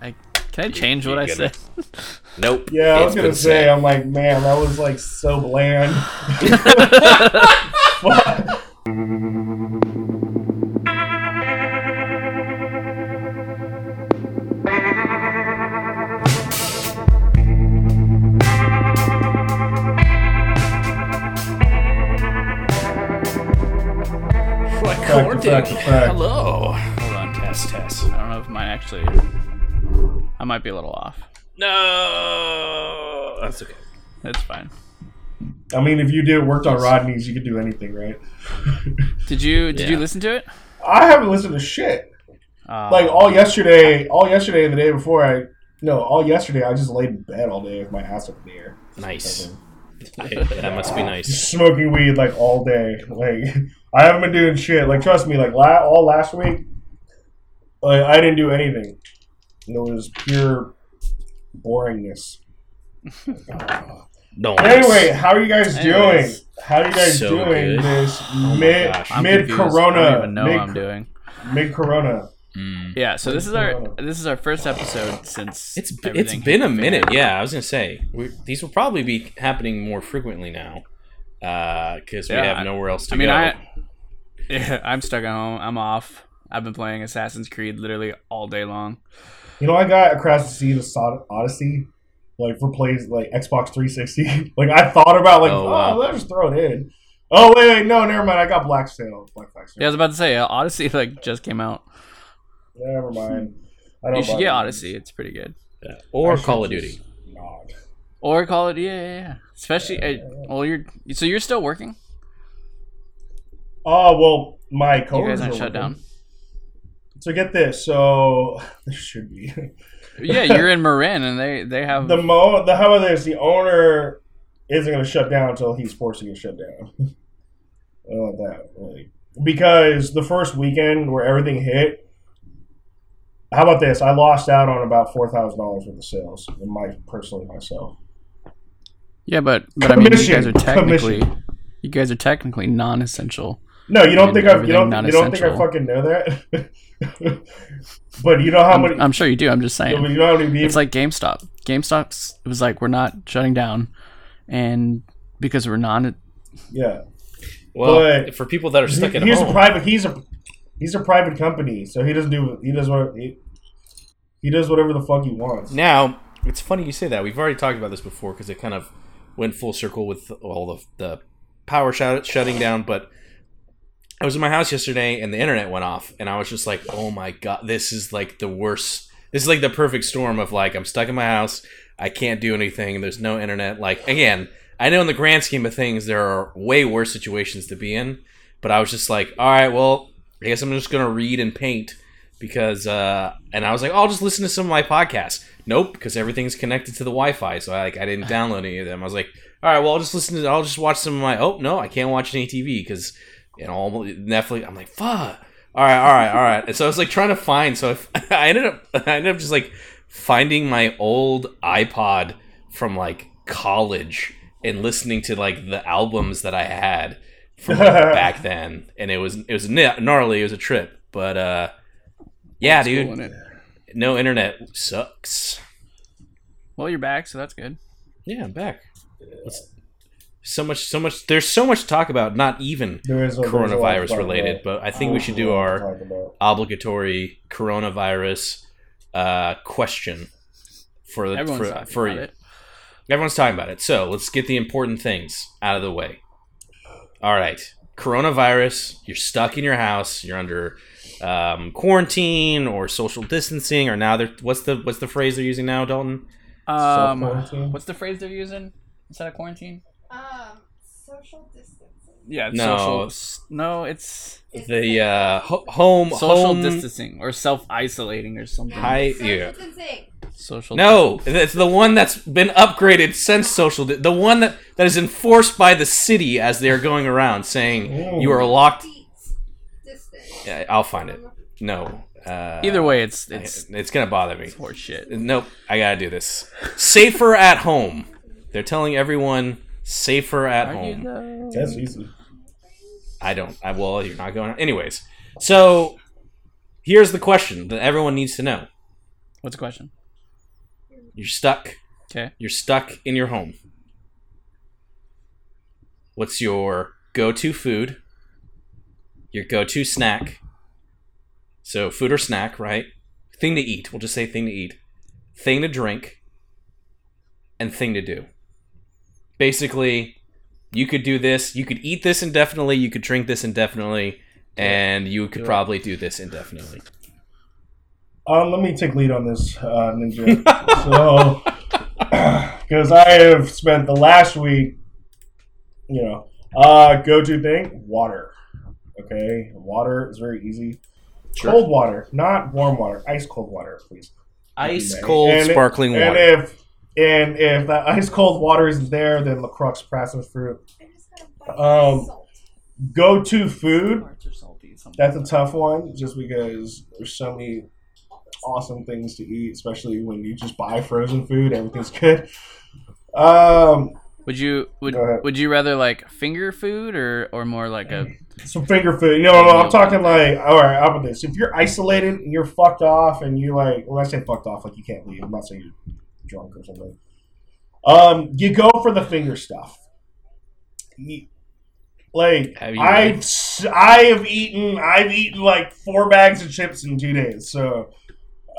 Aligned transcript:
I 0.00 0.14
can 0.52 0.64
I 0.66 0.68
change 0.70 1.06
what 1.06 1.18
I 1.18 1.26
you're 1.26 1.36
said? 1.36 1.56
Nope. 2.38 2.70
Yeah, 2.72 2.96
I 2.98 3.04
was 3.04 3.14
gonna 3.14 3.28
been 3.28 3.34
say, 3.34 3.62
said. 3.64 3.68
I'm 3.68 3.82
like, 3.82 4.06
man, 4.06 4.42
that 4.42 4.58
was 4.58 4.78
like 4.78 4.98
so 4.98 5.40
bland. 5.40 5.94
What 24.82 24.96
Fact, 24.96 25.10
quarantine? 25.12 25.50
fact, 25.50 25.68
fact. 25.68 26.06
Hello. 26.06 26.72
Hold 26.72 27.16
on, 27.16 27.34
test, 27.34 27.68
test. 27.68 28.04
I 28.06 28.16
don't 28.18 28.30
know 28.30 28.40
if 28.40 28.48
mine 28.48 28.68
actually. 28.68 29.04
I 30.40 30.44
might 30.44 30.62
be 30.64 30.70
a 30.70 30.74
little 30.74 30.90
off. 30.90 31.20
No, 31.58 33.38
that's 33.42 33.62
okay. 33.62 33.74
That's 34.22 34.40
fine. 34.42 34.70
I 35.74 35.80
mean, 35.82 36.00
if 36.00 36.10
you 36.10 36.22
did 36.22 36.46
worked 36.46 36.66
on 36.66 36.80
Rodney's, 36.80 37.28
you 37.28 37.34
could 37.34 37.44
do 37.44 37.58
anything, 37.58 37.94
right? 37.94 38.18
Did 39.28 39.40
you 39.42 39.72
did 39.72 39.88
you 39.88 39.96
listen 39.98 40.20
to 40.22 40.34
it? 40.36 40.44
I 40.86 41.06
haven't 41.06 41.30
listened 41.30 41.52
to 41.54 41.60
shit. 41.60 42.10
Uh, 42.68 42.88
Like 42.90 43.08
all 43.10 43.30
yesterday, 43.32 44.08
all 44.08 44.28
yesterday 44.28 44.64
and 44.64 44.72
the 44.72 44.76
day 44.78 44.90
before, 44.90 45.24
I 45.24 45.44
no, 45.82 46.00
all 46.00 46.26
yesterday 46.26 46.62
I 46.64 46.72
just 46.74 46.90
laid 46.90 47.10
in 47.10 47.22
bed 47.22 47.48
all 47.48 47.62
day 47.62 47.78
with 47.82 47.92
my 47.92 48.00
ass 48.02 48.28
up 48.28 48.36
in 48.44 48.52
the 48.52 48.58
air, 48.58 48.76
Nice. 48.96 49.50
I- 50.18 50.28
that 50.62 50.74
must 50.74 50.94
be 50.96 51.02
nice. 51.02 51.26
just 51.26 51.50
smoking 51.50 51.92
weed 51.92 52.16
like 52.16 52.36
all 52.38 52.64
day. 52.64 52.96
Like 53.08 53.44
I 53.94 54.02
haven't 54.04 54.22
been 54.22 54.32
doing 54.32 54.56
shit. 54.56 54.88
Like 54.88 55.00
trust 55.02 55.26
me, 55.28 55.36
like 55.36 55.52
la- 55.52 55.86
all 55.86 56.04
last 56.06 56.34
week, 56.34 56.66
like 57.82 58.02
I 58.02 58.16
didn't 58.16 58.36
do 58.36 58.50
anything. 58.50 58.98
It 59.74 59.80
was 59.80 60.08
pure 60.10 60.74
boringness. 61.64 62.38
No. 64.36 64.54
Anyway, 64.54 65.10
how 65.10 65.30
are 65.34 65.40
you 65.42 65.48
guys 65.48 65.74
doing? 65.78 66.32
How 66.62 66.82
are 66.82 66.86
you 66.86 66.92
guys 66.94 67.18
So 67.18 67.30
doing 67.44 67.76
good. 67.76 67.82
this 67.82 68.22
my 68.34 68.56
mid 68.56 68.92
gosh. 68.92 69.10
I'm 69.10 69.22
mid 69.24 69.48
confused. 69.48 69.60
I 69.60 69.64
corona 69.70 70.02
don't 70.02 70.18
even 70.18 70.34
know 70.34 70.44
mid, 70.44 70.56
I'm 70.56 70.72
doing. 70.74 71.06
mid 71.52 71.74
corona? 71.74 72.28
Mm. 72.56 72.92
Yeah, 72.96 73.16
so 73.16 73.32
this 73.32 73.46
is 73.48 73.54
our 73.54 73.82
this 73.96 74.20
is 74.20 74.26
our 74.26 74.36
first 74.36 74.68
episode 74.68 75.26
since 75.26 75.76
It's 75.76 75.90
it's 75.90 76.06
everything 76.06 76.40
been 76.42 76.62
a 76.62 76.68
minute. 76.68 77.06
fan. 77.06 77.14
Yeah, 77.14 77.38
I 77.38 77.42
was 77.42 77.50
gonna 77.52 77.62
say 77.62 78.02
we 78.12 78.30
these 78.44 78.62
will 78.62 78.68
probably 78.70 79.02
be 79.02 79.32
happening 79.36 79.80
more 79.82 80.00
frequently 80.00 80.50
now 80.52 80.84
because 81.40 82.28
we 82.28 82.36
Yeah, 82.36 82.54
have 82.54 82.64
nowhere 82.64 82.90
else 82.90 83.08
to 83.08 83.14
I 83.16 83.18
mean, 83.18 83.28
go. 83.28 83.34
I 83.34 83.54
yeah, 84.48 84.80
I'm 84.84 85.00
stuck 85.02 85.24
at 85.24 85.32
home. 85.32 85.60
I'm 85.60 85.76
off. 85.76 86.24
I've 86.50 86.62
been 86.64 86.74
playing 86.74 87.02
Assassin's 87.02 87.48
Creed 87.48 87.80
literally 87.80 88.14
all 88.28 88.46
day 88.46 88.64
long. 88.64 88.98
You 89.60 89.66
know, 89.66 89.76
I 89.76 89.86
got 89.86 90.16
across 90.16 90.44
the 90.58 90.80
sea 90.82 90.92
to 90.92 91.24
Odyssey, 91.30 91.86
like 92.38 92.58
for 92.58 92.72
plays 92.72 93.08
like 93.08 93.30
Xbox 93.30 93.72
360. 93.74 94.52
like 94.56 94.70
I 94.70 94.90
thought 94.90 95.18
about 95.20 95.42
like, 95.42 95.52
Oh, 95.52 95.66
oh, 95.66 95.70
wow. 95.70 95.96
let's 95.98 96.14
just 96.18 96.28
throw 96.28 96.52
it 96.52 96.58
in. 96.72 96.90
Oh 97.30 97.52
wait, 97.54 97.68
wait, 97.68 97.86
no, 97.86 98.04
never 98.06 98.24
mind. 98.24 98.40
I 98.40 98.46
got 98.46 98.66
Black 98.66 98.88
Sail. 98.88 99.28
Black 99.34 99.52
Flag 99.52 99.68
Yeah, 99.76 99.84
I 99.84 99.88
was 99.88 99.94
about 99.94 100.08
to 100.10 100.16
say 100.16 100.36
uh, 100.36 100.46
Odyssey 100.46 100.88
like 100.92 101.22
just 101.22 101.42
came 101.42 101.60
out. 101.60 101.84
Never 102.74 103.10
mind. 103.12 103.54
I 104.04 104.08
don't 104.08 104.16
You 104.16 104.22
should 104.22 104.32
get 104.32 104.38
these. 104.38 104.48
Odyssey. 104.48 104.94
It's 104.96 105.10
pretty 105.12 105.32
good. 105.32 105.54
Yeah. 105.82 105.96
or 106.12 106.32
I 106.34 106.42
Call 106.42 106.64
of 106.64 106.70
Duty. 106.70 107.00
not. 107.32 107.72
Or 108.22 108.44
call 108.46 108.68
it 108.68 108.76
yeah, 108.78 108.90
yeah, 108.92 109.18
yeah. 109.20 109.34
Especially 109.54 110.02
uh, 110.02 110.18
well, 110.48 110.64
you're 110.64 110.84
so 111.12 111.24
you're 111.26 111.40
still 111.40 111.62
working. 111.62 111.96
Oh 113.84 114.18
well, 114.18 114.58
my 114.70 114.96
You 114.96 115.04
coworkers 115.04 115.40
guys 115.40 115.42
aren't 115.48 115.54
are 115.54 115.56
shut 115.56 115.74
working. 115.74 115.80
down. 115.80 115.96
So 117.20 117.32
get 117.32 117.52
this. 117.52 117.84
So 117.84 118.60
this 118.86 118.96
should 118.96 119.30
be 119.30 119.52
Yeah, 120.20 120.42
you're 120.42 120.68
in 120.68 120.82
Marin, 120.82 121.22
and 121.22 121.38
they 121.38 121.64
they 121.64 121.84
have 121.86 122.08
the 122.08 122.16
mo. 122.16 122.64
The 122.64 122.76
how 122.76 122.94
about 122.94 123.06
this? 123.06 123.24
The 123.24 123.38
owner 123.38 124.20
isn't 124.68 124.90
going 124.92 125.04
to 125.04 125.10
shut 125.10 125.30
down 125.30 125.50
until 125.50 125.74
he's 125.74 125.92
forced 125.92 126.20
to 126.20 126.26
get 126.26 126.36
shut 126.36 126.56
down. 126.58 126.92
I 128.10 128.12
don't 128.12 128.18
want 128.18 128.38
that 128.38 128.70
really 128.76 129.10
because 129.42 130.12
the 130.12 130.22
first 130.22 130.56
weekend 130.56 131.12
where 131.12 131.24
everything 131.24 131.62
hit. 131.62 132.06
How 133.52 133.62
about 133.62 133.80
this? 133.80 134.00
I 134.00 134.12
lost 134.12 134.48
out 134.48 134.68
on 134.68 134.86
about 134.86 135.12
four 135.12 135.28
thousand 135.28 135.58
dollars 135.58 135.84
worth 135.86 135.98
of 135.98 136.04
sales 136.04 136.48
in 136.60 136.72
my 136.72 136.88
personally 137.08 137.46
myself. 137.46 137.96
yeah, 139.26 139.40
but 139.40 139.64
but 139.76 139.90
I 139.90 139.96
mean, 139.96 140.12
you 140.12 140.26
guys 140.28 140.46
are 140.46 140.52
technically 140.52 141.18
Commission. 141.20 141.44
you 141.82 141.90
guys 141.90 142.10
are 142.10 142.16
technically 142.16 142.68
non-essential. 142.68 143.60
No, 143.88 144.04
you 144.04 144.14
don't 144.14 144.32
think 144.32 144.46
I 144.46 144.60
you 144.62 144.72
don't 144.72 144.92
you 145.04 145.12
don't 145.12 145.32
think 145.32 145.42
I 145.42 145.56
fucking 145.56 145.84
know 145.84 146.02
that. 146.02 146.70
but 148.22 148.40
you 148.42 148.50
know 148.50 148.62
how 148.62 148.72
I'm, 148.72 148.82
many 148.82 149.00
I'm 149.00 149.12
sure 149.12 149.26
you 149.26 149.36
do. 149.36 149.48
I'm 149.48 149.60
just 149.60 149.76
saying. 149.76 150.02
you 150.02 150.08
know 150.18 150.26
how 150.26 150.36
many 150.36 150.50
people 150.50 150.66
It's 150.66 150.76
like 150.76 150.90
GameStop. 150.90 151.46
GameStop's 151.64 152.38
it 152.44 152.48
was 152.48 152.60
like 152.60 152.80
we're 152.80 152.88
not 152.88 153.14
shutting 153.26 153.54
down, 153.54 153.88
and 154.48 155.02
because 155.38 155.66
we're 155.66 155.76
non, 155.76 156.14
yeah. 156.70 157.02
Well, 157.74 158.24
But- 158.24 158.34
for 158.34 158.44
people 158.46 158.70
that 158.70 158.82
are 158.82 158.88
stuck 158.88 159.14
at 159.14 159.22
he's 159.22 159.38
home, 159.38 159.48
a 159.48 159.52
private. 159.52 159.82
He's 159.84 160.04
a 160.04 160.22
he's 160.78 160.94
a 160.94 161.00
private 161.00 161.38
company, 161.38 161.84
so 161.84 162.04
he 162.04 162.12
doesn't 162.12 162.30
do. 162.30 162.58
He 162.62 162.72
does 162.72 162.88
what 162.88 163.14
he, 163.16 163.38
he 164.42 164.50
does 164.50 164.68
whatever 164.68 164.92
the 164.92 165.00
fuck 165.02 165.24
he 165.24 165.30
wants. 165.30 165.70
Now, 165.72 166.20
it's 166.44 166.60
funny 166.60 166.84
you 166.84 166.92
say 166.92 167.08
that. 167.08 167.22
We've 167.22 167.38
already 167.38 167.54
talked 167.54 167.78
about 167.78 167.90
this 167.90 168.00
before 168.00 168.32
because 168.32 168.50
it 168.50 168.58
kind 168.58 168.74
of 168.74 168.90
went 169.36 169.54
full 169.54 169.72
circle 169.72 170.06
with 170.06 170.30
all 170.42 170.66
the, 170.76 170.84
the 170.96 171.20
power 171.66 171.92
shut, 171.92 172.26
shutting 172.26 172.58
down. 172.58 172.82
But 172.82 173.10
I 174.20 174.26
was 174.26 174.34
in 174.34 174.40
my 174.40 174.50
house 174.50 174.70
yesterday 174.70 175.20
and 175.20 175.32
the 175.32 175.38
internet 175.38 175.70
went 175.70 175.84
off, 175.84 176.12
and 176.18 176.28
I 176.28 176.36
was 176.38 176.48
just 176.48 176.66
like, 176.66 176.82
"Oh 176.92 177.10
my 177.10 177.30
god, 177.30 177.60
this 177.64 177.92
is 177.92 178.12
like 178.12 178.38
the 178.38 178.48
worst. 178.48 179.10
This 179.30 179.42
is 179.42 179.48
like 179.48 179.62
the 179.62 179.70
perfect 179.70 180.04
storm 180.04 180.38
of 180.38 180.52
like 180.52 180.74
I'm 180.74 180.84
stuck 180.84 181.08
in 181.08 181.14
my 181.14 181.24
house, 181.24 181.64
I 181.98 182.08
can't 182.08 182.40
do 182.40 182.54
anything, 182.54 183.00
there's 183.00 183.20
no 183.20 183.38
internet. 183.38 183.80
Like 183.80 184.06
again, 184.08 184.48
I 184.78 184.90
know 184.90 185.02
in 185.02 185.06
the 185.06 185.14
grand 185.14 185.44
scheme 185.44 185.64
of 185.66 185.74
things 185.74 186.06
there 186.06 186.22
are 186.22 186.52
way 186.54 186.84
worse 186.84 187.12
situations 187.12 187.66
to 187.68 187.76
be 187.76 187.94
in, 187.94 188.18
but 188.60 188.70
I 188.70 188.80
was 188.80 188.90
just 188.90 189.08
like, 189.08 189.32
all 189.38 189.46
right, 189.46 189.68
well, 189.68 190.10
I 190.42 190.46
guess 190.46 190.62
I'm 190.62 190.72
just 190.72 190.90
gonna 190.90 191.08
read 191.08 191.40
and 191.40 191.54
paint 191.54 191.94
because 192.38 192.86
uh 192.86 193.34
and 193.52 193.64
I 193.64 193.72
was 193.72 193.80
like, 193.82 193.92
oh, 193.92 193.96
I'll 193.96 194.08
just 194.08 194.22
listen 194.22 194.42
to 194.42 194.48
some 194.48 194.66
of 194.66 194.70
my 194.70 194.82
podcasts. 194.82 195.44
Nope, 195.66 195.92
because 195.92 196.16
everything's 196.16 196.56
connected 196.56 196.94
to 196.96 197.04
the 197.04 197.10
Wi-Fi, 197.10 197.58
so 197.58 197.74
I 197.74 197.84
like 197.84 197.98
I 197.98 198.06
didn't 198.06 198.24
download 198.28 198.58
any 198.58 198.78
of 198.78 198.86
them. 198.86 199.00
I 199.00 199.04
was 199.04 199.14
like, 199.14 199.28
all 199.62 199.72
right, 199.72 199.80
well, 199.80 199.92
I'll 199.92 199.98
just 199.98 200.14
listen 200.14 200.36
to 200.36 200.46
I'll 200.46 200.62
just 200.62 200.78
watch 200.78 200.98
some 200.98 201.14
of 201.14 201.20
my 201.20 201.38
oh 201.38 201.58
no, 201.58 201.78
I 201.78 201.88
can't 201.88 202.10
watch 202.10 202.34
any 202.34 202.46
TV 202.46 202.80
because 202.80 203.12
you 203.60 203.66
know 203.66 203.74
all 203.74 203.90
Netflix. 204.04 204.66
I'm 204.66 204.74
like, 204.74 204.88
fuck. 204.88 205.40
All 205.74 205.84
right, 205.84 205.98
all 205.98 206.12
right, 206.12 206.28
all 206.30 206.42
right. 206.42 206.64
And 206.66 206.74
so 206.74 206.84
I 206.84 206.88
was 206.88 206.98
like 206.98 207.10
trying 207.10 207.28
to 207.28 207.36
find. 207.36 207.78
So 207.78 207.96
I, 208.14 208.22
I 208.30 208.48
ended 208.48 208.66
up 208.66 208.82
I 208.94 209.16
ended 209.16 209.34
up 209.34 209.38
just 209.38 209.52
like 209.52 209.70
finding 210.08 210.68
my 210.68 210.96
old 210.98 211.46
iPod 211.62 212.34
from 212.72 212.96
like 212.96 213.26
college 213.46 214.34
and 214.64 214.82
listening 214.82 215.22
to 215.22 215.36
like 215.36 215.68
the 215.68 215.86
albums 215.86 216.42
that 216.42 216.54
I 216.54 216.64
had 216.64 217.18
from 217.58 217.78
like, 217.78 217.86
back 218.12 218.42
then, 218.42 218.90
and 218.98 219.10
it 219.10 219.18
was 219.18 219.36
it 219.36 219.52
was 219.52 219.68
gna- 219.68 220.00
gnarly. 220.00 220.40
It 220.40 220.44
was 220.44 220.52
a 220.52 220.56
trip, 220.56 220.98
but 221.12 221.36
uh, 221.36 221.68
yeah, 222.58 222.82
dude, 222.82 223.06
Cool, 223.08 223.20
it? 223.20 223.32
no 223.94 224.16
internet 224.18 224.56
sucks. 224.72 225.60
Well, 226.76 226.88
you're 226.88 226.98
back, 226.98 227.26
so 227.26 227.36
that's 227.38 227.52
good. 227.54 227.76
Yeah, 228.24 228.44
I'm 228.44 228.52
back. 228.52 228.80
Let's- 229.44 229.68
so 230.42 230.64
much, 230.64 230.86
so 230.86 230.98
much. 230.98 231.26
There's 231.26 231.48
so 231.48 231.66
much 231.66 231.82
to 231.82 231.86
talk 231.86 232.08
about. 232.08 232.36
Not 232.36 232.60
even 232.60 233.00
There 233.04 233.24
is 233.24 233.38
a, 233.38 233.42
there's 233.42 233.52
a 233.52 233.56
lot 233.56 233.68
to 233.68 233.76
coronavirus 233.76 234.08
talk 234.08 234.18
related, 234.18 234.60
about. 234.60 234.64
but 234.64 234.82
I 234.82 234.90
think 234.90 235.12
we 235.12 235.20
should 235.20 235.36
do 235.36 235.52
our 235.52 236.00
obligatory 236.40 237.40
coronavirus 237.50 238.64
uh, 239.14 239.54
question 239.64 240.28
for 241.14 241.28
the 241.28 241.36
Everyone's 241.36 241.68
for, 241.68 241.74
talking 241.74 241.92
for 241.92 242.06
about 242.08 242.22
it. 242.22 242.34
Everyone's 243.08 243.34
talking 243.34 243.54
about 243.54 243.68
it. 243.68 243.80
So 243.80 244.08
let's 244.08 244.28
get 244.30 244.46
the 244.46 244.56
important 244.56 245.02
things 245.02 245.48
out 245.60 245.76
of 245.76 245.82
the 245.82 245.92
way. 245.92 246.20
All 247.22 247.34
right. 247.34 247.60
Coronavirus, 247.96 248.96
you're 249.04 249.16
stuck 249.16 249.58
in 249.58 249.64
your 249.64 249.76
house, 249.76 250.24
you're 250.24 250.38
under 250.38 250.78
um, 251.20 251.70
quarantine 251.72 252.66
or 252.66 252.88
social 252.88 253.22
distancing, 253.22 253.90
or 253.90 253.96
now 253.96 254.16
they're 254.16 254.32
what's 254.40 254.62
the 254.62 254.76
what's 254.76 255.00
the 255.00 255.08
phrase 255.08 255.36
they're 255.36 255.44
using 255.44 255.66
now, 255.66 255.84
Dalton? 255.84 256.26
Um, 256.66 257.20
what's 257.72 257.84
the 257.84 257.92
phrase 257.92 258.20
they're 258.20 258.28
using 258.30 258.72
instead 259.08 259.28
of 259.28 259.34
quarantine? 259.34 259.82
Um, 260.10 260.58
social 261.06 261.48
distancing. 261.54 261.86
Yeah, 262.26 262.50
No. 262.52 262.76
social. 262.76 263.06
s- 263.06 263.40
No, 263.50 263.84
it's 263.84 264.40
The 264.52 265.00
uh, 265.00 265.40
ho- 265.40 265.64
home 265.68 266.10
social 266.10 266.36
home 266.46 266.62
distancing 266.62 267.18
or 267.20 267.32
self 267.32 267.64
isolating 267.70 268.38
or 268.38 268.46
something. 268.46 268.76
Hi- 268.78 269.12
Social 269.12 269.26
yeah. 269.26 269.46
distancing. 269.52 270.06
Social. 270.34 270.76
No, 270.76 271.20
it's 271.26 271.52
the 271.52 271.66
one 271.66 271.94
that's 271.94 272.16
been 272.18 272.48
upgraded 272.48 273.14
since 273.14 273.46
social. 273.48 273.84
Di- 273.84 273.96
the 273.96 274.12
one 274.12 274.40
that, 274.40 274.56
that 274.76 274.86
is 274.86 274.96
enforced 274.96 275.56
by 275.58 275.74
the 275.74 275.86
city 275.86 276.40
as 276.40 276.60
they 276.60 276.70
are 276.70 276.78
going 276.78 277.06
around 277.06 277.44
saying 277.44 277.92
Ooh. 277.92 278.20
you 278.22 278.30
are 278.32 278.44
locked. 278.44 278.82
Feet 278.82 279.06
distance. 279.84 280.46
Yeah, 280.46 280.64
I'll 280.68 280.82
find 280.82 281.10
it. 281.10 281.20
No. 281.60 282.04
Uh, 282.24 282.60
Either 282.62 282.82
way, 282.82 283.02
it's 283.02 283.30
it's 283.30 283.62
it's 283.64 283.70
it's 283.70 283.90
gonna 283.90 284.06
bother 284.06 284.36
me. 284.36 284.50
horse 284.50 284.76
shit. 284.76 285.10
Nope, 285.10 285.44
I 285.68 285.78
gotta 285.78 285.96
do 285.98 286.10
this. 286.10 286.50
Safer 286.76 287.34
at 287.34 287.58
home. 287.58 288.06
They're 288.52 288.62
telling 288.62 288.96
everyone 288.96 289.58
safer 289.82 290.46
at 290.46 290.68
Are 290.68 290.74
home. 290.74 291.04
though? 291.04 291.50
That's 291.52 291.76
easy. 291.76 292.08
I 293.20 293.34
don't. 293.34 293.56
I 293.62 293.72
well, 293.72 294.04
you're 294.04 294.16
not 294.16 294.34
going. 294.34 294.58
Anyways, 294.58 295.02
so 295.40 295.98
here's 296.82 297.12
the 297.12 297.18
question 297.18 297.68
that 297.68 297.80
everyone 297.82 298.14
needs 298.14 298.36
to 298.36 298.42
know: 298.42 298.66
What's 299.42 299.56
the 299.56 299.58
question? 299.58 299.90
You're 301.14 301.26
stuck. 301.26 301.76
Okay. 302.10 302.32
You're 302.38 302.50
stuck 302.50 302.98
in 303.04 303.14
your 303.16 303.28
home. 303.28 303.54
What's 306.14 306.40
your 306.40 306.92
go-to 307.12 307.52
food? 307.52 307.96
Your 309.32 309.44
go-to 309.44 309.84
snack. 309.84 310.40
So 311.62 311.90
food 311.90 312.12
or 312.12 312.18
snack, 312.18 312.58
right? 312.58 312.86
Thing 313.38 313.54
to 313.54 313.60
eat. 313.60 313.92
We'll 313.92 314.00
just 314.00 314.14
say 314.14 314.26
thing 314.26 314.46
to 314.46 314.52
eat. 314.52 314.74
Thing 315.36 315.62
to 315.62 315.68
drink. 315.68 316.22
And 317.58 317.72
thing 317.72 317.94
to 317.94 318.02
do. 318.02 318.26
Basically, 319.40 320.18
you 320.70 320.86
could 320.86 321.02
do 321.02 321.18
this. 321.18 321.56
You 321.56 321.64
could 321.64 321.78
eat 321.78 322.02
this 322.02 322.22
indefinitely. 322.22 322.76
You 322.76 322.90
could 322.90 323.00
drink 323.00 323.26
this 323.26 323.42
indefinitely, 323.42 324.20
and 324.58 325.08
you 325.08 325.28
could 325.28 325.46
probably 325.46 325.78
do 325.78 325.96
this 325.96 326.20
indefinitely. 326.20 326.82
Um, 328.26 328.50
let 328.52 328.60
me 328.60 328.76
take 328.76 328.94
lead 328.94 329.10
on 329.10 329.24
this, 329.26 329.56
uh, 329.56 329.94
Ninja. 329.96 330.44
so, 330.84 331.40
because 332.68 332.92
I 332.92 333.08
have 333.12 333.50
spent 333.50 333.86
the 333.86 333.96
last 333.96 334.36
week, 334.36 334.76
you 335.88 336.02
know, 336.02 336.26
uh, 336.54 337.00
go-to 337.00 337.40
thing, 337.40 337.82
water. 337.86 338.32
Okay, 339.00 339.52
water 339.54 340.10
is 340.10 340.18
very 340.18 340.46
easy. 340.46 340.78
Sure. 341.34 341.52
Cold 341.52 341.70
water, 341.70 342.08
not 342.12 342.52
warm 342.52 342.76
water. 342.76 343.02
Ice 343.08 343.24
cold 343.24 343.50
water, 343.50 343.80
please. 343.88 344.10
Ice 344.58 344.92
And 344.92 345.02
cold 345.02 345.30
it- 345.30 345.50
sparkling 345.50 345.94
And 345.96 346.04
water. 346.08 346.42
if 346.42 346.62
and 346.96 347.36
if 347.36 347.66
that 347.66 347.88
ice 347.88 348.08
cold 348.08 348.40
water 348.42 348.68
isn't 348.68 348.90
there, 348.90 349.22
then 349.22 349.42
Lacroix 349.42 349.72
Passionfruit. 349.92 350.58
I 350.80 350.84
just 350.94 351.10
got 351.10 351.20
a 351.20 351.52
bunch 351.52 351.58
of 351.58 352.08
Um. 352.10 352.16
Go-to 352.92 353.48
food. 353.50 354.02
Hearts 354.02 354.26
are 354.26 354.32
salty. 354.32 354.74
something. 354.76 354.96
That's 354.96 355.14
a 355.16 355.22
tough 355.22 355.52
one, 355.52 355.94
just 355.94 356.16
because 356.16 356.84
there's 356.96 357.14
so 357.14 357.32
many 357.36 357.64
awesome 358.42 358.86
things 358.86 359.16
to 359.16 359.22
eat, 359.22 359.52
especially 359.52 360.02
when 360.02 360.24
you 360.24 360.34
just 360.34 360.56
buy 360.56 360.80
frozen 360.80 361.26
food. 361.26 361.52
Everything's 361.52 361.90
good. 361.90 362.28
Um, 363.14 363.90
Would 364.24 364.38
you 364.38 364.70
would 364.80 364.96
would 365.24 365.36
you 365.36 365.50
rather 365.50 365.76
like 365.76 366.08
finger 366.08 366.52
food 366.52 366.94
or 366.94 367.28
or 367.32 367.44
more 367.44 367.68
like 367.68 367.90
a 367.92 368.06
some 368.44 368.64
finger 368.64 368.96
food. 368.96 369.18
You 369.18 369.24
know, 369.24 369.32
I'm 369.34 369.70
talking 369.70 370.02
like, 370.02 370.38
all 370.38 370.56
right, 370.56 370.78
how 370.78 370.90
about 370.90 371.02
this? 371.04 371.24
If 371.24 371.34
you're 371.34 371.54
isolated 371.54 372.14
and 372.20 372.32
you're 372.32 372.46
fucked 372.46 372.82
off, 372.82 373.22
and 373.22 373.38
you 373.38 373.54
like, 373.54 373.84
when 373.86 374.04
I 374.04 374.08
say 374.08 374.20
fucked 374.20 374.46
off, 374.46 374.64
like 374.64 374.76
you 374.76 374.84
can't 374.84 375.06
leave. 375.06 375.22
I'm 375.22 375.30
not 375.30 375.46
saying 375.46 375.62
you're 375.62 375.94
drunk 376.30 376.56
or 376.56 376.64
something. 376.64 376.96
Um, 377.84 378.30
you 378.36 378.54
go 378.54 378.70
for 378.82 378.92
the 378.92 379.04
finger 379.04 379.36
stuff. 379.36 379.78
You- 380.96 381.26
like 382.12 382.56
I've 382.60 383.24
I 383.72 384.02
have 384.06 384.26
eaten 384.26 384.78
I've 384.78 385.12
eaten 385.12 385.40
like 385.40 385.72
four 385.72 386.08
bags 386.08 386.42
of 386.42 386.50
chips 386.50 386.84
in 386.84 386.98
two 386.98 387.12
days. 387.12 387.50
So 387.50 387.90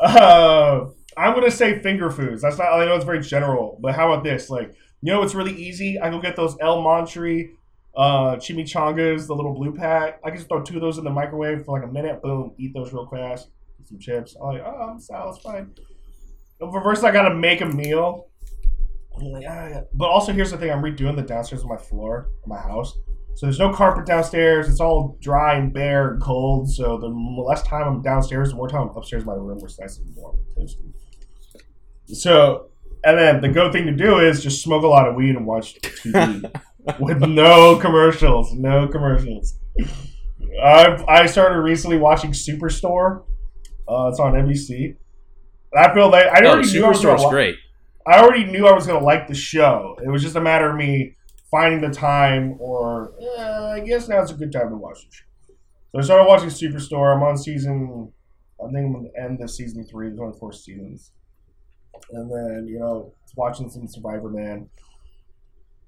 uh, 0.01 0.85
I'm 1.18 1.33
gonna 1.33 1.51
say 1.51 1.79
finger 1.81 2.09
foods. 2.09 2.41
That's 2.41 2.57
not 2.57 2.71
I 2.71 2.85
know 2.85 2.95
it's 2.95 3.06
very 3.06 3.21
general, 3.21 3.77
but 3.81 3.94
how 3.95 4.12
about 4.12 4.24
this? 4.24 4.50
Like 4.50 4.74
you 5.01 5.12
know, 5.12 5.21
it's 5.24 5.35
really 5.35 5.53
easy. 5.53 6.00
I 6.00 6.09
go 6.09 6.21
get 6.21 6.38
those 6.38 6.56
El 6.62 6.81
Monterey 6.81 7.50
uh, 7.97 8.38
chimichangas, 8.38 9.27
the 9.27 9.35
little 9.35 9.53
blue 9.53 9.74
pack. 9.75 10.21
I 10.24 10.29
can 10.29 10.38
just 10.38 10.47
throw 10.47 10.62
two 10.63 10.75
of 10.75 10.81
those 10.81 10.97
in 10.97 11.03
the 11.03 11.09
microwave 11.09 11.65
for 11.65 11.77
like 11.77 11.89
a 11.89 11.91
minute. 11.91 12.21
Boom, 12.21 12.53
eat 12.57 12.74
those 12.74 12.94
real 12.94 13.07
fast. 13.07 13.50
Get 13.79 13.88
some 13.89 14.00
chips. 14.00 14.38
I'm 14.41 14.53
like, 14.53 14.63
oh, 14.65 14.91
I'm 14.91 15.00
salad's 15.01 15.39
fine. 15.39 15.71
First, 16.84 17.04
I 17.04 17.12
gotta 17.12 17.34
make 17.34 17.62
a 17.62 17.66
meal. 17.66 18.28
Like, 19.19 19.46
ah. 19.50 19.81
But 19.94 20.10
also, 20.10 20.31
here's 20.31 20.52
the 20.52 20.58
thing: 20.58 20.72
I'm 20.72 20.81
redoing 20.81 21.16
the 21.16 21.24
downstairs 21.24 21.62
of 21.62 21.69
my 21.69 21.78
floor 21.78 22.30
of 22.44 22.48
my 22.48 22.60
house, 22.60 22.98
so 23.36 23.46
there's 23.46 23.60
no 23.60 23.74
carpet 23.74 24.06
downstairs. 24.06 24.69
It's 24.69 24.80
all 24.80 25.18
dry 25.22 25.56
and 25.56 25.74
bare 25.74 26.12
and 26.12 26.22
cold. 26.22 26.69
So 26.69 26.98
the 26.98 27.08
less 27.08 27.63
time 27.63 27.88
I'm 27.88 28.02
downstairs, 28.02 28.50
the 28.50 28.56
more 28.56 28.68
time 28.68 28.90
I'm 28.90 28.96
upstairs 28.96 29.24
in 29.24 29.28
my 29.28 29.34
room, 29.34 29.58
where 29.58 29.66
it's 29.66 29.80
nice 29.80 29.98
and 29.98 30.16
warm 30.16 30.38
and 30.58 30.68
toasty. 30.68 30.94
So, 32.16 32.69
and 33.04 33.18
then 33.18 33.42
the 33.42 33.50
good 33.50 33.72
thing 33.72 33.86
to 33.86 33.94
do 33.94 34.19
is 34.19 34.44
just 34.44 34.62
smoke 34.62 34.84
a 34.84 34.88
lot 34.88 35.08
of 35.08 35.16
weed 35.16 35.36
and 35.36 35.46
watch 35.46 35.80
TV 35.81 36.52
with 37.00 37.22
no 37.22 37.78
commercials. 37.78 38.54
No 38.54 38.88
commercials. 38.88 39.58
I 40.63 41.04
I 41.08 41.25
started 41.25 41.60
recently 41.60 41.98
watching 41.98 42.31
Superstore. 42.31 43.24
Uh, 43.88 44.10
it's 44.10 44.19
on 44.19 44.34
NBC. 44.34 44.98
And 45.73 45.85
I 45.85 45.94
feel 45.94 46.09
like 46.12 46.25
I 46.25 46.41
Oh, 46.45 46.50
already 46.50 46.71
knew 46.71 46.85
I 46.85 46.89
was 46.89 47.01
gonna 47.01 47.15
Superstore's 47.18 47.23
wa- 47.23 47.29
great. 47.29 47.56
I 48.07 48.19
already 48.21 48.45
knew 48.45 48.68
I 48.68 48.73
was 48.73 48.88
gonna 48.88 49.03
like 49.03 49.27
the 49.27 49.35
show. 49.35 49.97
It 50.03 50.09
was 50.09 50.21
just 50.21 50.35
a 50.35 50.41
matter 50.41 50.69
of 50.69 50.75
me 50.75 51.15
finding 51.50 51.81
the 51.81 51.89
time, 51.94 52.56
or 52.59 53.13
eh, 53.38 53.44
I 53.44 53.79
guess 53.81 54.07
now's 54.07 54.31
a 54.31 54.33
good 54.35 54.51
time 54.51 54.69
to 54.69 54.75
watch 54.75 54.97
the 55.06 55.12
show. 55.15 55.23
So 55.94 56.00
I 56.00 56.01
started 56.01 56.27
watching 56.27 56.50
Superstore. 56.50 57.15
I'm 57.15 57.21
on 57.23 57.38
season, 57.38 58.12
I 58.59 58.65
think 58.71 58.85
I'm 58.88 58.95
on 58.95 59.03
the 59.03 59.21
end 59.21 59.41
of 59.41 59.50
season 59.51 59.83
three. 59.85 60.07
There's 60.07 60.19
only 60.19 60.38
four 60.39 60.51
seasons, 60.53 61.12
and 62.12 62.29
then 62.31 62.67
you 62.67 62.79
know 62.79 63.13
watching 63.35 63.69
some 63.69 63.88
Survivor 63.88 64.29
Man. 64.29 64.69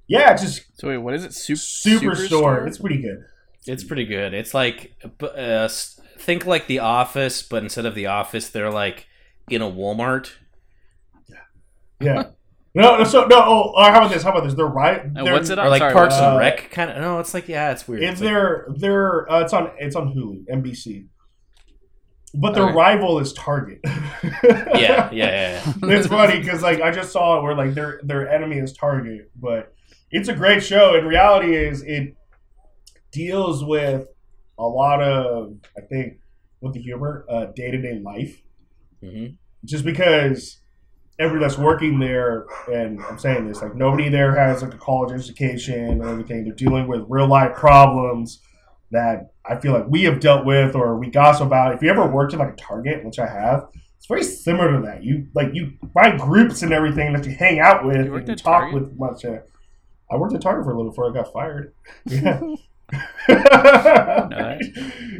Yeah, 0.08 0.34
just 0.36 0.64
so 0.80 0.90
wait 0.90 0.98
what 0.98 1.14
is 1.14 1.24
it 1.24 1.34
Sup- 1.34 1.56
Superstore. 1.58 2.68
It's 2.68 2.78
pretty 2.78 3.02
good. 3.02 3.24
It's 3.66 3.84
pretty 3.84 4.06
good. 4.06 4.34
It's 4.34 4.54
like 4.54 4.94
uh, 5.22 5.70
think 6.18 6.46
like 6.46 6.68
The 6.68 6.80
Office, 6.80 7.42
but 7.42 7.64
instead 7.64 7.86
of 7.86 7.96
The 7.96 8.08
Office, 8.08 8.50
they're 8.50 8.70
like 8.72 9.08
in 9.50 9.62
a 9.62 9.70
Walmart. 9.70 10.32
Yeah. 12.00 12.24
No, 12.76 12.98
no, 12.98 13.04
so 13.04 13.26
no. 13.26 13.36
Oh, 13.38 13.74
uh, 13.74 13.92
how 13.92 14.00
about 14.00 14.12
this? 14.12 14.24
How 14.24 14.32
about 14.32 14.46
this? 14.46 14.56
They're 14.56 14.66
right. 14.66 15.14
They're- 15.14 15.32
what's 15.32 15.52
it 15.52 15.60
on? 15.60 15.68
Or 15.68 15.70
like 15.70 15.78
Sorry, 15.80 15.94
Parks 15.94 16.16
uh, 16.16 16.30
and 16.30 16.40
Rec 16.40 16.72
kind 16.72 16.90
of. 16.90 16.98
No, 17.00 17.20
it's 17.20 17.32
like 17.36 17.48
yeah, 17.48 17.72
it's 17.72 17.88
weird. 17.88 18.02
If 18.02 18.14
It's 18.14 18.22
like- 18.22 18.32
they're 18.32 18.66
they're 18.76 19.32
uh, 19.32 19.42
it's 19.42 19.54
on 19.54 19.70
it's 19.78 19.96
on 19.96 20.12
Hulu, 20.12 20.48
NBC. 20.52 21.06
But 22.34 22.56
their 22.56 22.64
Okay. 22.64 22.74
rival 22.74 23.20
is 23.20 23.32
Target. 23.34 23.80
yeah, 23.86 24.02
yeah, 24.74 25.12
yeah, 25.12 25.12
yeah. 25.12 25.74
it's 25.84 26.08
funny 26.08 26.40
because 26.40 26.64
like 26.64 26.82
I 26.82 26.90
just 26.90 27.12
saw 27.12 27.38
it 27.38 27.44
where 27.44 27.54
like 27.54 27.76
their 27.76 28.00
their 28.04 28.28
enemy 28.28 28.58
is 28.58 28.74
Target, 28.74 29.30
but 29.40 29.72
it's 30.10 30.30
a 30.30 30.34
great 30.34 30.64
show. 30.64 30.96
In 30.96 31.06
reality, 31.06 31.56
is 31.56 31.84
it 31.84 32.16
deals 33.12 33.64
with 33.64 34.08
a 34.58 34.66
lot 34.66 35.00
of 35.00 35.58
I 35.78 35.82
think 35.82 36.16
with 36.60 36.74
the 36.74 36.82
humor, 36.82 37.24
uh, 37.30 37.46
day 37.56 37.70
to 37.70 37.78
day 37.80 38.00
life. 38.04 38.42
Mhm. 39.04 39.36
Just 39.66 39.86
because 39.86 40.60
everybody 41.20 41.46
that's 41.46 41.58
working 41.60 42.00
there, 42.00 42.46
and 42.72 43.00
I'm 43.04 43.18
saying 43.20 43.48
this, 43.48 43.62
like 43.62 43.76
nobody 43.76 44.10
there 44.10 44.36
has 44.36 44.62
like 44.64 44.74
a 44.74 44.78
college 44.78 45.12
education 45.12 45.90
and 46.02 46.04
everything. 46.04 46.44
They're 46.44 46.56
dealing 46.56 46.88
with 46.88 47.06
real 47.08 47.28
life 47.28 47.56
problems 47.56 48.42
that 48.92 49.32
I 49.46 49.58
feel 49.58 49.74
like 49.74 49.86
we 49.88 50.04
have 50.04 50.20
dealt 50.20 50.46
with 50.46 50.76
or 50.76 50.98
we 50.98 51.08
gossip 51.10 51.48
about. 51.48 51.74
If 51.76 51.82
you 51.82 51.90
ever 51.90 52.08
worked 52.08 52.34
in 52.34 52.40
like 52.40 52.54
a 52.54 52.56
Target, 52.56 53.04
which 53.04 53.20
I 53.20 53.28
have, 53.28 53.68
it's 53.98 54.08
very 54.08 54.24
similar 54.24 54.72
to 54.74 54.82
that. 54.86 55.04
You 55.04 55.28
like 55.34 55.50
you 55.54 55.74
find 55.94 56.20
groups 56.20 56.62
and 56.62 56.72
everything 56.74 57.14
that 57.14 57.26
you 57.26 57.34
hang 57.36 57.60
out 57.60 57.86
with 57.86 58.06
You 58.06 58.16
and 58.16 58.28
you 58.28 58.36
talk 58.36 58.64
Target? 58.72 58.74
with 58.74 58.98
much. 59.00 59.26
Uh, 59.26 59.40
I 60.12 60.18
worked 60.18 60.34
at 60.36 60.42
Target 60.42 60.66
for 60.66 60.72
a 60.72 60.76
little 60.78 60.92
before 60.92 61.10
I 61.10 61.14
got 61.14 61.32
fired. 61.34 61.74
Yeah. 62.06 62.42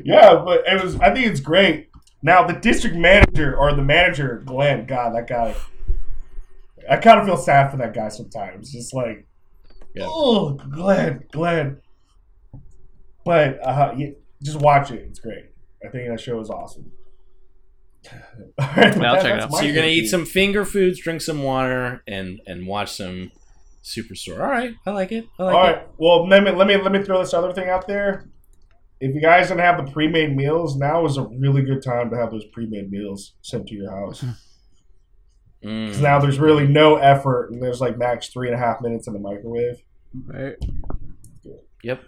yeah, 0.06 0.36
but 0.46 0.62
it 0.68 0.84
was. 0.84 1.00
I 1.00 1.14
think 1.14 1.26
it's 1.28 1.40
great. 1.40 1.90
Now 2.24 2.48
the 2.48 2.54
district 2.54 2.96
manager 2.96 3.56
or 3.56 3.74
the 3.76 3.84
manager, 3.84 4.42
Glenn. 4.46 4.86
God, 4.88 5.14
that 5.16 5.28
guy. 5.28 5.54
I 6.90 6.98
kind 6.98 7.20
of 7.20 7.26
feel 7.26 7.38
sad 7.38 7.70
for 7.70 7.78
that 7.78 7.94
guy 7.94 8.08
sometimes. 8.10 8.72
Just 8.72 8.94
like, 8.94 9.28
Yeah. 9.94 10.06
oh, 10.08 10.52
Glenn, 10.54 11.24
Glenn. 11.32 11.78
But 13.26 13.66
uh, 13.66 13.94
you, 13.96 14.16
just 14.42 14.60
watch 14.60 14.92
it. 14.92 15.06
It's 15.10 15.20
great. 15.20 15.46
I 15.86 15.90
think 15.90 16.10
that 16.10 16.20
show 16.20 16.40
is 16.40 16.50
awesome. 16.50 16.92
All 18.12 18.20
right, 18.58 18.78
Yeah, 18.78 18.84
I'll 18.86 19.16
that- 19.16 19.22
check 19.22 19.34
it 19.36 19.42
out. 19.44 19.52
So 19.54 19.62
you're 19.64 19.76
gonna 19.76 19.88
eat 19.88 20.08
some 20.08 20.26
finger 20.26 20.66
foods, 20.66 21.00
drink 21.02 21.22
some 21.22 21.44
water, 21.44 22.04
and 22.08 22.40
and 22.48 22.68
watch 22.68 22.92
some 22.94 23.32
Superstore. 23.84 24.40
All 24.40 24.48
right, 24.50 24.74
I 24.86 24.92
like 24.92 25.12
it. 25.12 25.26
I 25.40 25.44
like 25.44 25.56
All 25.56 25.64
it. 25.66 25.72
right. 25.74 25.88
Well, 25.98 26.28
let 26.28 26.44
me 26.44 26.52
let 26.52 26.68
me 26.68 26.76
let 26.78 26.92
me 26.92 27.02
throw 27.04 27.20
this 27.20 27.34
other 27.34 27.54
thing 27.54 27.70
out 27.70 27.88
there. 27.88 28.30
If 29.06 29.14
you 29.14 29.22
guys 29.22 29.50
don't 29.50 29.60
have 29.60 29.84
the 29.86 29.92
pre-made 29.92 30.34
meals, 30.36 30.78
now 30.78 31.06
is 31.06 31.18
a 31.18 31.24
really 31.24 31.62
good 31.62 31.84
time 31.84 32.10
to 32.12 32.16
have 32.16 32.32
those 32.32 32.46
pre-made 32.54 32.90
meals 32.90 33.34
sent 33.42 33.68
to 33.68 33.76
your 33.76 33.92
house. 33.92 34.22
'Cause 34.22 34.38
Mm. 35.66 36.02
now 36.02 36.20
there's 36.20 36.40
really 36.40 36.68
no 36.68 36.96
effort, 36.98 37.50
and 37.52 37.62
there's 37.62 37.80
like 37.82 37.98
max 37.98 38.28
three 38.30 38.48
and 38.50 38.56
a 38.56 38.60
half 38.60 38.82
minutes 38.82 39.08
in 39.08 39.14
the 39.14 39.20
microwave. 39.20 39.76
right 40.28 40.56
Yep. 41.84 42.02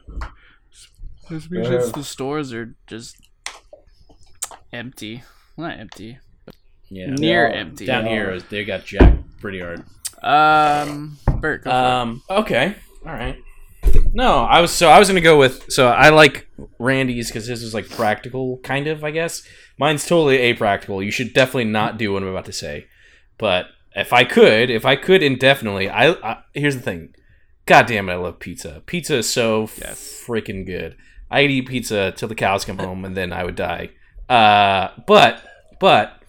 This 1.30 1.50
means 1.50 1.70
means 1.70 1.92
the 1.92 2.04
stores 2.04 2.54
are 2.54 2.76
just 2.88 3.18
empty 4.72 5.24
not 5.58 5.78
empty 5.80 6.18
Yeah. 6.90 7.08
near 7.08 7.48
Yeah. 7.50 7.56
empty 7.56 7.86
Down 7.86 8.06
here, 8.06 8.40
they 8.40 8.64
got 8.64 8.86
jacked 8.86 9.24
pretty 9.40 9.60
hard. 9.60 9.84
um 10.24 11.18
Bert 11.40 11.64
go 11.64 11.70
for 11.72 11.76
it. 11.76 11.82
Um. 11.82 12.22
Okay. 12.30 12.76
All 13.06 13.12
right. 13.14 13.38
No, 14.14 14.40
I 14.44 14.62
was 14.62 14.72
so 14.72 14.90
I 14.90 14.98
was 15.00 15.08
gonna 15.10 15.22
go 15.22 15.38
with 15.38 15.72
so 15.72 15.88
I 15.90 16.10
like 16.10 16.48
Randy's 16.80 17.28
because 17.28 17.48
his 17.48 17.62
was 17.64 17.74
like 17.74 17.90
practical, 17.90 18.58
kind 18.60 18.88
of. 18.88 19.04
I 19.04 19.12
guess 19.12 19.44
mine's 19.78 20.06
totally 20.06 20.38
apractical. 20.38 21.04
You 21.04 21.12
should 21.12 21.34
definitely 21.34 21.66
not 21.66 21.98
do 21.98 22.14
what 22.14 22.24
I'm 22.24 22.30
about 22.30 22.46
to 22.46 22.54
say. 22.54 22.88
But 23.38 23.68
if 23.96 24.14
I 24.14 24.24
could, 24.24 24.70
if 24.70 24.86
I 24.86 24.96
could 24.96 25.22
indefinitely, 25.22 25.90
I, 25.90 26.12
I 26.12 26.44
here's 26.54 26.76
the 26.76 26.82
thing. 26.82 27.14
God 27.66 27.88
damn 27.88 28.08
it, 28.10 28.14
I 28.14 28.16
love 28.16 28.40
pizza. 28.40 28.84
Pizza 28.86 29.16
is 29.18 29.30
so 29.30 29.70
Yes. 29.82 30.24
freaking 30.26 30.66
good. 30.66 30.96
I'd 31.32 31.50
eat 31.50 31.68
pizza 31.68 32.14
till 32.16 32.28
the 32.28 32.36
cows 32.36 32.64
come 32.64 32.78
home, 32.78 33.04
and 33.04 33.18
then 33.18 33.34
I 33.34 33.44
would 33.44 33.56
die. 33.56 33.90
Uh, 34.30 34.90
but 35.08 35.44
but 35.80 36.22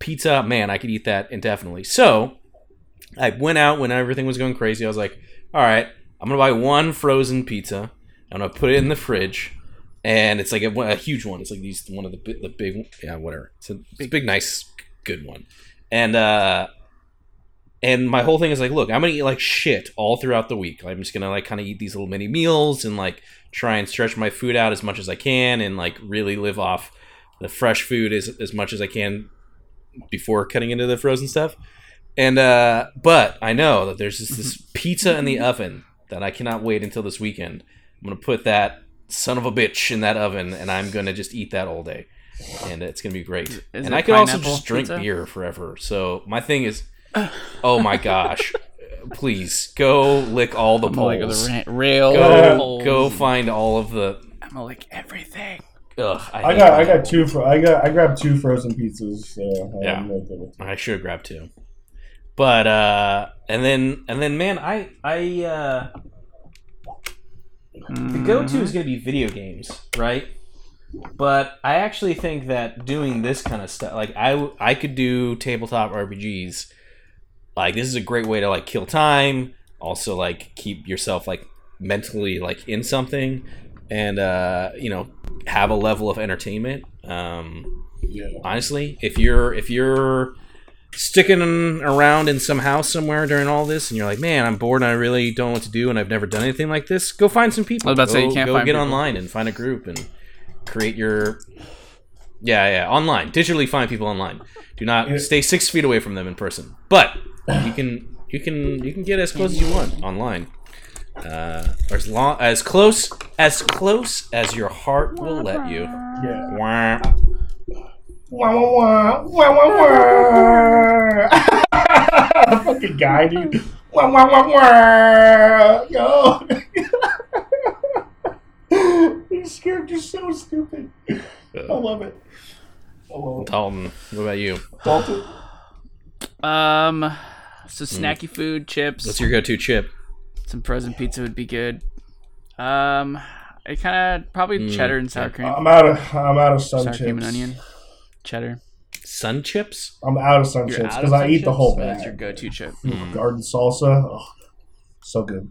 pizza, 0.00 0.42
man, 0.42 0.70
I 0.70 0.78
could 0.78 0.90
eat 0.90 1.04
that 1.04 1.30
indefinitely. 1.30 1.84
So 1.84 2.38
I 3.18 3.30
went 3.30 3.58
out 3.58 3.78
when 3.78 3.92
everything 3.92 4.26
was 4.26 4.38
going 4.38 4.54
crazy. 4.54 4.84
I 4.84 4.88
was 4.88 4.96
like, 4.96 5.16
all 5.54 5.60
right, 5.62 5.88
I'm 6.20 6.28
gonna 6.28 6.38
buy 6.38 6.52
one 6.52 6.92
frozen 6.92 7.44
pizza. 7.44 7.90
I'm 8.30 8.40
gonna 8.40 8.52
put 8.52 8.70
it 8.70 8.76
in 8.76 8.88
the 8.88 8.96
fridge, 8.96 9.52
and 10.04 10.40
it's 10.40 10.52
like 10.52 10.62
a, 10.62 10.80
a 10.80 10.96
huge 10.96 11.24
one. 11.24 11.40
It's 11.40 11.50
like 11.50 11.60
these 11.60 11.86
one 11.88 12.04
of 12.04 12.12
the 12.12 12.18
the 12.18 12.48
big 12.48 12.88
yeah 13.02 13.16
whatever. 13.16 13.52
It's 13.58 13.70
a, 13.70 13.78
it's 13.92 14.06
a 14.06 14.08
big 14.08 14.24
nice 14.24 14.64
good 15.04 15.24
one, 15.24 15.46
and 15.90 16.16
uh, 16.16 16.68
and 17.82 18.10
my 18.10 18.22
whole 18.22 18.38
thing 18.38 18.50
is 18.50 18.60
like, 18.60 18.72
look, 18.72 18.90
I'm 18.90 19.00
gonna 19.00 19.12
eat 19.12 19.22
like 19.22 19.40
shit 19.40 19.90
all 19.96 20.16
throughout 20.16 20.48
the 20.48 20.56
week. 20.56 20.84
I'm 20.84 20.98
just 20.98 21.14
gonna 21.14 21.30
like 21.30 21.44
kind 21.44 21.60
of 21.60 21.66
eat 21.66 21.78
these 21.78 21.94
little 21.94 22.08
mini 22.08 22.28
meals 22.28 22.84
and 22.84 22.96
like 22.96 23.22
try 23.52 23.76
and 23.76 23.88
stretch 23.88 24.16
my 24.16 24.30
food 24.30 24.56
out 24.56 24.72
as 24.72 24.82
much 24.82 24.98
as 24.98 25.08
I 25.08 25.14
can, 25.14 25.60
and 25.60 25.76
like 25.76 25.96
really 26.02 26.36
live 26.36 26.58
off 26.58 26.90
the 27.40 27.48
fresh 27.48 27.82
food 27.82 28.12
as 28.12 28.28
as 28.40 28.52
much 28.52 28.72
as 28.72 28.82
I 28.82 28.88
can 28.88 29.30
before 30.10 30.44
cutting 30.46 30.70
into 30.70 30.86
the 30.86 30.96
frozen 30.96 31.28
stuff. 31.28 31.56
And 32.16 32.38
uh, 32.38 32.88
but 33.00 33.38
I 33.40 33.52
know 33.52 33.86
that 33.86 33.98
there's 33.98 34.18
just 34.18 34.36
this 34.36 34.56
pizza 34.74 35.16
in 35.16 35.24
the 35.24 35.38
oven 35.38 35.84
that 36.08 36.22
I 36.22 36.30
cannot 36.30 36.62
wait 36.62 36.82
until 36.82 37.02
this 37.02 37.18
weekend. 37.20 37.62
I'm 38.00 38.08
gonna 38.08 38.16
put 38.20 38.44
that 38.44 38.82
son 39.08 39.38
of 39.38 39.46
a 39.46 39.52
bitch 39.52 39.90
in 39.90 40.00
that 40.00 40.16
oven, 40.16 40.52
and 40.54 40.70
I'm 40.70 40.90
gonna 40.90 41.12
just 41.12 41.34
eat 41.34 41.50
that 41.52 41.66
all 41.68 41.82
day, 41.82 42.06
and 42.66 42.82
it's 42.82 43.00
gonna 43.02 43.12
be 43.12 43.24
great. 43.24 43.48
Is 43.50 43.86
and 43.86 43.94
I 43.94 44.02
can 44.02 44.14
also 44.14 44.38
just 44.38 44.64
drink 44.66 44.88
pizza? 44.88 45.00
beer 45.00 45.26
forever. 45.26 45.76
So 45.78 46.22
my 46.26 46.40
thing 46.40 46.64
is, 46.64 46.84
oh 47.64 47.80
my 47.80 47.96
gosh, 47.96 48.52
please 49.12 49.72
go 49.76 50.20
lick 50.20 50.54
all 50.58 50.78
the 50.78 50.88
I'm 50.88 50.94
like 50.94 51.20
the 51.20 51.26
poles. 51.26 51.48
ra- 51.50 51.62
rail. 51.66 52.12
Go 52.12 52.56
poles. 52.58 52.84
go 52.84 53.10
find 53.10 53.48
all 53.48 53.78
of 53.78 53.90
the. 53.90 54.20
I'm 54.42 54.50
gonna 54.50 54.64
lick 54.64 54.86
everything. 54.90 55.60
Ugh, 55.98 56.20
I, 56.32 56.42
I 56.44 56.56
got 56.56 56.72
I 56.74 56.84
got 56.84 57.04
two. 57.04 57.26
Fro- 57.26 57.44
I 57.44 57.60
got 57.60 57.84
I 57.84 57.90
grabbed 57.90 58.22
two 58.22 58.36
frozen 58.38 58.72
pizzas. 58.72 59.24
So 59.24 59.80
Yeah. 59.82 60.00
no 60.00 60.52
I 60.60 60.76
should 60.76 60.92
have 60.92 61.02
grabbed 61.02 61.26
two. 61.26 61.48
But 62.38 62.68
uh 62.68 63.30
and 63.48 63.64
then 63.64 64.04
and 64.06 64.22
then 64.22 64.38
man, 64.38 64.60
I 64.60 64.90
I 65.02 65.42
uh 65.42 65.90
the 67.88 68.22
go-to 68.24 68.62
is 68.62 68.72
going 68.72 68.86
to 68.86 68.92
be 68.92 68.98
video 68.98 69.28
games, 69.28 69.82
right? 69.96 70.28
But 71.16 71.58
I 71.64 71.74
actually 71.74 72.14
think 72.14 72.46
that 72.46 72.84
doing 72.84 73.22
this 73.22 73.42
kind 73.42 73.60
of 73.60 73.70
stuff, 73.70 73.92
like 73.92 74.14
I 74.16 74.50
I 74.60 74.74
could 74.74 74.94
do 74.94 75.34
tabletop 75.34 75.90
RPGs. 75.90 76.72
Like 77.56 77.74
this 77.74 77.88
is 77.88 77.96
a 77.96 78.00
great 78.00 78.26
way 78.26 78.38
to 78.38 78.48
like 78.48 78.66
kill 78.66 78.86
time, 78.86 79.54
also 79.80 80.14
like 80.14 80.54
keep 80.54 80.86
yourself 80.86 81.26
like 81.26 81.44
mentally 81.80 82.38
like 82.38 82.68
in 82.68 82.84
something 82.84 83.44
and 83.90 84.18
uh 84.18 84.70
you 84.78 84.90
know 84.90 85.08
have 85.48 85.70
a 85.70 85.74
level 85.74 86.08
of 86.08 86.18
entertainment. 86.18 86.84
Um 87.02 87.84
Yeah. 88.02 88.28
honestly 88.44 88.96
if 89.02 89.18
you're 89.18 89.52
if 89.52 89.70
you're 89.70 90.34
sticking 90.92 91.40
around 91.82 92.28
in 92.28 92.40
some 92.40 92.60
house 92.60 92.92
somewhere 92.92 93.26
during 93.26 93.46
all 93.46 93.64
this 93.66 93.90
and 93.90 93.96
you're 93.98 94.06
like 94.06 94.18
man 94.18 94.44
i'm 94.46 94.56
bored 94.56 94.82
and 94.82 94.90
i 94.90 94.94
really 94.94 95.30
don't 95.32 95.48
know 95.48 95.52
what 95.52 95.62
to 95.62 95.70
do 95.70 95.90
and 95.90 95.98
i've 95.98 96.08
never 96.08 96.26
done 96.26 96.42
anything 96.42 96.68
like 96.68 96.86
this. 96.86 97.12
Go 97.12 97.28
find 97.28 97.52
some 97.54 97.64
people. 97.64 97.88
I 97.88 97.92
was 97.92 97.96
about 97.98 98.06
to 98.06 98.12
say, 98.12 98.20
Go- 98.22 98.28
you 98.28 98.34
can't 98.34 98.46
go 98.46 98.54
find 98.54 98.66
get 98.66 98.72
people. 98.72 98.82
online 98.82 99.16
and 99.16 99.30
find 99.30 99.48
a 99.48 99.52
group 99.52 99.86
and 99.86 100.06
create 100.66 100.96
your 100.96 101.40
yeah 102.40 102.68
yeah 102.68 102.88
online. 102.88 103.30
Digitally 103.32 103.68
find 103.68 103.88
people 103.88 104.06
online. 104.06 104.40
Do 104.76 104.84
not 104.84 105.20
stay 105.20 105.40
six 105.42 105.68
feet 105.68 105.84
away 105.84 106.00
from 106.00 106.14
them 106.14 106.26
in 106.26 106.34
person. 106.34 106.74
But 106.88 107.16
you 107.64 107.72
can 107.72 108.16
you 108.30 108.40
can 108.40 108.82
you 108.84 108.92
can 108.92 109.02
get 109.02 109.18
as 109.18 109.32
close 109.32 109.52
as 109.52 109.60
you 109.60 109.72
want 109.74 110.02
online. 110.02 110.48
Uh, 111.16 111.72
or 111.90 111.96
as 111.96 112.06
long 112.06 112.36
as 112.40 112.62
close 112.62 113.10
as 113.38 113.60
close 113.62 114.28
as 114.32 114.54
your 114.54 114.68
heart 114.68 115.18
will 115.18 115.42
let 115.42 115.68
you. 115.68 115.80
Yeah. 115.82 116.56
Wah. 116.56 117.00
Wah 118.30 118.52
wah 118.54 119.22
wah 119.24 119.50
wah 119.56 119.68
wah 119.68 121.28
wah. 121.28 122.58
Fucking 122.64 122.96
guy, 122.98 123.26
dude. 123.28 123.62
Wah 123.90 124.10
wah 124.10 124.26
wah 124.30 124.46
wah. 124.48 125.84
Yo. 125.88 126.46
These 129.30 129.54
scared 129.56 129.90
you 129.90 129.98
so 130.00 130.30
stupid. 130.32 130.90
I 131.10 131.16
love 131.72 132.02
it. 132.02 132.14
I 133.12 133.18
love 133.18 133.40
it. 133.42 133.46
Dalton, 133.46 133.90
what 134.12 134.22
about 134.22 134.38
you? 134.38 134.58
Dalton. 134.84 135.24
Um, 136.42 137.10
so 137.66 137.84
snacky 137.84 138.28
food, 138.28 138.68
chips, 138.68 139.06
What's 139.06 139.20
your 139.20 139.30
go-to 139.30 139.56
chip? 139.56 139.90
some 140.46 140.62
frozen 140.62 140.94
pizza 140.94 141.20
would 141.22 141.34
be 141.34 141.44
good. 141.46 141.82
Um, 142.58 143.18
I 143.66 143.74
kind 143.80 144.24
of 144.24 144.32
probably 144.32 144.58
Mm, 144.60 144.74
cheddar 144.74 144.96
and 144.98 145.10
sour 145.12 145.28
cream, 145.30 145.46
I'm 145.48 145.66
out 145.66 145.86
of 145.86 145.98
I'm 146.14 146.38
out 146.38 146.52
of 146.54 146.62
sun 146.62 146.84
sour 146.84 146.92
chips. 146.92 147.02
cream 147.02 147.16
and 147.18 147.26
onion, 147.26 147.56
cheddar. 148.28 148.60
Sun 149.04 149.42
chips? 149.42 149.98
I'm 150.02 150.18
out 150.18 150.40
of 150.42 150.46
sun 150.46 150.68
You're 150.68 150.78
chips 150.78 150.94
out 150.94 151.00
because 151.02 151.12
of 151.12 151.14
I 151.14 151.22
sun 151.24 151.30
eat 151.30 151.38
the 151.38 151.44
chips? 151.46 151.56
whole 151.56 151.72
Oh, 151.72 151.76
bag. 151.76 151.86
That's 151.94 152.04
your 152.04 152.14
go-to 152.14 152.50
chip. 152.50 152.74
Garden 153.12 153.40
salsa. 153.40 154.04
Oh, 154.04 154.26
so 155.02 155.22
good. 155.24 155.50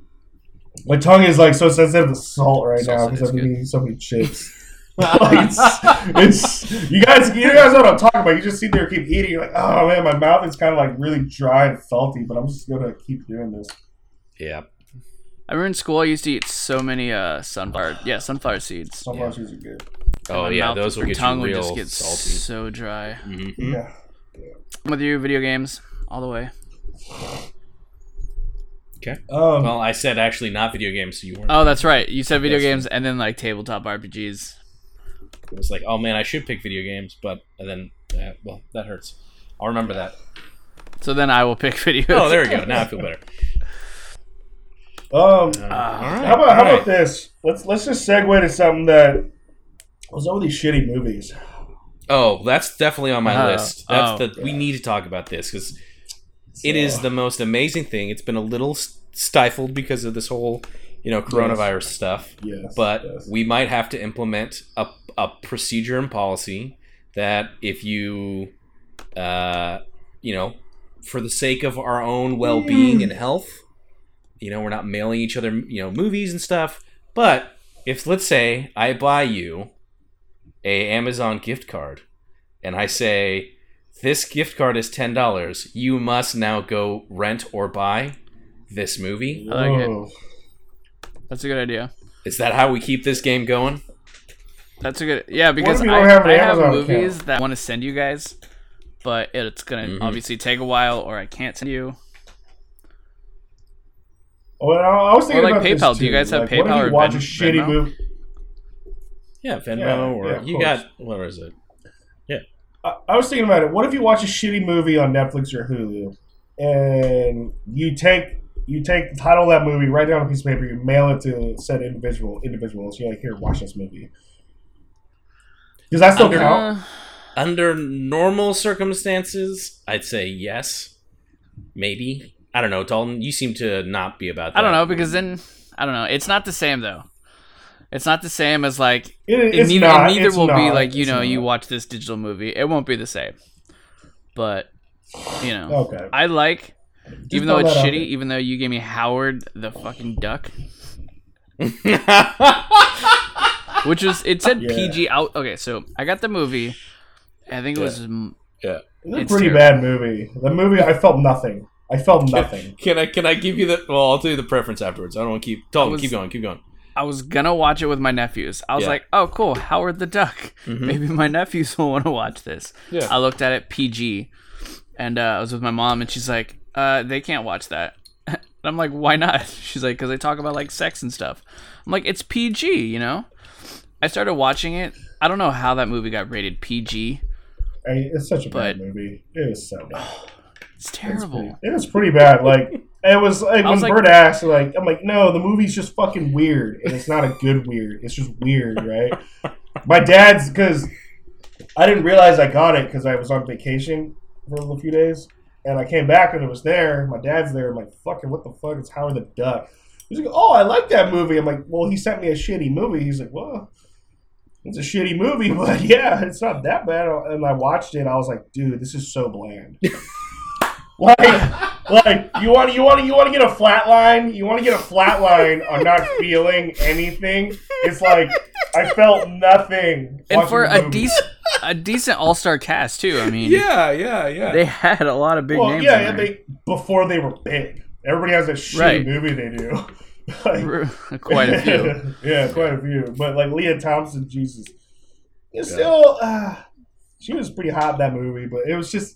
My 0.85 0.97
tongue 0.97 1.23
is 1.23 1.39
like 1.39 1.55
so 1.55 1.69
sensitive 1.69 2.09
to 2.09 2.15
salt 2.15 2.67
right 2.67 2.83
now 2.85 3.07
Salsa 3.07 3.11
because 3.11 3.21
is 3.21 3.29
I've 3.29 3.35
been 3.35 3.45
good. 3.45 3.51
eating 3.51 3.65
so 3.65 3.79
many 3.79 3.95
chips. 3.97 4.53
Like, 4.97 5.17
it's, 5.49 6.71
it's 6.71 6.91
you 6.91 7.01
guys 7.03 7.35
you 7.35 7.51
guys 7.51 7.73
know 7.73 7.79
what 7.79 7.87
I'm 7.87 7.97
talking 7.97 8.21
about. 8.21 8.35
You 8.35 8.41
just 8.43 8.59
sit 8.59 8.71
there 8.71 8.85
and 8.85 8.95
keep 8.95 9.07
eating. 9.07 9.31
You're 9.31 9.41
like, 9.41 9.53
oh 9.55 9.87
man, 9.87 10.03
my 10.03 10.15
mouth 10.17 10.45
is 10.47 10.55
kind 10.55 10.73
of 10.73 10.77
like 10.77 10.93
really 10.99 11.23
dry 11.25 11.67
and 11.67 11.81
salty, 11.81 12.23
but 12.27 12.37
I'm 12.37 12.47
just 12.47 12.69
gonna 12.69 12.93
keep 12.93 13.25
doing 13.27 13.51
this. 13.51 13.67
Yeah. 14.39 14.61
I 15.49 15.53
remember 15.53 15.67
in 15.67 15.73
school 15.73 15.99
I 15.99 16.03
used 16.03 16.25
to 16.25 16.31
eat 16.31 16.43
so 16.45 16.79
many 16.81 17.11
uh 17.11 17.41
sunflower, 17.41 17.99
yeah, 18.05 18.19
sunflower 18.19 18.59
seeds. 18.59 18.99
Sunflower 18.99 19.31
seeds 19.31 19.51
are 19.53 19.55
good. 19.55 19.83
Oh 20.29 20.43
My 20.43 20.49
yeah, 20.49 20.65
mouth- 20.67 20.75
those 20.75 20.97
will 20.97 21.05
get 21.05 21.17
tongue 21.17 21.37
you 21.37 21.41
would 21.43 21.47
real 21.51 21.61
just 21.61 21.75
get 21.75 21.87
salty. 21.87 22.17
so 22.37 22.69
dry. 22.69 23.17
Mhm. 23.25 23.53
Yeah. 23.57 23.91
I'm 24.85 24.91
with 24.91 25.01
you, 25.01 25.17
video 25.19 25.39
games 25.39 25.81
all 26.09 26.21
the 26.21 26.27
way. 26.27 26.49
Okay. 28.97 29.21
Um, 29.29 29.63
Well, 29.63 29.79
I 29.79 29.91
said 29.91 30.17
actually 30.17 30.49
not 30.49 30.71
video 30.71 30.91
games, 30.91 31.21
so 31.21 31.27
you 31.27 31.35
weren't. 31.35 31.51
Oh, 31.51 31.63
that's 31.63 31.83
right. 31.83 32.07
You 32.09 32.23
said 32.23 32.41
video 32.41 32.57
That's 32.57 32.65
games 32.65 32.87
and 32.87 33.05
then 33.05 33.17
like 33.17 33.37
tabletop 33.37 33.83
RPGs. 33.85 34.55
It 35.51 35.57
was 35.57 35.69
like, 35.71 35.83
oh 35.87 35.97
man, 35.97 36.15
I 36.15 36.23
should 36.23 36.45
pick 36.45 36.61
video 36.63 36.83
games, 36.83 37.15
but 37.21 37.39
and 37.59 37.69
then, 37.69 37.91
uh, 38.19 38.31
well, 38.43 38.61
that 38.73 38.85
hurts. 38.85 39.15
I'll 39.61 39.67
remember 39.67 39.93
that. 39.93 40.15
So 41.01 41.13
then 41.13 41.29
I 41.29 41.43
will 41.45 41.55
pick 41.55 41.77
video. 41.79 42.05
Oh, 42.09 42.29
there 42.29 42.41
we 42.41 42.49
go. 42.49 42.65
Now 42.65 42.81
I 42.81 42.85
feel 42.87 42.99
better. 42.99 43.19
um, 45.13 45.19
all 45.21 45.51
right. 45.51 46.25
how 46.25 46.33
about 46.35 46.55
how 46.55 46.61
about 46.63 46.85
this? 46.85 47.29
Let's 47.43 47.65
let's 47.65 47.85
just 47.85 48.07
segue 48.07 48.41
to 48.41 48.49
something 48.49 48.87
that 48.87 49.23
was 50.11 50.27
all 50.27 50.39
these 50.39 50.59
shitty 50.61 50.87
movies. 50.87 51.33
Oh, 52.09 52.43
that's 52.43 52.77
definitely 52.77 53.11
on 53.11 53.23
my 53.23 53.35
Oh, 53.35 53.51
list. 53.51 53.85
That's 53.89 54.21
oh. 54.21 54.27
the 54.27 54.41
we 54.41 54.53
need 54.53 54.73
to 54.73 54.79
talk 54.79 55.05
about 55.05 55.27
this 55.27 55.51
because 55.51 55.77
it 56.63 56.75
is 56.75 57.01
the 57.01 57.09
most 57.09 57.39
amazing 57.39 57.85
thing. 57.85 58.09
It's 58.09 58.21
been 58.21 58.37
a 58.37 58.41
little 58.41 58.75
stifled 59.11 59.73
because 59.73 60.05
of 60.05 60.13
this 60.13 60.29
whole, 60.29 60.63
you 61.03 61.11
know, 61.11 61.21
coronavirus 61.21 61.83
stuff. 61.83 62.35
Yes, 62.41 62.73
but 62.75 63.03
yes. 63.03 63.27
we 63.29 63.43
might 63.43 63.67
have 63.67 63.89
to 63.89 64.01
implement 64.01 64.63
a, 64.77 64.87
a 65.17 65.27
procedure 65.41 65.97
and 65.97 66.09
policy 66.09 66.77
that 67.15 67.51
if 67.61 67.83
you 67.83 68.53
uh, 69.17 69.79
you 70.21 70.33
know 70.33 70.53
for 71.03 71.19
the 71.19 71.29
sake 71.29 71.63
of 71.63 71.77
our 71.77 72.01
own 72.01 72.37
well-being 72.37 73.01
and 73.01 73.11
health 73.11 73.47
you 74.39 74.51
know 74.51 74.61
we're 74.61 74.69
not 74.69 74.85
mailing 74.85 75.21
each 75.21 75.37
other 75.37 75.49
you 75.51 75.81
know 75.81 75.89
movies 75.89 76.31
and 76.31 76.41
stuff 76.41 76.83
but 77.13 77.57
if 77.85 78.05
let's 78.05 78.25
say 78.25 78.71
i 78.75 78.91
buy 78.91 79.23
you 79.23 79.69
a 80.63 80.89
amazon 80.89 81.37
gift 81.39 81.67
card 81.67 82.01
and 82.63 82.75
i 82.75 82.85
say 82.85 83.53
this 84.03 84.25
gift 84.25 84.55
card 84.57 84.77
is 84.77 84.89
$10 84.91 85.69
you 85.73 85.99
must 85.99 86.35
now 86.35 86.61
go 86.61 87.05
rent 87.09 87.45
or 87.51 87.67
buy 87.67 88.15
this 88.69 88.99
movie 88.99 89.47
I 89.51 89.69
like 89.69 89.87
it. 89.89 90.11
That's 91.29 91.43
a 91.43 91.47
good 91.47 91.57
idea. 91.57 91.91
is 92.25 92.37
that 92.37 92.53
how 92.53 92.71
we 92.71 92.79
keep 92.79 93.03
this 93.03 93.21
game 93.21 93.45
going 93.45 93.81
That's 94.81 95.01
a 95.01 95.05
good 95.05 95.23
yeah 95.27 95.51
because 95.51 95.81
I, 95.81 95.99
have 96.07 96.25
I 96.27 96.33
have 96.33 96.57
movies 96.59 97.15
account? 97.15 97.25
that 97.25 97.37
I 97.37 97.41
want 97.41 97.51
to 97.51 97.55
send 97.55 97.83
you 97.83 97.93
guys, 97.93 98.35
but 99.03 99.29
it's 99.33 99.63
gonna 99.63 99.87
Mhm. 99.87 100.01
obviously 100.01 100.37
take 100.37 100.59
a 100.59 100.65
while, 100.65 100.99
or 100.99 101.17
I 101.17 101.25
can't 101.25 101.57
send 101.57 101.71
you. 101.71 101.95
And 104.59 104.79
I 104.79 104.87
I 104.87 105.13
was 105.15 105.25
thinking 105.25 105.39
Or, 105.45 105.49
like, 105.49 105.51
about 105.53 105.63
this, 105.63 105.81
PayPal. 105.81 105.97
Do 105.97 106.05
you 106.05 106.11
guys 106.11 106.29
have 106.31 106.41
Like, 106.41 106.51
what 106.51 106.59
if 106.59 106.65
PayPal 106.67 106.77
you 106.77 106.83
or 106.87 106.91
watch 106.91 107.11
Ven- 107.13 107.21
a 107.21 107.23
shitty 107.23 107.67
movie? 107.67 107.95
Yeah 109.41 109.59
venmo 109.59 109.79
Yeah, 109.79 109.97
or 109.99 110.27
yeah, 110.31 110.41
you 110.41 110.53
course. 110.55 110.65
got 110.65 110.85
what 110.97 111.19
is 111.21 111.37
it 111.39 111.53
I, 112.83 112.95
I 113.09 113.17
was 113.17 113.27
thinking 113.27 113.43
about 113.45 113.63
it. 113.63 113.71
What 113.71 113.85
if 113.85 113.93
you 113.93 114.01
watch 114.03 114.23
a 114.23 114.27
shitty 114.27 114.63
movie 114.63 114.97
on 114.99 115.11
Netflix 115.11 115.51
or 115.53 115.65
Hulu, 115.67 116.15
and 116.59 117.51
you 117.73 117.95
take 117.95 118.37
you 118.67 118.83
take 118.83 119.13
the 119.13 119.19
title 119.19 119.45
of 119.45 119.49
that 119.49 119.65
movie, 119.65 119.87
write 119.87 120.07
down 120.09 120.21
on 120.21 120.27
a 120.27 120.29
piece 120.29 120.41
of 120.41 120.45
paper, 120.45 120.63
you 120.63 120.75
mail 120.83 121.09
it 121.09 121.19
to 121.21 121.55
said 121.57 121.81
individual 121.81 122.39
individuals. 122.45 122.99
You're 122.99 123.09
like, 123.09 123.19
here, 123.19 123.35
watch 123.35 123.61
this 123.61 123.75
movie. 123.75 124.11
Does 125.91 126.01
that 126.01 126.13
still 126.13 126.27
Under- 126.27 126.37
count? 126.37 126.79
Under 127.35 127.75
normal 127.75 128.53
circumstances, 128.53 129.81
I'd 129.87 130.03
say 130.05 130.27
yes. 130.27 130.95
Maybe. 131.75 132.35
I 132.53 132.61
don't 132.61 132.69
know, 132.71 132.83
Dalton. 132.83 133.21
You 133.21 133.31
seem 133.31 133.53
to 133.55 133.83
not 133.83 134.19
be 134.19 134.29
about 134.29 134.53
that. 134.53 134.59
I 134.59 134.61
don't 134.61 134.71
know 134.71 134.85
because 134.85 135.11
then 135.11 135.39
I 135.77 135.85
don't 135.85 135.93
know. 135.95 136.05
It's 136.05 136.27
not 136.27 136.45
the 136.45 136.51
same 136.53 136.81
though. 136.81 137.03
It's 137.91 138.05
not 138.05 138.21
the 138.21 138.29
same 138.29 138.65
as 138.65 138.79
like 138.79 139.17
It, 139.27 139.39
and 139.39 139.53
it's 139.53 139.69
neither, 139.69 139.87
not. 139.87 140.07
neither 140.07 140.27
it's 140.27 140.35
will 140.35 140.47
be 140.47 140.71
like 140.71 140.93
you 140.93 141.05
know 141.05 141.17
not. 141.17 141.27
you 141.27 141.41
watch 141.41 141.67
this 141.67 141.85
digital 141.85 142.17
movie. 142.17 142.49
It 142.55 142.67
won't 142.67 142.85
be 142.85 142.95
the 142.95 143.07
same. 143.07 143.33
but 144.35 144.69
you 145.43 145.53
know, 145.53 145.87
Okay. 145.87 146.09
I 146.11 146.25
like. 146.25 146.73
Just 147.09 147.33
even 147.33 147.47
though 147.47 147.59
it's 147.59 147.73
that 147.73 147.79
out 147.79 147.85
shitty, 147.85 148.07
even 148.07 148.27
though 148.27 148.35
you 148.37 148.57
gave 148.57 148.69
me 148.69 148.79
Howard 148.79 149.47
the 149.55 149.71
fucking 149.71 150.15
duck, 150.15 150.51
which 153.85 154.03
was 154.03 154.23
it 154.25 154.41
said 154.41 154.61
Yeah. 154.61 154.69
PG 154.75 155.09
out. 155.09 155.35
Okay, 155.35 155.55
so 155.55 155.83
I 155.97 156.05
got 156.05 156.21
the 156.21 156.27
movie. 156.27 156.75
I 157.49 157.61
think 157.61 157.77
it 157.77 157.81
was 157.81 158.01
yeah. 158.63 158.79
It's 159.05 159.31
a 159.31 159.33
pretty 159.33 159.49
terrible. 159.49 159.57
bad 159.57 159.81
movie. 159.81 160.29
The 160.35 160.53
movie, 160.53 160.81
I 160.81 160.93
felt 160.93 161.19
nothing. 161.19 161.67
I 161.89 161.97
felt 161.97 162.29
nothing. 162.29 162.75
Can 162.75 162.97
I 162.97 163.05
can 163.05 163.25
I 163.25 163.35
give 163.35 163.57
you 163.57 163.65
the? 163.67 163.85
Well, 163.87 164.11
I'll 164.11 164.19
tell 164.19 164.31
you 164.31 164.37
the 164.37 164.43
preference 164.43 164.81
afterwards. 164.81 165.15
I 165.15 165.21
don't 165.21 165.29
want 165.31 165.43
to 165.43 165.45
keep. 165.45 165.71
Tell 165.71 165.83
I 165.83 165.87
was- 165.87 166.01
keep 166.01 166.11
going. 166.11 166.29
Keep 166.29 166.41
going. 166.41 166.59
I 166.97 167.03
was 167.03 167.21
gonna 167.21 167.53
watch 167.55 167.81
it 167.81 167.85
with 167.85 167.99
my 167.99 168.11
nephews. 168.11 168.63
I 168.67 168.75
was 168.75 168.83
Yeah. 168.83 168.89
like, 168.89 169.05
"Oh, 169.13 169.27
cool, 169.27 169.55
Howard 169.55 169.99
the 169.99 170.05
Duck. 170.07 170.53
Mhm. 170.65 170.79
Maybe 170.81 171.07
my 171.07 171.27
nephews 171.27 171.77
will 171.77 171.91
want 171.91 172.05
to 172.05 172.11
watch 172.11 172.43
this." 172.43 172.73
Yeah. 172.91 173.07
I 173.09 173.17
looked 173.19 173.41
at 173.41 173.51
it 173.51 173.69
PG, 173.69 174.31
and 174.97 175.17
uh, 175.19 175.21
I 175.21 175.39
was 175.39 175.53
with 175.53 175.61
my 175.61 175.71
mom, 175.71 176.01
and 176.01 176.09
she's 176.09 176.27
like, 176.27 176.57
uh, 176.75 177.03
"They 177.03 177.21
can't 177.21 177.43
watch 177.45 177.69
that." 177.69 177.95
and 178.27 178.37
I'm 178.63 178.77
like, 178.77 178.91
"Why 178.91 179.15
not?" 179.15 179.45
She's 179.61 179.83
like, 179.83 179.97
"Cause 179.97 180.09
they 180.09 180.17
talk 180.17 180.39
about 180.39 180.55
like 180.55 180.71
sex 180.71 181.01
and 181.03 181.13
stuff." 181.13 181.41
I'm 181.85 181.91
like, 181.91 182.05
"It's 182.05 182.21
PG, 182.23 182.67
you 182.87 182.99
know." 182.99 183.25
I 184.01 184.07
started 184.07 184.33
watching 184.33 184.73
it. 184.73 184.93
I 185.21 185.27
don't 185.27 185.37
know 185.39 185.51
how 185.51 185.73
that 185.75 185.87
movie 185.87 186.09
got 186.09 186.29
rated 186.31 186.61
PG. 186.61 187.21
I, 187.87 187.91
it's 188.13 188.27
such 188.27 188.45
a 188.45 188.49
bad 188.49 188.79
movie. 188.79 189.23
It 189.33 189.49
was 189.49 189.69
so 189.69 189.87
bad. 189.91 190.07
It's 190.75 190.91
terrible. 190.91 191.57
It 191.63 191.71
was 191.73 191.87
pretty 191.87 192.11
bad. 192.11 192.43
Like 192.43 192.83
it 193.07 193.21
was 193.21 193.41
like 193.41 193.63
I 193.65 193.69
when 193.69 193.71
was 193.71 193.81
like- 193.81 193.93
Bert 193.93 194.07
asked, 194.07 194.43
like 194.43 194.73
I'm 194.77 194.85
like, 194.85 195.03
no, 195.03 195.31
the 195.31 195.39
movie's 195.39 195.73
just 195.75 195.95
fucking 195.95 196.31
weird, 196.33 196.81
and 196.83 196.93
it's 196.93 197.07
not 197.07 197.23
a 197.23 197.29
good 197.39 197.67
weird. 197.67 197.99
It's 198.03 198.13
just 198.13 198.31
weird, 198.39 198.83
right? 198.85 199.13
My 199.85 199.99
dad's 199.99 200.49
because 200.49 200.87
I 201.75 201.85
didn't 201.85 202.03
realize 202.03 202.39
I 202.39 202.47
got 202.51 202.75
it 202.75 202.87
because 202.87 203.05
I 203.05 203.15
was 203.15 203.29
on 203.31 203.45
vacation 203.45 204.15
for 204.49 204.73
a 204.73 204.79
few 204.79 204.91
days, 204.91 205.27
and 205.65 205.77
I 205.77 205.85
came 205.85 206.07
back 206.07 206.33
and 206.33 206.43
it 206.43 206.49
was 206.49 206.63
there. 206.63 207.07
My 207.07 207.19
dad's 207.19 207.53
there. 207.53 207.69
I'm 207.69 207.75
like, 207.75 207.93
fucking, 208.03 208.29
what 208.29 208.43
the 208.43 208.51
fuck? 208.61 208.77
It's 208.77 208.89
Howard 208.89 209.15
the 209.15 209.27
Duck. 209.35 209.69
He's 210.09 210.19
like, 210.19 210.29
oh, 210.31 210.53
I 210.53 210.63
like 210.63 210.89
that 210.89 211.11
movie. 211.13 211.37
I'm 211.37 211.45
like, 211.45 211.63
well, 211.67 211.89
he 211.89 211.97
sent 211.97 212.21
me 212.21 212.29
a 212.29 212.33
shitty 212.33 212.71
movie. 212.71 213.03
He's 213.03 213.19
like, 213.19 213.31
well. 213.31 213.71
It's 214.63 214.77
a 214.77 214.81
shitty 214.81 215.17
movie, 215.17 215.51
but 215.53 215.81
yeah, 215.81 216.25
it's 216.25 216.41
not 216.41 216.63
that 216.63 216.85
bad. 216.85 217.07
And 217.07 217.45
I 217.45 217.53
watched 217.53 217.95
it. 217.95 218.05
I 218.07 218.15
was 218.17 218.27
like, 218.27 218.51
dude, 218.51 218.79
this 218.81 218.95
is 218.95 219.13
so 219.13 219.29
bland. 219.29 219.77
like, 220.99 221.89
like 221.89 222.31
you 222.41 222.49
want 222.51 222.73
you 222.73 222.83
want 222.83 223.03
you 223.05 223.13
want 223.15 223.31
to 223.31 223.37
get 223.37 223.47
a 223.47 223.53
flat 223.53 223.87
line. 223.87 224.33
You 224.33 224.45
want 224.45 224.59
to 224.59 224.63
get 224.65 224.73
a 224.73 224.81
flat 224.81 225.21
line 225.21 225.61
on 225.61 225.83
not 225.83 226.01
feeling 226.19 226.73
anything. 226.79 227.55
It's 227.83 228.01
like 228.01 228.29
I 228.75 228.89
felt 228.89 229.29
nothing. 229.29 230.23
And 230.29 230.47
for 230.49 230.63
a 230.65 230.89
decent, 230.89 231.25
a 231.63 231.73
decent 231.73 232.17
all 232.19 232.33
star 232.35 232.57
cast 232.57 233.01
too. 233.01 233.19
I 233.19 233.29
mean, 233.29 233.51
Yeah, 233.51 233.91
yeah, 233.91 234.27
yeah. 234.27 234.51
they 234.51 234.65
had 234.65 235.01
a 235.01 235.13
lot 235.15 235.37
of 235.37 235.47
big 235.47 235.59
well, 235.59 235.69
names. 235.69 235.83
yeah, 235.83 236.01
yeah, 236.01 236.11
they 236.15 236.41
before 236.65 237.07
they 237.07 237.19
were 237.19 237.35
big. 237.43 237.83
Everybody 238.05 238.33
has 238.33 238.47
a 238.49 238.53
shitty 238.53 238.79
Right. 238.79 239.05
movie 239.05 239.33
they 239.33 239.55
do. 239.55 239.85
Like- 240.43 241.21
quite 241.21 241.49
a 241.49 241.61
few. 241.61 242.15
yeah, 242.29 242.51
quite 242.51 242.73
a 242.73 242.77
few. 242.81 243.13
But 243.17 243.37
like 243.37 243.49
Lea 243.51 243.77
Thompson, 243.79 244.27
Jesus, 244.27 244.65
it's 245.53 245.71
still. 245.71 246.17
Uh, 246.21 246.55
she 247.19 247.33
was 247.33 247.49
pretty 247.49 247.69
hot 247.69 247.93
in 247.93 247.99
that 247.99 248.13
movie, 248.13 248.45
but 248.45 248.67
it 248.67 248.75
was 248.75 248.91
just, 248.91 249.15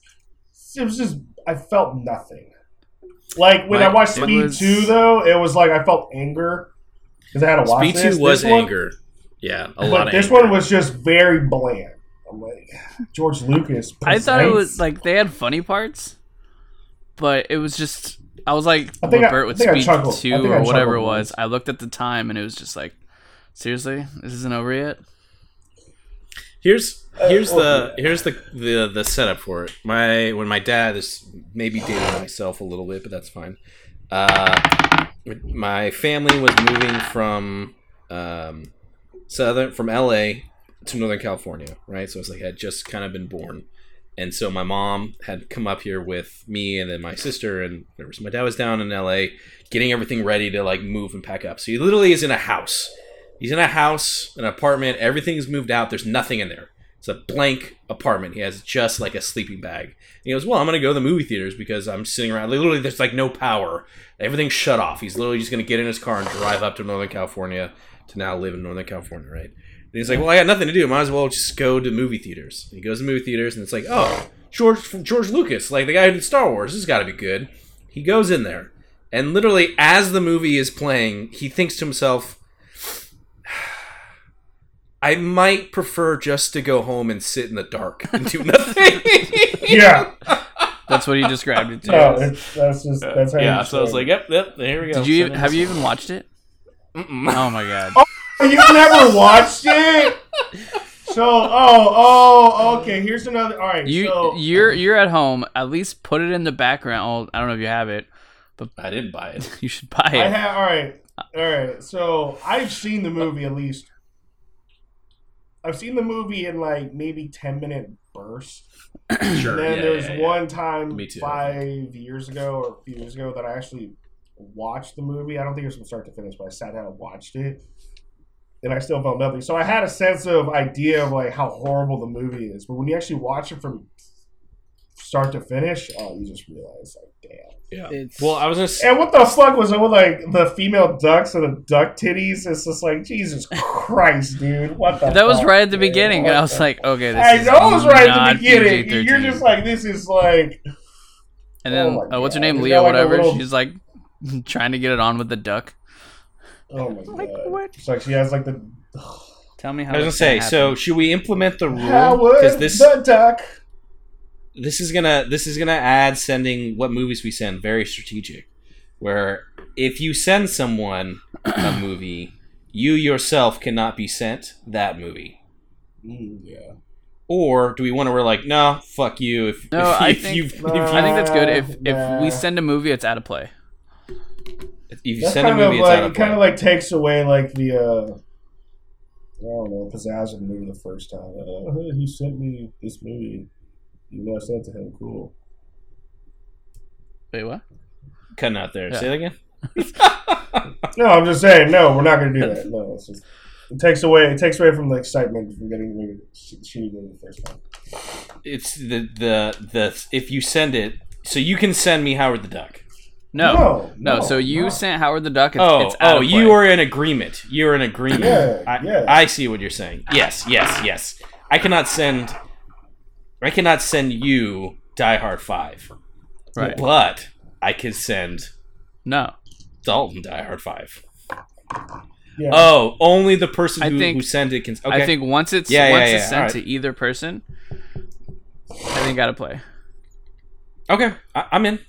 it 0.77 0.83
was 0.83 0.97
just. 0.97 1.17
I 1.47 1.55
felt 1.55 1.95
nothing. 1.95 2.51
Like 3.37 3.67
when 3.67 3.81
I 3.81 3.87
watched 3.87 4.13
Speed 4.15 4.43
was- 4.43 4.59
Two, 4.59 4.81
though, 4.81 5.25
it 5.25 5.39
was 5.39 5.55
like 5.55 5.71
I 5.71 5.83
felt 5.83 6.09
anger 6.13 6.71
because 7.25 7.43
I 7.43 7.49
had 7.49 7.63
to 7.63 7.69
watch 7.69 7.83
Speed 7.83 7.95
this. 7.95 8.15
two 8.17 8.21
was 8.21 8.41
This 8.41 8.51
one- 8.51 8.59
anger. 8.61 8.91
Yeah, 9.39 9.65
a 9.65 9.73
but 9.81 9.89
lot 9.89 10.07
of 10.07 10.11
this 10.13 10.25
anger. 10.25 10.41
one 10.41 10.49
was 10.51 10.69
just 10.69 10.93
very 10.93 11.39
bland. 11.47 11.93
I'm 12.29 12.41
like 12.41 12.69
George 13.13 13.41
Lucas. 13.41 13.93
I 14.05 14.19
thought 14.19 14.43
it 14.43 14.51
was 14.51 14.79
like 14.79 15.01
they 15.01 15.13
had 15.15 15.31
funny 15.33 15.61
parts, 15.61 16.17
but 17.15 17.47
it 17.49 17.57
was 17.57 17.75
just 17.77 18.19
I 18.45 18.53
was 18.53 18.65
like 18.65 18.89
I 19.01 19.07
think 19.07 19.23
what 19.23 19.25
I- 19.25 19.31
Bert 19.31 19.43
I 19.45 19.47
with 19.47 19.57
think 19.57 19.81
Speed 19.83 20.13
Two 20.41 20.45
or 20.51 20.61
whatever 20.61 20.95
it 20.95 21.01
was. 21.01 21.29
once. 21.29 21.31
I 21.37 21.45
looked 21.45 21.69
at 21.69 21.79
the 21.79 21.87
time 21.87 22.29
and 22.29 22.37
it 22.37 22.43
was 22.43 22.55
just 22.55 22.75
like, 22.75 22.93
seriously, 23.53 24.05
this 24.21 24.33
isn't 24.33 24.53
over 24.53 24.73
yet. 24.73 24.99
Here's 26.61 27.07
here's 27.27 27.51
Uh, 27.51 27.55
the 27.95 28.01
here's 28.01 28.21
the, 28.23 28.31
the 28.53 28.89
the 28.93 29.03
setup 29.03 29.39
for 29.39 29.65
it. 29.65 29.71
My 29.83 30.31
when 30.31 30.47
my 30.47 30.59
dad 30.59 30.95
is 30.95 31.25
maybe 31.53 31.79
dating 31.79 32.19
myself 32.19 32.61
a 32.61 32.63
little 32.63 32.85
bit, 32.85 33.01
but 33.03 33.11
that's 33.11 33.29
fine. 33.29 33.57
Uh, 34.11 35.07
my 35.43 35.91
family 35.91 36.39
was 36.39 36.53
moving 36.69 36.99
from 36.99 37.75
um, 38.09 38.65
southern 39.27 39.71
from 39.71 39.89
L.A. 39.89 40.45
to 40.85 40.97
Northern 40.97 41.19
California, 41.19 41.77
right? 41.87 42.09
So 42.09 42.19
it's 42.19 42.29
like 42.29 42.41
I 42.41 42.47
had 42.47 42.57
just 42.57 42.85
kind 42.85 43.03
of 43.03 43.11
been 43.11 43.27
born, 43.27 43.63
and 44.17 44.33
so 44.33 44.51
my 44.51 44.63
mom 44.63 45.15
had 45.25 45.49
come 45.49 45.65
up 45.65 45.81
here 45.81 46.01
with 46.01 46.43
me 46.47 46.79
and 46.79 46.91
then 46.91 47.01
my 47.01 47.15
sister 47.15 47.63
and 47.63 47.85
my 48.19 48.29
dad 48.29 48.43
was 48.43 48.55
down 48.55 48.81
in 48.81 48.91
L.A. 48.91 49.33
getting 49.71 49.91
everything 49.91 50.23
ready 50.23 50.51
to 50.51 50.61
like 50.63 50.81
move 50.81 51.13
and 51.13 51.23
pack 51.23 51.43
up. 51.45 51.59
So 51.59 51.71
he 51.71 51.77
literally 51.79 52.11
is 52.11 52.21
in 52.23 52.29
a 52.31 52.37
house. 52.37 52.93
He's 53.41 53.51
in 53.51 53.57
a 53.57 53.65
house, 53.65 54.35
an 54.37 54.45
apartment. 54.45 54.99
Everything's 54.99 55.47
moved 55.47 55.71
out. 55.71 55.89
There's 55.89 56.05
nothing 56.05 56.41
in 56.41 56.49
there. 56.49 56.69
It's 56.99 57.07
a 57.07 57.15
blank 57.15 57.79
apartment. 57.89 58.35
He 58.35 58.41
has 58.41 58.61
just 58.61 58.99
like 58.99 59.15
a 59.15 59.21
sleeping 59.21 59.59
bag. 59.59 59.85
And 59.85 59.95
he 60.23 60.31
goes, 60.31 60.45
"Well, 60.45 60.59
I'm 60.59 60.67
gonna 60.67 60.79
go 60.79 60.89
to 60.89 60.93
the 60.93 61.01
movie 61.01 61.23
theaters 61.23 61.55
because 61.55 61.87
I'm 61.87 62.05
sitting 62.05 62.31
around. 62.31 62.51
Literally, 62.51 62.79
there's 62.79 62.99
like 62.99 63.15
no 63.15 63.29
power. 63.29 63.87
Everything's 64.19 64.53
shut 64.53 64.79
off. 64.79 65.01
He's 65.01 65.17
literally 65.17 65.39
just 65.39 65.49
gonna 65.49 65.63
get 65.63 65.79
in 65.79 65.87
his 65.87 65.97
car 65.97 66.19
and 66.19 66.29
drive 66.29 66.61
up 66.61 66.75
to 66.75 66.83
Northern 66.83 67.09
California 67.09 67.71
to 68.09 68.19
now 68.19 68.37
live 68.37 68.53
in 68.53 68.61
Northern 68.61 68.85
California, 68.85 69.31
right?" 69.31 69.45
And 69.45 69.53
he's 69.93 70.07
like, 70.07 70.19
"Well, 70.19 70.29
I 70.29 70.35
got 70.35 70.45
nothing 70.45 70.67
to 70.67 70.73
do. 70.73 70.85
Might 70.85 71.01
as 71.01 71.09
well 71.09 71.27
just 71.27 71.57
go 71.57 71.79
to 71.79 71.89
movie 71.89 72.19
theaters." 72.19 72.67
And 72.69 72.77
he 72.77 72.87
goes 72.87 72.99
to 72.99 73.03
movie 73.03 73.25
theaters, 73.25 73.55
and 73.55 73.63
it's 73.63 73.73
like, 73.73 73.85
"Oh, 73.89 74.29
George 74.51 74.87
George 75.01 75.31
Lucas, 75.31 75.71
like 75.71 75.87
the 75.87 75.93
guy 75.93 76.05
who 76.05 76.11
did 76.11 76.23
Star 76.23 76.51
Wars. 76.51 76.73
This 76.73 76.81
has 76.81 76.85
got 76.85 76.99
to 76.99 77.05
be 77.05 77.13
good." 77.13 77.49
He 77.89 78.03
goes 78.03 78.29
in 78.29 78.43
there, 78.43 78.71
and 79.11 79.33
literally, 79.33 79.73
as 79.79 80.11
the 80.11 80.21
movie 80.21 80.59
is 80.59 80.69
playing, 80.69 81.29
he 81.31 81.49
thinks 81.49 81.77
to 81.77 81.85
himself. 81.85 82.37
I 85.01 85.15
might 85.15 85.71
prefer 85.71 86.17
just 86.17 86.53
to 86.53 86.61
go 86.61 86.81
home 86.81 87.09
and 87.09 87.21
sit 87.23 87.49
in 87.49 87.55
the 87.55 87.63
dark 87.63 88.05
and 88.13 88.25
do 88.29 88.43
nothing. 88.43 89.01
yeah. 89.67 90.11
That's 90.87 91.07
what 91.07 91.17
he 91.17 91.23
described 91.27 91.71
it 91.71 91.83
to. 91.83 91.91
No, 91.91 92.19
that's 92.19 92.83
just 92.83 93.01
that's 93.01 93.33
how 93.33 93.39
yeah, 93.39 93.63
so 93.63 93.79
I 93.79 93.81
was 93.81 93.93
like, 93.93 94.07
yep, 94.07 94.25
yep, 94.29 94.57
there 94.57 94.81
we 94.81 94.87
go. 94.91 94.99
Did 94.99 95.07
you 95.07 95.23
Send 95.23 95.35
have 95.37 95.51
this- 95.51 95.57
you 95.57 95.63
even 95.63 95.81
watched 95.81 96.09
it? 96.09 96.27
Mm-mm. 96.93 97.33
Oh 97.33 97.49
my 97.49 97.63
god! 97.63 97.93
Oh, 97.95 98.03
it. 98.41 98.51
You've 98.51 98.73
never 98.73 99.15
watched 99.17 99.63
it. 99.65 100.17
So, 101.05 101.23
oh, 101.25 101.49
oh, 101.49 102.79
okay. 102.81 102.99
Here's 103.01 103.27
another. 103.27 103.61
All 103.61 103.67
right. 103.69 103.87
You 103.87 104.07
so, 104.07 104.35
you're 104.35 104.73
you're 104.73 104.97
at 104.97 105.09
home. 105.09 105.45
At 105.55 105.69
least 105.69 106.03
put 106.03 106.19
it 106.21 106.31
in 106.31 106.43
the 106.43 106.51
background. 106.51 107.29
I 107.33 107.39
don't 107.39 107.47
know 107.47 107.53
if 107.53 107.61
you 107.61 107.67
have 107.67 107.87
it. 107.87 108.07
But 108.57 108.69
I 108.77 108.89
didn't 108.89 109.11
buy 109.11 109.29
it. 109.29 109.49
You 109.61 109.69
should 109.69 109.89
buy 109.89 110.09
I 110.13 110.17
it. 110.25 110.33
have. 110.33 110.55
All 110.57 110.63
right. 110.63 111.01
All 111.17 111.41
right. 111.51 111.81
So 111.83 112.37
I've 112.45 112.71
seen 112.73 113.03
the 113.03 113.09
movie 113.09 113.45
at 113.45 113.53
least. 113.53 113.85
I've 115.63 115.77
seen 115.77 115.95
the 115.95 116.01
movie 116.01 116.45
in 116.45 116.59
like 116.59 116.93
maybe 116.93 117.27
ten 117.27 117.59
minute 117.59 117.91
bursts. 118.13 118.63
Sure. 119.35 119.51
And 119.51 119.59
then 119.59 119.75
yeah, 119.77 119.81
there's 119.81 120.05
yeah, 120.05 120.13
yeah. 120.15 120.27
one 120.27 120.47
time 120.47 120.97
too. 120.97 121.19
five 121.19 121.95
years 121.95 122.29
ago 122.29 122.55
or 122.55 122.77
a 122.79 122.83
few 122.83 122.95
years 122.95 123.13
ago 123.13 123.33
that 123.35 123.45
I 123.45 123.53
actually 123.53 123.91
watched 124.37 124.95
the 124.95 125.01
movie. 125.01 125.37
I 125.37 125.43
don't 125.43 125.53
think 125.53 125.63
it 125.63 125.67
was 125.67 125.75
from 125.75 125.85
start 125.85 126.05
to 126.05 126.11
finish, 126.11 126.35
but 126.37 126.45
I 126.45 126.49
sat 126.49 126.73
down 126.73 126.85
and 126.85 126.97
watched 126.97 127.35
it. 127.35 127.63
And 128.63 128.73
I 128.73 128.79
still 128.79 129.01
felt 129.01 129.19
nothing. 129.19 129.41
So 129.41 129.55
I 129.55 129.63
had 129.63 129.83
a 129.83 129.89
sense 129.89 130.25
of 130.25 130.49
idea 130.49 131.03
of 131.03 131.11
like 131.11 131.33
how 131.33 131.49
horrible 131.49 131.99
the 131.99 132.07
movie 132.07 132.45
is. 132.45 132.65
But 132.65 132.75
when 132.75 132.87
you 132.87 132.95
actually 132.95 133.17
watch 133.17 133.51
it 133.51 133.61
from 133.61 133.87
start 135.11 135.33
to 135.33 135.41
finish, 135.41 135.89
oh, 135.99 136.17
you 136.17 136.25
just 136.25 136.47
realize 136.47 136.95
like, 137.01 137.11
damn. 137.21 137.39
Yeah. 137.69 137.87
It's- 138.01 138.21
Well, 138.21 138.35
I 138.35 138.47
was 138.47 138.57
gonna. 138.57 138.89
And 138.89 138.97
what 138.99 139.11
the 139.11 139.25
fuck 139.25 139.57
was 139.57 139.71
it 139.73 139.79
with 139.79 139.91
like 139.91 140.19
the 140.31 140.45
female 140.57 140.97
ducks 140.97 141.35
and 141.35 141.43
the 141.43 141.61
duck 141.63 141.97
titties? 141.97 142.45
It's 142.49 142.63
just 142.65 142.81
like 142.83 143.03
Jesus 143.03 143.45
Christ, 143.47 144.39
dude. 144.39 144.77
What 144.77 144.99
the? 145.01 145.09
That 145.11 145.25
was 145.27 145.43
right 145.43 145.61
at 145.63 145.71
the 145.71 145.77
man? 145.77 145.89
beginning, 145.89 146.23
What 146.23 146.29
and 146.29 146.37
I 146.37 146.41
was 146.41 146.53
the- 146.53 146.59
like, 146.63 146.83
okay, 146.83 147.11
this 147.11 147.25
I 147.25 147.35
is 147.35 147.45
know 147.47 147.69
it 147.69 147.73
was 147.73 147.85
right 147.85 148.09
at 148.09 148.29
the 148.33 148.39
beginning. 148.39 148.83
PG-13. 148.85 149.05
You're 149.05 149.19
just 149.31 149.41
like, 149.41 149.63
this 149.65 149.83
is 149.85 150.07
like. 150.07 150.61
and 151.65 151.73
then 151.73 151.87
Oh 151.87 152.17
uh, 152.17 152.21
what's 152.21 152.35
her 152.35 152.41
name, 152.41 152.61
Lea, 152.61 152.75
like, 152.75 152.83
whatever. 152.83 153.17
little- 153.17 153.37
She's 153.37 153.51
like 153.53 153.73
trying 154.45 154.71
to 154.73 154.79
get 154.79 154.91
it 154.93 154.99
on 155.01 155.17
with 155.17 155.27
the 155.29 155.35
duck. 155.37 155.73
Oh 156.73 156.89
my 156.89 157.01
Like, 157.03 157.33
god! 157.33 157.51
what? 157.51 157.75
It's 157.77 157.87
like 157.87 158.01
she 158.01 158.13
has 158.13 158.31
like 158.31 158.45
the 158.45 158.61
Tell 159.57 159.73
me 159.73 159.83
how. 159.83 159.93
I 159.93 159.97
was 159.97 160.05
gonna 160.05 160.11
say. 160.13 160.35
happen. 160.35 160.49
So, 160.49 160.75
should 160.75 160.95
we 160.97 161.11
implement 161.13 161.59
the 161.59 161.69
rule? 161.69 161.79
Howard 161.79 162.35
Because 162.41 162.57
this 162.57 162.79
the 162.79 163.01
duck. 163.05 163.39
This 164.55 164.79
is 164.81 164.91
gonna 164.91 165.25
this 165.29 165.47
is 165.47 165.57
gonna 165.57 165.71
add 165.71 166.17
sending 166.17 166.77
what 166.77 166.91
movies 166.91 167.23
we 167.23 167.31
send 167.31 167.61
very 167.61 167.85
strategic. 167.85 168.47
Where 168.99 169.45
if 169.75 169.99
you 169.99 170.13
send 170.13 170.49
someone 170.49 171.21
a 171.45 171.77
movie, 171.81 172.33
you 172.71 172.93
yourself 172.93 173.59
cannot 173.59 173.97
be 173.97 174.07
sent 174.07 174.53
that 174.67 174.99
movie. 174.99 175.41
yeah. 176.03 176.73
Or 177.27 177.73
do 177.73 177.83
we 177.83 177.91
want 177.91 178.07
to? 178.07 178.11
We're 178.11 178.23
like, 178.23 178.45
no, 178.45 178.81
fuck 178.83 179.21
you. 179.21 179.47
If, 179.47 179.71
No, 179.71 179.79
if, 179.79 180.01
I 180.01 180.09
if 180.09 180.21
think- 180.21 180.35
you 180.35 180.43
if 180.45 180.61
Nah. 180.61 180.73
you 180.75 180.81
I 180.81 181.01
think 181.01 181.15
that's 181.15 181.31
good. 181.31 181.47
If 181.49 181.77
if 181.85 182.21
we 182.21 182.29
send 182.29 182.59
a 182.59 182.61
movie, 182.61 182.91
it's 182.91 183.05
out 183.05 183.17
of 183.17 183.23
play. 183.23 183.49
if 184.89 184.99
you 185.05 185.21
That 185.21 185.31
send 185.31 185.47
a 185.47 185.51
kind 185.51 185.61
movie, 185.63 185.77
of 185.77 185.79
it's 185.79 185.87
like 185.87 185.97
out 185.99 186.03
of 186.03 186.11
it 186.11 186.15
kind 186.15 186.33
of 186.33 186.39
like 186.39 186.57
takes 186.57 186.91
away 186.91 187.23
like 187.23 187.53
the 187.53 187.71
uh 187.79 188.17
I 189.39 189.43
don't 189.43 189.71
know 189.71 189.89
pizzazz 189.91 190.33
of 190.33 190.41
the 190.41 190.45
movie 190.45 190.65
the 190.67 190.77
first 190.77 191.09
time. 191.09 191.21
Uh, 191.31 191.95
he 191.95 192.05
sent 192.05 192.37
me 192.37 192.71
this 192.83 193.01
movie. 193.01 193.47
You 194.11 194.25
know, 194.25 194.35
I 194.35 194.39
said 194.39 194.63
to 194.65 194.71
him, 194.71 194.93
"Cool." 194.99 195.33
Wait, 197.33 197.43
what? 197.43 197.61
Cutting 198.37 198.57
out 198.57 198.73
there. 198.73 198.89
Yeah. 198.89 198.99
Say 198.99 199.07
that 199.07 199.13
again. 199.13 199.35
No, 200.97 201.05
I'm 201.05 201.25
just 201.25 201.39
saying. 201.41 201.71
No, 201.71 201.95
we're 201.95 202.01
not 202.03 202.19
going 202.19 202.33
to 202.33 202.39
do 202.41 202.53
that. 202.53 202.67
No, 202.67 202.93
it's 202.95 203.07
just 203.07 203.23
it 203.69 203.79
takes 203.79 204.03
away 204.03 204.25
it 204.25 204.37
takes 204.37 204.59
away 204.59 204.75
from 204.75 204.89
the 204.89 204.95
excitement 204.95 205.57
from 205.57 205.69
getting 205.69 205.97
rid 205.97 206.09
of 206.09 206.17
sh- 206.33 206.55
shitty 206.61 206.91
the 206.91 207.17
first 207.21 207.45
time. 207.45 207.59
It's 208.43 208.75
the 208.75 209.07
the 209.17 209.55
the 209.71 210.05
if 210.11 210.29
you 210.29 210.41
send 210.41 210.75
it, 210.75 210.95
so 211.23 211.39
you 211.39 211.55
can 211.55 211.73
send 211.73 212.03
me 212.03 212.15
Howard 212.15 212.43
the 212.43 212.49
Duck. 212.49 212.83
No. 213.31 213.53
No, 213.53 213.91
No, 213.97 214.15
no, 214.17 214.21
so 214.21 214.37
you 214.37 214.63
no. 214.63 214.69
sent 214.69 214.99
Howard 214.99 215.23
the 215.23 215.29
Duck. 215.29 215.55
It's, 215.55 215.63
oh, 215.63 215.87
it's 215.87 215.95
out 216.01 216.17
oh, 216.17 216.21
you 216.21 216.51
are 216.51 216.65
in 216.65 216.79
agreement. 216.79 217.45
You're 217.49 217.73
in 217.75 217.81
agreement. 217.81 218.25
Yeah, 218.25 218.63
I, 218.67 218.83
yeah. 218.83 219.05
I 219.07 219.25
see 219.27 219.47
what 219.47 219.61
you're 219.61 219.69
saying. 219.69 220.03
Yes, 220.11 220.45
yes, 220.49 220.81
yes. 220.83 221.21
I 221.49 221.57
cannot 221.57 221.87
send. 221.87 222.35
I 223.41 223.49
cannot 223.49 223.81
send 223.81 224.13
you 224.13 224.77
Die 224.95 225.17
Hard 225.17 225.41
Five, 225.41 225.91
right. 226.55 226.77
but 226.77 227.29
I 227.61 227.73
can 227.73 227.93
send 227.93 228.49
No, 229.05 229.33
Dalton 229.83 230.21
Die 230.21 230.43
Hard 230.43 230.61
Five. 230.61 231.03
Yeah. 232.37 232.49
Oh, 232.53 232.95
only 232.99 233.35
the 233.35 233.47
person 233.47 233.83
who, 233.91 233.99
think- 233.99 234.17
who 234.17 234.21
sent 234.23 234.53
it 234.53 234.61
can. 234.61 234.75
Okay. 234.85 235.03
I 235.03 235.05
think 235.05 235.21
once 235.23 235.53
it's 235.53 235.69
Yeah, 235.69 235.87
yeah, 235.87 235.91
once 235.91 236.09
yeah, 236.09 236.15
it's 236.17 236.25
sent 236.29 236.35
alright. 236.37 236.51
to 236.53 236.59
either 236.63 236.93
person, 236.93 237.41
I 238.71 239.03
think 239.03 239.15
gotta 239.17 239.33
play. 239.33 239.59
Okay, 240.89 241.13
I, 241.35 241.45
I'm 241.51 241.65
in. 241.65 241.79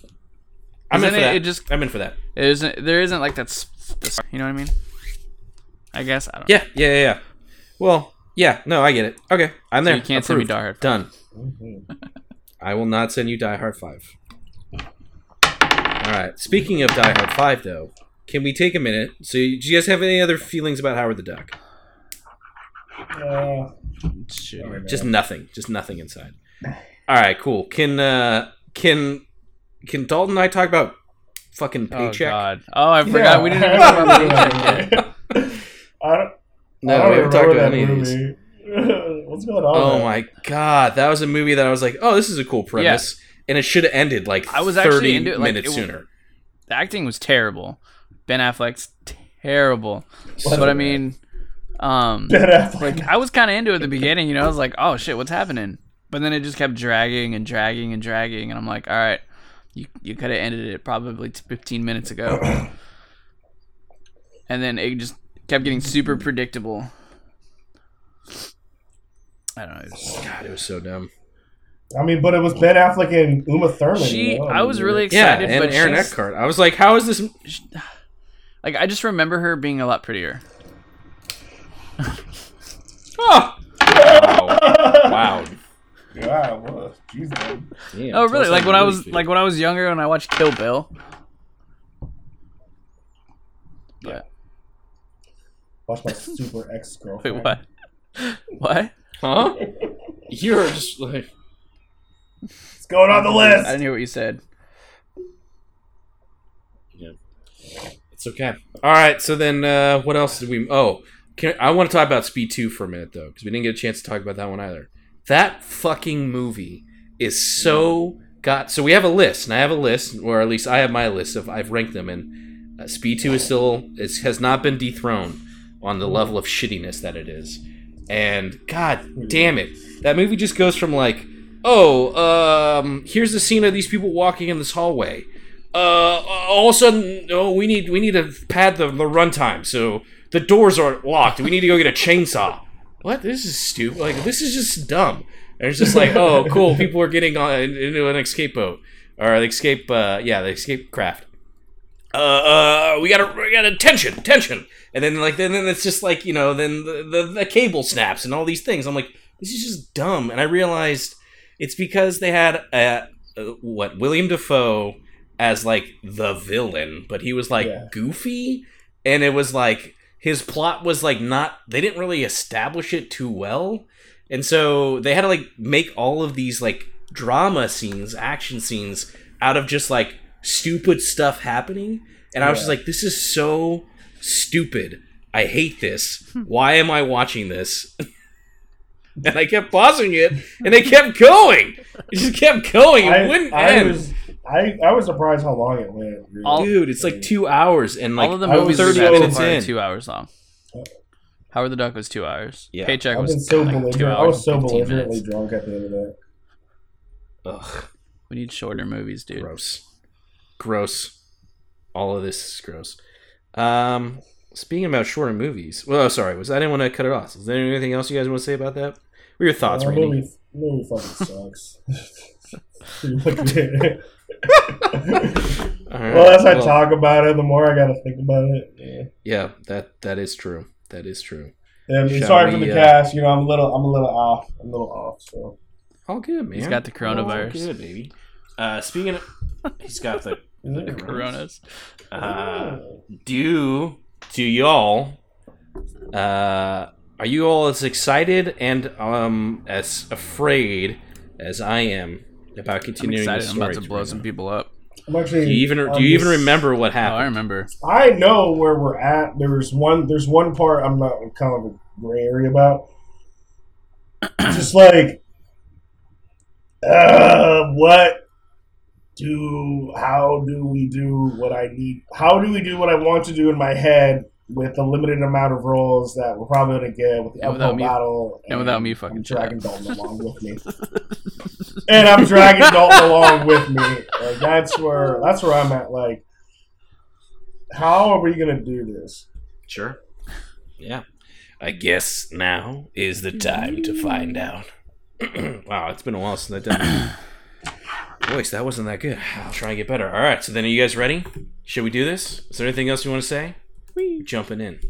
I'm 0.90 1.02
in 1.04 1.10
for 1.10 1.16
it- 1.16 1.20
that. 1.20 1.36
it 1.36 1.40
just- 1.40 1.70
I'm 1.70 1.82
in 1.82 1.88
for 1.88 1.98
that. 1.98 2.14
It 2.34 2.44
isn't 2.44 2.84
there 2.84 3.02
isn't 3.02 3.20
like 3.20 3.34
that's 3.34 3.66
you 4.30 4.38
know 4.38 4.44
what 4.44 4.50
I 4.50 4.52
mean? 4.52 4.68
I 5.94 6.02
guess 6.02 6.28
I 6.32 6.38
don't. 6.38 6.48
Yeah, 6.48 6.64
yeah, 6.74 6.88
yeah. 6.88 7.00
yeah. 7.02 7.18
Well, 7.78 8.14
yeah. 8.36 8.62
No, 8.64 8.82
I 8.82 8.92
get 8.92 9.04
it. 9.04 9.16
Okay, 9.30 9.52
I'm 9.70 9.82
So 9.84 9.90
there. 9.90 9.96
you 9.96 10.02
can't 10.02 10.24
send 10.24 10.38
me 10.38 10.44
Approved. 10.44 10.48
Die 10.48 10.60
Hard. 10.60 10.80
Done. 10.80 11.10
Mhm. 11.36 11.82
I 12.60 12.74
will 12.74 12.86
not 12.86 13.12
send 13.12 13.28
you 13.30 13.36
Die 13.38 13.56
Hard 13.56 13.76
5. 13.76 14.16
All 14.72 16.12
right. 16.12 16.38
Speaking 16.38 16.82
of 16.82 16.90
Die 16.94 17.12
Hard 17.16 17.32
5, 17.32 17.62
though, 17.62 17.92
can 18.26 18.42
we 18.42 18.52
take 18.52 18.74
a 18.74 18.80
minute? 18.80 19.10
So, 19.22 19.38
do 19.38 19.44
you 19.44 19.76
guys 19.76 19.86
have 19.86 20.02
any 20.02 20.20
other 20.20 20.36
feelings 20.38 20.78
about 20.80 20.96
Howard 20.96 21.16
the 21.16 21.22
Duck? 21.22 21.58
Uh, 22.98 23.68
Sure. 24.30 24.80
Just 24.80 25.04
nothing. 25.04 25.48
Just 25.54 25.68
nothing 25.68 25.98
inside. 25.98 26.34
All 26.64 27.16
right. 27.16 27.38
Cool. 27.38 27.64
Can 27.66 28.00
uh 28.00 28.50
can 28.74 29.26
can 29.86 30.06
Dalton 30.06 30.32
and 30.36 30.40
I 30.40 30.48
talk 30.48 30.68
about 30.68 30.94
fucking 31.52 31.88
Oh 31.92 31.96
paycheck? 31.96 32.30
God! 32.30 32.62
Oh, 32.72 32.90
I 32.90 33.04
forgot 33.04 33.42
we 33.44 33.50
didn't 33.50 33.64
even 33.64 33.78
talk 33.78 33.98
about 34.02 34.20
paycheck 34.20 34.92
yet. 34.92 35.14
I 36.02 36.16
don't. 36.16 36.32
no, 36.82 36.94
I 36.94 36.98
don't 36.98 37.10
we 37.10 37.16
haven't 37.16 37.30
talked 37.30 37.44
about 37.44 37.54
that 37.54 37.72
any 37.72 37.82
of 37.84 37.88
these. 38.04 38.36
Movie. 39.32 39.46
What's 39.52 39.64
going 39.64 39.64
on? 39.64 39.76
Oh 39.76 39.94
there? 39.98 40.04
my 40.04 40.24
god, 40.44 40.94
that 40.96 41.08
was 41.08 41.22
a 41.22 41.26
movie 41.26 41.54
that 41.54 41.66
I 41.66 41.70
was 41.70 41.82
like, 41.82 41.96
oh, 42.00 42.14
this 42.14 42.28
is 42.28 42.38
a 42.38 42.44
cool 42.44 42.64
premise, 42.64 43.20
and 43.48 43.58
it 43.58 43.62
should 43.62 43.84
have 43.84 43.92
ended 43.92 44.26
like 44.26 44.52
I 44.52 44.60
was 44.62 44.76
thirty 44.76 45.16
into 45.16 45.32
it, 45.32 45.38
like, 45.40 45.54
minutes 45.54 45.70
it- 45.70 45.72
sooner. 45.72 46.08
The 46.68 46.76
acting 46.76 47.04
was 47.04 47.18
terrible. 47.18 47.80
Ben 48.26 48.40
Affleck's 48.40 48.88
terrible. 49.42 50.04
Was 50.44 50.56
but 50.56 50.68
I 50.68 50.74
mean, 50.74 51.16
um, 51.80 52.28
Ben 52.30 52.48
Affleck. 52.48 52.80
like 52.80 53.02
I 53.02 53.16
was 53.16 53.30
kind 53.30 53.50
of 53.50 53.56
into 53.56 53.72
it 53.72 53.76
at 53.76 53.80
the 53.80 53.88
beginning. 53.88 54.28
You 54.28 54.34
know, 54.34 54.44
I 54.44 54.46
was 54.46 54.56
like, 54.56 54.74
oh 54.78 54.96
shit, 54.96 55.16
what's 55.16 55.30
happening? 55.30 55.78
But 56.10 56.22
then 56.22 56.32
it 56.32 56.40
just 56.40 56.56
kept 56.56 56.74
dragging 56.74 57.34
and 57.34 57.44
dragging 57.44 57.92
and 57.92 58.00
dragging, 58.02 58.50
and 58.50 58.58
I'm 58.58 58.66
like, 58.66 58.88
all 58.88 58.94
right, 58.96 59.20
you 59.74 59.86
you 60.02 60.14
could 60.14 60.30
have 60.30 60.38
ended 60.38 60.66
it 60.66 60.84
probably 60.84 61.30
15 61.30 61.84
minutes 61.84 62.10
ago. 62.10 62.38
and 64.48 64.62
then 64.62 64.78
it 64.78 64.94
just 64.96 65.14
kept 65.48 65.64
getting 65.64 65.80
super 65.80 66.16
predictable. 66.16 66.90
I 69.56 69.66
don't 69.66 69.74
know. 69.74 69.80
it 69.82 69.90
was- 69.90 70.20
God, 70.24 70.46
it 70.46 70.50
was 70.50 70.62
so 70.62 70.80
dumb. 70.80 71.10
I 71.98 72.02
mean, 72.04 72.22
but 72.22 72.32
it 72.32 72.38
was 72.38 72.54
Ben 72.54 72.74
Affleck 72.76 73.12
and 73.12 73.46
Uma 73.46 73.68
Thurman. 73.70 74.02
She, 74.02 74.32
you 74.32 74.38
know? 74.38 74.46
I 74.46 74.62
was 74.62 74.80
really 74.80 75.02
Yeah, 75.10 75.34
excited, 75.34 75.50
and 75.50 75.60
but 75.62 75.74
Aaron 75.74 75.94
she's- 75.94 76.10
Eckhart. 76.12 76.34
I 76.34 76.46
was 76.46 76.58
like, 76.58 76.74
how 76.76 76.96
is 76.96 77.06
this? 77.06 77.20
like 78.64 78.76
I 78.76 78.86
just 78.86 79.04
remember 79.04 79.40
her 79.40 79.56
being 79.56 79.80
a 79.82 79.86
lot 79.86 80.02
prettier. 80.02 80.40
Oh, 83.18 83.56
wow, 83.80 84.58
wow. 85.10 85.44
Yeah, 86.14 86.52
what? 86.54 86.96
Jesus. 87.12 87.32
Damn, 87.38 88.14
Oh, 88.14 88.26
really? 88.26 88.48
Like 88.48 88.64
when 88.64 88.74
I 88.74 88.82
was 88.82 89.02
feel. 89.04 89.12
like 89.14 89.28
when 89.28 89.36
I 89.38 89.42
was 89.42 89.58
younger 89.60 89.86
and 89.88 90.00
I 90.00 90.06
watched 90.06 90.30
Kill 90.30 90.50
Bill. 90.52 90.90
But 94.02 94.28
Watch 95.86 96.04
my 96.04 96.12
super 96.12 96.70
ex 96.74 96.96
girlfriend. 96.96 97.36
wait, 97.36 97.44
what? 97.44 98.38
What? 98.58 98.92
Huh? 99.22 99.56
You're 100.30 100.68
just 100.68 101.00
like 101.00 101.30
What's 102.40 102.86
going 102.86 103.10
on 103.10 103.24
the 103.24 103.30
list. 103.30 103.54
I 103.54 103.56
list? 103.56 103.66
didn't 103.68 103.80
hear 103.80 103.90
what 103.92 104.00
you 104.00 104.06
said. 104.06 104.40
Yeah. 106.94 107.12
it's 108.12 108.26
okay. 108.26 108.54
All 108.82 108.92
right, 108.92 109.20
so 109.22 109.36
then 109.36 109.64
uh, 109.64 110.02
what 110.02 110.16
else 110.16 110.40
did 110.40 110.48
we? 110.48 110.68
Oh, 110.68 111.02
can, 111.36 111.54
I 111.60 111.70
want 111.70 111.90
to 111.90 111.96
talk 111.96 112.06
about 112.06 112.24
Speed 112.24 112.50
Two 112.50 112.68
for 112.68 112.84
a 112.84 112.88
minute 112.88 113.12
though, 113.12 113.28
because 113.28 113.44
we 113.44 113.50
didn't 113.50 113.62
get 113.64 113.74
a 113.74 113.78
chance 113.78 114.02
to 114.02 114.10
talk 114.10 114.20
about 114.20 114.36
that 114.36 114.50
one 114.50 114.60
either. 114.60 114.90
That 115.28 115.62
fucking 115.62 116.30
movie 116.30 116.84
is 117.18 117.62
so 117.62 118.18
got. 118.42 118.70
So 118.70 118.82
we 118.82 118.92
have 118.92 119.04
a 119.04 119.08
list, 119.08 119.46
and 119.46 119.54
I 119.54 119.58
have 119.58 119.70
a 119.70 119.74
list, 119.76 120.18
or 120.20 120.40
at 120.40 120.48
least 120.48 120.66
I 120.66 120.78
have 120.78 120.90
my 120.90 121.08
list 121.08 121.36
of 121.36 121.48
I've 121.48 121.70
ranked 121.70 121.92
them, 121.92 122.08
and 122.08 122.80
uh, 122.80 122.86
Speed 122.88 123.20
Two 123.20 123.32
is 123.32 123.44
still 123.44 123.88
is, 123.96 124.22
has 124.22 124.40
not 124.40 124.62
been 124.62 124.78
dethroned 124.78 125.40
on 125.82 125.98
the 125.98 126.08
level 126.08 126.36
of 126.36 126.44
shittiness 126.44 127.00
that 127.02 127.16
it 127.16 127.28
is. 127.28 127.60
And 128.08 128.66
god 128.66 129.28
damn 129.28 129.58
it, 129.58 130.02
that 130.02 130.16
movie 130.16 130.36
just 130.36 130.56
goes 130.56 130.76
from 130.76 130.92
like, 130.92 131.24
oh, 131.64 132.14
um, 132.14 133.04
here's 133.06 133.32
the 133.32 133.40
scene 133.40 133.64
of 133.64 133.72
these 133.72 133.86
people 133.86 134.12
walking 134.12 134.48
in 134.48 134.58
this 134.58 134.72
hallway. 134.72 135.24
Uh, 135.74 136.22
all 136.26 136.68
of 136.68 136.74
a 136.74 136.78
sudden, 136.78 137.28
oh, 137.30 137.52
we 137.52 137.66
need 137.66 137.88
we 137.88 138.00
need 138.00 138.12
to 138.12 138.32
pad 138.48 138.76
the 138.76 138.88
the 138.88 139.04
runtime, 139.04 139.64
so 139.64 140.02
the 140.30 140.40
doors 140.40 140.78
are 140.78 141.00
locked. 141.02 141.40
We 141.40 141.50
need 141.50 141.60
to 141.60 141.66
go 141.66 141.78
get 141.78 141.86
a 141.86 141.92
chainsaw. 141.92 142.60
What? 143.02 143.22
This 143.22 143.44
is 143.44 143.58
stupid. 143.58 143.98
Like 143.98 144.16
this 144.24 144.42
is 144.42 144.54
just 144.54 144.88
dumb. 144.88 145.24
And 145.58 145.70
it's 145.70 145.78
just 145.78 145.94
like, 145.94 146.16
oh, 146.16 146.44
cool. 146.50 146.74
People 146.76 147.00
are 147.00 147.08
getting 147.08 147.36
on 147.36 147.60
into 147.60 148.08
an 148.08 148.16
escape 148.16 148.54
boat 148.54 148.80
or 149.16 149.38
the 149.38 149.46
escape. 149.46 149.90
Uh, 149.90 150.20
yeah, 150.22 150.42
the 150.42 150.48
escape 150.48 150.90
craft. 150.90 151.24
Uh, 152.12 152.18
uh, 152.18 152.98
we 153.00 153.08
gotta, 153.08 153.32
we 153.34 153.52
gotta 153.52 153.74
tension, 153.76 154.22
tension, 154.22 154.66
and 154.94 155.02
then 155.04 155.20
like, 155.20 155.36
then, 155.36 155.52
then 155.52 155.66
it's 155.66 155.82
just 155.82 156.02
like, 156.02 156.24
you 156.24 156.32
know, 156.32 156.54
then 156.54 156.84
the, 156.84 157.02
the 157.10 157.22
the 157.40 157.46
cable 157.46 157.82
snaps 157.82 158.24
and 158.24 158.32
all 158.34 158.44
these 158.44 158.62
things. 158.62 158.86
I'm 158.86 158.94
like, 158.94 159.08
this 159.40 159.50
is 159.50 159.62
just 159.62 159.94
dumb. 159.94 160.30
And 160.30 160.40
I 160.40 160.44
realized 160.44 161.14
it's 161.58 161.74
because 161.74 162.18
they 162.20 162.30
had 162.30 162.62
uh, 162.72 163.06
uh, 163.36 163.42
what 163.60 163.98
William 163.98 164.28
Dafoe 164.28 164.94
as 165.38 165.64
like 165.64 165.86
the 166.04 166.34
villain, 166.34 167.06
but 167.08 167.22
he 167.22 167.32
was 167.32 167.50
like 167.50 167.66
Yeah. 167.66 167.86
goofy, 167.90 168.64
and 169.04 169.22
it 169.22 169.34
was 169.34 169.52
like 169.54 169.94
his 170.18 170.42
plot 170.42 170.84
was 170.84 171.02
like 171.02 171.20
not. 171.20 171.58
They 171.68 171.80
didn't 171.80 171.98
really 171.98 172.22
establish 172.24 172.92
it 172.92 173.10
too 173.10 173.30
well, 173.30 173.86
and 174.30 174.44
so 174.44 175.00
they 175.00 175.14
had 175.14 175.22
to 175.22 175.28
like 175.28 175.46
make 175.58 175.90
all 175.96 176.22
of 176.22 176.34
these 176.34 176.62
like 176.62 176.84
drama 177.12 177.68
scenes, 177.68 178.14
action 178.14 178.60
scenes 178.60 179.14
out 179.40 179.56
of 179.56 179.66
just 179.66 179.90
like 179.90 180.14
stupid 180.42 181.00
stuff 181.00 181.40
happening. 181.40 182.00
And 182.34 182.42
I 182.44 182.48
was 182.50 182.60
just 182.60 182.68
like, 182.68 182.84
this 182.86 183.02
is 183.02 183.20
so 183.34 183.84
stupid. 184.22 185.02
I 185.34 185.44
hate 185.46 185.80
this. 185.80 186.30
Hmm. 186.32 186.42
Why 186.42 186.74
am 186.74 186.90
I 186.90 187.02
watching 187.02 187.48
this? 187.48 187.96
and 189.24 189.36
I 189.38 189.46
kept 189.46 189.70
pausing 189.72 190.12
it, 190.14 190.32
and 190.64 190.74
it 190.74 190.86
kept 190.86 191.18
going. 191.18 191.76
It 192.12 192.16
just 192.18 192.34
kept 192.38 192.72
going. 192.72 193.06
It 193.06 193.12
I, 193.12 193.26
wouldn't 193.28 193.52
I 193.52 193.68
end. 193.72 193.88
was 193.92 194.12
I, 194.48 194.76
I 194.84 194.92
was 194.92 195.06
surprised 195.06 195.44
how 195.44 195.54
long 195.54 195.78
it 195.78 195.92
went. 195.92 196.26
Really. 196.32 196.44
All- 196.44 196.64
Dude, 196.64 196.88
it's 196.90 197.04
like 197.04 197.22
two 197.22 197.46
hours 197.46 197.96
and 197.96 198.16
like 198.16 198.28
All 198.28 198.34
of 198.34 198.40
the 198.40 198.48
I 198.48 198.56
was 198.56 198.62
movies 198.62 198.76
so- 198.78 198.86
we've 198.86 198.94
30 198.96 199.20
had 199.22 199.32
so 199.34 199.42
are 199.42 199.46
in. 199.48 199.62
two 199.62 199.80
hours 199.80 200.08
long. 200.08 200.28
Howard 201.50 201.70
the 201.70 201.76
Duck 201.76 201.94
was 201.94 202.08
two 202.08 202.24
hours. 202.24 202.68
Yeah. 202.72 202.86
Paycheck 202.86 203.16
I've 203.18 203.22
was 203.24 203.46
so 203.46 203.62
like 203.62 203.92
two 203.94 204.06
hours. 204.06 204.18
I 204.18 204.22
was 204.22 204.44
so 204.44 204.52
and 204.54 204.62
15 204.62 204.78
belligerently 204.80 205.16
minutes. 205.20 205.30
drunk 205.30 205.52
at 205.52 205.66
the 205.66 205.74
end 205.76 205.84
of 205.84 205.90
that. 205.90 206.16
Ugh, 207.44 207.84
We 208.30 208.36
need 208.36 208.52
shorter 208.52 208.86
movies, 208.86 209.24
dude. 209.24 209.42
gross, 209.42 209.86
gross. 210.58 211.20
All 211.94 212.16
of 212.16 212.22
this 212.22 212.54
is 212.54 212.60
gross. 212.62 212.96
Um, 213.54 214.20
speaking 214.54 214.84
about 214.86 215.06
shorter 215.06 215.32
movies. 215.32 215.86
Well, 215.86 216.08
sorry, 216.10 216.36
was 216.36 216.50
I 216.50 216.56
didn't 216.56 216.70
want 216.70 216.82
to 216.82 216.90
cut 216.90 217.06
it 217.06 217.12
off. 217.12 217.36
Is 217.36 217.46
there 217.46 217.56
anything 217.56 217.92
else 217.92 218.10
you 218.10 218.18
guys 218.18 218.28
want 218.28 218.40
to 218.40 218.44
say 218.44 218.54
about 218.54 218.74
that? 218.74 218.98
What 219.36 219.40
are 219.40 219.44
your 219.44 219.54
thoughts, 219.54 219.84
Uh, 219.84 219.88
Randy? 219.88 220.06
movie, 220.06 220.28
movie 220.54 220.88
fucking 220.88 221.26
sucks. 221.26 221.78
You 223.02 223.16
look 223.18 223.38
at 223.38 223.48
it. 223.56 224.04
All 225.92 225.98
right, 226.00 226.14
well, 226.14 226.30
as 226.30 226.44
I 226.44 226.54
well, 226.54 226.64
talk 226.64 226.92
about 226.92 227.26
it, 227.26 227.36
the 227.36 227.42
more 227.42 227.70
I 227.70 227.74
gotta 227.76 227.94
think 228.02 228.18
about 228.18 228.44
it. 228.44 228.74
Yeah. 228.76 229.02
yeah, 229.24 229.50
that 229.68 230.00
that 230.02 230.18
is 230.18 230.34
true. 230.34 230.66
That 230.88 231.06
is 231.06 231.22
true. 231.22 231.52
And 231.88 232.10
Shall 232.10 232.26
sorry 232.26 232.50
for 232.50 232.58
the 232.58 232.70
uh, 232.70 232.74
cast. 232.74 233.14
You 233.14 233.22
know, 233.22 233.28
I'm 233.28 233.40
a 233.40 233.46
little, 233.46 233.74
I'm 233.74 233.84
a 233.84 233.90
little 233.90 234.08
off. 234.08 234.50
I'm 234.60 234.68
a 234.68 234.70
little 234.70 234.90
off. 234.90 235.20
So 235.22 235.58
All 236.08 236.20
good, 236.20 236.48
man. 236.48 236.58
He's 236.58 236.68
got 236.68 236.84
the 236.84 236.90
coronavirus. 236.90 237.60
All 237.60 237.66
good, 237.66 237.78
baby. 237.78 238.12
Uh, 238.58 238.80
speaking 238.80 239.14
of, 239.16 239.24
he's 239.80 239.98
got 240.00 240.22
the. 240.22 240.38
Is 240.64 240.76
it? 240.88 240.98
Coronas. 241.06 241.60
Uh, 242.10 242.78
do 243.24 243.96
do 244.32 244.42
y'all? 244.42 245.18
Uh, 246.12 246.88
are 247.18 247.26
you 247.26 247.46
all 247.46 247.68
as 247.68 247.82
excited 247.82 248.54
and 248.58 248.88
um 248.98 249.64
as 249.66 250.06
afraid 250.10 251.00
as 251.40 251.60
I 251.60 251.80
am 251.80 252.24
about 252.58 252.76
I'm 252.76 252.82
continuing 252.82 253.24
the 253.26 253.34
excited. 253.34 253.50
I'm 253.50 253.56
about 253.62 253.74
to 253.74 253.88
blow 253.88 253.98
right 253.98 254.06
some 254.06 254.18
now. 254.18 254.22
people 254.24 254.48
up. 254.48 254.72
I'm 255.08 255.16
actually. 255.16 255.46
Do 255.46 255.50
you 255.50 255.62
even 255.62 255.78
on 255.80 255.96
do 255.98 256.02
you 256.02 256.14
even 256.14 256.28
remember 256.28 256.74
what 256.74 256.94
Oh, 256.94 256.98
I 257.16 257.24
remember. 257.24 257.66
I 257.88 258.10
know 258.10 258.52
where 258.52 258.78
we're 258.78 258.98
at. 258.98 259.38
There's 259.38 259.72
one. 259.72 260.06
There's 260.06 260.28
one 260.28 260.54
part 260.54 260.84
I'm 260.84 260.98
not 260.98 261.14
kind 261.34 261.54
of 261.66 261.72
a 261.72 262.00
gray 262.00 262.22
area 262.22 262.50
about. 262.50 262.88
Just 264.40 264.74
like, 264.74 265.24
uh, 266.88 267.64
what 267.72 268.28
do? 269.16 269.92
How 269.96 270.44
do 270.46 270.66
we 270.66 270.88
do 270.88 271.32
what 271.36 271.52
I 271.52 271.68
need? 271.72 272.04
How 272.14 272.40
do 272.40 272.50
we 272.52 272.60
do 272.62 272.76
what 272.78 272.88
I 272.88 272.94
want 272.94 273.24
to 273.26 273.32
do 273.32 273.50
in 273.50 273.58
my 273.58 273.74
head 273.74 274.24
with 274.48 274.74
the 274.74 274.84
limited 274.84 275.22
amount 275.22 275.52
of 275.52 275.64
rolls 275.64 276.14
that 276.14 276.34
we're 276.36 276.46
probably 276.46 276.74
gonna 276.76 276.90
get 276.92 277.24
with 277.24 277.34
the 277.34 277.40
And 277.44 277.52
without 277.54 277.76
me- 277.76 277.84
battle? 277.84 278.40
and 278.48 278.58
without 278.58 278.82
me 278.82 278.94
fucking 278.94 279.18
I'm 279.18 279.22
dragging 279.22 279.58
Dalton 279.60 279.92
along 279.92 280.18
with 280.18 280.42
me, 280.42 280.58
and 281.88 282.08
I'm 282.08 282.24
dragging 282.26 282.60
Dalton 282.70 283.04
along 283.10 283.46
with 283.46 283.68
me. 283.70 283.76
Like 284.20 284.38
that's 284.40 284.78
where 284.78 285.20
that's 285.24 285.42
where 285.42 285.54
I'm 285.54 285.72
at. 285.72 285.90
Like, 285.90 286.24
how 287.72 288.10
are 288.10 288.20
we 288.20 288.34
gonna 288.34 288.60
do 288.60 288.84
this? 288.84 289.28
Sure. 289.66 290.00
Yeah. 290.78 291.02
I 291.60 291.70
guess 291.70 292.26
now 292.32 292.88
is 292.94 293.22
the 293.22 293.30
time 293.32 293.82
to 293.84 293.94
find 294.02 294.36
out. 294.36 294.66
wow, 295.66 295.90
it's 295.90 296.02
been 296.02 296.14
a 296.16 296.18
while 296.18 296.36
since 296.36 296.56
I've 296.56 296.64
done 296.64 296.78
that. 296.80 297.18
Voice, 298.28 298.50
that 298.50 298.64
wasn't 298.64 298.86
that 298.86 299.00
good. 299.00 299.18
I'll 299.36 299.52
try 299.52 299.70
and 299.70 299.76
get 299.76 299.86
better. 299.88 300.06
All 300.08 300.22
right, 300.22 300.42
so 300.42 300.52
then 300.52 300.64
are 300.64 300.68
you 300.68 300.80
guys 300.80 300.96
ready? 300.96 301.24
Should 301.64 301.84
we 301.84 301.90
do 301.90 302.04
this? 302.04 302.40
Is 302.50 302.58
there 302.58 302.66
anything 302.66 302.88
else 302.88 303.04
you 303.04 303.10
want 303.10 303.22
to 303.22 303.28
say? 303.28 303.56
We're 303.94 304.22
jumping 304.22 304.60
in. 304.60 304.80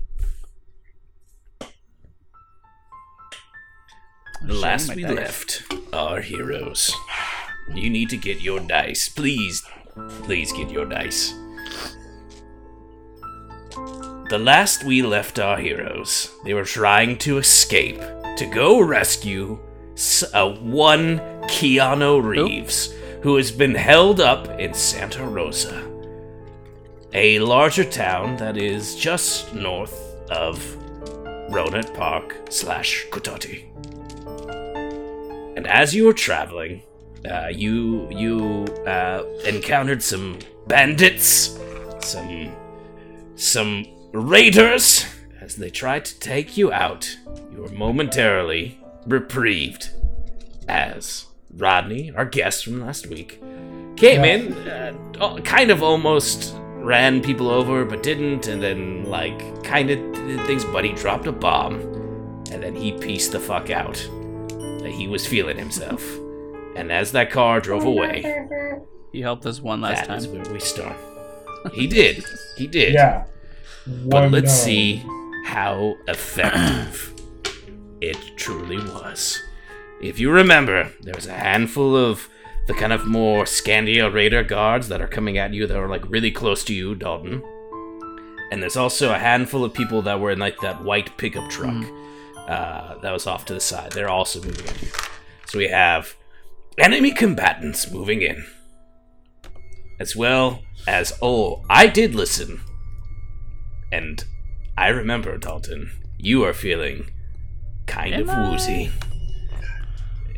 The 4.45 4.55
last 4.55 4.95
we 4.95 5.03
dice. 5.03 5.13
left 5.17 5.63
our 5.93 6.21
heroes. 6.21 6.93
You 7.75 7.91
need 7.91 8.11
to 8.11 8.17
get 8.17 8.41
your 8.41 8.61
dice. 8.61 9.09
Please, 9.09 9.63
please 10.23 10.53
get 10.53 10.71
your 10.71 10.85
dice. 10.85 11.33
The 14.29 14.39
last 14.41 14.85
we 14.85 15.03
left 15.03 15.39
our 15.39 15.59
heroes, 15.59 16.31
they 16.45 16.55
were 16.55 16.65
trying 16.65 17.19
to 17.19 17.39
escape 17.39 18.01
to 18.37 18.47
go 18.47 18.81
rescue 18.81 19.59
s- 19.95 20.25
uh, 20.33 20.49
one 20.55 21.19
Keanu 21.49 22.23
Reeves, 22.23 22.93
who 23.23 23.37
has 23.37 23.53
been 23.53 23.75
held 23.75 24.21
up 24.21 24.49
in 24.59 24.75
Santa 24.75 25.25
Rosa, 25.25 25.89
a 27.13 27.39
larger 27.39 27.85
town 27.85 28.37
that 28.37 28.57
is 28.57 28.97
just 28.97 29.55
north 29.55 30.17
of 30.31 30.59
Rohnert 31.51 31.95
Park 31.95 32.37
slash 32.51 33.07
Cotati. 33.11 33.69
And 35.57 35.67
as 35.69 35.95
you 35.95 36.07
were 36.07 36.13
traveling, 36.13 36.83
uh, 37.31 37.49
you 37.49 38.09
you 38.11 38.65
uh, 38.87 39.23
encountered 39.47 40.03
some 40.03 40.39
bandits, 40.67 41.57
some 42.01 42.53
some 43.37 43.87
raiders. 44.13 45.07
As 45.41 45.57
they 45.57 45.71
tried 45.71 46.05
to 46.07 46.19
take 46.19 46.57
you 46.57 46.73
out, 46.73 47.17
you 47.53 47.63
were 47.63 47.69
momentarily 47.69 48.81
reprieved. 49.07 49.91
As 50.69 51.27
Rodney, 51.55 52.13
our 52.17 52.25
guest 52.25 52.65
from 52.65 52.81
last 52.81 53.07
week, 53.09 53.41
came 53.97 54.25
in, 54.25 54.53
uh, 54.69 55.39
kind 55.45 55.71
of 55.71 55.83
almost 55.83 56.55
ran 56.77 57.21
people 57.23 57.49
over, 57.51 57.85
but 57.85 58.03
didn't, 58.03 58.49
and 58.49 58.63
then 58.63 59.05
like 59.05 59.63
kind 59.65 59.91
of 59.91 59.99
did 60.15 60.41
things. 60.47 60.65
But 60.65 60.85
he 60.85 60.93
dropped 60.93 61.27
a 61.27 61.33
bomb, 61.33 61.75
and 62.51 62.63
then 62.63 62.75
he 62.75 62.93
pieced 62.93 63.33
the 63.33 63.41
fuck 63.41 63.71
out. 63.71 63.97
Uh, 64.53 64.85
He 64.85 65.07
was 65.09 65.27
feeling 65.27 65.59
himself. 65.59 66.03
And 66.75 66.91
as 66.91 67.13
that 67.13 67.31
car 67.31 67.61
drove 67.61 67.85
away, 67.85 68.25
He 69.13 69.21
helped 69.21 69.45
us 69.47 69.61
one 69.61 69.81
last 69.83 70.09
that 70.09 70.17
is 70.19 70.27
time. 70.27 70.43
where 70.43 70.53
we 70.53 70.59
start. 70.61 70.97
He 71.75 71.87
did. 71.87 72.25
He 72.57 72.67
did. 72.67 72.95
Yeah. 73.01 73.25
But 73.87 74.31
let's 74.31 74.57
down. 74.57 74.65
see 74.65 75.03
how 75.45 75.97
effective 76.09 77.13
it 78.01 78.17
truly 78.37 78.79
was. 78.79 79.43
If 80.03 80.19
you 80.19 80.31
remember, 80.31 80.91
there 81.01 81.15
was 81.15 81.27
a 81.27 81.33
handful 81.33 81.97
of 81.97 82.29
the 82.67 82.75
kind 82.75 82.93
of 82.93 83.07
more 83.07 83.45
Scandia 83.45 84.13
Raider 84.13 84.43
guards 84.43 84.89
that 84.89 85.01
are 85.01 85.09
coming 85.09 85.39
at 85.39 85.53
you 85.53 85.67
that 85.67 85.77
are 85.77 85.89
like 85.89 86.09
really 86.09 86.31
close 86.31 86.65
to 86.65 86.75
you, 86.75 86.95
Dalton. 86.95 87.43
And 88.51 88.63
there's 88.63 88.77
also 88.77 89.13
a 89.13 89.19
handful 89.19 89.65
of 89.65 89.73
people 89.73 90.03
that 90.03 90.21
were 90.21 90.33
in 90.33 90.39
like 90.39 90.59
that 90.61 90.83
white 90.83 91.17
pickup 91.17 91.49
truck 91.49 91.85
uh, 92.49 92.99
that 92.99 93.13
was 93.13 93.27
off 93.27 93.45
to 93.47 93.55
the 93.55 93.61
side. 93.61 93.93
They're 93.93 94.11
also 94.11 94.43
moving 94.43 94.67
in. 94.67 94.91
So 95.47 95.59
we 95.59 95.69
have 95.69 96.15
enemy 96.79 97.13
combatants 97.13 97.91
moving 97.91 98.23
in. 98.23 98.45
As 100.01 100.17
well 100.17 100.63
as, 100.87 101.17
oh, 101.23 101.65
I 101.71 101.87
did 101.87 102.15
listen 102.15 102.61
and 103.93 104.25
I 104.77 104.89
remember, 104.89 105.37
Dalton, 105.37 105.93
you 106.19 106.45
are 106.45 106.55
feeling 106.55 107.11
kind 107.87 108.15
Am 108.15 108.23
of 108.23 108.31
I? 108.31 108.91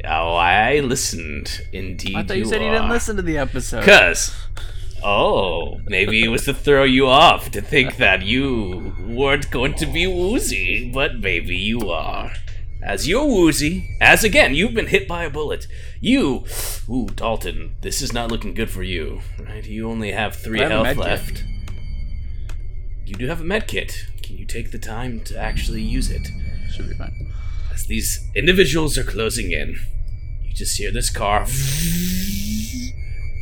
Oh, 0.07 0.35
I 0.35 0.81
listened. 0.81 1.63
Indeed, 1.73 2.17
I 2.17 2.23
thought 2.23 2.37
you 2.37 2.45
said 2.45 2.63
you 2.63 2.71
didn't 2.71 2.89
listen 2.89 3.17
to 3.17 3.23
the 3.23 3.39
episode. 3.39 3.85
Cause, 3.85 4.35
oh, 5.03 5.81
maybe 5.87 6.23
it 6.23 6.29
was 6.29 6.45
to 6.45 6.55
throw 6.55 6.85
you 6.85 7.07
off 7.07 7.51
to 7.53 7.61
think 7.61 7.97
that 7.97 8.23
you 8.23 8.95
weren't 9.07 9.51
going 9.51 9.75
to 9.75 9.87
be 9.87 10.07
woozy, 10.07 10.91
but 10.93 11.19
maybe 11.19 11.57
you 11.57 11.91
are. 11.91 12.33
As 12.83 13.09
you're 13.09 13.25
woozy, 13.25 13.97
as 13.99 14.25
again 14.25 14.55
you've 14.55 14.75
been 14.75 14.89
hit 14.89 15.09
by 15.09 15.25
a 15.25 15.31
bullet, 15.31 15.67
you, 16.01 16.45
ooh, 16.87 17.07
Dalton, 17.07 17.77
this 17.81 18.03
is 18.03 18.13
not 18.13 18.31
looking 18.31 18.53
good 18.53 18.69
for 18.71 18.83
you. 18.83 19.23
Right? 19.39 19.65
You 19.65 19.89
only 19.89 20.13
have 20.13 20.37
three 20.37 20.61
have 20.61 20.71
health 20.71 20.85
med 20.85 20.97
kit. 20.97 21.05
left. 21.05 21.45
You 23.07 23.15
do 23.15 23.27
have 23.27 23.41
a 23.41 23.45
med 23.45 23.67
kit. 23.67 24.07
Can 24.23 24.37
you 24.37 24.45
take 24.45 24.71
the 24.71 24.79
time 24.79 25.21
to 25.21 25.39
actually 25.39 25.81
use 25.81 26.11
it? 26.11 26.29
Should 26.73 26.89
be 26.89 26.95
fine. 26.95 27.33
As 27.75 27.87
these 27.87 28.31
individuals 28.37 28.97
are 28.97 29.03
closing 29.03 29.51
in, 29.51 29.77
you 30.45 30.55
just 30.55 30.79
hear 30.79 30.93
this 30.93 31.11
car. 31.11 31.45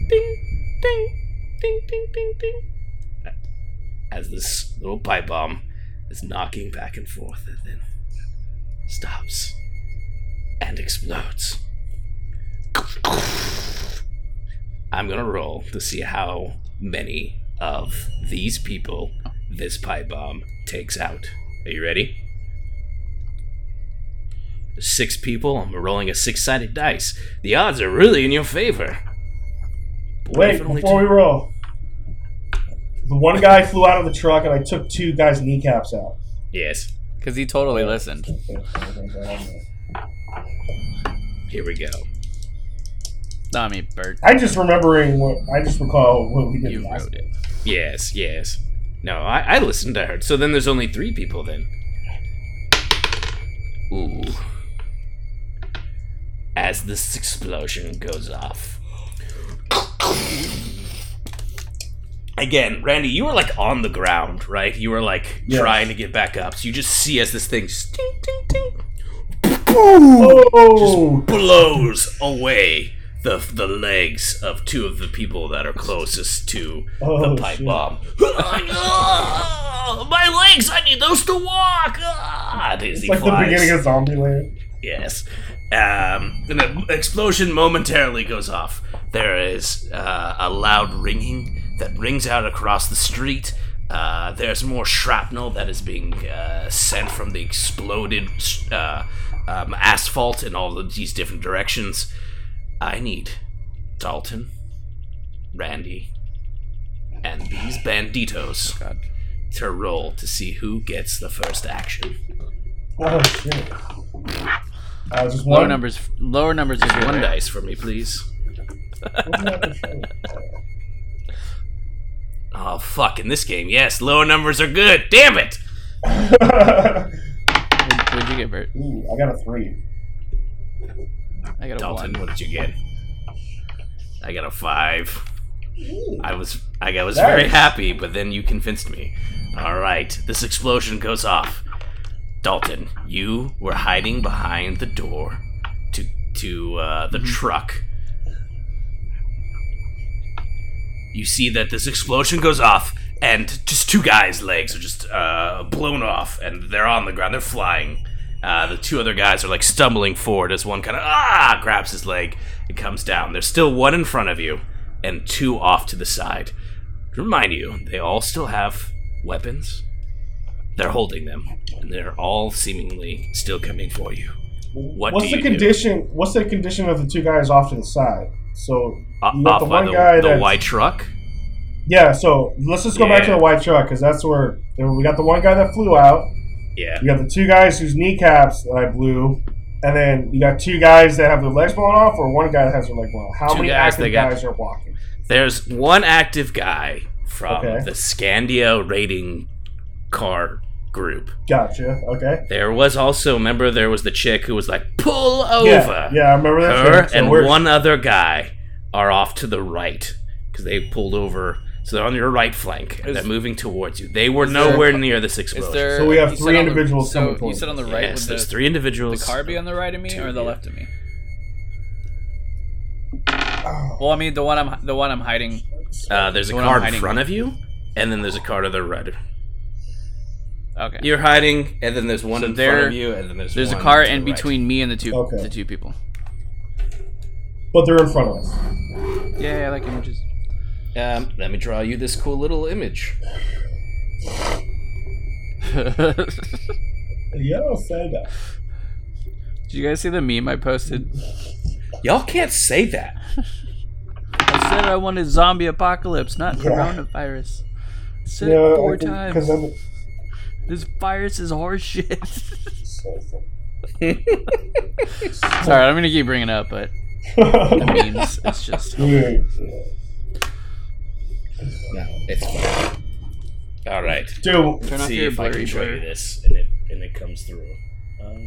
Ding, 0.08 0.78
ding, 0.80 1.58
ding, 1.60 1.80
ding, 1.86 2.06
ding, 2.14 2.32
ding. 2.38 2.62
As 4.10 4.30
this 4.30 4.72
little 4.80 4.98
pipe 4.98 5.26
bomb 5.26 5.60
is 6.08 6.22
knocking 6.22 6.70
back 6.70 6.96
and 6.96 7.06
forth 7.06 7.46
and 7.46 7.58
then 7.62 7.82
stops 8.88 9.54
and 10.62 10.78
explodes. 10.78 11.58
I'm 14.90 15.08
gonna 15.08 15.24
roll 15.24 15.62
to 15.72 15.80
see 15.80 16.00
how 16.00 16.54
many 16.80 17.42
of 17.60 18.08
these 18.30 18.58
people 18.58 19.10
this 19.50 19.76
pipe 19.76 20.08
bomb 20.08 20.42
takes 20.66 20.98
out. 20.98 21.26
Are 21.66 21.70
you 21.70 21.82
ready? 21.82 22.21
There's 24.74 24.90
six 24.90 25.16
people. 25.16 25.58
I'm 25.58 25.74
rolling 25.74 26.08
a 26.10 26.14
six-sided 26.14 26.74
dice. 26.74 27.18
The 27.42 27.54
odds 27.54 27.80
are 27.80 27.90
really 27.90 28.24
in 28.24 28.32
your 28.32 28.44
favor. 28.44 28.98
But 30.24 30.36
Wait, 30.36 30.58
before 30.58 30.80
two- 30.80 30.96
we 30.96 31.02
roll. 31.04 31.50
The 33.08 33.16
one 33.18 33.40
guy 33.40 33.62
flew 33.66 33.86
out 33.86 33.98
of 33.98 34.06
the 34.06 34.12
truck 34.18 34.44
and 34.44 34.54
I 34.54 34.62
took 34.62 34.88
two 34.88 35.12
guys' 35.12 35.40
kneecaps 35.42 35.92
out. 35.92 36.16
Yes. 36.52 36.90
Because 37.18 37.36
he 37.36 37.44
totally 37.46 37.84
listened. 37.84 38.26
Here 41.50 41.64
we 41.64 41.74
go. 41.74 41.88
Not 43.52 43.70
me, 43.72 43.86
Bert. 43.94 44.18
I 44.22 44.34
just 44.36 44.56
remembering 44.56 45.18
what 45.18 45.36
I 45.54 45.62
just 45.62 45.78
recall 45.78 46.32
what 46.34 46.50
we 46.50 46.60
did 46.60 46.72
You 46.72 46.84
last. 46.88 47.02
wrote 47.04 47.14
it. 47.14 47.24
Yes, 47.64 48.14
yes. 48.14 48.56
No, 49.02 49.18
I, 49.18 49.40
I 49.40 49.58
listened 49.58 49.94
to 49.96 50.06
her. 50.06 50.20
So 50.22 50.36
then 50.38 50.52
there's 50.52 50.68
only 50.68 50.86
three 50.90 51.12
people 51.12 51.42
then. 51.44 51.66
Ooh. 53.92 54.22
As 56.56 56.84
this 56.84 57.16
explosion 57.16 57.98
goes 57.98 58.28
off. 58.30 58.78
Again, 62.38 62.82
Randy, 62.82 63.08
you 63.08 63.24
were 63.26 63.32
like 63.34 63.56
on 63.58 63.82
the 63.82 63.88
ground, 63.88 64.48
right? 64.48 64.74
You 64.76 64.90
were 64.90 65.02
like 65.02 65.42
Yes. 65.46 65.60
trying 65.60 65.88
to 65.88 65.94
get 65.94 66.12
back 66.12 66.36
up. 66.36 66.54
So 66.54 66.66
you 66.66 66.72
just 66.72 66.90
see 66.90 67.20
as 67.20 67.32
this 67.32 67.46
thing 67.46 67.66
just 67.68 67.94
ding, 67.96 68.12
ding, 68.22 68.42
ding, 68.48 69.56
Oh, 69.74 71.22
blows 71.26 72.16
away 72.20 72.92
the 73.22 73.38
the 73.52 73.66
legs 73.68 74.42
of 74.42 74.64
two 74.64 74.84
of 74.86 74.98
the 74.98 75.06
people 75.08 75.48
that 75.48 75.66
are 75.66 75.72
closest 75.72 76.48
to 76.50 76.84
Oh, 77.00 77.34
the 77.34 77.40
pipe 77.40 77.58
shit. 77.58 77.66
bomb. 77.66 77.98
Ah, 78.22 80.06
my 80.10 80.28
legs! 80.28 80.68
I 80.70 80.80
need 80.84 81.00
those 81.00 81.24
to 81.26 81.34
walk. 81.34 81.98
Ah, 82.00 82.76
it's 82.80 83.06
like 83.06 83.20
the 83.20 83.30
beginning 83.30 83.70
of 83.70 83.80
Zombieland. 83.84 84.58
Yes. 84.82 85.24
Um, 85.70 86.44
and 86.48 86.60
the 86.60 86.86
explosion 86.90 87.52
momentarily 87.52 88.24
goes 88.24 88.48
off. 88.48 88.82
There 89.12 89.38
is 89.38 89.90
uh, 89.92 90.36
a 90.38 90.50
loud 90.50 90.92
ringing 90.92 91.62
that 91.78 91.96
rings 91.96 92.26
out 92.26 92.44
across 92.44 92.88
the 92.88 92.96
street. 92.96 93.54
Uh, 93.88 94.32
there's 94.32 94.64
more 94.64 94.84
shrapnel 94.84 95.50
that 95.50 95.68
is 95.68 95.80
being 95.80 96.14
uh, 96.26 96.68
sent 96.70 97.10
from 97.10 97.30
the 97.30 97.42
exploded 97.42 98.28
uh, 98.70 99.04
um, 99.46 99.74
asphalt 99.74 100.42
in 100.42 100.54
all 100.54 100.78
of 100.78 100.94
these 100.94 101.12
different 101.12 101.42
directions. 101.42 102.12
I 102.80 103.00
need 103.00 103.30
Dalton, 103.98 104.50
Randy, 105.54 106.08
and 107.22 107.42
these 107.42 107.78
banditos 107.78 108.78
God. 108.80 108.98
to 109.52 109.70
roll 109.70 110.12
to 110.12 110.26
see 110.26 110.52
who 110.52 110.80
gets 110.80 111.20
the 111.20 111.28
first 111.28 111.66
action. 111.66 112.16
Oh 112.98 113.22
shit. 113.22 113.72
Uh, 115.10 115.24
just 115.28 115.46
Lower 115.46 115.60
one 115.60 115.68
numbers. 115.68 115.98
Lower 116.18 116.54
numbers 116.54 116.82
is. 116.82 116.90
One 117.04 117.20
dice 117.20 117.48
for 117.48 117.60
me, 117.60 117.74
please. 117.74 118.22
What's 119.04 119.42
that 119.44 119.66
for 119.66 119.74
show? 119.74 120.02
Oh, 122.54 122.78
fuck, 122.78 123.18
in 123.18 123.28
this 123.28 123.44
game, 123.44 123.68
yes, 123.70 124.00
lower 124.02 124.24
numbers 124.26 124.60
are 124.60 124.70
good. 124.70 125.04
Damn 125.10 125.38
it! 125.38 125.58
What- 126.02 126.40
What'd 128.12 128.28
you 128.28 128.36
get, 128.36 128.50
Bert? 128.50 128.68
Ooh, 128.76 129.04
I 129.10 129.16
got 129.16 129.34
a 129.34 129.38
three. 129.38 129.82
I 131.58 131.68
got 131.68 131.74
a 131.74 131.78
Dalton, 131.78 132.12
one. 132.12 132.20
what 132.20 132.28
did 132.36 132.40
you 132.40 132.48
get? 132.58 132.70
I 134.22 134.32
got 134.34 134.44
a 134.44 134.50
five. 134.50 135.24
I 136.22 136.34
was 136.34 136.60
I 136.80 136.90
was 137.02 137.16
Nice. 137.16 137.26
very 137.26 137.48
happy, 137.48 137.92
but 137.94 138.12
then 138.12 138.32
you 138.32 138.42
convinced 138.42 138.90
me. 138.90 139.14
All 139.58 139.78
right, 139.78 140.16
this 140.26 140.42
explosion 140.42 140.98
goes 140.98 141.24
off. 141.24 141.64
Dalton, 142.42 142.88
you 143.06 143.52
were 143.60 143.74
hiding 143.74 144.20
behind 144.20 144.78
the 144.78 144.86
door 144.86 145.38
to 145.92 146.04
to 146.34 146.76
uh, 146.76 147.06
the 147.06 147.20
truck. 147.20 147.82
You 151.14 151.24
see 151.24 151.48
that 151.50 151.70
this 151.70 151.86
explosion 151.86 152.40
goes 152.40 152.58
off, 152.58 152.94
and 153.20 153.64
just 153.66 153.88
two 153.88 154.02
guys' 154.02 154.42
legs 154.42 154.74
are 154.74 154.80
just 154.80 155.08
uh, 155.10 155.62
blown 155.70 156.02
off, 156.02 156.40
and 156.40 156.70
they're 156.70 156.86
on 156.86 157.04
the 157.04 157.12
ground. 157.12 157.34
They're 157.34 157.40
flying. 157.40 158.04
Uh, 158.42 158.66
the 158.66 158.76
two 158.76 158.98
other 158.98 159.14
guys 159.14 159.44
are 159.44 159.48
like 159.48 159.62
stumbling 159.62 160.16
forward 160.16 160.50
as 160.50 160.66
one 160.66 160.82
kind 160.82 160.96
of 160.96 161.02
ah 161.04 161.60
grabs 161.62 161.92
his 161.92 162.04
leg 162.04 162.36
and 162.68 162.76
comes 162.76 163.04
down. 163.04 163.32
There's 163.32 163.46
still 163.46 163.72
one 163.72 163.94
in 163.94 164.04
front 164.04 164.30
of 164.30 164.40
you, 164.40 164.60
and 165.04 165.24
two 165.26 165.60
off 165.60 165.86
to 165.86 165.96
the 165.96 166.06
side. 166.06 166.50
To 167.14 167.22
remind 167.22 167.52
you, 167.52 167.78
they 167.88 167.98
all 167.98 168.20
still 168.20 168.46
have 168.46 168.90
weapons. 169.24 169.84
They're 170.76 170.90
holding 170.90 171.24
them, 171.26 171.44
and 171.80 171.92
they're 171.92 172.14
all 172.14 172.50
seemingly 172.50 173.28
still 173.34 173.58
coming 173.60 173.90
for 173.90 174.12
you. 174.12 174.30
What 174.74 175.12
what's 175.12 175.26
do 175.26 175.30
the 175.32 175.36
you 175.36 175.42
do? 175.42 175.48
condition? 175.50 176.08
What's 176.12 176.32
the 176.32 176.44
condition 176.44 176.88
of 176.88 176.98
the 176.98 177.06
two 177.06 177.22
guys 177.22 177.50
off 177.50 177.70
to 177.70 177.76
the 177.76 177.84
side? 177.84 178.28
So 178.54 178.96
Uh, 179.22 179.32
you 179.34 179.44
got 179.44 179.58
the 179.58 179.64
one 179.66 179.86
the, 179.86 179.92
guy 179.92 180.20
the 180.20 180.38
white 180.38 180.60
truck. 180.62 181.06
yeah. 181.86 182.12
So 182.12 182.54
let's 182.66 182.82
just 182.84 182.98
go 182.98 183.06
back 183.06 183.24
to 183.24 183.32
the 183.32 183.38
white 183.38 183.60
truck 183.62 183.84
because 183.86 184.00
that's 184.00 184.24
where 184.24 184.58
we 184.78 185.02
got 185.02 185.16
the 185.16 185.22
one 185.24 185.42
guy 185.42 185.54
that 185.54 185.74
flew 185.74 185.96
out. 185.98 186.24
Yeah. 186.76 186.98
You 187.02 187.06
got 187.08 187.18
the 187.18 187.28
two 187.28 187.46
guys 187.46 187.78
whose 187.78 187.94
kneecaps 187.94 188.62
that 188.64 188.72
I 188.72 188.90
blew, 188.90 189.42
and 189.82 189.94
then 189.94 190.30
you 190.32 190.40
got 190.40 190.58
two 190.58 190.78
guys 190.80 191.18
that 191.18 191.30
have 191.30 191.42
their 191.42 191.50
legs 191.50 191.74
blown 191.74 191.94
off, 191.94 192.14
or 192.18 192.32
one 192.34 192.50
guy 192.50 192.64
that 192.64 192.74
has 192.74 192.86
their 192.86 192.96
leg 192.96 193.10
blown 193.12 193.24
off. 193.24 193.36
How 193.38 193.48
Two 193.48 193.56
many 193.56 193.68
guys 193.68 193.92
active 193.94 194.12
got- 194.12 194.30
guys 194.30 194.42
are 194.44 194.52
walking? 194.52 194.96
There's 195.28 195.66
one 195.68 196.02
active 196.02 196.54
guy 196.54 197.02
from 197.26 197.56
Okay. 197.66 197.84
the 197.84 197.90
Scandia 197.90 198.88
rating 198.88 199.48
car 200.10 200.61
group. 200.92 201.30
Gotcha. 201.48 202.00
Okay. 202.16 202.44
There 202.48 202.70
was 202.72 202.96
also, 202.96 203.34
remember, 203.34 203.70
there 203.70 203.90
was 203.90 204.02
the 204.02 204.10
chick 204.10 204.44
who 204.44 204.54
was 204.54 204.68
like, 204.68 204.84
pull 204.98 205.42
over. 205.42 205.66
Yeah. 205.68 206.10
Yeah. 206.12 206.22
I 206.32 206.34
remember 206.36 206.60
that. 206.62 206.86
Her. 206.86 207.08
So 207.08 207.18
and 207.18 207.30
we're- 207.30 207.46
one 207.46 207.66
other 207.66 207.96
guy 207.96 208.52
are 208.94 209.10
off 209.10 209.34
to 209.36 209.46
the 209.46 209.62
right 209.62 210.14
because 210.50 210.64
they 210.64 210.88
pulled 210.88 211.14
over. 211.14 211.58
So 211.84 211.96
they're 211.96 212.04
on 212.04 212.14
your 212.14 212.30
right 212.30 212.54
flank 212.54 213.00
and 213.00 213.08
Is- 213.08 213.14
they're 213.16 213.24
moving 213.24 213.56
towards 213.56 213.98
you. 214.00 214.08
They 214.12 214.28
were 214.28 214.46
there- 214.46 214.70
nowhere 214.72 214.92
near 214.92 215.18
this 215.18 215.32
Is 215.32 215.38
explosion. 215.40 215.72
there? 215.72 215.96
So 215.98 216.06
we 216.06 216.16
have 216.18 216.36
three 216.38 216.56
on 216.58 216.66
the- 216.66 216.70
individuals 216.70 217.10
So 217.10 217.20
coming 217.20 217.32
you 217.34 217.38
towards 217.38 217.58
said 217.58 217.68
on 217.70 217.76
the 217.76 217.84
right. 217.86 218.02
yes, 218.04 218.26
there's 218.26 218.44
the, 218.44 218.50
three 218.50 218.68
the 218.68 219.22
car 219.26 219.42
be 219.42 219.56
on 219.56 219.64
the 219.64 219.74
right 219.74 219.94
of 219.94 220.00
me 220.00 220.16
or 220.18 220.30
the 220.32 220.40
yeah. 220.42 220.46
left 220.46 220.66
of 220.66 220.74
me? 220.74 220.86
Oh, 223.28 223.96
Well, 224.00 224.10
I 224.10 224.16
mean 224.16 224.34
the 224.34 224.42
one 224.42 224.58
I'm 224.58 224.84
the 224.84 224.94
one 224.94 225.10
I'm 225.10 225.20
hiding. 225.20 225.62
Uh, 226.10 226.30
there's 226.30 226.48
a 226.48 226.52
The 226.52 226.56
one 226.56 226.64
car 226.64 226.86
in 226.86 226.94
front 226.94 227.18
of 227.18 227.28
you, 227.28 227.52
and 227.96 228.10
then 228.12 228.22
there's 228.22 228.36
a 228.36 228.40
car 228.40 228.60
to 228.62 228.70
the 228.70 228.82
right. 228.82 229.08
Okay. 230.78 230.98
You're 231.02 231.18
hiding, 231.18 231.78
and 231.82 231.94
then 231.96 232.06
there's 232.06 232.24
one 232.24 232.40
So 232.40 232.46
in 232.46 232.54
there- 232.54 232.72
front 232.72 232.86
of 232.88 232.92
you, 232.94 233.12
and 233.14 233.28
then 233.28 233.36
there's 233.36 233.54
There's 233.54 233.72
a 233.72 233.76
car 233.78 234.02
to 234.02 234.08
the 234.08 234.14
in 234.14 234.24
right. 234.24 234.34
between 234.34 234.66
me 234.66 234.80
and 234.80 234.90
the 234.90 234.96
two 234.96 235.14
Okay. 235.14 235.42
the 235.42 235.48
two 235.48 235.64
people. 235.64 235.94
but 237.74 237.84
they're 237.86 237.96
in 238.02 238.08
front 238.10 238.28
of 238.30 238.36
us. 238.38 238.54
Yeah, 239.40 239.58
yeah, 239.60 239.66
I 239.66 239.70
like 239.70 239.84
images. 239.86 240.20
Um, 240.96 241.30
let 241.38 241.50
me 241.50 241.56
draw 241.58 241.80
you 241.80 241.96
this 241.96 242.16
cool 242.16 242.38
little 242.38 242.66
image. 242.66 243.16
Did 245.72 245.86
You 247.34 247.56
don't 247.56 247.78
say 247.78 248.10
that. 248.12 248.30
Did 249.64 249.72
you 249.74 249.88
guys 249.88 250.00
see 250.00 250.10
the 250.10 250.20
meme 250.20 250.48
I 250.48 250.56
posted? 250.56 251.08
Y'all 252.04 252.24
can't 252.24 252.50
say 252.52 252.84
that. 252.86 253.14
I 254.38 254.68
said 254.70 254.84
I 254.86 254.96
wanted 254.96 255.26
zombie 255.26 255.66
apocalypse, 255.66 256.36
not 256.36 256.56
Yeah. 256.58 256.70
coronavirus. 256.70 257.62
I 257.62 258.26
said 258.26 258.48
Yeah, 258.50 258.72
it 258.72 258.76
four 258.76 258.98
think- 258.98 259.10
times. 259.10 259.48
'Cause 260.68 260.84
I'm- 260.84 260.90
This 260.90 261.00
virus 261.00 261.38
is 261.38 261.50
horseshit. 261.50 262.26
Sorry, 265.64 265.84
I'm 265.84 265.94
gonna 265.94 266.08
keep 266.08 266.26
bringing 266.26 266.48
it 266.48 266.52
up, 266.52 266.68
but 266.70 266.90
the 267.36 268.12
memes, 268.14 268.38
it's 268.44 268.64
just. 268.66 268.96
Dude, 268.96 269.44
No, 271.92 272.04
it's 272.28 272.44
fine. 272.44 273.02
All 273.88 274.02
right. 274.02 274.26
Dude, 274.42 274.82
Turn 274.84 275.00
off 275.00 275.08
See 275.08 275.16
your 275.16 275.28
if 275.28 275.40
I 275.40 275.48
blurry 275.48 275.54
can 275.64 275.66
show 275.66 275.78
blur. 275.84 275.94
you 275.94 276.00
this, 276.00 276.44
and 276.44 276.56
it 276.56 276.66
and 276.90 277.02
it 277.02 277.14
comes 277.14 277.42
through. 277.44 277.66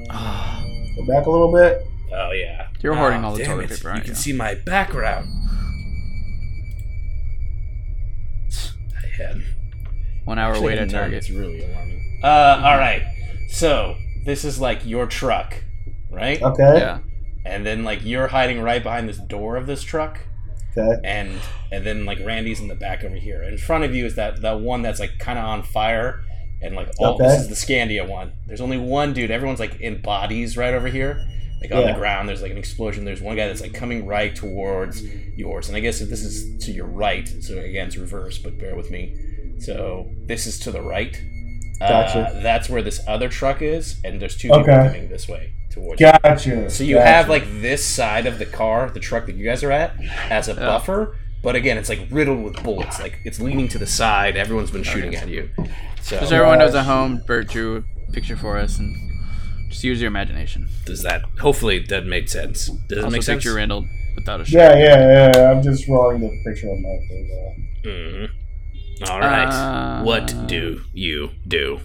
Uh, 0.10 0.64
go 0.96 1.06
back 1.08 1.26
a 1.26 1.30
little 1.30 1.52
bit. 1.54 1.82
oh 2.14 2.32
yeah. 2.32 2.68
You're 2.82 2.96
hoarding 2.96 3.24
Ah, 3.24 3.28
all 3.28 3.34
the 3.36 3.40
damn 3.44 3.52
toilet 3.58 3.72
it. 3.72 3.76
paper, 3.78 3.88
You 3.90 3.92
aren't 3.92 4.04
can 4.06 4.12
you? 4.12 4.16
see 4.16 4.32
my 4.34 4.56
background. 4.56 5.28
I 9.04 9.08
had 9.22 9.42
One 10.24 10.40
hour 10.40 10.60
wait 10.62 10.78
at 10.78 10.88
None, 10.88 11.02
Target. 11.02 11.18
It's 11.18 11.30
really 11.30 11.64
alarming. 11.64 12.02
Uh, 12.26 12.62
all 12.66 12.78
right. 12.78 13.04
So 13.50 13.96
this 14.26 14.44
is 14.44 14.60
like 14.60 14.86
your 14.86 15.06
truck, 15.06 15.64
right? 16.12 16.42
Okay. 16.42 16.80
Yeah. 16.80 17.00
And 17.46 17.66
then 17.66 17.84
like 17.84 18.04
you're 18.04 18.28
hiding 18.28 18.62
right 18.62 18.82
behind 18.82 19.08
this 19.08 19.18
door 19.20 19.56
of 19.58 19.68
this 19.68 19.84
truck, 19.84 20.20
Okay. 20.76 21.00
and 21.04 21.32
and 21.72 21.86
then 21.86 22.06
like 22.06 22.18
Randy's 22.26 22.60
in 22.60 22.68
the 22.68 22.76
back 22.76 23.04
over 23.04 23.16
here. 23.16 23.44
In 23.44 23.58
front 23.60 23.84
of 23.84 23.94
you 23.94 24.06
is 24.06 24.16
that 24.16 24.42
that 24.42 24.60
one 24.62 24.82
that's 24.82 25.00
like 25.00 25.20
kind 25.20 25.38
of 25.38 25.46
on 25.46 25.62
fire, 25.62 26.22
and 26.64 26.76
like 26.76 26.90
all 26.98 27.14
Okay. 27.16 27.26
this 27.28 27.42
is 27.42 27.48
the 27.50 27.56
Scandia 27.56 28.08
one. 28.08 28.34
There's 28.48 28.62
only 28.62 28.80
one 28.80 29.14
dude. 29.14 29.30
Everyone's 29.30 29.60
like 29.60 29.80
in 29.80 30.02
bodies 30.02 30.58
right 30.58 30.74
over 30.74 30.88
here, 30.88 31.24
like 31.62 31.72
on 31.72 31.82
Yeah. 31.82 31.94
the 31.94 32.00
ground. 32.00 32.28
There's 32.28 32.42
like 32.42 32.52
an 32.52 32.58
explosion. 32.58 33.06
There's 33.06 33.22
one 33.22 33.36
guy 33.36 33.46
that's 33.46 33.62
like 33.62 33.76
coming 33.76 34.08
right 34.08 34.36
towards 34.36 35.04
yours, 35.38 35.68
and 35.68 35.78
I 35.78 35.82
guess 35.82 36.02
if 36.02 36.10
this 36.10 36.24
is 36.24 36.66
to 36.66 36.72
your 36.72 36.88
right, 36.88 37.28
so 37.42 37.60
again 37.60 37.86
it's 37.88 37.98
reverse, 37.98 38.40
but 38.40 38.58
bear 38.58 38.76
with 38.76 38.90
me. 38.90 39.14
So 39.60 40.10
this 40.26 40.48
is 40.48 40.58
to 40.62 40.72
the 40.72 40.82
right. 40.82 41.16
Gotcha. 41.80 42.20
Uh, 42.20 42.42
that's 42.42 42.70
where 42.70 42.82
this 42.82 43.02
other 43.08 43.30
truck 43.30 43.62
is, 43.62 44.00
and 44.04 44.22
there's 44.22 44.36
two 44.38 44.48
people 44.50 44.62
Okay. 44.62 44.88
coming 44.88 45.10
this 45.10 45.28
way 45.28 45.54
towards. 45.72 46.00
you. 46.00 46.08
Gotcha. 46.24 46.70
So 46.70 46.84
you 46.84 46.96
gotcha. 46.96 47.08
have 47.08 47.30
like 47.30 47.44
this 47.62 47.86
side 47.86 48.26
of 48.28 48.40
the 48.40 48.46
car, 48.46 48.90
the 48.90 49.00
truck 49.00 49.26
that 49.26 49.36
you 49.36 49.46
guys 49.46 49.64
are 49.64 49.72
at, 49.72 49.94
as 50.30 50.48
a 50.48 50.54
buffer. 50.56 51.18
But 51.44 51.56
again, 51.56 51.78
it's 51.78 51.90
like 51.90 52.08
riddled 52.10 52.44
with 52.44 52.64
bullets. 52.64 53.00
Like 53.00 53.20
it's 53.24 53.40
leaning 53.40 53.68
to 53.70 53.78
the 53.78 53.86
side. 53.86 54.36
Everyone's 54.38 54.72
been 54.72 54.84
shooting 54.84 55.16
at 55.16 55.28
you. 55.28 55.50
So 56.02 56.18
Just 56.18 56.30
so 56.30 56.36
everyone 56.38 56.60
knows 56.60 56.74
at 56.76 56.86
home, 56.86 57.22
Bert 57.28 57.48
drew 57.50 57.84
a 58.08 58.12
picture 58.12 58.36
for 58.38 58.58
us, 58.58 58.80
and 58.80 58.96
just 59.70 59.84
use 59.84 60.00
your 60.02 60.08
imagination. 60.08 60.70
does 60.86 61.04
that? 61.04 61.24
Hopefully 61.42 61.80
that 61.90 62.06
made 62.06 62.30
sense. 62.30 62.68
Does 62.68 62.78
that 62.90 62.98
Also, 63.00 63.10
make 63.10 63.24
sense? 63.24 63.44
picture 63.44 63.56
Randall 63.56 63.86
without 64.16 64.42
a 64.42 64.46
shirt. 64.46 64.54
Yeah, 64.54 64.78
yeah, 64.78 65.32
yeah. 65.36 65.52
I'm 65.52 65.62
just 65.62 65.86
drawing 65.86 66.22
the 66.22 66.30
picture 66.46 66.68
on 66.70 66.82
my 66.82 66.98
thing. 67.08 67.70
Mhm. 67.84 68.30
All 69.10 69.20
right. 69.20 69.48
Uh, 69.48 70.04
what 70.04 70.34
do 70.48 70.82
you 70.94 71.32
do? 71.48 71.80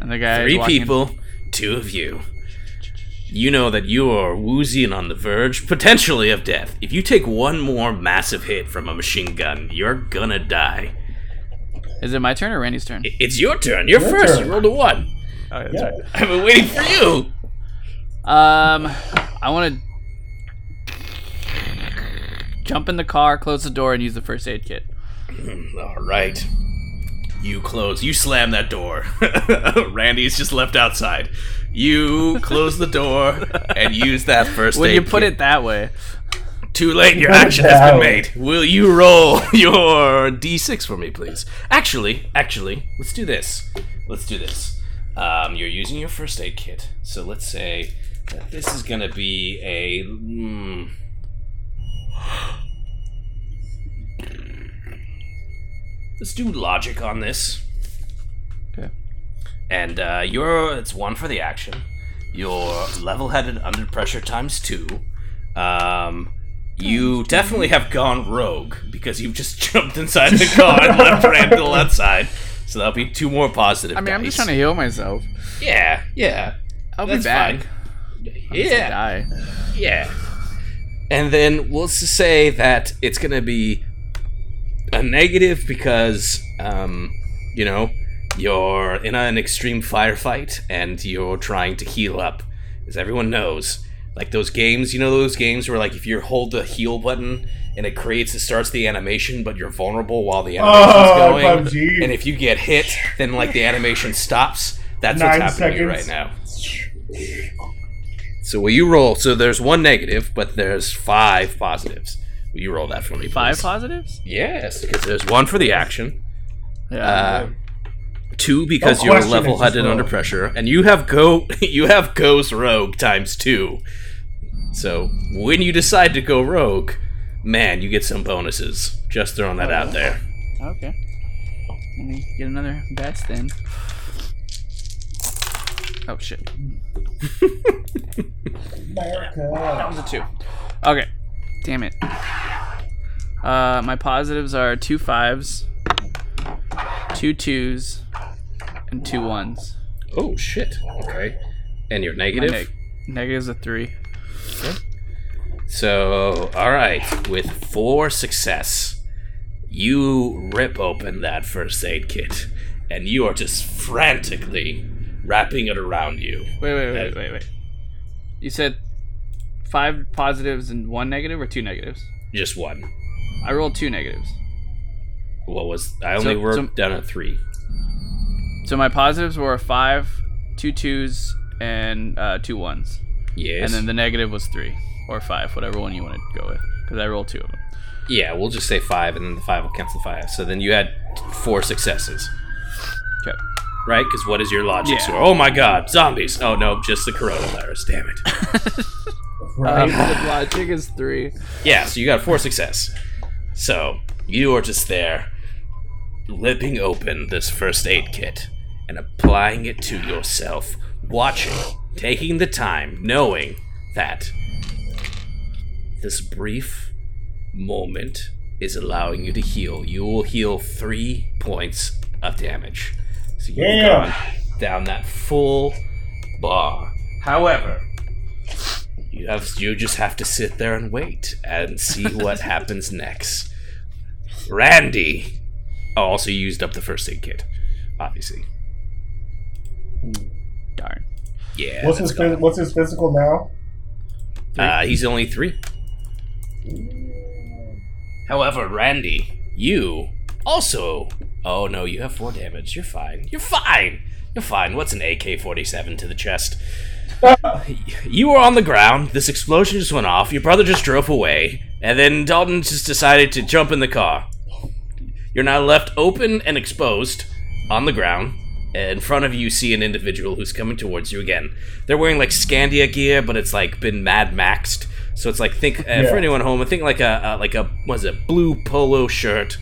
And 0.00 0.10
the 0.10 0.18
guy 0.18 0.42
Three 0.42 0.58
walking- 0.58 0.78
people, 0.80 1.10
two 1.52 1.74
of 1.76 1.90
you. 1.90 2.20
You 3.28 3.50
know 3.50 3.70
that 3.70 3.86
you 3.86 4.10
are 4.10 4.36
woozy 4.36 4.84
and 4.84 4.94
on 4.94 5.08
the 5.08 5.14
verge, 5.14 5.66
potentially, 5.66 6.30
of 6.30 6.44
death. 6.44 6.76
If 6.80 6.92
you 6.92 7.02
take 7.02 7.26
one 7.26 7.58
more 7.58 7.92
massive 7.92 8.44
hit 8.44 8.68
from 8.68 8.88
a 8.88 8.94
machine 8.94 9.34
gun, 9.34 9.68
you're 9.72 9.94
gonna 9.94 10.38
die. 10.38 10.92
Is 12.02 12.12
it 12.14 12.20
my 12.20 12.34
turn 12.34 12.52
or 12.52 12.60
Randy's 12.60 12.84
turn? 12.84 13.02
It's 13.04 13.40
your 13.40 13.58
turn. 13.58 13.88
You're 13.88 14.00
Your 14.00 14.10
first. 14.10 14.34
turn. 14.38 14.46
You 14.46 14.52
rolled 14.52 14.64
a 14.66 14.70
one. 14.70 15.08
Oh, 15.50 15.62
that's 15.62 15.74
Yeah. 15.74 15.82
right. 15.84 15.94
I've 16.14 16.28
been 16.28 16.44
waiting 16.44 16.64
for 16.66 16.82
you. 16.82 17.32
Um, 18.24 18.86
I 19.42 19.50
want 19.50 19.74
to 19.74 19.80
jump 22.66 22.88
in 22.88 22.96
the 22.96 23.04
car, 23.04 23.38
close 23.38 23.62
the 23.64 23.70
door, 23.70 23.94
and 23.94 24.02
use 24.02 24.14
the 24.14 24.20
first 24.20 24.46
aid 24.48 24.64
kit. 24.64 24.84
All 25.78 25.96
right. 26.00 26.44
You 27.42 27.60
close. 27.60 28.02
You 28.02 28.12
slam 28.12 28.50
that 28.50 28.68
door. 28.70 29.04
Randy's 29.92 30.36
just 30.36 30.52
left 30.52 30.74
outside. 30.76 31.30
You 31.72 32.40
close 32.40 32.78
the 32.78 32.86
door 32.86 33.38
and 33.76 33.94
use 33.94 34.24
that 34.24 34.46
first 34.46 34.78
When 34.78 34.90
aid 34.90 34.96
When 34.96 35.04
you 35.04 35.10
put 35.10 35.22
kit. 35.22 35.34
it 35.34 35.38
that 35.38 35.62
way, 35.62 35.90
Too 36.72 36.92
late. 36.92 37.16
Your 37.18 37.30
action 37.30 37.64
has 37.64 37.90
been 37.92 38.00
made. 38.00 38.32
Will 38.34 38.64
you 38.64 38.92
roll 38.92 39.40
your 39.52 40.30
d6 40.30 40.86
for 40.86 40.96
me, 40.96 41.10
please? 41.10 41.46
Actually, 41.70 42.30
actually, 42.34 42.88
let's 42.98 43.12
do 43.12 43.24
this. 43.24 43.68
Let's 44.08 44.26
do 44.26 44.38
this. 44.38 44.80
Um, 45.16 45.54
you're 45.56 45.68
using 45.68 45.98
your 45.98 46.08
first 46.10 46.40
aid 46.40 46.56
kit, 46.56 46.90
so 47.02 47.22
let's 47.24 47.46
say 47.46 47.92
that 48.32 48.50
this 48.50 48.74
is 48.74 48.82
gonna 48.82 49.08
be 49.08 49.58
a. 49.62 50.02
Mm, 50.04 50.90
let's 56.20 56.34
do 56.34 56.44
logic 56.50 57.02
on 57.02 57.20
this. 57.20 57.62
Okay. 58.72 58.90
And 59.70 60.00
uh, 60.00 60.22
you're 60.26 60.76
it's 60.76 60.94
one 60.94 61.14
for 61.14 61.28
the 61.28 61.40
action. 61.40 61.82
You're 62.32 62.86
level-headed 63.00 63.58
under 63.58 63.86
pressure 63.86 64.20
times 64.20 64.60
two. 64.60 64.86
Um, 65.54 66.32
you 66.76 67.24
definitely 67.24 67.68
have 67.68 67.90
gone 67.90 68.28
rogue 68.28 68.74
because 68.90 69.20
you've 69.20 69.34
just 69.34 69.58
jumped 69.72 69.96
inside 69.96 70.30
the 70.32 70.46
car 70.54 70.82
and 70.82 70.98
left 70.98 71.24
ran 71.24 71.50
to 71.50 71.56
the 71.56 71.64
left 71.64 71.92
side. 71.92 72.28
So 72.66 72.80
that'll 72.80 72.92
be 72.94 73.08
two 73.08 73.30
more 73.30 73.48
positive. 73.48 73.96
I 73.96 74.00
mean, 74.00 74.12
I'm 74.12 74.24
just 74.24 74.36
trying 74.36 74.48
to 74.48 74.54
heal 74.54 74.74
myself. 74.74 75.22
Yeah, 75.62 76.02
yeah, 76.14 76.56
I'll 76.98 77.06
That's 77.06 77.20
be 77.22 77.24
back. 77.24 77.60
fine. 77.60 77.68
Unless 78.50 78.50
I 78.50 78.56
yeah, 78.56 78.90
die. 78.90 79.26
yeah. 79.76 80.12
And 81.10 81.32
then 81.32 81.70
we'll 81.70 81.86
just 81.88 82.16
say 82.16 82.50
that 82.50 82.92
it's 83.02 83.18
gonna 83.18 83.42
be 83.42 83.84
a 84.92 85.02
negative 85.02 85.64
because, 85.66 86.42
um, 86.58 87.12
you 87.54 87.64
know, 87.64 87.90
you're 88.36 88.96
in 88.96 89.14
an 89.14 89.38
extreme 89.38 89.80
firefight 89.82 90.60
and 90.68 91.02
you're 91.04 91.36
trying 91.36 91.76
to 91.76 91.84
heal 91.84 92.20
up. 92.20 92.42
As 92.86 92.96
everyone 92.96 93.30
knows, 93.30 93.84
like 94.14 94.30
those 94.30 94.50
games, 94.50 94.94
you 94.94 95.00
know, 95.00 95.10
those 95.10 95.36
games 95.36 95.68
where 95.68 95.78
like 95.78 95.94
if 95.94 96.06
you 96.06 96.20
hold 96.20 96.50
the 96.52 96.62
heal 96.64 96.98
button 96.98 97.48
and 97.76 97.84
it 97.86 97.94
creates, 97.96 98.34
it 98.34 98.40
starts 98.40 98.70
the 98.70 98.86
animation, 98.86 99.42
but 99.42 99.56
you're 99.56 99.70
vulnerable 99.70 100.24
while 100.24 100.42
the 100.42 100.58
animation's 100.58 100.94
Oh, 100.94 101.30
going. 101.30 101.64
PUBG. 101.66 102.02
And 102.02 102.12
if 102.12 102.26
you 102.26 102.34
get 102.36 102.58
hit, 102.58 102.86
then 103.18 103.32
like 103.32 103.52
the 103.52 103.64
animation 103.64 104.12
stops. 104.14 104.78
That's 105.00 105.18
Nine 105.20 105.40
what's 105.40 105.58
happening 105.58 105.78
to 105.78 105.86
right 105.86 106.06
now. 106.06 106.30
So 108.46 108.60
will 108.60 108.70
you 108.70 108.88
roll? 108.88 109.16
So 109.16 109.34
there's 109.34 109.60
one 109.60 109.82
negative, 109.82 110.30
but 110.34 110.54
there's 110.54 110.92
five 110.92 111.58
positives. 111.58 112.16
Will 112.54 112.60
you 112.60 112.72
roll 112.72 112.86
that 112.88 113.02
for 113.04 113.16
me, 113.16 113.26
Five 113.26 113.60
positives? 113.60 114.20
Yes, 114.24 114.84
because 114.84 115.02
there's 115.02 115.26
one 115.26 115.46
for 115.46 115.58
the 115.58 115.72
action, 115.72 116.22
Yeah. 116.90 117.08
uh, 117.10 117.48
two 118.36 118.64
because 118.68 118.98
No 119.04 119.12
you're 119.12 119.20
level-headed 119.22 119.82
just 119.82 119.90
under 119.90 120.04
pressure, 120.04 120.44
and 120.46 120.68
you 120.68 120.84
have 120.84 121.08
go 121.08 121.46
you 121.60 121.86
have 121.88 122.14
goes 122.14 122.52
rogue 122.52 122.96
times 122.96 123.34
two. 123.36 123.78
So 124.72 125.08
when 125.32 125.60
you 125.60 125.72
decide 125.72 126.14
to 126.14 126.20
go 126.20 126.40
rogue, 126.40 126.92
man, 127.42 127.82
you 127.82 127.88
get 127.88 128.04
some 128.04 128.22
bonuses. 128.22 128.96
Just 129.08 129.34
throwing 129.34 129.56
that 129.56 129.72
out 129.72 129.92
there. 129.92 130.20
okay. 130.62 130.94
Let 131.98 132.06
me 132.06 132.24
get 132.38 132.46
another 132.46 132.82
best 132.92 133.26
then. 133.26 133.48
Oh 136.08 136.16
shit. 136.18 136.48
That 138.94 139.86
was 139.88 139.98
a 139.98 140.02
two. 140.08 140.22
Okay. 140.84 141.06
Damn 141.64 141.82
it. 141.82 141.94
Uh, 143.42 143.82
my 143.84 143.96
positives 143.96 144.54
are 144.54 144.76
two 144.76 144.98
fives, 144.98 145.66
two 147.14 147.34
twos, 147.34 148.02
and 148.90 149.04
two 149.04 149.20
ones. 149.20 149.76
Oh 150.16 150.36
shit. 150.36 150.74
Okay. 151.04 151.38
And 151.90 152.02
your 152.02 152.14
My 152.14 152.24
negative. 152.24 152.50
neg- 152.50 152.72
negative's 153.08 153.48
a 153.48 153.54
three. 153.54 153.92
So, 155.68 156.50
all 156.54 156.70
right, 156.72 157.28
with 157.28 157.50
four 157.72 158.08
success, 158.08 159.02
you 159.68 160.50
rip 160.54 160.78
open 160.78 161.20
that 161.22 161.44
first 161.44 161.84
aid 161.84 162.08
kit, 162.08 162.46
and 162.90 163.06
you 163.08 163.26
are 163.26 163.34
just 163.34 163.64
frantically 163.64 164.84
wrapping 165.26 165.66
it 165.66 165.76
around 165.78 166.18
you. 166.20 166.44
Wait, 166.60 166.74
wait, 166.74 166.92
wait, 166.92 167.14
wait, 167.16 167.32
wait. 167.32 167.50
You 168.40 168.50
said 168.50 168.76
five 169.70 170.06
positives 170.12 170.70
and 170.70 170.88
one 170.88 171.08
negative, 171.10 171.40
or 171.40 171.46
two 171.46 171.62
negatives? 171.62 172.04
Just 172.34 172.56
one. 172.56 172.82
I 173.46 173.52
rolled 173.52 173.74
two 173.74 173.90
negatives. 173.90 174.28
What 175.46 175.66
was? 175.66 175.94
I 176.04 176.14
only 176.14 176.34
So- 176.34 176.40
worked 176.40 176.56
so- 176.56 176.66
down 176.76 176.92
at 176.92 177.04
three. 177.04 177.38
So 178.66 178.76
my 178.76 178.88
positives 178.88 179.38
were 179.38 179.52
a 179.54 179.58
five, 179.58 180.08
two 180.56 180.72
twos, 180.72 181.34
and 181.60 182.18
uh, 182.18 182.38
two 182.42 182.56
ones. 182.56 183.00
Yes. 183.36 183.66
And 183.66 183.74
then 183.74 183.86
the 183.86 183.92
negative 183.94 184.30
was 184.30 184.46
three 184.48 184.74
or 185.08 185.20
five, 185.20 185.54
whatever 185.54 185.78
one 185.78 185.94
you 185.94 186.02
want 186.02 186.14
to 186.16 186.40
go 186.40 186.48
with, 186.48 186.60
because 186.84 186.98
I 186.98 187.06
rolled 187.06 187.28
two 187.28 187.38
of 187.40 187.48
them. 187.50 187.60
yeah, 188.08 188.32
we'll 188.32 188.48
just 188.50 188.66
say 188.66 188.80
five, 188.80 189.14
and 189.16 189.24
then 189.24 189.34
the 189.36 189.40
five 189.42 189.62
will 189.62 189.70
cancel 189.70 190.00
five. 190.00 190.28
So 190.30 190.44
then 190.44 190.60
you 190.60 190.72
had 190.72 190.90
four 191.44 191.62
successes. 191.62 192.28
Right? 193.86 194.04
Because 194.04 194.26
what 194.26 194.40
is 194.40 194.50
your 194.50 194.64
logic? 194.64 194.98
Yeah. 194.98 195.06
So, 195.06 195.16
oh 195.16 195.34
my 195.34 195.50
god, 195.50 195.88
zombies! 195.90 196.40
Oh 196.40 196.54
no, 196.54 196.80
just 196.82 197.06
the 197.06 197.12
coronavirus. 197.12 197.86
Damn 197.86 198.08
it. 198.08 198.86
Right? 199.56 199.90
Um, 199.90 200.26
logic 200.28 200.68
is 200.68 200.88
three. 200.90 201.32
Yeah, 201.64 201.86
so 201.86 201.98
you 201.98 202.06
got 202.06 202.20
four 202.20 202.38
success. 202.38 202.90
So 203.54 204.00
you 204.26 204.54
are 204.54 204.60
just 204.60 204.88
there, 204.88 205.32
ripping 206.28 206.78
open 206.78 207.28
this 207.30 207.48
first 207.48 207.86
aid 207.86 208.12
kit 208.12 208.48
and 208.88 208.98
applying 208.98 209.64
it 209.64 209.80
to 209.82 209.98
yourself, 209.98 210.74
watching, 211.08 211.56
taking 211.96 212.38
the 212.38 212.46
time, 212.46 212.98
knowing 213.00 213.56
that 213.94 214.30
this 216.02 216.20
brief 216.20 216.92
moment 217.54 218.18
is 218.60 218.76
allowing 218.76 219.24
you 219.24 219.32
to 219.32 219.40
heal. 219.40 219.84
You 219.84 220.04
will 220.04 220.22
heal 220.22 220.58
three 220.58 221.32
points 221.40 221.98
of 222.22 222.36
damage. 222.36 222.94
So 223.46 223.52
you've 223.52 223.58
Damn. 223.58 224.10
gone 224.10 224.14
down 224.58 224.84
that 224.84 225.06
full 225.06 225.72
bar. 226.40 226.92
However, 227.22 227.80
you 229.12 229.28
have 229.28 229.48
you 229.56 229.76
just 229.76 229.96
have 229.96 230.16
to 230.16 230.24
sit 230.24 230.58
there 230.58 230.74
and 230.74 230.90
wait 230.90 231.36
and 231.44 231.80
see 231.80 232.04
what 232.12 232.40
happens 232.40 232.90
next. 232.90 233.52
Randy 234.50 235.38
oh, 235.96 236.02
also 236.02 236.30
used 236.30 236.60
up 236.60 236.72
the 236.72 236.82
first 236.82 237.08
aid 237.08 237.22
kit, 237.22 237.44
obviously. 238.00 238.44
Darn. 240.74 241.04
Yeah. 241.56 241.86
What's 241.86 241.98
his 241.98 242.12
phys- 242.12 242.40
what's 242.40 242.58
his 242.58 242.72
physical 242.72 243.12
now? 243.12 243.52
gone. 244.56 244.68
Uh, 244.68 244.86
he's 244.86 245.04
only 245.04 245.26
three. 245.26 245.56
However, 248.28 248.66
Randy, 248.66 249.52
you 249.56 250.08
also. 250.46 251.08
Oh 251.44 251.66
no, 251.66 251.84
you 251.84 252.00
have 252.00 252.14
four 252.14 252.32
damage. 252.32 252.74
You're 252.74 252.84
fine. 252.84 253.28
You're 253.30 253.40
fine. 253.40 254.02
You're 254.34 254.42
fine. 254.42 254.76
What's 254.76 254.92
an 254.92 255.02
AK 255.02 255.40
47 255.40 255.96
to 255.98 256.06
the 256.06 256.14
chest? 256.14 256.56
You 258.04 258.28
were 258.28 258.38
on 258.38 258.54
the 258.54 258.62
ground. 258.62 259.10
This 259.10 259.28
explosion 259.28 259.78
just 259.78 259.92
went 259.92 260.06
off. 260.06 260.32
Your 260.32 260.42
brother 260.42 260.62
just 260.62 260.84
drove 260.84 261.08
away. 261.08 261.62
And 261.82 261.98
then 261.98 262.24
Dalton 262.24 262.62
just 262.62 262.86
decided 262.86 263.32
to 263.32 263.42
jump 263.42 263.72
in 263.72 263.80
the 263.80 263.88
car. 263.88 264.28
You're 265.34 265.44
now 265.44 265.60
left 265.60 265.90
open 265.96 266.42
and 266.42 266.56
exposed 266.56 267.24
on 267.70 267.84
the 267.84 267.92
ground. 267.92 268.34
In 268.74 269.00
front 269.00 269.24
of 269.24 269.32
you, 269.34 269.40
you 269.40 269.50
see 269.50 269.72
an 269.72 269.82
individual 269.82 270.36
who's 270.36 270.52
coming 270.52 270.76
towards 270.76 271.10
you 271.10 271.20
again. 271.20 271.54
They're 271.86 271.98
wearing 271.98 272.18
like 272.18 272.30
Scandia 272.30 272.92
gear, 272.92 273.22
but 273.22 273.36
it's 273.36 273.52
like 273.54 273.80
been 273.80 274.04
Mad 274.04 274.32
Maxed. 274.32 274.86
So 275.14 275.30
it's 275.30 275.40
like 275.40 275.54
think 275.54 275.80
uh, 275.80 276.04
for 276.04 276.16
anyone 276.16 276.42
home, 276.42 276.60
I 276.60 276.66
think 276.66 276.82
like 276.82 277.00
a 277.00 277.26
uh, 277.26 277.38
like 277.38 277.54
a 277.54 277.70
was 277.86 278.04
it 278.04 278.26
blue 278.26 278.62
polo 278.64 279.08
shirt 279.08 279.56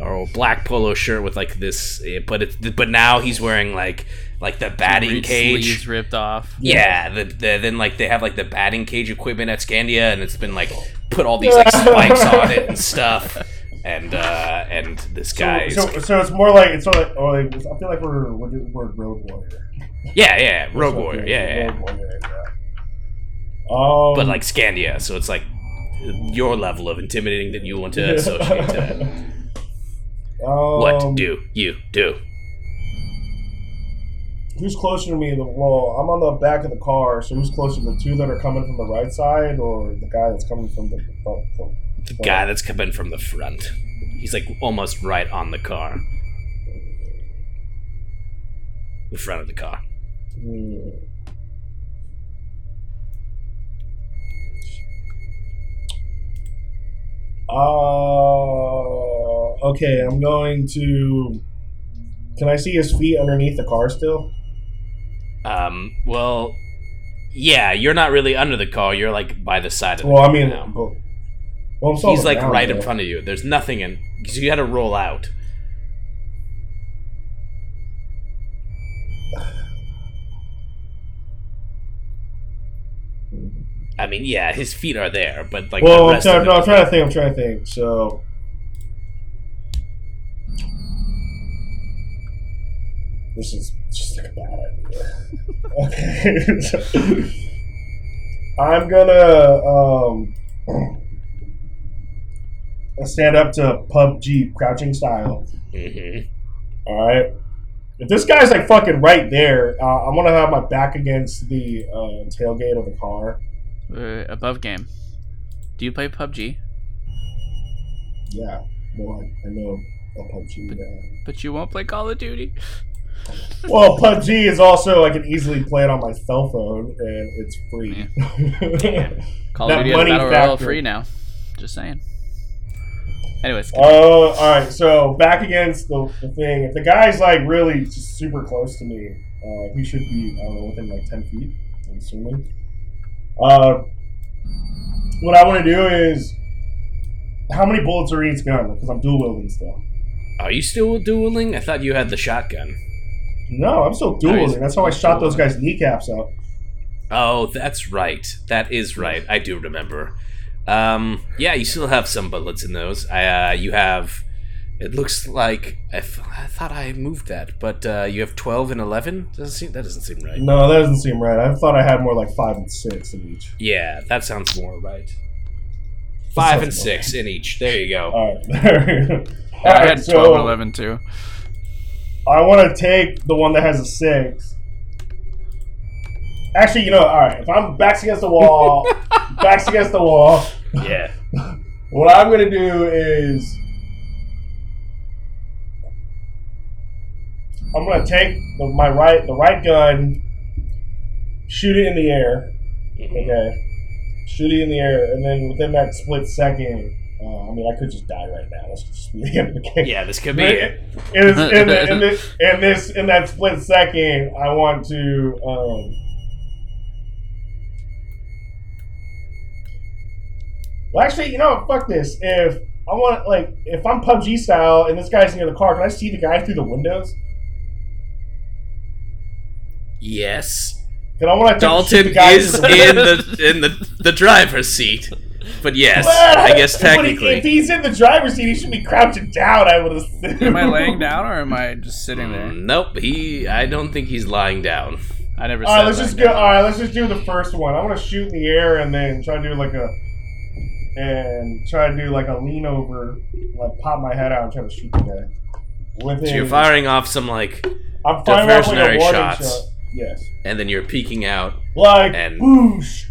or 0.00 0.22
a 0.22 0.26
black 0.26 0.64
polo 0.64 0.94
shirt 0.94 1.22
with 1.22 1.36
like 1.36 1.54
this, 1.58 2.02
eh, 2.04 2.20
but 2.26 2.42
it's 2.42 2.56
but 2.56 2.88
now 2.88 3.20
he's 3.20 3.40
wearing 3.40 3.74
like 3.74 4.06
like 4.40 4.58
the 4.60 4.70
batting 4.70 5.22
cage. 5.22 5.64
sleeves 5.64 5.88
ripped 5.88 6.14
off. 6.14 6.54
Yeah, 6.60 7.08
the, 7.08 7.24
the 7.24 7.58
then 7.60 7.78
like 7.78 7.96
they 7.96 8.06
have 8.08 8.22
like 8.22 8.36
the 8.36 8.44
batting 8.44 8.84
cage 8.86 9.10
equipment 9.10 9.50
at 9.50 9.58
Scandia, 9.60 10.12
and 10.12 10.22
it's 10.22 10.36
been 10.36 10.54
like 10.54 10.70
put 11.10 11.26
all 11.26 11.38
these 11.38 11.54
like 11.54 11.68
spikes 11.70 12.24
on 12.24 12.50
it 12.50 12.68
and 12.68 12.78
stuff. 12.78 13.36
And 13.84 14.12
uh 14.14 14.64
and 14.68 14.98
this 15.14 15.32
guy, 15.32 15.62
is, 15.64 15.74
So, 15.76 15.86
so, 15.88 15.98
so 16.00 16.20
it's 16.20 16.30
more 16.30 16.50
like 16.50 16.70
it's 16.70 16.84
sort 16.84 16.96
of 16.96 17.08
like, 17.08 17.16
oh, 17.16 17.26
like, 17.26 17.54
I 17.54 17.78
feel 17.78 17.88
like 17.88 18.00
we're 18.00 18.32
we're, 18.32 18.48
doing- 18.50 18.72
we're 18.72 18.86
road 18.86 19.22
warrior. 19.30 19.70
yeah, 20.14 20.36
yeah, 20.40 20.64
Rogue 20.74 20.74
That's 20.74 20.80
what 20.94 20.94
Warrior, 20.96 21.20
it 21.20 21.24
is, 21.24 21.30
yeah, 21.30 21.56
yeah, 21.56 21.66
Road 21.70 21.80
warrior, 21.80 22.20
yeah. 22.22 22.44
Um, 23.70 24.14
but 24.16 24.26
like 24.26 24.42
Scandia, 24.42 25.00
so 25.00 25.16
it's 25.16 25.28
like 25.28 25.42
your 26.32 26.56
level 26.56 26.88
of 26.88 26.98
intimidating 26.98 27.52
that 27.52 27.64
you 27.64 27.78
want 27.78 27.94
to 27.94 28.14
associate 28.14 28.68
to 28.70 29.24
that. 30.38 30.46
What 30.46 31.02
um, 31.02 31.14
do 31.14 31.38
you 31.54 31.76
do? 31.92 32.18
Who's 34.58 34.74
closer 34.74 35.10
to 35.10 35.16
me? 35.16 35.34
The 35.36 35.44
well, 35.44 35.96
I'm 36.00 36.08
on 36.10 36.20
the 36.20 36.32
back 36.32 36.64
of 36.64 36.70
the 36.70 36.78
car, 36.78 37.22
so 37.22 37.36
who's 37.36 37.50
closer? 37.50 37.80
The 37.80 37.98
two 38.02 38.16
that 38.16 38.28
are 38.28 38.40
coming 38.40 38.64
from 38.66 38.76
the 38.76 38.92
right 38.92 39.12
side, 39.12 39.60
or 39.60 39.94
the 39.94 40.08
guy 40.08 40.30
that's 40.30 40.48
coming 40.48 40.68
from 40.68 40.90
the 40.90 40.98
front? 41.22 41.44
From, 41.56 41.76
The 42.04 42.14
guy 42.22 42.44
that's 42.44 42.62
coming 42.62 42.90
from 42.90 43.10
the 43.10 43.18
front. 43.18 43.62
He's 44.18 44.34
like 44.34 44.48
almost 44.60 45.00
right 45.02 45.30
on 45.30 45.52
the 45.52 45.58
car. 45.58 46.00
The 49.12 49.18
front 49.18 49.42
of 49.42 49.46
the 49.46 49.54
car. 49.54 49.80
Hmm. 50.34 50.90
Uh, 57.50 59.17
okay, 59.62 60.00
I'm 60.00 60.20
going 60.20 60.66
to. 60.68 61.40
Can 62.38 62.48
I 62.48 62.56
see 62.56 62.72
his 62.72 62.96
feet 62.96 63.18
underneath 63.18 63.56
the 63.56 63.64
car 63.64 63.88
still? 63.88 64.30
Um, 65.44 65.92
well, 66.06 66.54
Yeah, 67.32 67.72
you're 67.72 67.94
not 67.94 68.10
really 68.10 68.34
under 68.36 68.56
the 68.56 68.66
car. 68.66 68.94
You're 68.94 69.10
like 69.12 69.44
by 69.44 69.60
the 69.60 69.70
side 69.70 70.00
of 70.00 70.06
the 70.06 70.12
Well, 70.12 70.22
I 70.28 70.32
mean, 70.32 70.50
now. 70.50 70.66
but- 70.66 70.92
well, 71.80 71.92
I'm 71.92 72.10
He's 72.10 72.24
like 72.24 72.40
right 72.42 72.68
in 72.68 72.82
front 72.82 73.00
of 73.00 73.06
you. 73.06 73.20
There's 73.22 73.44
nothing 73.44 73.80
in. 73.80 73.98
So 74.26 74.40
you 74.40 74.48
got 74.50 74.56
to 74.56 74.64
roll 74.64 74.94
out. 74.96 75.30
I 83.98 84.06
mean, 84.06 84.24
yeah, 84.24 84.52
his 84.52 84.72
feet 84.72 84.96
are 84.96 85.10
there, 85.10 85.46
but 85.50 85.72
like 85.72 85.82
the 85.82 85.88
Well, 85.90 86.10
I'm 86.10 86.20
trying, 86.22 86.44
no, 86.44 86.52
I'm 86.52 86.64
trying 86.64 86.84
to 86.84 86.90
think. 86.90 87.04
I'm 87.06 87.10
trying 87.12 87.34
to 87.34 87.42
think. 87.42 87.66
So, 87.66 88.22
this 93.38 93.54
is 93.54 93.72
just 93.92 94.16
like 94.16 94.26
a 94.26 94.30
bad 94.34 94.58
idea. 94.84 95.12
okay, 95.86 96.60
so, 96.68 96.78
I'm 98.60 98.88
gonna 98.88 99.62
um, 99.64 100.34
stand 103.04 103.36
up 103.36 103.52
to 103.52 103.84
PUBG 103.88 104.52
crouching 104.54 104.92
style. 104.92 105.46
Mhm. 105.72 106.26
All 106.86 107.06
right. 107.06 107.32
If 108.00 108.08
this 108.08 108.24
guy's 108.24 108.50
like 108.50 108.66
fucking 108.66 109.00
right 109.00 109.30
there, 109.30 109.76
uh, 109.80 110.08
I'm 110.08 110.16
gonna 110.16 110.30
have 110.30 110.50
my 110.50 110.66
back 110.66 110.96
against 110.96 111.48
the 111.48 111.84
uh, 111.92 112.24
tailgate 112.30 112.76
of 112.76 112.86
the 112.86 112.96
car. 113.00 113.38
Uh, 113.96 114.24
above 114.28 114.60
game. 114.60 114.88
Do 115.76 115.84
you 115.84 115.92
play 115.92 116.08
PUBG? 116.08 116.56
Yeah. 118.30 118.64
Well, 118.98 119.20
I, 119.20 119.32
I 119.46 119.50
know 119.52 119.78
a 120.18 120.22
PUBG. 120.34 120.76
Yeah. 120.76 120.84
But 121.24 121.44
you 121.44 121.52
won't 121.52 121.70
play 121.70 121.84
Call 121.84 122.10
of 122.10 122.18
Duty? 122.18 122.52
Well, 123.68 123.98
PUBG 123.98 124.48
is 124.48 124.60
also 124.60 125.04
I 125.04 125.10
can 125.10 125.24
easily 125.26 125.62
play 125.64 125.84
it 125.84 125.90
on 125.90 126.00
my 126.00 126.12
cell 126.12 126.48
phone 126.50 126.94
and 126.98 127.44
it's 127.44 127.56
free. 127.70 128.06
Call 129.52 129.68
That 129.68 129.80
of 129.80 129.84
Duty 129.84 129.96
money 129.96 130.10
Battle 130.10 130.26
Royale 130.28 130.50
factor. 130.56 130.64
free 130.64 130.80
now. 130.80 131.04
Just 131.58 131.74
saying. 131.74 132.00
Anyways, 133.44 133.72
Oh, 133.76 134.28
all 134.30 134.60
right. 134.60 134.72
So 134.72 135.14
back 135.14 135.42
against 135.42 135.88
the, 135.88 136.12
the 136.20 136.28
thing. 136.30 136.64
If 136.64 136.74
the 136.74 136.82
guy's 136.82 137.20
like 137.20 137.40
really 137.46 137.84
just 137.84 138.16
super 138.16 138.42
close 138.44 138.78
to 138.78 138.84
me, 138.84 139.08
uh, 139.44 139.74
he 139.76 139.84
should 139.84 140.00
be 140.00 140.38
I 140.40 140.44
don't 140.46 140.54
know 140.56 140.64
within 140.70 140.88
like 140.88 141.08
ten 141.08 141.22
feet. 141.24 141.52
I'm 141.90 141.98
assuming. 141.98 142.52
Uh, 143.42 143.82
what 145.22 145.36
I 145.36 145.44
want 145.46 145.64
to 145.64 145.70
do 145.70 145.86
is 145.86 146.32
how 147.52 147.64
many 147.66 147.82
bullets 147.82 148.12
are 148.12 148.22
in 148.24 148.36
each 148.36 148.44
gun? 148.44 148.74
Because 148.74 148.88
I'm 148.88 149.00
dual 149.00 149.20
wielding 149.20 149.48
still. 149.48 149.80
Are 150.40 150.50
you 150.52 150.62
still 150.62 150.98
dueling? 150.98 151.54
I 151.56 151.60
thought 151.60 151.82
you 151.82 151.94
had 151.94 152.10
the 152.10 152.16
shotgun. 152.16 152.76
No, 153.50 153.84
I'm 153.84 153.94
still 153.94 154.16
dual 154.18 154.32
No, 154.32 154.38
he's- 154.38 154.46
wielding. 154.48 154.62
That's 154.62 154.74
how 154.76 154.84
I 154.86 154.90
shot 154.90 155.14
dual 155.20 155.30
those 155.30 155.36
guys' 155.36 155.58
kneecaps 155.60 156.10
out. 156.10 156.30
Oh, 157.10 157.46
that's 157.46 157.90
right. 157.90 158.26
That 158.48 158.70
is 158.70 158.96
right. 158.98 159.24
I 159.28 159.38
do 159.38 159.58
remember. 159.58 160.14
Um, 160.66 161.22
yeah, 161.38 161.54
you 161.54 161.64
still 161.64 161.86
have 161.86 162.06
some 162.06 162.30
bullets 162.30 162.62
in 162.62 162.72
those. 162.74 163.06
I, 163.08 163.48
uh, 163.50 163.52
you 163.52 163.72
have. 163.72 164.22
It 164.80 164.94
looks 164.94 165.26
like 165.26 165.78
I, 165.92 165.96
f- 165.96 166.20
I 166.38 166.46
thought 166.46 166.70
I 166.70 166.92
moved 166.92 167.26
that, 167.28 167.58
but 167.58 167.84
uh, 167.86 168.04
you 168.04 168.20
have 168.20 168.36
twelve 168.36 168.70
and 168.70 168.80
eleven. 168.80 169.28
Doesn't 169.36 169.48
seem 169.56 169.72
that 169.72 169.82
doesn't 169.82 170.02
seem 170.02 170.18
right. 170.20 170.38
No, 170.38 170.68
that 170.68 170.80
doesn't 170.80 171.00
seem 171.00 171.18
right. 171.20 171.38
I 171.38 171.52
thought 171.56 171.74
I 171.74 171.82
had 171.82 172.02
more 172.02 172.14
like 172.14 172.28
five 172.36 172.56
and 172.58 172.70
six 172.70 173.12
in 173.14 173.26
each. 173.32 173.54
Yeah, 173.58 174.02
that 174.08 174.22
sounds 174.22 174.60
more 174.60 174.78
right. 174.78 175.10
Five 176.34 176.56
and 176.62 176.66
more 176.66 176.70
six 176.84 177.14
in 177.14 177.26
each. 177.26 177.58
There 177.58 177.76
you 177.80 177.88
go. 177.88 178.10
All 178.12 178.34
right. 178.34 179.28
All 179.54 179.66
I 179.66 179.78
right, 179.78 179.88
had 179.88 180.04
so 180.04 180.12
12 180.12 180.32
and 180.34 180.40
11 180.42 180.72
too. 180.72 180.98
I 182.28 182.42
want 182.42 182.68
to 182.68 182.80
take 182.80 183.24
the 183.24 183.34
one 183.34 183.52
that 183.54 183.62
has 183.62 183.80
a 183.80 183.84
six. 183.84 184.54
Actually, 186.54 186.84
you 186.84 186.90
know, 186.90 187.00
all 187.02 187.16
right. 187.16 187.40
If 187.40 187.48
I'm 187.48 187.76
backs 187.76 188.02
against 188.02 188.20
the 188.20 188.30
wall, 188.30 188.86
backs 189.36 189.68
against 189.68 189.92
the 189.92 190.02
wall, 190.02 190.46
Yeah. 190.74 191.12
what 191.90 192.14
I'm 192.14 192.30
gonna 192.30 192.50
do 192.50 192.84
is 192.84 193.56
I'm 197.76 197.86
gonna 197.86 198.04
take 198.04 198.36
the, 198.58 198.66
my 198.74 198.88
right, 198.88 199.26
the 199.26 199.34
right 199.34 199.62
gun, 199.62 200.22
shoot 201.48 201.76
it 201.76 201.86
in 201.86 201.94
the 201.94 202.10
air. 202.10 202.52
Mm-hmm. 202.98 203.16
Okay, 203.16 204.26
shoot 204.26 204.50
it 204.52 204.60
in 204.62 204.70
the 204.70 204.80
air, 204.80 205.12
and 205.12 205.24
then 205.24 205.48
within 205.50 205.72
that 205.72 205.94
split 205.94 206.26
second, 206.26 206.94
uh, 207.20 207.50
I 207.50 207.52
mean, 207.52 207.68
I 207.72 207.76
could 207.78 207.90
just 207.90 208.06
die 208.06 208.26
right 208.26 208.48
now. 208.48 208.68
Let's 208.68 208.84
just 208.84 209.12
be 209.12 209.22
the 209.24 209.38
end 209.38 209.48
of 209.48 209.54
the 209.54 209.60
game. 209.60 209.86
Yeah, 209.86 210.04
this 210.04 210.20
could 210.20 210.36
be. 210.36 210.44
It. 210.44 210.80
in, 211.14 211.26
this, 211.26 211.52
in, 211.52 211.66
the, 211.66 211.92
in, 211.92 212.00
this, 212.00 212.34
in 212.40 212.60
this 212.60 212.90
in 212.90 213.06
that 213.06 213.28
split 213.28 213.60
second, 213.60 214.36
I 214.36 214.52
want 214.54 214.86
to. 214.86 215.34
Um, 215.44 215.94
well, 220.94 221.04
actually, 221.04 221.32
you 221.32 221.38
know, 221.38 221.64
what? 221.66 221.80
fuck 221.80 221.88
this. 221.88 222.16
If 222.20 222.62
I 222.88 222.94
want, 222.94 223.26
like, 223.26 223.52
if 223.66 223.84
I'm 223.84 224.00
PUBG 224.00 224.38
style 224.38 224.84
and 224.84 224.96
this 224.96 225.08
guy's 225.08 225.34
near 225.34 225.46
the 225.46 225.56
car, 225.56 225.74
can 225.74 225.82
I 225.82 225.88
see 225.88 226.10
the 226.10 226.20
guy 226.20 226.44
through 226.44 226.54
the 226.54 226.62
windows? 226.62 227.12
Yes. 230.00 230.80
Can 231.18 231.28
I 231.28 231.34
want 231.34 231.54
to 231.54 231.58
Dalton 231.58 232.06
is 232.06 232.54
in 232.54 232.94
the 232.94 233.50
in 233.50 233.60
the 233.60 233.90
the 233.98 234.12
driver's 234.12 234.72
seat. 234.72 235.10
But 235.62 235.76
yes, 235.76 236.06
I 236.36 236.54
guess 236.56 236.72
But 236.80 236.90
he- 236.90 236.96
technically. 236.96 237.34
if 237.36 237.44
he's 237.44 237.70
in 237.70 237.82
the 237.82 237.90
driver's 237.90 238.34
seat, 238.34 238.46
he 238.48 238.54
should 238.54 238.70
be 238.70 238.82
crouching 238.82 239.30
down. 239.30 239.68
I 239.68 239.80
would 239.80 239.92
assume. 239.92 240.42
Am 240.42 240.56
I 240.56 240.64
laying 240.66 240.98
down 240.98 241.26
or 241.26 241.40
am 241.40 241.52
I 241.52 241.74
just 241.74 242.04
sitting 242.04 242.32
there? 242.32 242.48
Mm, 242.50 242.62
Nope, 242.64 242.98
he. 242.98 243.46
I 243.48 243.66
don't 243.66 243.92
think 243.92 244.08
he's 244.08 244.26
lying 244.26 244.62
down. 244.62 244.98
I 245.38 245.46
never 245.46 245.64
All 245.64 245.70
said 245.70 245.76
right, 245.76 245.84
let's 245.86 245.98
lying 245.98 246.08
just 246.08 246.18
go. 246.18 246.32
All 246.32 246.42
right, 246.42 246.62
let's 246.62 246.78
just 246.78 246.92
do 246.94 247.06
the 247.06 247.22
first 247.24 247.54
one. 247.54 247.74
I 247.74 247.80
want 247.84 247.96
to 247.98 248.04
shoot 248.04 248.26
in 248.26 248.32
the 248.32 248.46
air 248.46 248.78
and 248.78 248.92
then 248.92 249.22
try 249.22 249.36
to 249.36 249.42
do 249.42 249.54
like 249.54 249.72
a 249.74 249.88
and 250.96 251.66
try 251.68 251.88
to 251.90 251.96
do 251.96 252.10
like 252.10 252.28
a 252.28 252.36
lean 252.38 252.66
over, 252.66 253.16
like 253.56 253.78
pop 253.78 254.00
my 254.00 254.14
head 254.14 254.32
out 254.32 254.44
and 254.44 254.52
try 254.52 254.62
to 254.62 254.70
shoot 254.70 254.90
the 254.92 254.98
guy. 254.98 256.04
With 256.04 256.26
So 256.28 256.34
you're 256.34 256.46
firing 256.46 256.86
off 256.86 257.06
some 257.06 257.26
like, 257.28 257.64
I'm 258.04 258.24
firing 258.24 258.50
off 258.50 258.66
like 258.68 258.76
a 258.78 258.80
diversionary 258.80 259.00
shots. 259.10 259.48
shot. 259.48 259.64
Yes, 259.94 260.22
and 260.44 260.58
then 260.58 260.68
you're 260.68 260.82
peeking 260.82 261.24
out. 261.24 261.54
like 261.76 262.14
And- 262.14 262.40
boosh. 262.40 263.04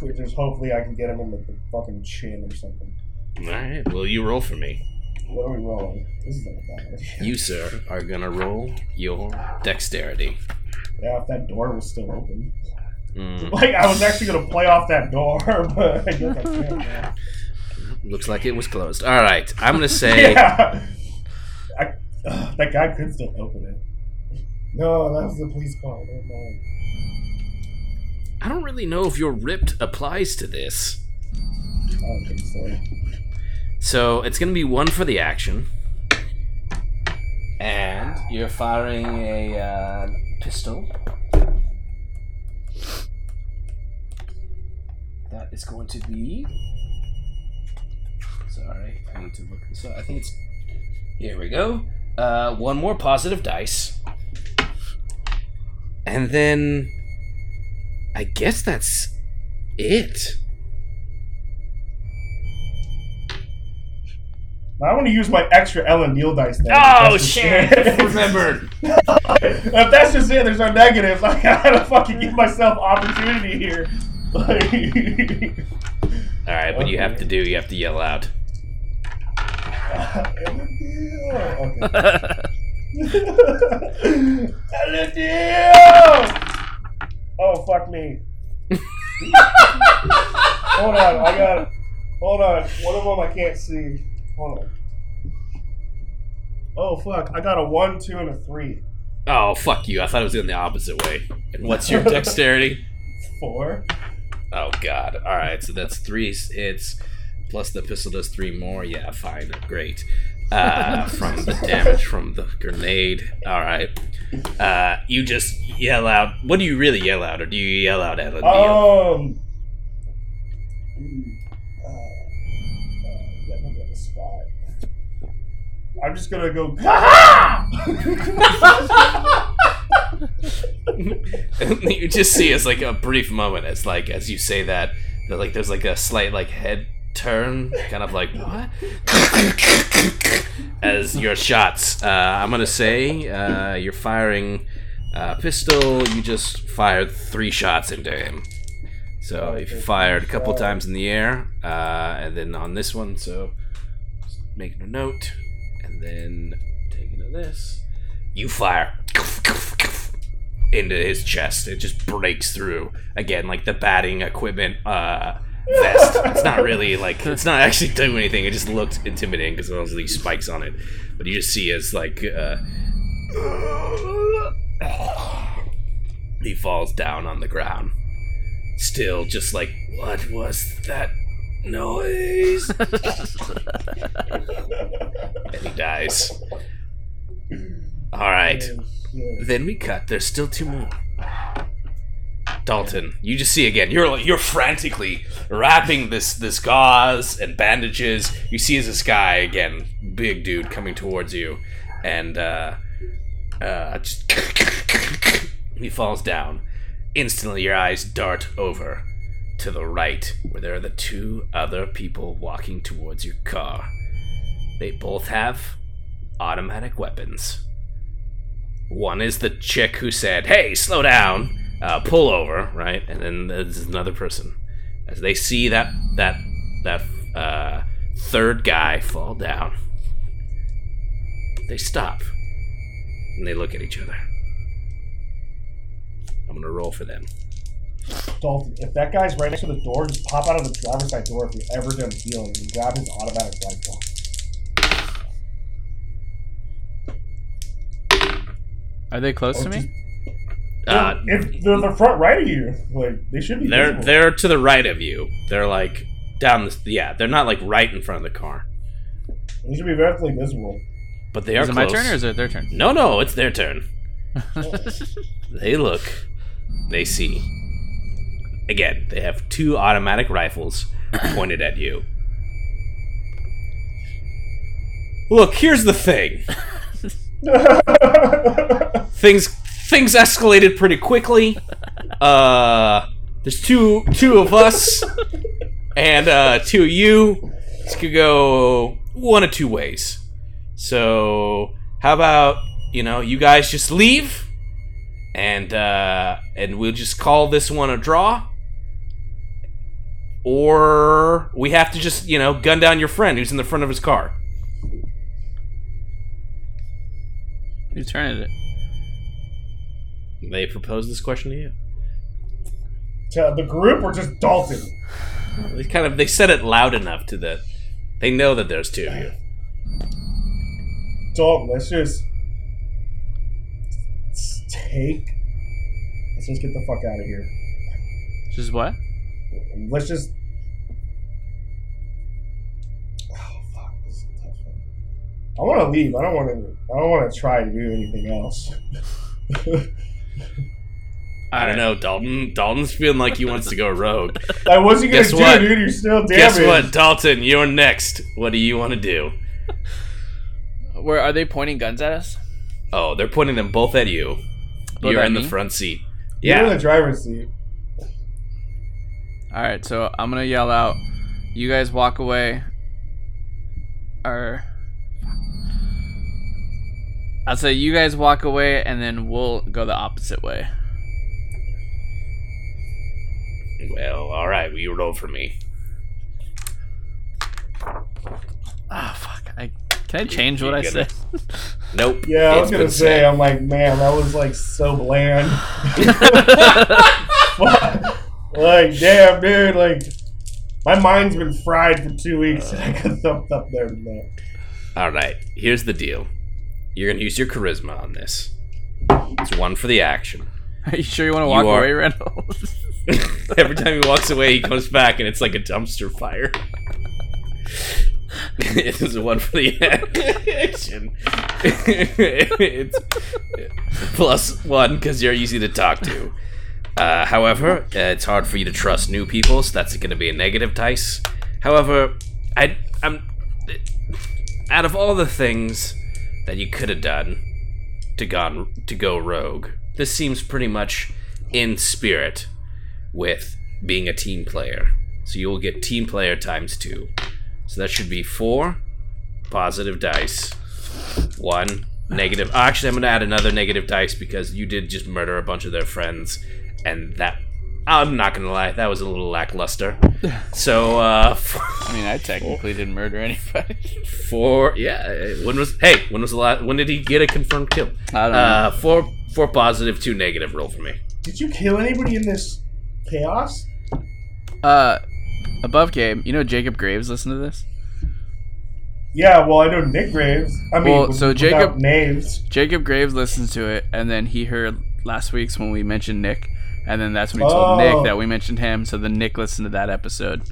Which 0.00 0.18
is 0.20 0.34
hopefully 0.34 0.72
I 0.72 0.82
can 0.82 0.94
get 0.94 1.10
him 1.10 1.20
in 1.20 1.30
the, 1.30 1.38
the 1.38 1.56
fucking 1.72 2.02
chin 2.04 2.46
or 2.50 2.54
something. 2.54 2.94
All 3.40 3.46
right, 3.52 3.82
well 3.92 4.06
you 4.06 4.22
roll 4.24 4.40
for 4.40 4.56
me. 4.56 4.82
What 5.28 5.46
are 5.46 5.58
we 5.58 5.64
rolling? 5.64 6.06
This 6.24 6.36
is 6.36 6.46
like 6.46 6.56
a 6.56 6.76
bad 6.76 6.94
idea. 6.94 7.08
You 7.26 7.34
sir 7.36 7.80
are 7.90 8.00
gonna 8.02 8.30
roll 8.30 8.72
your 8.96 9.30
dexterity. 9.62 10.36
Yeah, 11.02 11.20
if 11.20 11.26
that 11.28 11.46
door 11.48 11.72
was 11.72 11.90
still 11.90 12.10
open. 12.10 12.52
Mm, 13.14 13.50
Like 13.58 13.74
I 13.74 13.86
was 13.86 14.02
actually 14.02 14.26
gonna 14.28 14.46
play 14.48 14.66
off 14.66 14.88
that 14.88 15.10
door, 15.10 15.38
but 15.74 16.08
I 16.08 16.12
guess 16.12 16.36
I 16.36 16.42
can't. 16.42 16.78
now. 16.78 17.14
looks 18.04 18.28
like 18.28 18.44
it 18.46 18.52
was 18.52 18.66
closed. 18.66 19.02
All 19.02 19.22
right, 19.22 19.52
I'm 19.58 19.74
gonna 19.74 19.88
say. 20.04 20.32
Yeah. 20.32 20.86
I, 21.78 21.84
ugh, 22.26 22.56
that 22.58 22.72
guy 22.72 22.94
could 22.96 23.12
still 23.14 23.34
open 23.38 23.64
it. 23.64 24.40
No, 24.74 25.08
that 25.18 25.26
was 25.26 25.38
the 25.38 25.48
police 25.48 25.74
car. 25.82 25.98
Never 26.04 26.22
mind. 26.22 26.60
I 28.42 28.48
don't 28.48 28.62
really 28.62 28.86
know 28.86 29.06
if 29.06 29.18
your 29.18 29.32
ripped 29.32 29.74
applies 29.80 30.36
to 30.36 30.46
this. 30.46 31.02
So. 32.52 32.78
So 33.80 34.22
it's 34.22 34.38
gonna 34.38 34.52
be 34.52 34.64
one 34.64 34.88
for 34.88 35.04
the 35.04 35.18
action, 35.18 35.66
and 37.60 38.18
you're 38.30 38.48
firing 38.48 39.06
a 39.22 39.58
uh, 39.58 40.08
pistol. 40.40 40.88
That 45.30 45.48
is 45.52 45.64
going 45.64 45.86
to 45.88 45.98
be. 46.08 46.46
Sorry, 48.48 49.04
I 49.14 49.22
need 49.22 49.34
to 49.34 49.42
look 49.42 49.60
this 49.68 49.84
up. 49.84 49.92
I 49.96 50.02
think 50.02 50.20
it's. 50.20 50.32
Here 51.18 51.38
we 51.38 51.48
go. 51.48 51.84
Uh, 52.18 52.54
one 52.56 52.76
more 52.76 52.94
positive 52.94 53.42
dice, 53.42 54.00
and 56.06 56.30
then. 56.30 56.92
I 58.16 58.24
guess 58.24 58.62
that's 58.62 59.08
it. 59.76 60.36
I 64.82 64.92
want 64.94 65.06
to 65.06 65.12
use 65.12 65.28
my 65.28 65.46
extra 65.52 65.86
Ellen 65.88 66.14
Deal 66.14 66.34
dice. 66.34 66.58
Then, 66.58 66.66
Oh 66.74 67.14
If 67.14 67.22
that's 67.22 67.24
just 67.24 67.28
shit! 67.34 67.72
it. 67.72 68.02
Remembered. 68.02 68.70
if 68.82 69.90
that's 69.90 70.12
just 70.14 70.30
it, 70.30 70.44
there's 70.44 70.58
no 70.58 70.70
negatives. 70.72 71.22
I 71.24 71.42
gotta 71.42 71.84
fucking 71.84 72.20
give 72.20 72.32
myself 72.34 72.78
opportunity 72.78 73.58
here. 73.58 73.86
Like- 74.32 75.56
All 76.48 76.54
right, 76.54 76.76
but 76.76 76.88
you 76.88 76.98
have 76.98 77.18
to 77.18 77.24
do. 77.24 77.36
You 77.36 77.56
have 77.56 77.68
to 77.68 77.76
yell 77.76 78.00
out. 78.00 78.28
Ellen 80.46 80.78
Deal. 80.78 81.30
Okay. 81.84 82.40
Ellen 84.74 85.10
Deal. 85.14 86.55
Oh 87.38 87.62
fuck 87.62 87.90
me. 87.90 88.20
hold 89.20 90.94
on, 90.94 91.16
I 91.16 91.38
got 91.38 91.58
it. 91.62 91.68
Hold 92.20 92.40
on, 92.40 92.68
one 92.82 92.94
of 92.94 93.04
them 93.04 93.20
I 93.20 93.32
can't 93.32 93.56
see. 93.56 94.04
Hold 94.38 94.58
on. 94.58 94.70
Oh 96.78 96.96
fuck, 96.96 97.30
I 97.34 97.40
got 97.40 97.58
a 97.58 97.64
one, 97.64 97.98
two, 97.98 98.18
and 98.18 98.28
a 98.30 98.34
three. 98.34 98.82
Oh, 99.26 99.54
fuck 99.56 99.88
you. 99.88 100.00
I 100.00 100.06
thought 100.06 100.22
it 100.22 100.24
was 100.24 100.34
in 100.36 100.46
the 100.46 100.52
opposite 100.52 101.02
way. 101.04 101.28
And 101.52 101.66
what's 101.66 101.90
your 101.90 102.02
dexterity? 102.04 102.84
Four. 103.40 103.84
Oh, 104.52 104.70
God. 104.80 105.16
All 105.16 105.36
right, 105.36 105.60
so 105.62 105.72
that's 105.72 105.98
three 105.98 106.32
hits, 106.32 107.00
plus 107.50 107.70
the 107.70 107.82
pistol 107.82 108.12
does 108.12 108.28
three 108.28 108.56
more. 108.56 108.84
Yeah, 108.84 109.10
fine. 109.10 109.50
Great. 109.66 110.04
Uh, 110.52 111.06
from 111.08 111.36
the 111.44 111.52
damage 111.66 112.04
from 112.04 112.34
the 112.34 112.46
grenade. 112.60 113.32
All 113.46 113.60
right. 113.60 113.88
Uh, 114.60 114.98
you 115.08 115.24
just 115.24 115.60
yell 115.78 116.06
out. 116.06 116.34
What 116.44 116.58
do 116.58 116.64
you 116.64 116.76
really 116.78 117.00
yell 117.00 117.22
out, 117.22 117.40
or 117.40 117.46
do 117.46 117.56
you 117.56 117.80
yell 117.80 118.00
out 118.00 118.20
at 118.20 118.34
a 118.34 118.40
deal? 118.40 118.48
Um. 118.48 119.40
uh, 121.84 121.88
yeah, 123.46 123.56
maybe 123.62 123.82
on 123.82 123.90
the 123.90 123.96
spot. 123.96 124.44
I'm 126.04 126.14
just 126.14 126.30
gonna 126.30 126.52
go. 126.52 126.76
you 131.88 132.08
just 132.08 132.32
see 132.32 132.52
as 132.52 132.64
like 132.64 132.82
a 132.82 132.92
brief 132.92 133.30
moment 133.30 133.64
as 133.64 133.84
like 133.84 134.08
as 134.10 134.30
you 134.30 134.38
say 134.38 134.62
that 134.62 134.92
that 135.28 135.38
like 135.38 135.52
there's 135.52 135.70
like 135.70 135.84
a 135.84 135.96
slight 135.96 136.32
like 136.32 136.50
head 136.50 136.86
turn 137.16 137.72
kind 137.88 138.02
of 138.02 138.12
like 138.12 138.30
what? 138.34 138.70
As 140.82 141.16
your 141.16 141.34
shots. 141.34 142.02
Uh, 142.02 142.08
i'm 142.08 142.50
gonna 142.50 142.66
say 142.66 143.28
uh, 143.28 143.74
you're 143.74 143.92
firing 143.92 144.66
uh, 145.14 145.34
pistol. 145.36 146.06
You 146.08 146.22
just 146.22 146.68
fired 146.68 147.10
three 147.10 147.50
shots 147.50 147.90
into 147.90 148.10
him. 148.10 148.42
So 149.22 149.54
if 149.54 149.72
you 149.72 149.80
fired 149.80 150.22
a 150.22 150.26
couple 150.26 150.54
times 150.54 150.84
in 150.86 150.92
the 150.92 151.08
air 151.08 151.48
uh, 151.64 152.18
and 152.20 152.36
then 152.36 152.54
on 152.54 152.74
this 152.74 152.94
one 152.94 153.16
so 153.16 153.50
just 154.22 154.38
making 154.54 154.82
a 154.82 154.86
note 154.86 155.32
and 155.82 156.02
then 156.02 156.54
taking 156.90 157.18
to 157.18 157.30
this. 157.30 157.80
You 158.34 158.48
fire 158.48 158.98
into 160.72 160.94
his 160.94 161.24
chest. 161.24 161.66
It 161.68 161.76
just 161.76 162.06
breaks 162.06 162.54
through. 162.54 162.92
Again, 163.16 163.46
like 163.46 163.64
the 163.64 163.72
batting 163.72 164.20
equipment 164.20 164.76
uh, 164.86 165.38
vest. 165.68 166.16
It's 166.24 166.44
not 166.44 166.62
really 166.62 166.96
like 166.96 167.24
it's 167.26 167.44
not 167.44 167.60
actually 167.60 167.92
doing 167.94 168.16
anything. 168.16 168.44
It 168.44 168.52
just 168.52 168.68
looked 168.68 169.00
intimidating 169.04 169.54
because 169.56 169.70
of 169.70 169.90
these 169.90 170.18
spikes 170.18 170.48
on 170.48 170.62
it. 170.62 170.74
But 171.16 171.26
you 171.26 171.34
just 171.34 171.52
see 171.52 171.70
as 171.70 171.92
like 171.94 172.24
uh, 172.24 172.56
he 176.42 176.54
falls 176.54 176.92
down 176.92 177.26
on 177.26 177.40
the 177.40 177.48
ground, 177.48 177.90
still 178.76 179.24
just 179.24 179.54
like 179.54 179.70
what 179.98 180.30
was 180.30 180.78
that 180.86 181.10
noise? 181.64 182.70
and 182.78 182.88
he 185.62 185.68
dies. 185.70 186.32
All 188.12 188.30
right. 188.30 188.62
Then 189.46 189.66
we 189.66 189.74
cut. 189.74 190.08
There's 190.08 190.26
still 190.26 190.48
two 190.48 190.66
more. 190.66 190.88
Dalton, 192.66 193.16
you 193.22 193.38
just 193.38 193.52
see 193.52 193.68
again. 193.68 193.92
You're 193.92 194.18
you're 194.18 194.36
frantically 194.36 195.24
wrapping 195.48 196.10
this 196.10 196.34
this 196.34 196.58
gauze 196.58 197.38
and 197.38 197.56
bandages. 197.56 198.36
You 198.50 198.58
see 198.58 198.76
as 198.76 198.86
this 198.86 199.04
guy 199.04 199.36
again, 199.36 199.86
big 200.16 200.42
dude, 200.42 200.68
coming 200.68 200.96
towards 200.96 201.32
you, 201.32 201.58
and 202.04 202.36
uh, 202.36 202.74
uh, 203.62 203.98
just 203.98 204.30
he 205.76 205.88
falls 205.88 206.22
down. 206.22 206.60
Instantly, 207.14 207.62
your 207.62 207.76
eyes 207.76 208.04
dart 208.04 208.48
over 208.58 209.04
to 209.60 209.70
the 209.70 209.86
right, 209.86 210.36
where 210.50 210.60
there 210.60 210.74
are 210.74 210.80
the 210.80 210.90
two 210.90 211.46
other 211.54 211.86
people 211.86 212.34
walking 212.34 212.82
towards 212.82 213.24
your 213.24 213.36
car. 213.44 213.88
They 214.80 214.90
both 214.90 215.28
have 215.28 215.76
automatic 216.40 216.98
weapons. 216.98 217.60
One 218.90 219.22
is 219.22 219.38
the 219.38 219.50
chick 219.50 219.98
who 219.98 220.10
said, 220.10 220.48
"Hey, 220.48 220.74
slow 220.74 221.02
down, 221.02 221.65
uh, 221.82 222.00
pull 222.00 222.28
over," 222.28 222.70
right? 222.74 223.02
And 223.08 223.20
then 223.20 223.46
there's 223.48 223.78
another 223.86 224.12
person. 224.12 224.54
As 225.08 225.20
they 225.20 225.34
see 225.34 225.68
that 225.68 225.92
that 226.16 226.36
that 226.84 227.02
uh, 227.34 227.82
third 228.16 228.64
guy 228.64 229.00
fall 229.00 229.34
down, 229.34 229.76
they 231.68 231.76
stop 231.76 232.22
and 233.36 233.46
they 233.46 233.54
look 233.54 233.74
at 233.74 233.82
each 233.82 234.00
other. 234.00 234.16
I'm 236.48 236.54
gonna 236.56 236.70
roll 236.70 236.92
for 236.92 237.04
them. 237.04 237.26
Dalton, 238.40 238.74
if 238.78 238.94
that 238.94 239.12
guy's 239.12 239.36
right 239.36 239.50
next 239.50 239.62
to 239.62 239.66
the 239.66 239.80
door, 239.80 240.06
just 240.06 240.24
pop 240.26 240.46
out 240.46 240.60
of 240.60 240.64
the 240.64 240.72
driver's 240.80 241.10
side 241.10 241.24
door 241.24 241.46
if 241.46 241.54
you're 241.54 241.78
ever 241.78 241.90
done 241.90 242.10
healing 242.10 242.54
and 242.56 242.72
grab 242.72 242.96
his 242.96 243.08
automatic 243.10 243.54
rifle. 243.64 244.00
Are 249.12 249.20
they 249.20 249.32
close 249.32 249.60
to 249.62 249.68
Or 249.68 249.70
me? 249.70 250.05
Uh, 250.86 251.20
if 251.26 251.62
they're 251.62 251.80
the 251.80 251.94
front 251.96 252.20
right 252.20 252.42
of 252.42 252.48
you, 252.48 252.72
like 252.92 253.18
they 253.32 253.40
should 253.40 253.60
be. 253.60 253.68
they're 253.68 253.86
visible. 253.88 254.04
they're 254.04 254.30
to 254.30 254.48
the 254.48 254.58
right 254.58 254.86
of 254.86 255.00
you. 255.00 255.28
They're 255.48 255.66
like 255.66 256.06
down 256.38 256.64
the 256.64 256.76
yeah. 256.84 257.12
They're 257.12 257.26
not 257.28 257.46
like 257.46 257.58
right 257.62 257.92
in 257.92 258.02
front 258.02 258.24
of 258.24 258.32
the 258.32 258.38
car, 258.38 258.66
They 259.68 259.74
should 259.76 259.86
be 259.86 259.94
relatively 259.94 260.34
visible. 260.34 260.80
but 261.32 261.44
they 261.44 261.56
are 261.56 261.62
Is 261.62 261.68
it 261.70 261.72
close. 261.72 261.92
my 261.92 261.98
turn 261.98 262.06
or 262.06 262.14
is 262.14 262.22
it 262.22 262.36
their 262.36 262.48
turn? 262.48 262.68
No, 262.70 262.92
no, 262.92 263.18
it's 263.20 263.34
their 263.34 263.50
turn. 263.50 263.84
They 265.50 265.76
look. 265.76 266.02
They 266.90 267.04
see. 267.04 267.40
Again, 268.68 269.06
they 269.10 269.20
have 269.22 269.48
two 269.48 269.78
automatic 269.78 270.28
rifles 270.28 270.86
pointed 271.34 271.62
at 271.62 271.76
you. 271.78 272.02
Look, 275.30 275.54
here's 275.54 275.84
the 275.84 275.92
thing. 275.94 276.42
Things 279.12 279.48
things 279.88 280.14
escalated 280.14 280.76
pretty 280.76 280.96
quickly. 280.96 281.58
Uh 282.20 283.06
there's 283.42 283.60
two 283.62 284.04
two 284.14 284.38
of 284.38 284.52
us 284.52 285.04
and 285.96 286.28
uh 286.28 286.58
two 286.60 286.82
of 286.82 286.90
you. 286.90 287.52
This 287.84 287.94
could 287.96 288.12
go 288.12 288.98
one 289.14 289.44
of 289.44 289.50
two 289.50 289.68
ways. 289.68 290.18
So 290.74 291.74
how 292.00 292.14
about 292.14 292.56
you 292.92 293.02
know 293.02 293.20
you 293.20 293.38
guys 293.38 293.70
just 293.70 293.90
leave, 293.90 294.46
and 295.34 295.72
uh, 295.72 296.36
and 296.56 296.78
we'll 296.78 296.92
just 296.92 297.18
call 297.18 297.48
this 297.48 297.70
one 297.70 297.90
a 297.90 297.96
draw, 297.96 298.46
or 300.44 301.50
we 301.56 301.70
have 301.70 301.90
to 301.92 301.98
just 301.98 302.28
you 302.28 302.38
know 302.38 302.54
gun 302.54 302.78
down 302.80 302.98
your 302.98 303.08
friend 303.08 303.38
who's 303.38 303.50
in 303.50 303.56
the 303.56 303.64
front 303.64 303.82
of 303.82 303.88
his 303.88 304.00
car. 304.00 304.36
Whose 307.94 308.10
turn 308.10 308.36
it? 308.36 308.50
They 310.42 310.66
propose 310.66 311.08
this 311.08 311.20
question 311.20 311.50
to 311.50 311.56
you. 311.56 311.72
to 313.32 313.54
the 313.56 313.64
group 313.64 314.02
or 314.02 314.12
just 314.12 314.38
Dalton? 314.40 314.80
They 315.74 315.84
kind 315.84 316.06
of 316.06 316.16
they 316.16 316.26
said 316.26 316.50
it 316.50 316.62
loud 316.62 316.94
enough 316.94 317.26
to 317.26 317.36
the 317.36 317.60
they 318.20 318.30
know 318.30 318.54
that 318.54 318.68
there's 318.68 318.90
two 318.90 319.06
of 319.06 319.14
you. 319.14 319.32
Dalton, 321.34 321.68
let's 321.72 321.88
just 321.88 322.22
let's 324.26 324.62
take. 324.68 325.26
Let's 326.34 326.46
just 326.46 326.62
get 326.62 326.72
the 326.72 326.84
fuck 326.86 326.98
out 327.04 327.20
of 327.20 327.26
here. 327.26 327.46
Just 328.52 328.72
what? 328.72 328.92
Let's 329.90 330.08
just. 330.08 330.30
Oh 333.32 333.60
fuck! 333.74 333.92
This 334.06 334.16
is 334.16 334.24
a 334.24 334.42
tough 334.42 334.56
one. 334.64 334.82
I 335.58 335.62
want 335.62 335.80
to 335.80 335.88
leave. 335.88 336.14
I 336.14 336.22
don't 336.22 336.34
want 336.34 336.48
to. 336.48 336.76
I 336.94 336.98
don't 336.98 337.10
want 337.10 337.32
to 337.32 337.38
try 337.38 337.64
to 337.64 337.70
do 337.70 337.92
anything 337.92 338.32
else. 338.32 338.72
I 341.52 341.64
don't 341.66 341.76
know, 341.76 341.94
Dalton. 341.94 342.52
Dalton's 342.54 342.92
feeling 342.92 343.18
like 343.18 343.36
he 343.36 343.44
wants 343.44 343.68
to 343.68 343.76
go 343.76 343.88
rogue. 343.88 344.36
Like, 344.66 344.84
what's 344.84 345.00
he 345.00 345.08
gonna 345.08 345.22
Guess 345.22 345.30
do, 345.30 345.38
what? 345.38 345.58
dude? 345.60 345.78
You're 345.78 345.88
still 345.90 346.26
damaged. 346.26 346.30
Guess 346.56 346.58
what, 346.60 346.92
Dalton? 346.92 347.42
You're 347.44 347.66
next. 347.66 348.20
What 348.34 348.50
do 348.50 348.58
you 348.58 348.76
want 348.76 348.94
to 348.94 348.98
do? 349.00 349.30
Where 350.94 351.20
are 351.20 351.32
they 351.32 351.44
pointing 351.44 351.78
guns 351.78 352.02
at 352.02 352.12
us? 352.12 352.36
Oh, 352.92 353.14
they're 353.14 353.28
pointing 353.28 353.54
them 353.56 353.70
both 353.70 353.94
at 353.94 354.08
you. 354.08 354.38
Both 355.00 355.12
You're 355.12 355.20
at 355.20 355.26
in 355.28 355.34
the 355.34 355.40
me? 355.40 355.46
front 355.46 355.70
seat. 355.72 356.00
You're 356.42 356.56
in 356.58 356.64
Yeah. 356.66 356.72
the 356.74 356.78
driver's 356.80 357.22
seat. 357.22 357.48
All 359.54 359.62
right, 359.62 359.84
so 359.84 360.12
I'm 360.18 360.30
gonna 360.30 360.42
yell 360.44 360.70
out. 360.70 360.96
You 361.54 361.68
guys 361.70 361.92
walk 361.92 362.18
away. 362.18 362.62
Or 364.24 364.64
I'll 367.46 367.56
say 367.56 367.72
you 367.72 367.92
guys 367.92 368.16
walk 368.16 368.44
away, 368.44 368.82
and 368.82 369.00
then 369.00 369.28
we'll 369.28 369.60
go 369.60 369.84
the 369.84 369.94
opposite 369.94 370.42
way. 370.42 370.66
Well, 373.90 374.30
all 374.30 374.48
right. 374.48 374.70
Well, 374.70 374.78
you 374.78 374.94
roll 374.94 375.12
for 375.12 375.28
me. 375.28 375.58
Ah, 378.90 379.16
fuck. 379.16 379.52
I 379.56 379.70
can 380.08 380.20
I 380.20 380.24
change 380.24 380.62
what 380.62 380.74
I 380.74 380.80
You're 380.80 380.92
said? 380.92 381.12
Nope. 381.94 382.24
Yeah, 382.26 382.54
I 382.54 382.60
was 382.60 382.70
gonna 382.70 382.84
been 382.84 382.90
say. 382.90 383.20
said. 383.20 383.24
I'm 383.24 383.38
like, 383.38 383.62
man, 383.62 383.98
that 383.98 384.12
was 384.12 384.34
like 384.34 384.54
so 384.54 384.96
bland. 384.96 385.48
like, 388.52 388.98
damn, 388.98 389.40
dude. 389.40 389.76
Like, 389.76 390.02
my 390.84 390.98
mind's 390.98 391.36
been 391.36 391.54
fried 391.62 392.02
for 392.02 392.10
two 392.16 392.38
weeks, 392.38 392.72
and 392.72 392.82
I 392.82 392.92
got 392.92 393.18
thumped 393.20 393.52
up 393.52 393.68
there 393.70 393.88
tonight. 393.88 394.30
All 394.96 395.10
right. 395.10 395.36
Here's 395.56 395.84
the 395.84 395.92
deal. 395.92 396.26
You're 396.96 397.12
gonna 397.12 397.22
use 397.22 397.38
your 397.38 397.46
charisma 397.46 398.02
on 398.02 398.14
this. 398.14 398.50
It's 399.10 399.56
one 399.56 399.76
for 399.76 399.86
the 399.86 400.00
action. 400.00 400.48
Are 400.86 400.96
you 400.96 401.02
sure 401.02 401.26
you 401.26 401.32
want 401.32 401.42
to 401.42 401.48
walk 401.48 401.66
are- 401.66 401.78
away, 401.78 401.92
Reynolds? 401.92 402.74
Every 403.56 403.76
time 403.76 404.02
he 404.02 404.08
walks 404.08 404.30
away, 404.30 404.54
he 404.54 404.60
comes 404.60 404.88
back, 404.88 405.20
and 405.20 405.28
it's 405.28 405.40
like 405.40 405.54
a 405.54 405.60
dumpster 405.60 406.10
fire. 406.10 406.50
it 408.58 409.00
is 409.00 409.16
one 409.16 409.38
for 409.38 409.58
the 409.58 409.80
action. 410.64 411.14
it's 411.62 412.98
plus 414.16 414.64
one 414.64 414.96
because 414.96 415.22
you're 415.22 415.32
easy 415.32 415.60
to 415.60 415.68
talk 415.68 416.00
to. 416.00 416.32
Uh, 416.96 417.26
however, 417.26 417.82
uh, 417.94 418.10
it's 418.10 418.24
hard 418.24 418.46
for 418.46 418.56
you 418.56 418.64
to 418.64 418.72
trust 418.72 419.08
new 419.08 419.24
people, 419.24 419.62
so 419.62 419.72
that's 419.72 419.96
going 419.98 420.10
to 420.10 420.16
be 420.16 420.28
a 420.28 420.32
negative 420.32 420.74
dice. 420.74 421.22
However, 421.60 422.18
I, 422.56 422.76
I'm 423.04 423.22
out 424.70 424.84
of 424.84 424.96
all 424.96 425.14
the 425.14 425.26
things 425.26 425.94
that 426.46 426.56
you 426.56 426.70
could 426.70 426.88
have 426.88 427.00
done 427.00 427.42
to 428.16 428.26
gone 428.26 428.72
to 428.86 428.94
go 428.94 429.18
rogue, 429.18 429.68
this 429.96 430.14
seems 430.14 430.42
pretty 430.42 430.68
much 430.68 431.12
in 431.52 431.76
spirit 431.76 432.48
with 433.12 433.56
being 433.84 434.08
a 434.08 434.12
team 434.12 434.44
player. 434.44 434.88
So 435.24 435.38
you 435.38 435.48
will 435.48 435.58
get 435.58 435.82
team 435.82 436.06
player 436.06 436.36
times 436.36 436.76
two. 436.76 437.08
So 437.66 437.80
that 437.80 437.90
should 437.90 438.08
be 438.08 438.22
four 438.22 438.76
positive 439.50 440.00
dice, 440.00 440.52
one 441.38 441.86
negative. 442.08 442.50
Actually, 442.54 442.88
I'm 442.88 442.94
going 442.94 443.02
to 443.02 443.08
add 443.08 443.22
another 443.22 443.52
negative 443.52 443.86
dice 443.86 444.14
because 444.14 444.54
you 444.54 444.66
did 444.66 444.88
just 444.88 445.06
murder 445.06 445.36
a 445.36 445.42
bunch 445.42 445.64
of 445.64 445.72
their 445.72 445.84
friends, 445.84 446.44
and 446.84 447.16
that. 447.16 447.38
I'm 447.86 448.16
not 448.16 448.34
gonna 448.34 448.50
lie, 448.50 448.72
that 448.72 448.86
was 448.86 449.00
a 449.00 449.08
little 449.08 449.30
lackluster. 449.30 449.96
So, 450.52 450.98
uh, 450.98 451.36
I 451.82 451.92
mean, 451.92 452.04
I 452.04 452.18
technically 452.18 452.72
didn't 452.74 452.94
murder 452.94 453.18
anybody. 453.18 453.76
four, 454.28 454.74
yeah. 454.76 455.34
When 455.44 455.56
was? 455.56 455.78
Hey, 455.80 456.04
when 456.10 456.20
was 456.22 456.32
the 456.32 456.36
last? 456.38 456.64
When 456.64 456.76
did 456.76 456.88
he 456.88 456.98
get 457.00 457.22
a 457.22 457.26
confirmed 457.28 457.70
kill? 457.70 457.90
I 458.12 458.22
don't 458.24 458.32
know. 458.32 458.38
Uh, 458.38 458.70
four, 458.72 459.12
four 459.34 459.46
positive, 459.48 460.00
two 460.00 460.14
negative. 460.14 460.54
Roll 460.54 460.68
for 460.68 460.82
me. 460.82 460.98
Did 461.22 461.38
you 461.38 461.48
kill 461.48 461.78
anybody 461.78 462.16
in 462.16 462.22
this 462.22 462.60
chaos? 463.08 463.64
Uh, 464.64 464.98
above 465.62 465.92
game, 465.92 466.22
you 466.24 466.32
know 466.32 466.42
Jacob 466.42 466.76
Graves 466.76 467.08
listened 467.08 467.34
to 467.34 467.38
this? 467.38 467.64
Yeah, 469.14 469.46
well, 469.46 469.60
I 469.60 469.68
know 469.68 469.80
Nick 469.82 470.12
Graves. 470.12 470.52
I 470.74 470.80
mean, 470.80 470.92
Well, 470.92 471.12
so 471.12 471.32
Jacob- 471.32 471.76
names. 471.78 472.38
Jacob 472.50 472.84
Graves 472.84 473.14
listens 473.14 473.52
to 473.54 473.64
it, 473.66 473.86
and 473.92 474.10
then 474.10 474.26
he 474.26 474.44
heard 474.46 474.78
last 475.04 475.32
week's 475.32 475.58
when 475.58 475.70
we 475.70 475.82
mentioned 475.82 476.20
Nick, 476.20 476.50
and 476.86 477.00
then 477.00 477.12
that's 477.12 477.32
when 477.34 477.42
he 477.42 477.48
told 477.48 477.64
Oh. 477.64 477.76
Nick 477.78 478.04
that 478.04 478.12
oh. 478.12 478.16
we 478.16 478.26
mentioned 478.26 478.58
him, 478.58 478.84
so 478.84 478.96
then 478.98 479.14
Nick 479.14 479.36
listened 479.38 479.66
to 479.66 479.70
that 479.70 479.90
episode. 479.90 480.42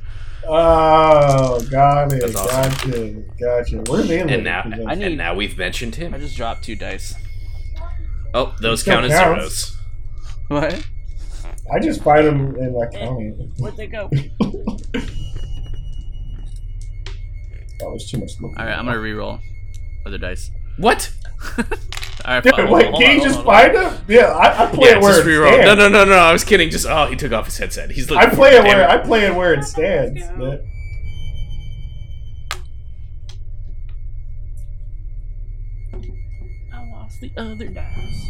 Oh, 0.46 1.60
got 1.70 2.12
it. 2.12 2.20
That's 2.20 2.36
awesome. 2.36 3.24
Gotcha. 3.40 3.72
Gotcha. 3.80 3.90
Where 3.90 4.00
are 4.00 4.04
they? 4.04 4.20
And 4.20 4.44
now, 4.44 4.62
now, 4.62 4.76
'Cause 4.76 4.86
I 4.86 4.92
and 4.94 5.16
now 5.16 5.34
we've 5.34 5.56
mentioned 5.56 5.94
him. 5.94 6.12
I 6.12 6.18
just 6.18 6.36
dropped 6.36 6.64
two 6.64 6.76
dice. 6.76 7.14
Oh, 8.34 8.54
those 8.60 8.82
Still 8.82 8.94
count 9.00 9.06
as 9.06 9.12
counts. 9.12 9.38
zeros. 9.38 9.76
What? 10.48 10.86
I 11.74 11.78
just 11.78 12.02
find 12.02 12.26
them 12.26 12.56
in 12.56 12.74
like 12.74 12.92
county. 12.92 13.30
Where'd 13.58 13.76
they 13.76 13.86
go? 13.86 14.10
Oh, 17.82 17.90
there's 17.90 18.08
too 18.10 18.18
much. 18.18 18.30
All 18.42 18.50
right, 18.64 18.78
I'm 18.78 18.86
gonna 18.86 18.98
re-roll 19.00 19.40
other 20.06 20.16
dice. 20.16 20.50
What? 20.78 21.12
All 22.26 22.32
right, 22.34 22.42
Dude, 22.42 22.54
fine, 22.54 22.70
wait, 22.70 22.86
hold 22.90 23.02
can 23.02 23.10
on, 23.10 23.16
you 23.16 23.18
hold 23.20 23.28
just 23.28 23.38
on, 23.40 23.44
find 23.44 23.74
them? 23.74 24.04
Yeah, 24.08 24.20
I, 24.28 24.64
I 24.64 24.66
play 24.74 24.88
Yeah, 24.88 24.96
it 24.96 25.00
where 25.02 25.12
just 25.12 25.26
it 25.26 25.30
reroll. 25.30 25.52
stands. 25.52 25.66
No, 25.66 25.88
no, 25.88 26.04
no, 26.04 26.04
no. 26.10 26.16
I 26.16 26.32
was 26.32 26.42
kidding. 26.44 26.70
Just 26.70 26.86
oh, 26.86 27.06
he 27.06 27.16
took 27.16 27.32
off 27.32 27.44
his 27.46 27.58
headset. 27.58 27.90
He's 27.90 28.08
looking. 28.10 28.26
I 28.30 28.34
play 28.34 28.56
it 28.56 28.62
where 28.64 28.78
Damn 28.86 28.90
I 28.90 28.98
play 29.04 29.26
it 29.26 29.34
where 29.34 29.52
it 29.52 29.62
stands. 29.64 30.20
man. 30.30 30.60
I 36.72 36.90
lost 36.90 37.20
the 37.20 37.30
other 37.36 37.68
dice. 37.68 38.26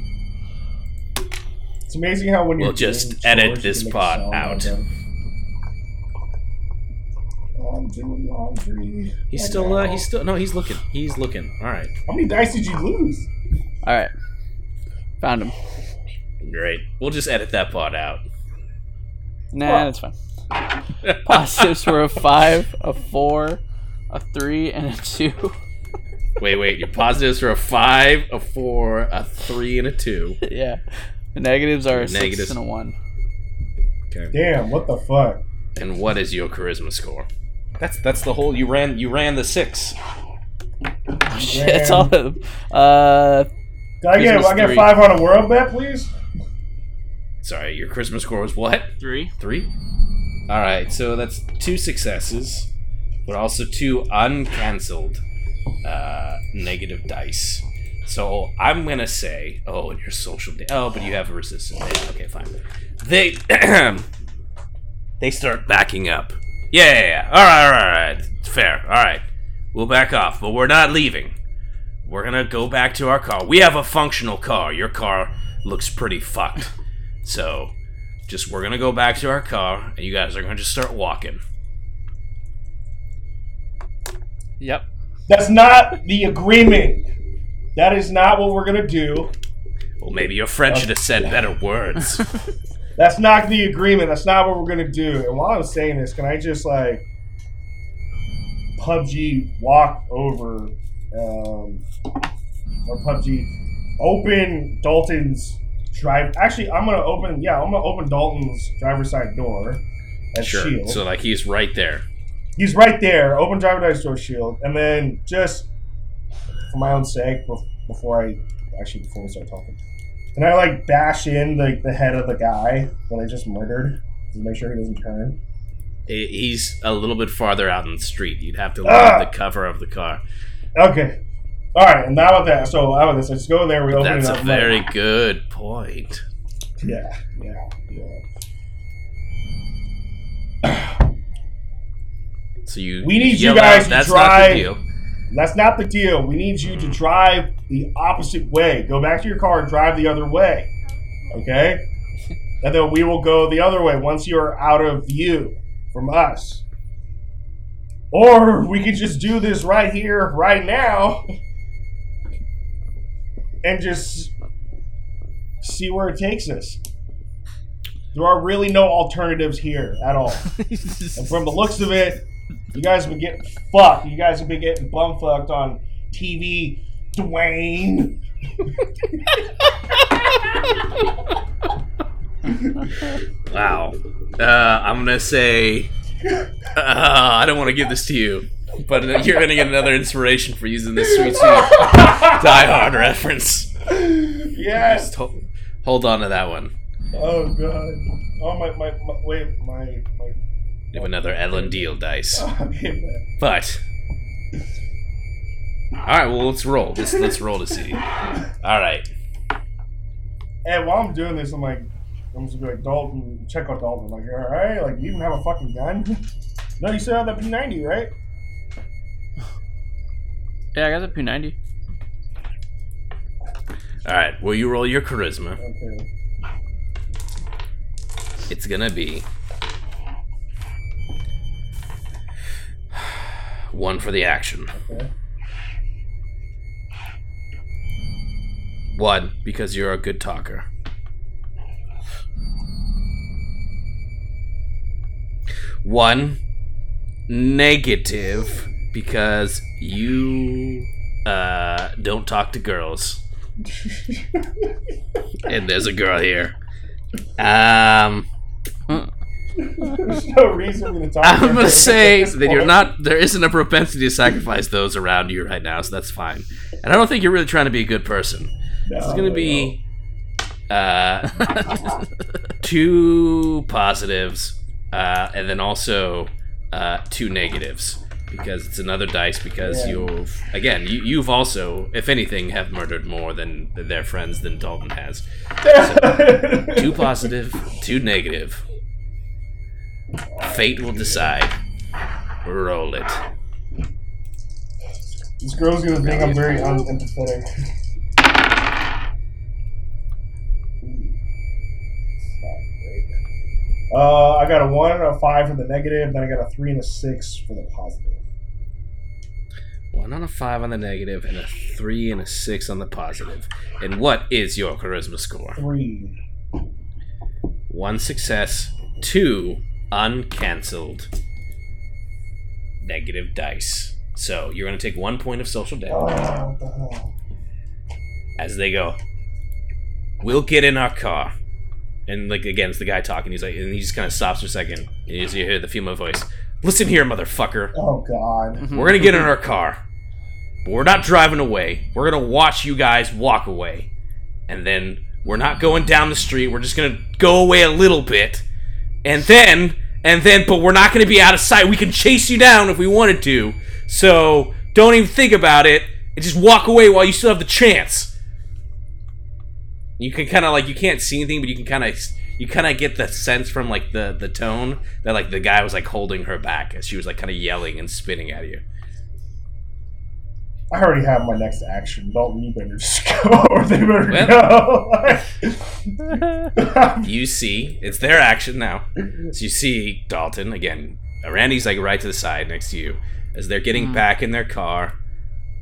It's 1.85 1.95
amazing 1.95 2.33
how 2.33 2.45
when 2.47 2.59
We'll 2.59 2.69
you're 2.69 2.75
just 2.77 3.11
doing 3.11 3.21
edit 3.25 3.47
chores, 3.55 3.63
this 3.63 3.83
can 3.85 3.93
part 3.93 4.21
out. 4.35 4.61
them. 4.61 4.87
I'm 7.77 7.89
doing 7.89 8.29
laundry. 8.29 9.13
He's 9.31 9.41
right 9.43 9.51
still. 9.51 9.73
Uh, 9.77 9.89
he's 9.89 10.05
still. 10.05 10.23
No, 10.25 10.35
he's 10.35 10.55
looking. 10.55 10.77
He's 10.93 11.17
looking. 11.19 11.57
All 11.63 11.69
right. 11.69 11.89
How 12.07 12.13
many 12.15 12.29
dice 12.29 12.53
did 12.53 12.67
you 12.67 12.77
lose? 12.79 13.27
All 13.87 13.95
right, 13.95 14.11
found 15.21 15.43
him. 15.43 15.53
Great. 16.51 16.81
We'll 17.01 17.11
just 17.11 17.29
edit 17.29 17.51
that 17.51 17.71
part 17.71 17.95
out. 17.95 18.21
Nah, 19.53 19.67
Well- 19.73 19.85
that's 19.93 19.99
fine. 19.99 20.13
Positives 21.27 21.85
were 21.87 22.03
a 22.03 22.09
five, 22.09 22.75
a 22.81 22.93
four, 22.93 23.59
a 24.11 24.21
three, 24.21 24.73
and 24.73 24.87
a 24.87 24.97
two. 24.97 25.33
Wait, 26.41 26.57
wait. 26.57 26.79
Your 26.81 26.89
positives 26.89 27.43
are 27.45 27.51
a 27.53 27.57
five, 27.57 28.25
a 28.33 28.41
four, 28.41 29.03
a 29.13 29.23
three, 29.23 29.79
and 29.79 29.87
a 29.87 29.93
two. 29.93 30.37
yeah. 30.51 30.79
The 31.35 31.41
negatives 31.41 31.87
are 31.87 32.01
a 32.01 32.07
Negatives. 32.09 32.37
six 32.39 32.51
and 32.51 32.59
a 32.59 32.63
one. 32.63 32.93
Okay. 34.09 34.31
Damn, 34.33 34.71
what 34.71 34.89
the 34.89 34.97
fuck? 34.97 35.43
And 35.81 35.99
what 36.01 36.19
is 36.19 36.35
your 36.35 36.49
charisma 36.49 36.93
score? 36.93 37.29
That's 37.79 38.01
that's 38.03 38.23
the 38.23 38.35
whole. 38.35 38.55
You 38.57 38.67
ran. 38.67 38.99
You 38.99 39.11
ran 39.11 39.37
the 39.37 39.45
six. 39.45 39.95
Oh, 39.99 40.39
shit, 41.39 41.67
that's 41.69 41.91
all 41.93 42.07
of 42.07 42.11
them. 42.11 42.43
Uh, 42.73 43.45
Did 44.05 44.11
I 44.11 44.23
get, 44.23 44.37
Business 44.37 44.47
I 44.53 44.57
get 44.57 44.67
three. 44.67 44.77
five 44.77 44.99
on 44.99 45.19
a 45.19 45.23
world 45.23 45.49
bet, 45.49 45.71
please? 45.71 46.11
Sorry, 47.41 47.75
your 47.75 47.89
charisma 47.89 48.21
score 48.21 48.43
was 48.43 48.55
what? 48.55 48.83
three. 49.01 49.31
Three. 49.41 49.67
All 50.51 50.61
right. 50.61 50.93
So 50.93 51.17
that's 51.17 51.41
two 51.59 51.79
successes, 51.79 52.71
but 53.27 53.35
also 53.35 53.65
two 53.65 54.05
uncancelled 54.13 55.17
uh, 55.87 56.37
negative 56.53 57.05
dice. 57.07 57.63
So 58.07 58.51
I'm 58.61 58.87
gonna 58.87 59.07
say, 59.07 59.63
oh, 59.67 59.91
and 59.91 59.99
your 60.01 60.11
social. 60.11 60.53
Da- 60.53 60.67
oh, 60.71 60.91
but 60.91 61.03
you 61.03 61.15
have 61.15 61.31
a 61.31 61.33
resistance. 61.33 61.81
Yeah, 61.81 62.11
okay, 62.11 62.29
fine. 62.29 62.45
They 63.07 63.37
they 65.23 65.31
start 65.31 65.67
backing 65.67 66.11
up. 66.11 66.35
Yeah, 66.73 66.93
yeah, 66.93 67.07
yeah. 67.07 67.29
All 67.31 67.43
right, 67.43 67.65
all 67.65 67.71
right, 67.73 67.87
all 67.87 68.15
right. 68.17 68.25
It's 68.39 68.49
fair. 68.51 68.83
All 68.83 69.03
right, 69.03 69.23
we'll 69.73 69.87
back 69.87 70.13
off, 70.13 70.43
but 70.43 70.51
we're 70.51 70.67
not 70.67 70.91
leaving. 70.93 71.33
We're 72.07 72.25
gonna 72.25 72.45
go 72.45 72.69
back 72.69 72.95
to 72.95 73.09
our 73.09 73.19
car. 73.19 73.45
We 73.45 73.59
have 73.59 73.77
a 73.77 73.85
functional 73.85 74.37
car. 74.37 74.73
Your 74.73 74.89
car 74.89 75.35
looks 75.65 75.89
pretty 75.89 76.21
fucked. 76.21 76.71
So, 77.25 77.71
just 78.29 78.51
we're 78.51 78.63
gonna 78.63 78.79
go 78.79 78.93
back 78.93 79.17
to 79.19 79.31
our 79.31 79.41
car, 79.41 79.93
and 79.97 80.05
you 80.05 80.13
guys 80.13 80.37
are 80.37 80.43
gonna 80.43 80.55
just 80.55 80.71
start 80.71 80.93
walking. 80.93 81.41
Yep. 84.61 84.85
That's 85.29 85.49
not 85.49 86.03
the 86.05 86.25
agreement. 86.25 87.09
That 87.77 87.97
is 87.97 88.11
not 88.11 88.39
what 88.39 88.53
we're 88.53 88.65
gonna 88.65 88.87
do. 88.87 89.31
Well, 90.01 90.11
maybe 90.11 90.35
your 90.35 90.47
friend 90.47 90.77
should 90.77 90.91
have 90.91 90.99
said 90.99 91.23
better 91.25 91.59
words. 91.63 92.21
That's 92.97 93.19
not 93.19 93.49
the 93.49 93.65
agreement. 93.65 94.09
That's 94.09 94.27
not 94.27 94.47
what 94.47 94.59
we're 94.59 94.69
gonna 94.69 94.89
do. 94.89 95.25
And 95.27 95.37
while 95.37 95.57
I'm 95.57 95.65
saying 95.65 95.99
this, 95.99 96.13
can 96.13 96.27
I 96.27 96.37
just 96.37 96.65
like 96.65 97.01
PUBG 98.81 99.61
walk 99.61 100.05
over 100.11 100.69
um, 101.19 101.85
or 102.89 102.97
PUBG 103.07 103.47
open 104.01 104.81
Dalton's 104.83 105.57
drive? 105.93 106.35
Actually, 106.37 106.71
I'm 106.71 106.85
gonna 106.87 107.03
open. 107.03 107.43
Yeah, 107.43 107.61
I'm 107.63 107.71
gonna 107.71 107.85
open 107.85 108.09
Dalton's 108.09 108.71
driver's 108.81 109.11
side 109.11 109.37
door 109.37 109.77
as 110.37 110.47
sure. 110.47 110.69
shield. 110.69 110.91
So, 110.91 111.05
like, 111.05 111.21
he's 111.21 111.47
right 111.47 111.75
there. 111.75 112.03
He's 112.57 112.75
right 112.75 113.01
there. 113.01 113.39
Open 113.39 113.59
driver's 113.59 113.99
side 113.99 114.05
door 114.05 114.17
shield, 114.17 114.59
and 114.63 114.77
then 114.77 115.21
just 115.27 115.67
for 116.73 116.79
my 116.79 116.93
own 116.93 117.05
sake, 117.05 117.39
before 117.87 118.25
I 118.25 118.39
actually 118.81 119.05
before 119.05 119.23
we 119.23 119.29
start 119.29 119.49
talking, 119.49 119.77
can 120.35 120.43
I 120.45 120.55
like 120.55 120.87
bash 120.87 121.27
in 121.27 121.57
the 121.57 121.81
the 121.83 121.93
head 121.93 122.15
of 122.15 122.27
the 122.27 122.35
guy 122.35 122.91
that 123.11 123.17
I 123.17 123.27
just 123.29 123.47
murdered 123.47 124.03
to 124.33 124.39
make 124.39 124.57
sure 124.57 124.75
he 124.75 124.81
doesn't 124.81 125.01
turn? 125.03 125.41
He's 126.07 126.79
a 126.85 126.93
little 126.93 127.17
bit 127.17 127.31
farther 127.31 127.71
out 127.71 127.87
in 127.87 127.93
the 127.95 127.99
street. 128.01 128.39
You'd 128.41 128.57
have 128.57 128.75
to 128.75 128.83
leave 128.83 128.91
Ah! 128.93 129.19
the 129.21 129.27
cover 129.27 129.65
of 129.65 129.81
the 129.81 129.87
car. 129.87 130.21
Okay. 130.79 131.21
All 131.77 131.85
right, 131.85 132.07
and 132.07 132.15
now 132.15 132.39
with 132.39 132.47
that, 132.47 132.69
so 132.69 132.93
how 132.95 133.09
about 133.11 133.17
this? 133.17 133.31
Let's 133.31 133.47
go 133.49 133.67
there. 133.67 133.85
We 133.85 133.95
open 133.95 134.05
That's 134.21 134.29
it 134.29 134.37
a 134.37 134.39
up. 134.41 134.45
very 134.47 134.81
good 134.93 135.49
point. 135.51 136.23
yeah, 136.85 137.17
yeah, 137.41 137.69
yeah. 137.91 138.21
So 142.67 142.81
you 142.81 143.05
We 143.05 143.19
need 143.19 143.41
you 143.41 143.55
guys 143.55 143.91
out, 143.91 144.03
to 144.05 144.09
drive- 144.09 144.41
not 144.41 144.49
the 144.49 144.55
deal. 144.55 144.79
That's 145.35 145.57
not 145.57 145.79
the 145.79 145.85
deal. 145.85 146.25
We 146.27 146.37
need 146.37 146.61
you 146.61 146.77
to 146.77 146.89
drive 146.89 147.51
the 147.69 147.93
opposite 147.97 148.49
way. 148.51 148.85
Go 148.89 149.03
back 149.03 149.23
to 149.23 149.29
your 149.29 149.39
car 149.39 149.59
and 149.61 149.69
drive 149.69 149.97
the 149.97 150.07
other 150.07 150.29
way. 150.29 150.69
Okay? 151.37 151.79
And 152.65 152.75
then 152.75 152.91
we 152.91 153.03
will 153.03 153.21
go 153.21 153.51
the 153.51 153.61
other 153.61 153.83
way 153.83 153.95
once 153.99 154.27
you're 154.27 154.59
out 154.59 154.81
of 154.83 155.07
view 155.07 155.55
from 155.93 156.09
us. 156.09 156.64
Or 158.15 158.65
we 158.65 158.85
could 158.85 158.95
just 158.95 159.21
do 159.21 159.41
this 159.41 159.65
right 159.65 159.93
here, 159.93 160.31
right 160.31 160.65
now, 160.65 161.27
and 163.65 163.83
just 163.83 164.31
see 165.63 165.91
where 165.91 166.09
it 166.11 166.17
takes 166.17 166.49
us. 166.49 166.79
There 168.15 168.25
are 168.25 168.41
really 168.41 168.71
no 168.71 168.85
alternatives 168.85 169.59
here 169.59 169.97
at 170.07 170.15
all. 170.15 170.33
And 171.17 171.29
from 171.29 171.45
the 171.45 171.51
looks 171.51 171.81
of 171.81 171.91
it, 171.91 172.25
you 172.73 172.83
guys 172.83 173.05
have 173.05 173.11
been 173.11 173.19
getting 173.19 173.43
fucked. 173.73 174.07
You 174.07 174.17
guys 174.17 174.39
have 174.39 174.47
been 174.47 174.61
getting 174.61 174.91
bum 174.91 175.19
fucked 175.19 175.51
on 175.51 175.81
TV, 176.13 176.85
Dwayne. 177.17 178.21
Wow. 183.53 183.93
Uh, 184.39 184.43
I'm 184.43 185.05
gonna 185.05 185.21
say. 185.21 185.91
Uh, 186.27 186.43
I 186.77 187.45
don't 187.47 187.59
want 187.59 187.69
to 187.69 187.75
give 187.75 187.89
this 187.89 188.07
to 188.07 188.15
you, 188.15 188.49
but 188.89 189.05
you're 189.25 189.41
gonna 189.41 189.55
get 189.55 189.67
another 189.67 189.95
inspiration 189.95 190.55
for 190.55 190.67
using 190.67 190.95
this 190.95 191.15
sweet, 191.17 191.37
sweet 191.37 191.41
Die 191.41 192.67
Hard 192.67 192.95
reference. 192.95 193.75
Yes. 193.91 195.15
Hold, 195.85 196.05
on 196.05 196.21
to 196.21 196.29
that 196.29 196.49
one. 196.49 196.75
Oh 197.15 197.53
god. 197.55 197.95
Oh 198.43 198.59
my 198.59 198.71
my, 198.77 198.91
my 199.05 199.21
wait 199.25 199.59
my 199.61 200.03
my. 200.19 200.27
You 200.93 201.01
have 201.01 201.05
another 201.05 201.35
Ellen 201.35 201.71
Deal 201.71 201.97
dice, 201.97 202.43
Okay, 202.61 203.37
but. 203.41 203.81
All 205.93 206.07
right, 206.07 206.27
well 206.27 206.49
let's 206.51 206.65
roll. 206.65 206.95
Let's 206.97 207.15
let's 207.15 207.41
roll 207.41 207.59
to 207.59 207.67
see. 207.67 207.93
All 207.93 208.81
right. 208.81 209.09
And 210.67 210.87
while 210.87 211.07
I'm 211.07 211.13
doing 211.13 211.37
this, 211.37 211.53
I'm 211.53 211.61
like, 211.61 211.83
I'm 212.37 212.47
just 212.47 212.59
gonna 212.59 212.73
be 212.73 212.77
like 212.77 212.85
Dalton, 212.85 213.47
check 213.49 213.69
out 213.69 213.81
Dalton. 213.81 214.09
Like, 214.09 214.25
all 214.33 214.51
right, 214.51 214.83
like 214.83 215.01
you 215.01 215.11
even 215.11 215.21
have 215.21 215.33
a 215.33 215.43
fucking 215.43 215.75
gun? 215.75 216.05
no, 216.81 216.91
you 216.91 216.99
still 216.99 217.15
have 217.15 217.27
that 217.27 217.39
P90, 217.39 217.87
right? 217.87 218.09
Yeah, 220.77 220.89
I 220.89 220.91
got 220.91 221.01
the 221.01 221.09
P90. 221.09 221.55
All 224.07 224.15
right. 224.15 224.43
Will 224.43 224.55
you 224.55 224.69
roll 224.69 224.87
your 224.87 225.01
charisma? 225.01 225.53
Okay. 225.53 226.11
It's 228.51 228.67
gonna 228.67 228.91
be 228.91 229.23
one 233.73 233.99
for 233.99 234.11
the 234.11 234.25
action. 234.25 234.67
Okay. 234.91 235.11
One 238.97 239.33
because 239.45 239.77
you're 239.77 239.93
a 239.93 239.99
good 239.99 240.21
talker. 240.21 240.65
One 245.85 246.39
negative 247.29 248.67
because 248.93 249.61
you 249.81 250.85
uh, 251.27 251.91
don't 252.01 252.27
talk 252.27 252.53
to 252.53 252.59
girls. 252.59 253.21
and 255.45 255.69
there's 255.69 255.87
a 255.87 255.93
girl 255.93 256.21
here. 256.21 256.57
Um, 257.39 258.27
There's 259.57 260.27
no 260.27 260.47
reason 260.51 260.93
for 260.93 260.93
me 260.99 261.07
to 261.07 261.13
talk. 261.13 261.25
I'm 261.25 261.55
gonna 261.55 261.71
say 261.71 262.23
at 262.23 262.27
this 262.27 262.35
that 262.37 262.51
you're 262.51 262.67
not. 262.67 263.03
There 263.03 263.17
isn't 263.17 263.43
a 263.45 263.49
propensity 263.49 264.01
to 264.01 264.11
sacrifice 264.11 264.69
those 264.69 264.97
around 264.97 265.31
you 265.31 265.45
right 265.47 265.63
now, 265.63 265.81
so 265.81 265.95
that's 265.95 266.11
fine. 266.11 266.43
And 266.83 266.93
I 266.93 266.97
don't 266.97 267.07
think 267.07 267.23
you're 267.23 267.33
really 267.33 267.47
trying 267.47 267.67
to 267.67 267.71
be 267.71 267.81
a 267.81 267.85
good 267.85 268.05
person. 268.05 268.49
No, 268.91 268.99
It's 268.99 269.15
gonna 269.15 269.31
be 269.31 269.85
uh, 270.71 271.29
two 272.63 273.65
positives, 273.69 274.61
uh, 274.95 275.31
and 275.35 275.49
then 275.49 275.61
also 275.61 276.29
uh, 276.73 276.99
two 277.11 277.29
negatives 277.29 277.99
because 278.31 278.67
it's 278.67 278.79
another 278.79 279.07
dice. 279.07 279.39
Because 279.43 279.79
Yeah. 279.87 279.93
you've 279.93 280.43
again, 280.53 280.87
you, 280.87 281.03
you've 281.03 281.31
also, 281.31 281.91
if 281.95 282.09
anything, 282.09 282.51
have 282.51 282.73
murdered 282.73 283.05
more 283.07 283.33
than 283.33 283.71
their 283.77 284.05
friends 284.05 284.41
than 284.41 284.59
Dalton 284.59 284.91
has. 284.91 285.23
no. 285.65 286.67
Two 286.77 286.93
positive, 287.07 287.53
two 287.83 287.99
negative. 288.01 288.65
Fate 290.55 290.81
will 290.81 290.93
decide. 290.93 291.49
Roll 292.47 292.95
it. 292.95 293.11
This 295.41 295.55
girl's 295.57 295.85
gonna 295.85 296.01
think 296.01 296.23
I'm 296.23 296.35
very 296.35 296.59
unempathetic. 296.59 297.43
Uh, 303.93 304.37
I 304.37 304.49
got 304.49 304.63
a 304.63 304.67
one, 304.69 304.93
and 304.93 305.03
a 305.03 305.19
five 305.19 305.49
for 305.49 305.55
the 305.57 305.65
negative, 305.65 306.13
then 306.13 306.23
I 306.23 306.27
got 306.29 306.47
a 306.47 306.51
three 306.51 306.71
and 306.71 306.81
a 306.81 306.83
six 306.83 307.37
for 307.47 307.55
the 307.55 307.67
positive. 307.75 308.13
One 309.93 310.13
on 310.13 310.23
a 310.25 310.29
five 310.29 310.63
on 310.63 310.71
the 310.71 310.79
negative, 310.79 311.25
and 311.25 311.37
a 311.37 311.47
three 311.77 312.11
and 312.11 312.21
a 312.21 312.27
six 312.27 312.69
on 312.69 312.79
the 312.81 312.87
positive. 312.87 313.49
And 313.81 314.01
what 314.01 314.25
is 314.31 314.59
your 314.59 314.77
charisma 314.77 315.19
score? 315.19 315.55
Three. 315.55 316.21
One 317.69 317.99
success, 317.99 318.73
two 319.03 319.57
uncancelled 319.93 321.09
negative 322.83 323.35
dice. 323.35 323.95
So 324.17 324.51
you're 324.51 324.67
going 324.69 324.79
to 324.79 324.91
take 324.91 324.99
one 325.01 325.19
point 325.19 325.41
of 325.41 325.49
social 325.49 325.79
Oh, 325.79 325.81
damage 325.81 326.01
what 326.01 326.59
the 326.61 326.67
hell? 326.67 327.15
as 328.39 328.57
they 328.57 328.71
go. 328.73 328.97
We'll 330.23 330.43
get 330.43 330.65
in 330.65 330.77
our 330.77 330.95
car. 330.95 331.35
And 332.07 332.29
like 332.29 332.45
again, 332.45 332.71
it's 332.71 332.79
the 332.79 332.85
guy 332.85 333.01
talking. 333.01 333.33
He's 333.33 333.43
like, 333.43 333.55
and 333.57 333.73
he 333.73 333.81
just 333.81 333.95
kind 333.95 334.07
of 334.07 334.13
stops 334.13 334.41
for 334.41 334.47
a 334.47 334.49
second. 334.49 334.81
And 334.81 334.89
you 335.07 335.23
just 335.23 335.35
hear 335.35 335.59
the 335.59 335.69
female 335.69 335.95
voice. 335.95 336.23
Listen 336.63 336.89
here, 336.89 337.05
motherfucker. 337.05 337.73
Oh 337.77 338.01
god. 338.01 338.57
Mm-hmm. 338.57 338.77
We're 338.77 338.87
gonna 338.87 338.99
get 338.99 339.15
in 339.15 339.23
our 339.23 339.37
car. 339.37 339.87
But 340.65 340.73
we're 340.73 340.83
not 340.83 341.03
driving 341.03 341.41
away. 341.41 341.91
We're 341.95 342.11
gonna 342.11 342.25
watch 342.25 342.65
you 342.65 342.77
guys 342.77 343.13
walk 343.13 343.47
away. 343.47 343.91
And 344.49 344.67
then 344.67 345.05
we're 345.25 345.37
not 345.37 345.61
going 345.61 345.85
down 345.85 346.11
the 346.11 346.17
street. 346.17 346.49
We're 346.49 346.61
just 346.61 346.77
gonna 346.77 346.99
go 347.19 347.43
away 347.43 347.63
a 347.63 347.71
little 347.71 348.03
bit. 348.03 348.43
And 349.05 349.23
then, 349.25 349.77
and 350.05 350.23
then, 350.23 350.45
but 350.47 350.61
we're 350.61 350.73
not 350.73 350.93
gonna 350.93 351.07
be 351.07 351.21
out 351.21 351.35
of 351.35 351.41
sight. 351.41 351.69
We 351.69 351.77
can 351.77 351.91
chase 351.91 352.29
you 352.29 352.39
down 352.39 352.69
if 352.69 352.79
we 352.79 352.87
wanted 352.87 353.23
to. 353.23 353.55
So 353.87 354.55
don't 354.75 354.95
even 354.95 355.09
think 355.09 355.33
about 355.33 355.67
it. 355.67 355.83
And 356.17 356.23
just 356.23 356.37
walk 356.37 356.67
away 356.67 356.89
while 356.89 357.05
you 357.05 357.13
still 357.13 357.31
have 357.31 357.39
the 357.39 357.45
chance. 357.45 358.14
You 359.99 360.11
can 360.13 360.27
kind 360.27 360.45
of 360.45 360.53
like 360.53 360.67
you 360.69 360.75
can't 360.75 361.01
see 361.01 361.19
anything, 361.21 361.41
but 361.41 361.49
you 361.49 361.57
can 361.57 361.65
kind 361.65 361.85
of 361.85 361.99
you 362.39 362.49
kind 362.49 362.67
of 362.67 362.77
get 362.79 362.97
the 362.97 363.07
sense 363.09 363.49
from 363.49 363.69
like 363.71 363.93
the 363.93 364.17
the 364.19 364.29
tone 364.29 364.81
that 365.05 365.13
like 365.13 365.31
the 365.31 365.41
guy 365.41 365.63
was 365.63 365.73
like 365.73 365.87
holding 365.87 366.25
her 366.25 366.39
back 366.39 366.75
as 366.75 366.87
she 366.87 366.97
was 366.97 367.07
like 367.07 367.17
kind 367.17 367.31
of 367.31 367.37
yelling 367.37 367.79
and 367.79 367.89
spitting 367.91 368.31
at 368.31 368.47
you. 368.47 368.61
I 370.73 370.83
already 370.83 371.05
have 371.07 371.23
my 371.25 371.37
next 371.37 371.63
action. 371.63 372.11
Dalton, 372.13 372.43
you 372.43 372.53
better 372.53 372.77
just 372.77 373.05
go, 373.23 373.45
or 373.51 373.65
they 373.65 373.79
better 373.79 374.11
go. 374.27 374.91
You 377.05 377.27
see, 377.27 377.79
it's 377.83 377.99
their 377.99 378.19
action 378.19 378.59
now. 378.59 378.87
So 378.97 379.43
you 379.45 379.49
see 379.49 380.05
Dalton 380.09 380.53
again. 380.53 380.99
Randy's 381.31 381.67
like 381.67 381.79
right 381.79 382.01
to 382.01 382.07
the 382.07 382.13
side 382.13 382.49
next 382.49 382.71
to 382.71 382.79
you 382.79 382.97
as 383.37 383.47
they're 383.49 383.61
getting 383.61 383.87
Hmm. 383.89 383.93
back 383.95 384.23
in 384.23 384.31
their 384.33 384.45
car, 384.45 384.95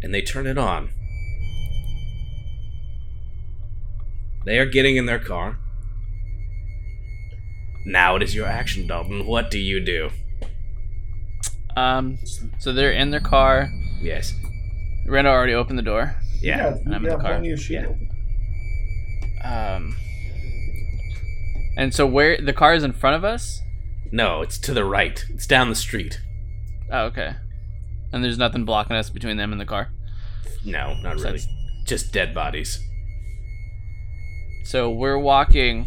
and 0.02 0.14
they 0.14 0.22
turn 0.22 0.46
it 0.46 0.56
on. 0.58 0.90
They 4.44 4.58
are 4.58 4.66
getting 4.66 4.96
in 4.96 5.06
their 5.06 5.18
car. 5.18 5.58
Now 7.84 8.16
it 8.16 8.22
is 8.22 8.34
your 8.34 8.46
action, 8.46 8.86
Dalton. 8.86 9.26
What 9.26 9.50
do 9.50 9.58
you 9.58 9.80
do? 9.84 10.10
Um, 11.76 12.18
so 12.58 12.72
they're 12.72 12.92
in 12.92 13.10
their 13.10 13.20
car. 13.20 13.68
Yes. 14.00 14.32
Randall 15.06 15.32
already 15.32 15.54
opened 15.54 15.78
the 15.78 15.82
door. 15.82 16.14
Yeah. 16.40 16.74
you 16.76 16.82
I'm 16.86 17.04
in 17.04 17.10
got 17.10 17.18
the 17.18 17.22
car. 17.22 17.32
plenty 17.32 17.50
of 17.52 17.60
shield. 17.60 17.96
Um, 19.44 19.96
and 21.76 21.92
so 21.94 22.06
where 22.06 22.40
the 22.40 22.52
car 22.52 22.74
is 22.74 22.84
in 22.84 22.92
front 22.92 23.16
of 23.16 23.24
us? 23.24 23.60
No, 24.12 24.42
it's 24.42 24.58
to 24.58 24.74
the 24.74 24.84
right. 24.84 25.24
It's 25.30 25.46
down 25.46 25.68
the 25.68 25.74
street. 25.74 26.20
Oh, 26.90 27.04
okay. 27.06 27.34
And 28.12 28.22
there's 28.22 28.38
nothing 28.38 28.64
blocking 28.64 28.94
us 28.94 29.08
between 29.08 29.38
them 29.38 29.52
and 29.52 29.60
the 29.60 29.64
car. 29.64 29.88
No, 30.64 30.94
not 31.02 31.16
really. 31.16 31.40
Just 31.86 32.12
dead 32.12 32.34
bodies. 32.34 32.78
So 34.64 34.90
we're 34.90 35.18
walking. 35.18 35.86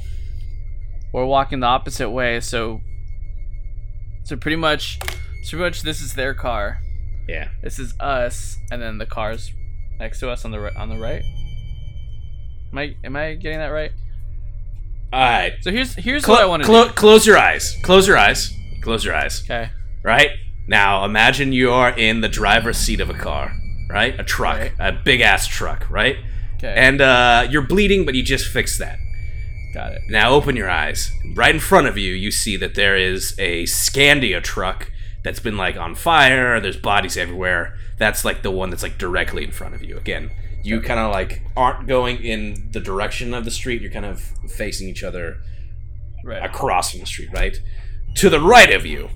We're 1.13 1.26
walking 1.26 1.59
the 1.61 1.67
opposite 1.67 2.09
way. 2.09 2.39
So. 2.39 2.82
So 4.23 4.36
pretty 4.36 4.55
much, 4.57 4.97
so 5.43 5.51
pretty 5.51 5.63
much 5.65 5.82
this 5.84 6.01
is 6.01 6.15
their 6.15 6.34
car. 6.34 6.80
Yeah. 7.28 7.49
This 7.61 7.78
is 7.78 7.93
us, 7.99 8.57
and 8.71 8.82
then 8.82 8.97
the 8.97 9.05
cars 9.05 9.51
next 9.99 10.19
to 10.21 10.30
us 10.32 10.45
on 10.45 10.51
the 10.51 10.59
ri- 10.59 10.76
on 10.76 10.89
the 10.89 10.97
right. 10.97 11.21
Am 12.71 12.78
I 12.80 12.95
am 13.03 13.15
I 13.15 13.36
getting 13.36 13.59
that 13.59 13.67
right? 13.67 13.91
All 15.13 15.19
right. 15.19 15.53
So 15.61 15.71
here's 15.71 15.93
here's 15.93 16.26
Clo- 16.26 16.36
what 16.36 16.41
I 16.43 16.45
want 16.47 16.63
to 16.63 16.67
do. 16.67 16.89
Close 16.93 17.26
your 17.28 17.38
eyes. 17.38 17.78
Close 17.84 18.07
your 18.07 18.17
eyes. 18.17 18.51
Close 18.82 19.05
your 19.05 19.15
eyes. 19.15 19.43
Okay. 19.43 19.69
Right? 20.03 20.30
Now, 20.67 21.05
imagine 21.05 21.53
you 21.53 21.69
are 21.71 21.91
in 21.95 22.21
the 22.21 22.28
driver's 22.30 22.78
seat 22.78 22.99
of 22.99 23.09
a 23.11 23.13
car, 23.13 23.51
right? 23.89 24.19
A 24.19 24.23
truck, 24.23 24.57
Right. 24.57 24.71
a 24.80 24.91
big 24.91 25.21
ass 25.21 25.45
truck, 25.47 25.88
right? 25.91 26.15
Okay. 26.58 26.74
And 26.76 27.01
uh, 27.01 27.47
you're 27.49 27.62
bleeding, 27.62 28.06
but 28.06 28.16
you 28.16 28.24
just 28.24 28.47
fixed 28.47 28.80
that. 28.80 28.97
got 29.74 29.91
it. 29.91 30.01
Now 30.10 30.32
open 30.32 30.56
your 30.56 30.70
eyes. 30.70 31.12
Right 31.34 31.53
in 31.53 31.60
front 31.60 31.88
of 31.88 31.97
you, 31.97 32.14
you 32.14 32.32
see 32.32 32.56
that 32.58 32.76
there 32.76 32.95
is 32.95 33.36
a 33.38 33.64
Scandia 33.64 34.41
truck 34.41 34.91
that's 35.24 35.39
been 35.39 35.58
like 35.58 35.76
on 35.76 35.95
fire. 35.95 36.60
There's 36.62 36.78
bodies 36.78 37.18
everywhere. 37.18 37.78
That's 37.97 38.24
like 38.24 38.41
the 38.41 38.51
one 38.51 38.70
that's 38.70 38.84
like 38.84 38.97
directly 38.97 39.43
in 39.43 39.51
front 39.51 39.76
of 39.76 39.84
you. 39.84 39.97
Again, 39.97 40.32
you 40.64 40.82
kind 40.82 40.99
of 40.99 41.12
like 41.12 41.41
aren't 41.58 41.88
going 41.88 42.24
in 42.24 42.70
the 42.72 42.80
direction 42.80 43.34
of 43.34 43.43
the 43.45 43.51
street. 43.51 43.82
You're 43.82 43.91
kind 43.91 44.06
of 44.06 44.22
facing 44.49 44.88
each 44.89 45.03
other 45.03 45.38
Right. 46.24 46.43
across 46.43 46.91
from 46.91 47.01
the 47.01 47.06
street, 47.06 47.30
right? 47.34 47.56
To 48.16 48.30
the 48.30 48.39
right 48.39 48.74
of 48.74 48.86
you. 48.86 49.10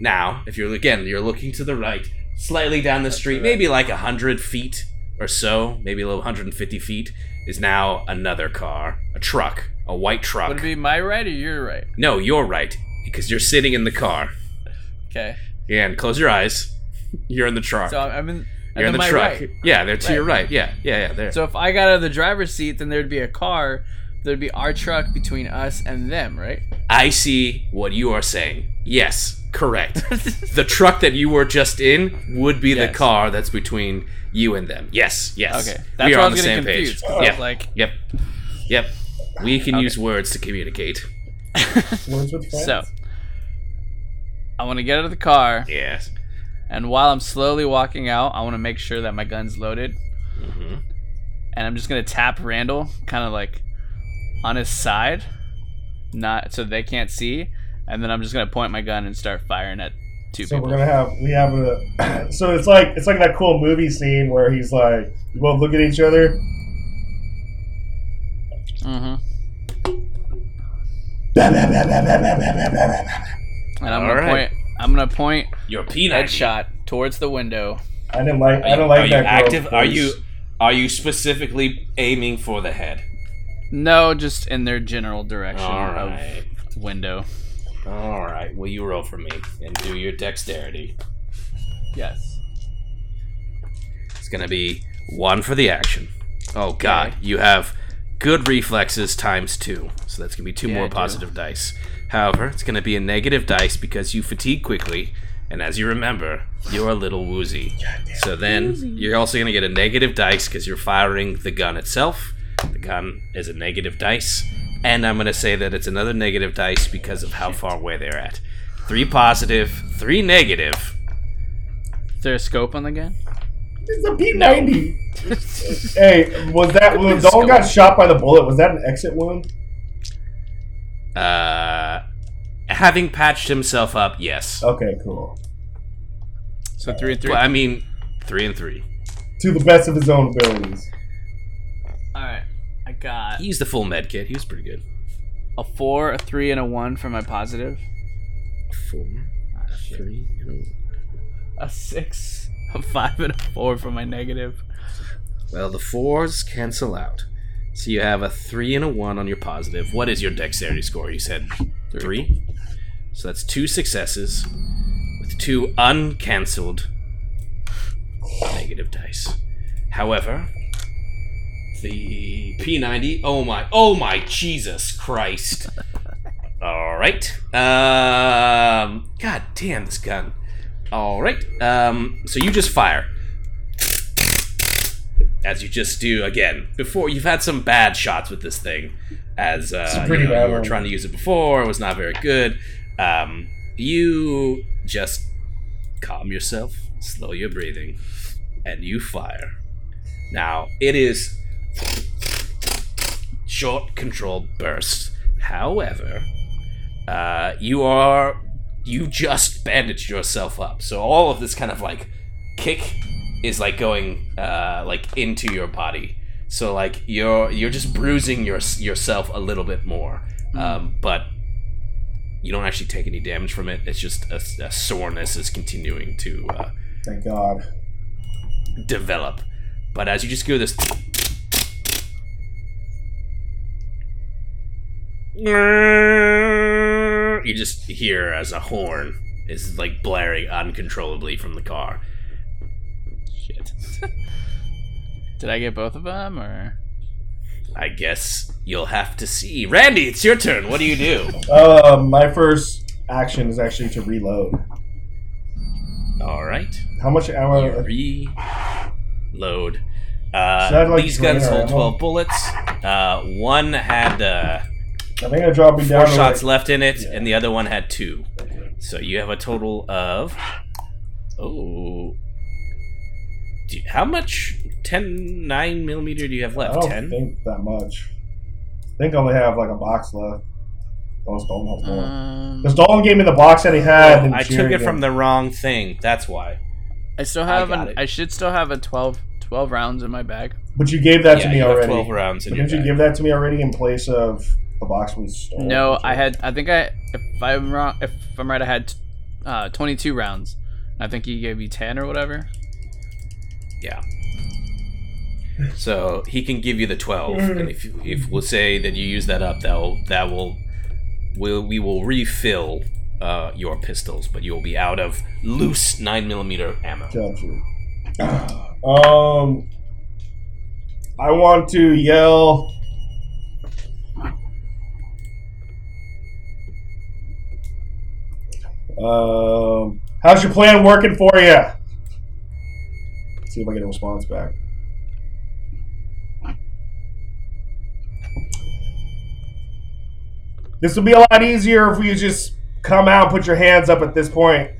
Now, 0.00 0.42
if 0.46 0.56
you're 0.56 0.72
again, 0.74 1.06
you're 1.06 1.20
looking 1.20 1.52
to 1.52 1.64
the 1.64 1.76
right, 1.76 2.06
slightly 2.36 2.80
down 2.80 3.02
the 3.02 3.10
street, 3.10 3.42
maybe 3.42 3.66
like 3.68 3.88
a 3.88 3.96
hundred 3.98 4.40
feet 4.40 4.84
or 5.18 5.28
so, 5.28 5.78
maybe 5.82 6.02
a 6.02 6.06
little 6.06 6.20
150 6.20 6.78
feet, 6.78 7.12
is 7.46 7.60
now 7.60 8.04
another 8.08 8.48
car, 8.48 8.98
a 9.14 9.20
truck, 9.20 9.70
a 9.86 9.94
white 9.96 10.22
truck. 10.22 10.48
Would 10.48 10.58
it 10.58 10.62
be 10.62 10.74
my 10.74 11.00
right 11.00 11.26
or 11.26 11.30
your 11.30 11.64
right? 11.64 11.84
no, 11.96 12.18
you're 12.18 12.44
right 12.44 12.76
because 13.04 13.30
you're 13.30 13.40
sitting 13.40 13.72
in 13.72 13.84
the 13.84 13.92
car. 13.92 14.30
Okay. 15.10 15.36
Yeah, 15.68 15.86
and 15.86 15.96
close 15.96 16.18
your 16.18 16.28
eyes. 16.28 16.72
You're 17.28 17.46
in 17.46 17.54
the 17.54 17.60
truck. 17.60 17.90
So 17.90 18.00
I'm 18.00 18.28
in. 18.28 18.46
you're 18.76 18.86
in 18.86 18.92
the 18.92 18.98
truck. 18.98 19.40
right. 19.40 19.50
Yeah, 19.64 19.84
they're 19.84 19.96
to 19.96 20.12
your 20.12 20.24
Right. 20.24 20.42
right. 20.42 20.50
Yeah, 20.50 20.74
yeah, 20.82 21.08
yeah. 21.08 21.12
There. 21.12 21.32
So 21.32 21.44
if 21.44 21.56
I 21.56 21.72
got 21.72 21.88
out 21.88 21.96
of 21.96 22.02
the 22.02 22.10
driver's 22.10 22.52
seat, 22.52 22.78
then 22.78 22.88
there'd 22.88 23.08
be 23.08 23.18
a 23.18 23.28
car. 23.28 23.84
There'd 24.24 24.40
be 24.40 24.50
our 24.50 24.72
truck 24.72 25.14
between 25.14 25.46
us 25.46 25.82
and 25.86 26.10
them, 26.10 26.38
right? 26.38 26.60
I 26.90 27.10
see 27.10 27.68
what 27.70 27.92
you 27.92 28.10
are 28.10 28.22
saying. 28.22 28.68
Yes, 28.84 29.40
correct. 29.56 29.94
the 30.54 30.64
truck 30.66 31.00
that 31.00 31.12
you 31.14 31.28
were 31.30 31.44
just 31.44 31.80
in 31.80 32.36
would 32.38 32.60
be 32.60 32.74
the 32.74 32.88
car 32.88 33.30
that's 33.30 33.50
between 33.50 34.06
you 34.32 34.54
and 34.54 34.68
them. 34.68 34.88
Yes, 34.92 35.32
yes. 35.36 35.66
Okay. 35.68 35.82
That's 35.96 36.08
we 36.08 36.14
are 36.14 36.20
on 36.24 36.32
the 36.32 36.38
same 36.38 36.64
confused. 36.64 37.02
page. 37.02 37.08
'cause 37.08 37.18
I 37.18 37.22
Yep. 37.24 37.32
was 37.32 37.40
like, 37.40 37.68
Yep. 37.74 37.90
Yep. 38.68 38.86
We 39.42 39.60
can 39.60 39.78
use 39.78 39.96
words 39.98 40.30
to 40.30 40.38
communicate. 40.38 41.04
Words 42.08 42.32
with 42.32 42.50
friends. 42.50 42.64
so 42.64 42.82
I 44.58 44.64
want 44.64 44.78
to 44.78 44.82
get 44.82 44.98
out 44.98 45.04
of 45.04 45.10
the 45.10 45.16
car, 45.16 45.64
Yes. 45.68 46.10
and 46.70 46.88
while 46.88 47.10
I'm 47.10 47.20
slowly 47.20 47.64
walking 47.64 48.08
out, 48.08 48.32
I 48.34 48.40
want 48.42 48.54
to 48.54 48.58
make 48.58 48.78
sure 48.78 49.00
that 49.02 49.14
my 49.14 49.24
gun's 49.24 49.58
loaded, 49.58 49.94
Mm-hmm. 50.40 50.74
and 51.54 51.66
I'm 51.66 51.74
just 51.76 51.88
gonna 51.88 52.02
tap 52.02 52.38
Randall, 52.42 52.88
kind 53.06 53.24
of 53.24 53.32
like 53.32 53.62
on 54.44 54.56
his 54.56 54.68
side, 54.68 55.24
not 56.12 56.52
so 56.52 56.62
they 56.64 56.82
can't 56.82 57.10
see, 57.10 57.48
and 57.88 58.02
then 58.02 58.10
I'm 58.10 58.22
just 58.22 58.34
gonna 58.34 58.50
point 58.50 58.72
my 58.72 58.82
gun 58.82 59.06
and 59.06 59.16
start 59.16 59.42
firing 59.42 59.80
at 59.80 59.92
two 60.32 60.44
so 60.44 60.56
people. 60.56 60.70
we're 60.70 60.76
gonna 60.76 60.90
have 60.90 61.10
we 61.22 61.30
have 61.30 61.52
a 61.52 62.30
so 62.32 62.54
it's 62.54 62.66
like 62.66 62.88
it's 62.96 63.06
like 63.06 63.18
that 63.18 63.36
cool 63.36 63.60
movie 63.60 63.90
scene 63.90 64.30
where 64.30 64.50
he's 64.50 64.72
like 64.72 65.12
we 65.34 65.40
both 65.40 65.60
look 65.60 65.74
at 65.74 65.80
each 65.80 66.00
other. 66.00 66.40
Mm-hmm. 68.82 69.16
And 73.82 73.94
I'm 73.94 74.06
gonna 74.06 74.14
right. 74.14 74.50
point. 74.50 74.52
I'm 74.78 74.94
gonna 74.94 75.06
point 75.06 75.48
your 75.68 75.84
peanut 75.84 76.30
shot 76.30 76.68
towards 76.86 77.18
the 77.18 77.28
window. 77.28 77.78
I 78.10 78.18
didn't 78.18 78.40
like. 78.40 78.64
I 78.64 78.76
don't 78.76 78.88
like 78.88 79.00
are 79.00 79.08
that. 79.08 79.18
You 79.20 79.24
active? 79.24 79.72
Are 79.72 79.84
you 79.84 80.12
are 80.60 80.72
you 80.72 80.88
specifically 80.88 81.88
aiming 81.98 82.38
for 82.38 82.62
the 82.62 82.72
head? 82.72 83.02
No, 83.70 84.14
just 84.14 84.46
in 84.46 84.64
their 84.64 84.80
general 84.80 85.24
direction 85.24 85.66
right. 85.66 86.44
of 86.68 86.76
window. 86.76 87.24
All 87.86 88.22
right. 88.22 88.54
Will 88.56 88.68
you 88.68 88.84
roll 88.84 89.02
for 89.02 89.16
me 89.18 89.30
and 89.64 89.74
do 89.76 89.96
your 89.96 90.12
dexterity? 90.12 90.96
Yes. 91.94 92.38
It's 94.18 94.28
gonna 94.28 94.48
be 94.48 94.82
one 95.10 95.42
for 95.42 95.54
the 95.54 95.70
action. 95.70 96.08
Oh 96.54 96.72
God, 96.72 97.14
you 97.20 97.38
have 97.38 97.74
good 98.18 98.48
reflexes 98.48 99.14
times 99.14 99.56
two, 99.56 99.90
so 100.06 100.22
that's 100.22 100.34
gonna 100.34 100.44
be 100.44 100.52
two 100.52 100.68
Yeah, 100.68 100.74
I 100.74 100.78
more 100.78 100.88
do. 100.88 100.94
positive 100.94 101.32
dice. 101.34 101.74
However, 102.08 102.46
it's 102.48 102.62
gonna 102.62 102.82
be 102.82 102.96
a 102.96 103.00
negative 103.00 103.46
dice 103.46 103.76
because 103.76 104.14
you 104.14 104.22
fatigue 104.22 104.62
quickly, 104.64 105.12
and 105.50 105.62
as 105.62 105.78
you 105.78 105.86
remember, 105.86 106.42
you're 106.72 106.88
a 106.88 106.94
little 106.94 107.24
woozy. 107.26 107.78
So 108.22 108.34
then 108.34 108.74
you're 108.96 109.16
also 109.16 109.38
gonna 109.38 109.52
get 109.52 109.62
a 109.64 109.68
negative 109.68 110.14
dice 110.16 110.48
because 110.48 110.66
you're 110.66 110.76
firing 110.76 111.36
the 111.36 111.50
gun 111.52 111.76
itself. 111.76 112.32
The 112.72 112.78
gun 112.78 113.20
is 113.34 113.46
a 113.48 113.52
negative 113.52 113.96
dice, 113.98 114.42
and 114.84 115.06
I'm 115.06 115.16
gonna 115.16 115.32
say 115.32 115.56
that 115.56 115.74
it's 115.74 115.86
another 115.86 116.12
negative 116.12 116.54
dice 116.54 116.88
because 116.88 117.22
of 117.22 117.34
how 117.34 117.52
far 117.52 117.76
away 117.76 117.96
they're 117.96 118.18
at. 118.18 118.40
Three 118.86 119.04
positive, 119.04 119.70
three 119.96 120.22
negative. 120.22 120.94
Is 122.16 122.22
there 122.22 122.34
a 122.34 122.38
scope 122.38 122.74
on 122.74 122.84
the 122.84 122.92
gun? 122.92 123.14
It's 123.88 124.06
a 124.06 124.14
P 124.14 124.32
ninety. 124.32 124.92
hey, 125.94 126.50
was 126.52 126.72
that 126.72 126.98
when 126.98 127.16
It's 127.16 127.22
Dalton 127.22 127.48
got 127.48 127.68
shot 127.68 127.96
by 127.96 128.06
the 128.06 128.14
bullet? 128.14 128.44
Was 128.46 128.56
that 128.58 128.70
an 128.70 128.82
exit 128.86 129.14
wound? 129.14 129.52
Uh, 131.14 132.02
having 132.68 133.08
patched 133.08 133.48
himself 133.48 133.96
up, 133.96 134.16
yes. 134.18 134.62
Okay, 134.62 134.96
cool. 135.02 135.38
So 136.76 136.94
three 136.94 137.12
and 137.12 137.20
three. 137.20 137.30
Well, 137.30 137.42
I 137.42 137.48
mean, 137.48 137.84
three 138.24 138.44
and 138.44 138.56
three. 138.56 138.84
To 139.40 139.52
the 139.52 139.60
best 139.60 139.88
of 139.88 139.94
his 139.94 140.08
own 140.08 140.28
abilities. 140.28 140.88
All 142.14 142.22
right. 142.22 142.44
I 142.96 143.02
got 143.02 143.40
He 143.40 143.46
used 143.46 143.60
the 143.60 143.66
full 143.66 143.84
med 143.84 144.08
kit. 144.08 144.26
He 144.28 144.34
was 144.34 144.44
pretty 144.44 144.64
good. 144.64 144.82
a 145.58 145.64
four, 145.64 146.12
a 146.12 146.18
three, 146.18 146.50
and 146.50 146.60
a 146.60 146.64
one 146.64 146.96
for 146.96 147.08
my 147.10 147.20
positive. 147.22 147.78
A 148.70 148.74
Four, 148.90 149.06
Ah, 149.56 149.66
shit. 149.76 149.98
three, 149.98 150.26
and 150.40 150.66
A 151.58 151.68
six, 151.68 152.48
a 152.74 152.82
five, 152.82 153.18
and 153.20 153.32
a 153.32 153.38
four 153.54 153.76
for 153.76 153.90
my 153.90 154.04
negative. 154.04 154.62
Well, 155.52 155.70
the 155.70 155.78
fours 155.78 156.42
cancel 156.42 156.94
out. 156.94 157.24
So 157.74 157.90
you 157.90 158.00
have 158.00 158.22
a 158.22 158.30
three 158.30 158.74
and 158.74 158.84
a 158.84 158.88
one 158.88 159.18
on 159.18 159.26
your 159.28 159.36
positive. 159.36 159.92
What 159.92 160.08
is 160.08 160.20
your 160.22 160.30
dexterity 160.30 160.82
score? 160.82 161.10
You 161.10 161.18
said 161.18 161.46
three. 161.92 162.42
So 163.12 163.28
that's 163.28 163.44
two 163.44 163.66
successes 163.66 164.46
with 165.20 165.38
two 165.38 165.72
uncancelled 165.78 166.88
negative 168.54 168.90
dice. 168.90 169.36
However, 169.90 170.48
the 171.80 172.56
P90. 172.58 173.20
Oh 173.24 173.44
my! 173.44 173.66
Oh 173.72 173.94
my 173.94 174.20
Jesus 174.20 174.92
Christ! 174.92 175.68
All 176.62 176.96
right. 176.96 177.32
Um. 177.52 179.10
God 179.18 179.42
damn 179.54 179.86
this 179.86 179.98
gun. 179.98 180.34
All 180.90 181.22
right. 181.22 181.44
Um. 181.60 182.22
So 182.26 182.38
you 182.38 182.50
just 182.50 182.70
fire. 182.70 183.06
As 185.44 185.62
you 185.62 185.68
just 185.68 186.00
do 186.00 186.24
again. 186.24 186.68
Before 186.76 187.08
you've 187.08 187.24
had 187.24 187.42
some 187.42 187.62
bad 187.62 187.96
shots 187.96 188.30
with 188.30 188.42
this 188.42 188.58
thing, 188.58 188.92
as 189.38 189.72
uh, 189.72 190.04
pretty 190.06 190.24
you, 190.24 190.28
know, 190.28 190.34
bad 190.34 190.48
you 190.48 190.54
were 190.54 190.64
trying 190.64 190.84
to 190.84 190.88
use 190.88 191.04
it 191.04 191.12
before, 191.12 191.62
it 191.62 191.66
was 191.66 191.80
not 191.80 191.96
very 191.96 192.14
good. 192.14 192.58
Um. 192.98 193.48
You 193.78 194.64
just 194.86 195.20
calm 196.00 196.32
yourself, 196.32 196.74
slow 197.00 197.32
your 197.32 197.50
breathing, 197.50 197.98
and 198.64 198.82
you 198.82 199.00
fire. 199.00 199.52
Now 200.32 200.68
it 200.80 200.94
is 200.94 201.36
short 203.46 203.94
controlled 203.94 204.48
bursts. 204.58 205.10
However, 205.40 206.22
uh, 207.08 207.54
you 207.60 207.82
are 207.82 208.42
you 208.84 209.06
just 209.06 209.64
bandaged 209.64 210.08
yourself 210.08 210.60
up, 210.60 210.82
so 210.82 211.00
all 211.00 211.30
of 211.30 211.40
this 211.40 211.54
kind 211.54 211.70
of 211.70 211.80
like 211.80 212.08
kick 212.56 212.94
is 213.42 213.60
like 213.60 213.78
going 213.78 214.26
uh, 214.38 214.84
like 214.86 215.16
into 215.16 215.52
your 215.52 215.66
body. 215.66 216.16
So 216.48 216.74
like 216.74 217.02
you're 217.06 217.50
you're 217.50 217.70
just 217.70 217.92
bruising 217.94 218.44
your 218.44 218.58
yourself 218.78 219.30
a 219.32 219.40
little 219.40 219.64
bit 219.64 219.84
more, 219.84 220.22
um, 220.54 220.96
but 221.00 221.22
you 222.42 222.52
don't 222.52 222.64
actually 222.64 222.86
take 222.86 223.06
any 223.06 223.20
damage 223.20 223.52
from 223.52 223.68
it. 223.68 223.80
It's 223.86 223.98
just 223.98 224.30
a, 224.30 224.36
a 224.64 224.70
soreness 224.70 225.36
is 225.36 225.50
continuing 225.50 226.16
to 226.18 226.46
uh, 226.50 226.70
Thank 227.04 227.24
God. 227.24 227.64
develop. 228.86 229.40
But 229.94 230.08
as 230.08 230.22
you 230.22 230.30
just 230.30 230.46
go 230.46 230.58
this 230.58 230.76
you 237.44 237.54
just 237.54 237.84
hear 237.84 238.32
as 238.32 238.52
a 238.52 238.60
horn 238.60 239.18
is 239.48 239.78
like 239.78 240.02
blaring 240.02 240.48
uncontrollably 240.48 241.36
from 241.36 241.54
the 241.54 241.62
car. 241.62 242.00
Shit. 243.46 243.72
Did 245.38 245.50
I 245.50 245.58
get 245.58 245.74
both 245.74 245.94
of 245.94 246.02
them, 246.04 246.38
or 246.38 246.78
I 247.76 247.88
guess 247.88 248.50
you'll 248.64 248.86
have 248.86 249.16
to 249.18 249.26
see. 249.26 249.66
Randy, 249.66 250.08
it's 250.08 250.24
your 250.24 250.36
turn. 250.36 250.70
What 250.70 250.78
do 250.78 250.86
you 250.86 250.96
do? 250.96 251.28
Uh, 251.52 252.02
my 252.08 252.32
first 252.32 252.94
action 253.10 253.48
is 253.48 253.58
actually 253.58 253.90
to 253.90 254.00
reload. 254.02 254.54
All 256.22 256.44
right. 256.44 256.74
How 257.02 257.10
much 257.10 257.28
You 257.28 257.34
ammo? 257.36 257.82
reload. 257.82 259.82
Uh, 260.32 260.68
Should 260.68 260.76
I, 260.78 260.84
like, 260.88 261.02
these 261.02 261.18
guns 261.18 261.46
hold 261.46 261.68
ammo? 261.68 261.72
12 261.72 261.98
bullets. 261.98 262.48
Uh, 262.82 263.22
one 263.36 263.74
had 263.74 264.22
uh, 264.22 264.60
I 265.24 265.28
think 265.28 265.42
I 265.44 265.50
dropped 265.50 265.78
me 265.78 265.84
four 265.84 265.98
down. 266.00 266.06
to, 266.08 266.12
shots 266.12 266.42
like- 266.42 266.48
left 266.58 266.68
in 266.70 266.82
it, 266.82 267.00
Yeah. 267.00 267.10
and 267.14 267.26
the 267.26 267.34
other 267.34 267.50
one 267.50 267.66
had 267.66 267.88
two. 267.88 268.24
So 268.78 268.98
you 268.98 269.18
have 269.18 269.30
a 269.30 269.36
total 269.36 269.84
of. 269.88 270.36
Oh. 271.38 272.14
Do 273.68 273.76
you- 273.76 273.82
how 273.90 274.04
much 274.04 274.54
10 274.84 275.46
9 275.46 275.84
millimeter 275.84 276.28
do 276.28 276.34
you 276.34 276.42
have 276.44 276.56
I 276.56 276.62
left? 276.62 276.74
don't 276.82 276.90
10? 276.90 277.10
think 277.10 277.38
that 277.44 277.58
much. 277.60 278.10
I 278.94 278.96
think 278.98 279.14
I 279.14 279.18
only 279.18 279.34
have 279.34 279.56
like 279.56 279.70
a 279.70 279.74
box 279.74 280.12
left. 280.14 280.44
Unless 281.26 281.44
Dalton 281.48 281.78
has 281.80 281.88
more. 281.88 282.04
um, 282.04 282.62
Because 282.62 282.74
Dalton 282.76 283.02
gave 283.02 283.16
me 283.16 283.24
the 283.24 283.32
box 283.32 283.64
that 283.64 283.74
he 283.74 283.80
had. 283.80 284.24
and 284.24 284.34
I 284.34 284.42
took 284.44 284.56
Jerry 284.56 284.74
it 284.74 284.80
from 284.82 285.00
the 285.00 285.10
wrong 285.10 285.50
thing. 285.50 285.98
That's 286.00 286.28
why. 286.28 286.58
I 287.18 287.24
still 287.24 287.44
have 287.44 287.68
got 287.68 287.88
an. 287.88 287.88
it. 287.88 287.98
I 287.98 288.04
should 288.04 288.30
still 288.30 288.52
have 288.52 288.70
a 288.70 288.76
12, 288.76 289.18
12 289.40 289.72
rounds 289.72 290.02
in 290.04 290.10
my 290.10 290.22
bag. 290.22 290.54
But 290.76 290.92
you 290.92 291.00
gave 291.00 291.22
that 291.24 291.38
yeah, 291.38 291.44
to 291.44 291.48
me 291.50 291.56
you 291.56 291.62
have 291.62 291.70
already. 291.72 291.86
12 291.88 292.08
rounds 292.10 292.46
in 292.46 292.52
But 292.52 292.56
your 292.58 292.66
didn't 292.66 292.84
you 292.84 292.90
give 292.92 292.98
that 292.98 293.14
to 293.16 293.22
me 293.24 293.32
already 293.32 293.60
in 293.60 293.70
place 293.72 294.06
of 294.08 294.46
the 294.80 294.86
box 294.86 295.16
we 295.16 295.28
stole? 295.28 295.60
No, 295.60 295.98
I 296.02 296.14
had. 296.14 296.36
I 296.42 296.52
think 296.52 296.68
I. 296.68 296.90
If 297.12 297.42
I'm 297.42 297.72
wrong, 297.72 297.96
if 298.00 298.12
I'm 298.38 298.50
right, 298.50 298.62
I 298.62 298.66
had 298.66 298.94
uh, 299.44 299.68
22 299.70 300.14
rounds. 300.14 300.56
I 300.98 301.08
think 301.08 301.26
he 301.26 301.40
gave 301.40 301.60
you 301.60 301.68
10 301.68 301.98
or 301.98 302.06
whatever. 302.06 302.48
Yeah. 303.82 304.02
So 305.74 306.22
he 306.26 306.42
can 306.42 306.60
give 306.60 306.78
you 306.78 306.86
the 306.86 306.96
twelve, 306.96 307.38
and 307.38 307.70
if 307.70 307.86
if 308.04 308.28
we'll 308.28 308.42
say 308.42 308.78
that 308.78 308.92
you 308.92 309.04
use 309.04 309.26
that 309.26 309.40
up, 309.42 309.60
that 309.60 309.74
will 309.74 309.98
that 310.08 310.30
will 310.30 310.56
will 311.36 311.66
we 311.66 311.78
will 311.78 312.04
refill 312.04 312.82
uh, 313.22 313.52
your 313.54 313.80
pistols, 313.80 314.28
but 314.28 314.42
you 314.42 314.52
will 314.54 314.62
be 314.62 314.76
out 314.76 315.00
of 315.00 315.22
loose 315.42 315.98
nine 315.98 316.28
millimeter 316.28 316.76
ammo. 316.84 317.08
Gotcha. 317.10 317.46
Um, 318.84 319.68
I 321.18 321.30
want 321.30 321.70
to 321.70 321.94
yell. 321.94 322.72
Um, 329.02 330.00
how's 330.22 330.42
your 330.42 330.52
plan 330.52 330.82
working 330.84 331.14
for 331.16 331.30
you? 331.34 331.52
Let's 333.40 333.54
See 333.54 333.60
if 333.62 333.68
I 333.68 333.74
get 333.74 333.82
a 333.82 333.86
response 333.86 334.24
back. 334.24 334.52
This 340.80 340.94
would 340.96 341.04
be 341.04 341.12
a 341.12 341.20
lot 341.30 341.42
easier 341.42 341.90
if 341.92 342.04
you 342.04 342.14
just 342.14 342.52
come 342.82 343.08
out 343.08 343.24
and 343.24 343.30
put 343.30 343.46
your 343.46 343.56
hands 343.56 343.88
up 343.88 344.02
at 344.02 344.14
this 344.14 344.28
point. 344.28 344.70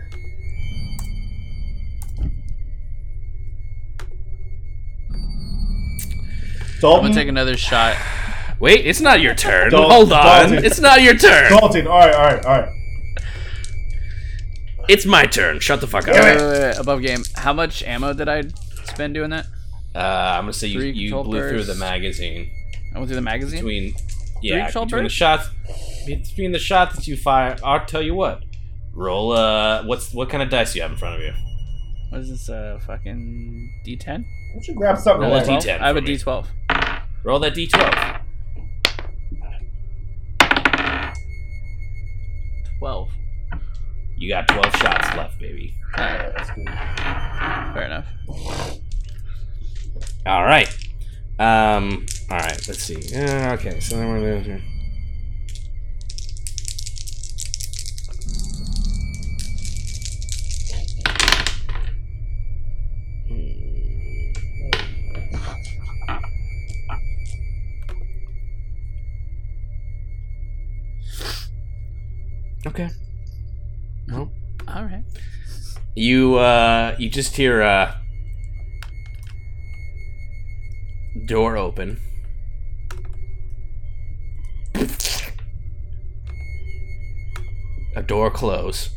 Dalton? 6.81 7.07
I'm 7.07 7.11
gonna 7.12 7.14
take 7.14 7.29
another 7.29 7.57
shot. 7.57 7.97
Wait, 8.61 8.87
it's 8.87 9.01
not 9.01 9.21
your 9.21 9.35
turn. 9.35 9.71
Don't- 9.71 9.91
Hold 9.91 10.12
on, 10.12 10.51
don't- 10.51 10.64
it's 10.64 10.81
not 10.81 11.03
your 11.03 11.14
turn. 11.14 11.51
Dalton. 11.51 11.87
All 11.87 11.99
right, 11.99 12.14
all 12.14 12.25
right, 12.25 12.45
all 12.47 12.61
right. 12.61 12.69
It's 14.89 15.05
my 15.07 15.26
turn. 15.26 15.59
Shut 15.61 15.80
the 15.80 15.87
fuck 15.87 16.07
up. 16.09 16.14
Wait, 16.14 16.22
wait, 16.37 16.37
wait, 16.37 16.61
wait, 16.61 16.78
above 16.78 17.03
game. 17.03 17.22
How 17.34 17.53
much 17.53 17.82
ammo 17.82 18.12
did 18.12 18.28
I 18.28 18.43
spend 18.84 19.14
doing 19.14 19.30
that? 19.30 19.47
Uh, 19.95 19.99
I'm 19.99 20.43
gonna 20.43 20.53
say 20.53 20.68
you, 20.68 20.78
Three 20.80 20.91
you 20.93 21.09
control 21.09 21.24
blew 21.24 21.41
through 21.41 21.51
bursts. 21.59 21.68
the 21.72 21.74
magazine 21.76 22.51
I 22.95 22.99
went 22.99 23.09
through 23.09 23.16
the 23.16 23.22
magazine. 23.22 23.61
between 23.61 23.95
yeah 24.43 24.64
control 24.64 24.84
between 24.84 24.99
the 25.05 25.07
bursts? 25.07 25.16
shots 25.18 25.49
between 26.07 26.53
the 26.53 26.59
shots 26.59 26.97
that 26.97 27.07
you 27.09 27.16
fire. 27.16 27.57
I'll 27.64 27.84
tell 27.87 28.03
you 28.03 28.14
what. 28.14 28.43
Roll 28.93 29.32
uh, 29.32 29.84
what's 29.84 30.12
what 30.12 30.28
kind 30.28 30.43
of 30.43 30.51
dice 30.51 30.72
do 30.74 30.78
you 30.78 30.82
have 30.82 30.93
in 30.93 30.99
front 30.99 31.16
of 31.16 31.22
you? 31.22 31.32
What 32.11 32.20
is 32.20 32.28
this? 32.30 32.49
Uh, 32.49 32.78
fucking 32.87 33.82
D10. 33.87 34.07
Why 34.07 34.24
don't 34.53 34.68
you 34.68 34.74
grab 34.74 34.99
something? 34.99 35.22
Roll 35.22 35.34
a 35.34 35.43
like- 35.45 35.47
D10 35.64 35.80
I 35.80 35.87
have 35.89 35.97
a 35.97 36.01
for 36.01 36.07
me. 36.07 36.16
D12. 36.16 36.47
Roll 37.24 37.39
that 37.41 37.55
d12. 37.55 38.20
You 44.17 44.29
got 44.31 44.49
12 44.49 44.77
shots 44.77 45.17
left, 45.17 45.39
baby. 45.39 45.75
Alright, 45.99 46.33
That's 46.37 46.51
good. 46.51 46.67
fair 46.69 47.83
enough. 47.85 48.07
All 50.27 50.45
right. 50.45 50.69
Um. 51.39 52.07
All 52.31 52.39
right. 52.39 52.67
Let's 52.67 52.83
see. 52.83 53.14
Uh, 53.14 53.53
okay. 53.55 53.79
So 53.81 53.97
then 53.97 54.09
we're 54.09 54.21
you 75.97 76.36
uh 76.36 76.94
you 76.99 77.09
just 77.09 77.34
hear 77.36 77.62
uh 77.62 77.94
door 81.26 81.57
open. 81.57 81.99
A 87.97 88.03
door 88.03 88.30
close. 88.30 88.90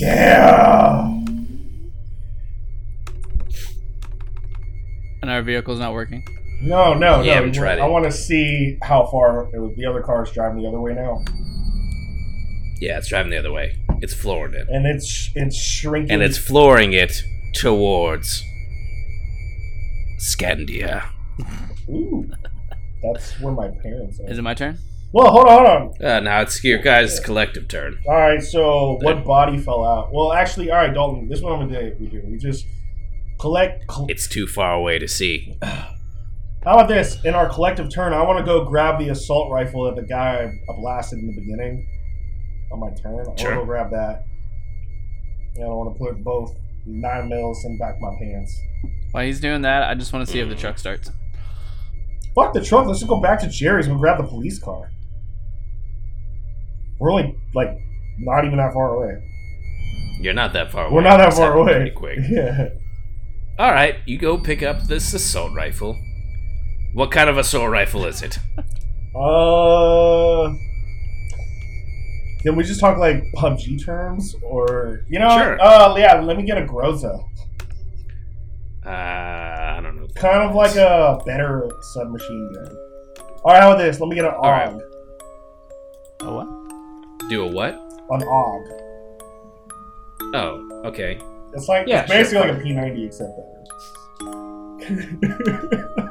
Yeah. 0.00 1.04
And 5.22 5.30
our 5.30 5.42
vehicle's 5.42 5.78
not 5.78 5.92
working. 5.92 6.22
No, 6.60 6.94
no, 6.94 7.20
You 7.22 7.28
no. 7.28 7.34
haven't 7.34 7.52
tried 7.54 7.78
it. 7.78 7.82
I 7.82 7.86
want 7.86 8.04
to 8.04 8.12
see 8.12 8.78
how 8.82 9.06
far 9.06 9.48
it 9.54 9.58
was- 9.60 9.74
the 9.76 9.86
other 9.86 10.02
car's 10.02 10.30
driving 10.32 10.62
the 10.62 10.68
other 10.68 10.80
way 10.80 10.92
now, 10.94 11.22
Yeah, 12.80 12.98
it's 12.98 13.08
driving 13.08 13.30
the 13.30 13.38
other 13.38 13.52
way. 13.52 13.76
It's 14.00 14.14
flooring 14.14 14.54
it. 14.54 14.68
and 14.68 14.86
it's 14.86 15.30
it's 15.34 15.56
shrinking. 15.60 16.12
And 16.12 16.22
it's 16.22 16.38
flooring 16.38 16.92
it 16.92 17.22
towards 17.54 18.42
Scandia. 20.18 21.04
Ooh, 21.88 22.28
that's 23.02 23.38
where 23.40 23.52
my 23.52 23.68
parents 23.68 24.20
are. 24.20 24.30
Is 24.30 24.38
it 24.38 24.42
my 24.42 24.54
turn? 24.54 24.78
Well, 25.12 25.30
hold 25.30 25.46
on, 25.48 25.66
hold 25.80 25.96
on. 26.00 26.04
Uh, 26.06 26.20
now 26.20 26.40
it's 26.42 26.62
your 26.62 26.78
guys' 26.78 27.18
collective 27.20 27.66
turn. 27.68 27.98
All 28.06 28.14
right, 28.14 28.42
so 28.42 28.98
what 29.00 29.24
body 29.24 29.56
fell 29.58 29.84
out? 29.84 30.10
Well, 30.12 30.32
actually, 30.32 30.70
all 30.70 30.76
right, 30.76 30.92
Dalton. 30.92 31.28
This 31.28 31.40
one 31.40 31.52
I'm 31.60 31.68
gonna 31.68 31.90
do. 31.90 31.96
We 31.98 32.06
do. 32.08 32.22
We 32.26 32.36
just 32.38 32.66
collect. 33.40 33.86
col- 33.86 34.06
It's 34.08 34.28
too 34.28 34.46
far 34.46 34.74
away 34.74 34.98
to 34.98 35.08
see. 35.08 35.56
How 35.62 36.74
about 36.74 36.88
this? 36.88 37.24
In 37.24 37.34
our 37.34 37.48
collective 37.48 37.88
turn, 37.90 38.12
I 38.12 38.22
want 38.22 38.38
to 38.40 38.44
go 38.44 38.64
grab 38.64 38.98
the 38.98 39.08
assault 39.08 39.50
rifle 39.50 39.84
that 39.84 39.96
the 39.96 40.06
guy 40.06 40.52
blasted 40.80 41.20
in 41.20 41.26
the 41.28 41.40
beginning. 41.40 41.88
On 42.72 42.80
my 42.80 42.90
turn, 42.90 43.14
I 43.14 43.22
want 43.22 43.38
to 43.38 43.42
Sure. 43.42 43.54
go 43.56 43.64
grab 43.64 43.90
that. 43.90 44.24
And 45.56 45.64
I 45.64 45.68
want 45.68 45.94
to 45.96 45.98
put 46.04 46.22
both 46.22 46.54
nine 46.86 47.28
mils 47.28 47.64
in 47.64 47.78
back 47.78 47.94
of 47.96 48.00
my 48.00 48.14
pants. 48.20 48.60
While 49.12 49.24
he's 49.24 49.40
doing 49.40 49.62
that, 49.62 49.82
I 49.84 49.94
just 49.94 50.12
want 50.12 50.26
to 50.26 50.32
see 50.32 50.38
if 50.40 50.48
the 50.48 50.54
truck 50.54 50.78
starts. 50.78 51.10
Fuck 52.34 52.52
the 52.52 52.62
truck. 52.62 52.86
Let's 52.86 53.00
just 53.00 53.08
go 53.08 53.20
back 53.20 53.40
to 53.40 53.48
Jerry's 53.48 53.86
and 53.86 53.98
grab 53.98 54.18
the 54.18 54.28
police 54.28 54.58
car. 54.58 54.90
We're 57.00 57.10
only 57.10 57.36
like 57.54 57.70
not 58.18 58.44
even 58.44 58.58
that 58.58 58.72
far 58.72 58.94
away. 58.94 59.22
You're 60.20 60.34
not 60.34 60.52
that 60.52 60.70
far 60.70 60.84
away. 60.86 60.94
We're 60.94 61.02
not 61.02 61.16
that 61.18 61.28
It's 61.28 61.38
far 61.38 61.54
away. 61.56 61.74
Pretty 61.74 61.90
quick. 61.92 62.18
Yeah. 62.28 62.68
All 63.58 63.72
right, 63.72 63.96
you 64.06 64.18
go 64.18 64.38
pick 64.38 64.62
up 64.62 64.84
this 64.84 65.12
assault 65.14 65.52
rifle. 65.52 65.96
What 66.94 67.10
kind 67.10 67.28
of 67.28 67.38
assault 67.38 67.70
rifle 67.70 68.04
is 68.04 68.22
it? 68.22 68.38
Uh. 69.16 70.54
Can 72.40 72.54
we 72.56 72.62
just 72.64 72.80
talk 72.80 72.98
like 72.98 73.22
PUBG 73.36 73.84
terms, 73.84 74.34
or 74.42 75.02
you 75.08 75.18
know? 75.18 75.28
Sure. 75.30 75.60
Uh, 75.60 75.96
yeah. 75.96 76.20
Let 76.20 76.36
me 76.36 76.44
get 76.44 76.56
a 76.58 76.62
Groza. 76.66 77.22
Uh, 78.86 78.88
I 78.90 79.80
don't 79.82 79.96
know. 80.00 80.06
Kind 80.14 80.48
of 80.48 80.54
like 80.54 80.76
a 80.76 81.18
better 81.26 81.68
submachine 81.92 82.52
gun. 82.54 82.76
All 83.44 83.52
right, 83.52 83.60
how 83.60 83.72
about 83.72 83.78
this? 83.82 84.00
Let 84.00 84.08
me 84.08 84.14
get 84.16 84.24
an 84.24 84.32
AUG. 84.32 84.42
right. 84.44 84.82
Oh 86.20 86.34
what? 86.34 86.48
Do 87.28 87.42
a 87.44 87.46
what? 87.46 87.74
An 88.10 88.20
AUG. 88.22 88.80
Oh, 90.34 90.82
okay. 90.86 91.18
It's 91.54 91.68
like 91.68 91.86
Yeah, 91.86 92.00
it's 92.02 92.10
basically 92.10 92.46
sure. 92.48 92.52
like 92.54 92.62
a 92.62 92.64
P90 92.64 93.06
except 93.06 93.30
better. 93.36 93.44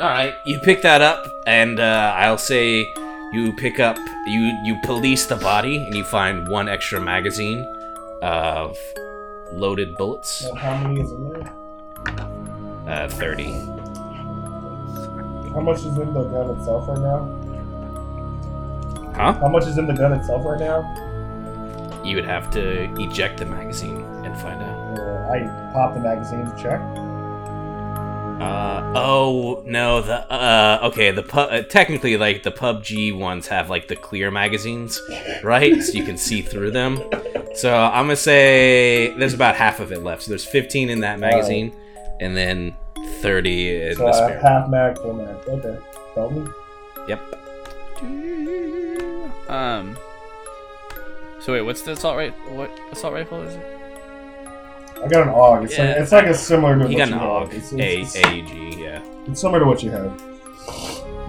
All 0.00 0.10
right, 0.10 0.34
you 0.44 0.58
pick 0.60 0.82
that 0.82 1.00
up, 1.00 1.24
and 1.46 1.78
uh, 1.80 2.14
I'll 2.16 2.36
say 2.36 2.84
you 3.34 3.52
pick 3.52 3.80
up 3.80 3.98
you 4.26 4.56
you 4.62 4.78
police 4.82 5.26
the 5.26 5.36
body, 5.36 5.76
and 5.76 5.94
you 5.94 6.04
find 6.04 6.48
one 6.48 6.68
extra 6.68 7.00
magazine 7.00 7.64
of 8.22 8.76
loaded 9.52 9.96
bullets. 9.96 10.44
And 10.44 10.58
how 10.58 10.76
many 10.78 11.00
is 11.00 11.10
in 11.10 11.28
there? 11.30 11.52
Uh, 12.86 13.08
Thirty. 13.08 13.52
How 15.52 15.60
much 15.60 15.78
is 15.78 15.96
in 15.98 16.12
the 16.12 16.24
gun 16.24 16.50
itself 16.56 16.88
right 16.88 16.98
now? 16.98 17.40
Huh? 19.14 19.32
How 19.34 19.48
much 19.48 19.66
is 19.66 19.78
in 19.78 19.86
the 19.86 19.92
gun 19.92 20.12
itself 20.12 20.44
right 20.44 20.58
now? 20.58 20.82
You 22.04 22.16
would 22.16 22.24
have 22.24 22.50
to 22.50 22.92
eject 23.00 23.38
the 23.38 23.46
magazine 23.46 24.02
and 24.24 24.36
find 24.38 24.60
out. 24.62 24.98
Uh, 24.98 25.32
I 25.32 25.72
pop 25.72 25.94
the 25.94 26.00
magazine 26.00 26.44
to 26.44 26.62
check. 26.62 26.80
Uh 28.44 28.92
oh 28.96 29.62
no 29.66 30.00
the 30.02 30.30
uh 30.30 30.80
okay 30.84 31.10
the 31.12 31.22
pu- 31.22 31.38
uh, 31.40 31.62
technically 31.62 32.16
like 32.16 32.42
the 32.42 32.50
PUBG 32.50 33.16
ones 33.16 33.46
have 33.48 33.70
like 33.70 33.88
the 33.88 33.96
clear 33.96 34.30
magazines, 34.30 35.00
right? 35.42 35.82
so 35.82 35.92
you 35.92 36.04
can 36.04 36.18
see 36.18 36.42
through 36.42 36.70
them. 36.72 37.00
So 37.54 37.74
I'm 37.74 38.04
gonna 38.06 38.16
say 38.16 39.14
there's 39.18 39.32
about 39.34 39.54
half 39.56 39.80
of 39.80 39.92
it 39.92 40.02
left. 40.02 40.22
So 40.22 40.30
there's 40.30 40.44
15 40.44 40.90
in 40.90 41.00
that 41.00 41.18
magazine, 41.18 41.72
and 42.20 42.36
then 42.36 42.76
30 43.22 43.86
in 43.88 43.96
So 43.96 44.04
the 44.04 44.08
I 44.10 44.12
spare. 44.12 44.40
half 44.40 44.68
mag, 44.68 44.98
full 44.98 45.14
mag. 45.14 45.36
Okay. 45.48 45.78
Tell 46.14 46.30
me. 46.30 46.46
Yep. 47.08 47.20
Um. 49.48 49.96
So 51.40 51.52
wait, 51.52 51.62
what's 51.62 51.82
the 51.82 51.92
assault 51.92 52.16
rifle? 52.16 52.56
What 52.56 52.70
assault 52.92 53.14
rifle 53.14 53.42
is 53.42 53.54
it? 53.54 53.73
I 55.04 55.08
got 55.08 55.26
an 55.28 55.34
AUG. 55.34 55.64
It's, 55.64 55.76
Yeah. 55.78 55.84
like, 55.88 55.96
it's 55.98 56.12
like 56.12 56.26
a 56.26 56.34
similar 56.34 56.78
to 56.78 56.88
You 56.90 56.98
what 56.98 56.98
got 56.98 57.08
an 57.08 57.14
you 57.14 57.20
AUG, 57.20 57.40
have. 57.40 57.54
It's, 57.54 57.72
A 57.72 58.00
it's, 58.00 58.16
AEG, 58.16 58.78
yeah. 58.80 59.00
it's 59.26 59.40
similar 59.40 59.60
to 59.60 59.66
what 59.66 59.82
you 59.82 59.90
have. 59.90 60.22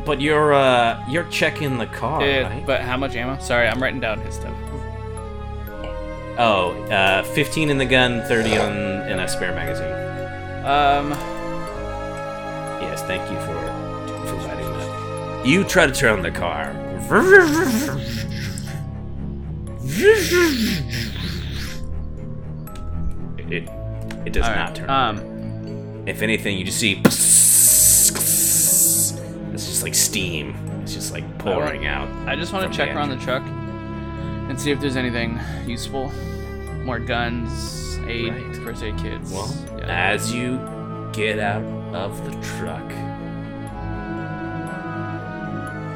But 0.05 0.21
you're 0.21 0.53
uh 0.53 1.03
you're 1.09 1.23
checking 1.25 1.77
the 1.77 1.87
car, 1.87 2.21
Uh, 2.21 2.43
right? 2.43 2.63
But 2.65 2.81
how 2.81 2.95
much 2.95 3.15
ammo? 3.15 3.37
Sorry, 3.39 3.67
I'm 3.67 3.81
writing 3.81 3.99
down 3.99 4.19
his 4.21 4.35
stuff. 4.35 4.53
Oh, 6.37 6.71
uh, 6.91 7.23
15 7.23 7.69
in 7.69 7.77
the 7.77 7.85
gun, 7.85 8.21
30 8.27 8.57
on 8.57 8.71
in 9.09 9.19
a 9.19 9.27
spare 9.27 9.53
magazine. 9.53 9.91
Um, 10.65 11.13
Yes, 12.81 13.01
thank 13.03 13.21
you 13.31 13.37
for 13.39 13.55
providing 14.27 14.67
that. 14.77 15.45
You 15.45 15.63
try 15.63 15.87
to 15.87 15.93
turn 15.93 16.11
on 16.17 16.21
the 16.21 16.31
car. 16.31 16.73
It, 23.49 23.69
it 24.25 24.33
does 24.33 24.45
all 24.47 24.55
not 24.55 24.75
turn. 24.75 24.89
Um, 24.89 26.03
if 26.07 26.21
anything, 26.21 26.57
you 26.57 26.65
just 26.65 26.79
see. 26.79 27.01
It's 27.05 28.11
just 29.65 29.83
like 29.83 29.95
steam. 29.95 30.55
It's 30.81 30.93
just 30.93 31.13
like 31.13 31.37
pouring 31.37 31.85
out. 31.85 32.09
I 32.27 32.35
just 32.35 32.51
want 32.53 32.63
to 32.63 32.69
the 32.69 32.75
check 32.75 32.95
around 32.95 33.09
the 33.09 33.17
truck 33.17 33.43
and 33.43 34.59
see 34.59 34.71
if 34.71 34.79
there's 34.79 34.95
anything 34.97 35.39
useful. 35.65 36.11
More 36.83 36.99
guns, 36.99 37.97
aid, 38.07 38.33
Right. 38.33 38.55
first 38.57 38.83
aid 38.83 38.97
kits. 38.97 39.31
Well, 39.31 39.53
yeah. 39.77 40.11
as 40.11 40.33
you 40.33 40.57
get 41.13 41.39
out 41.39 41.63
of 41.95 42.23
the 42.25 42.31
truck, 42.41 42.83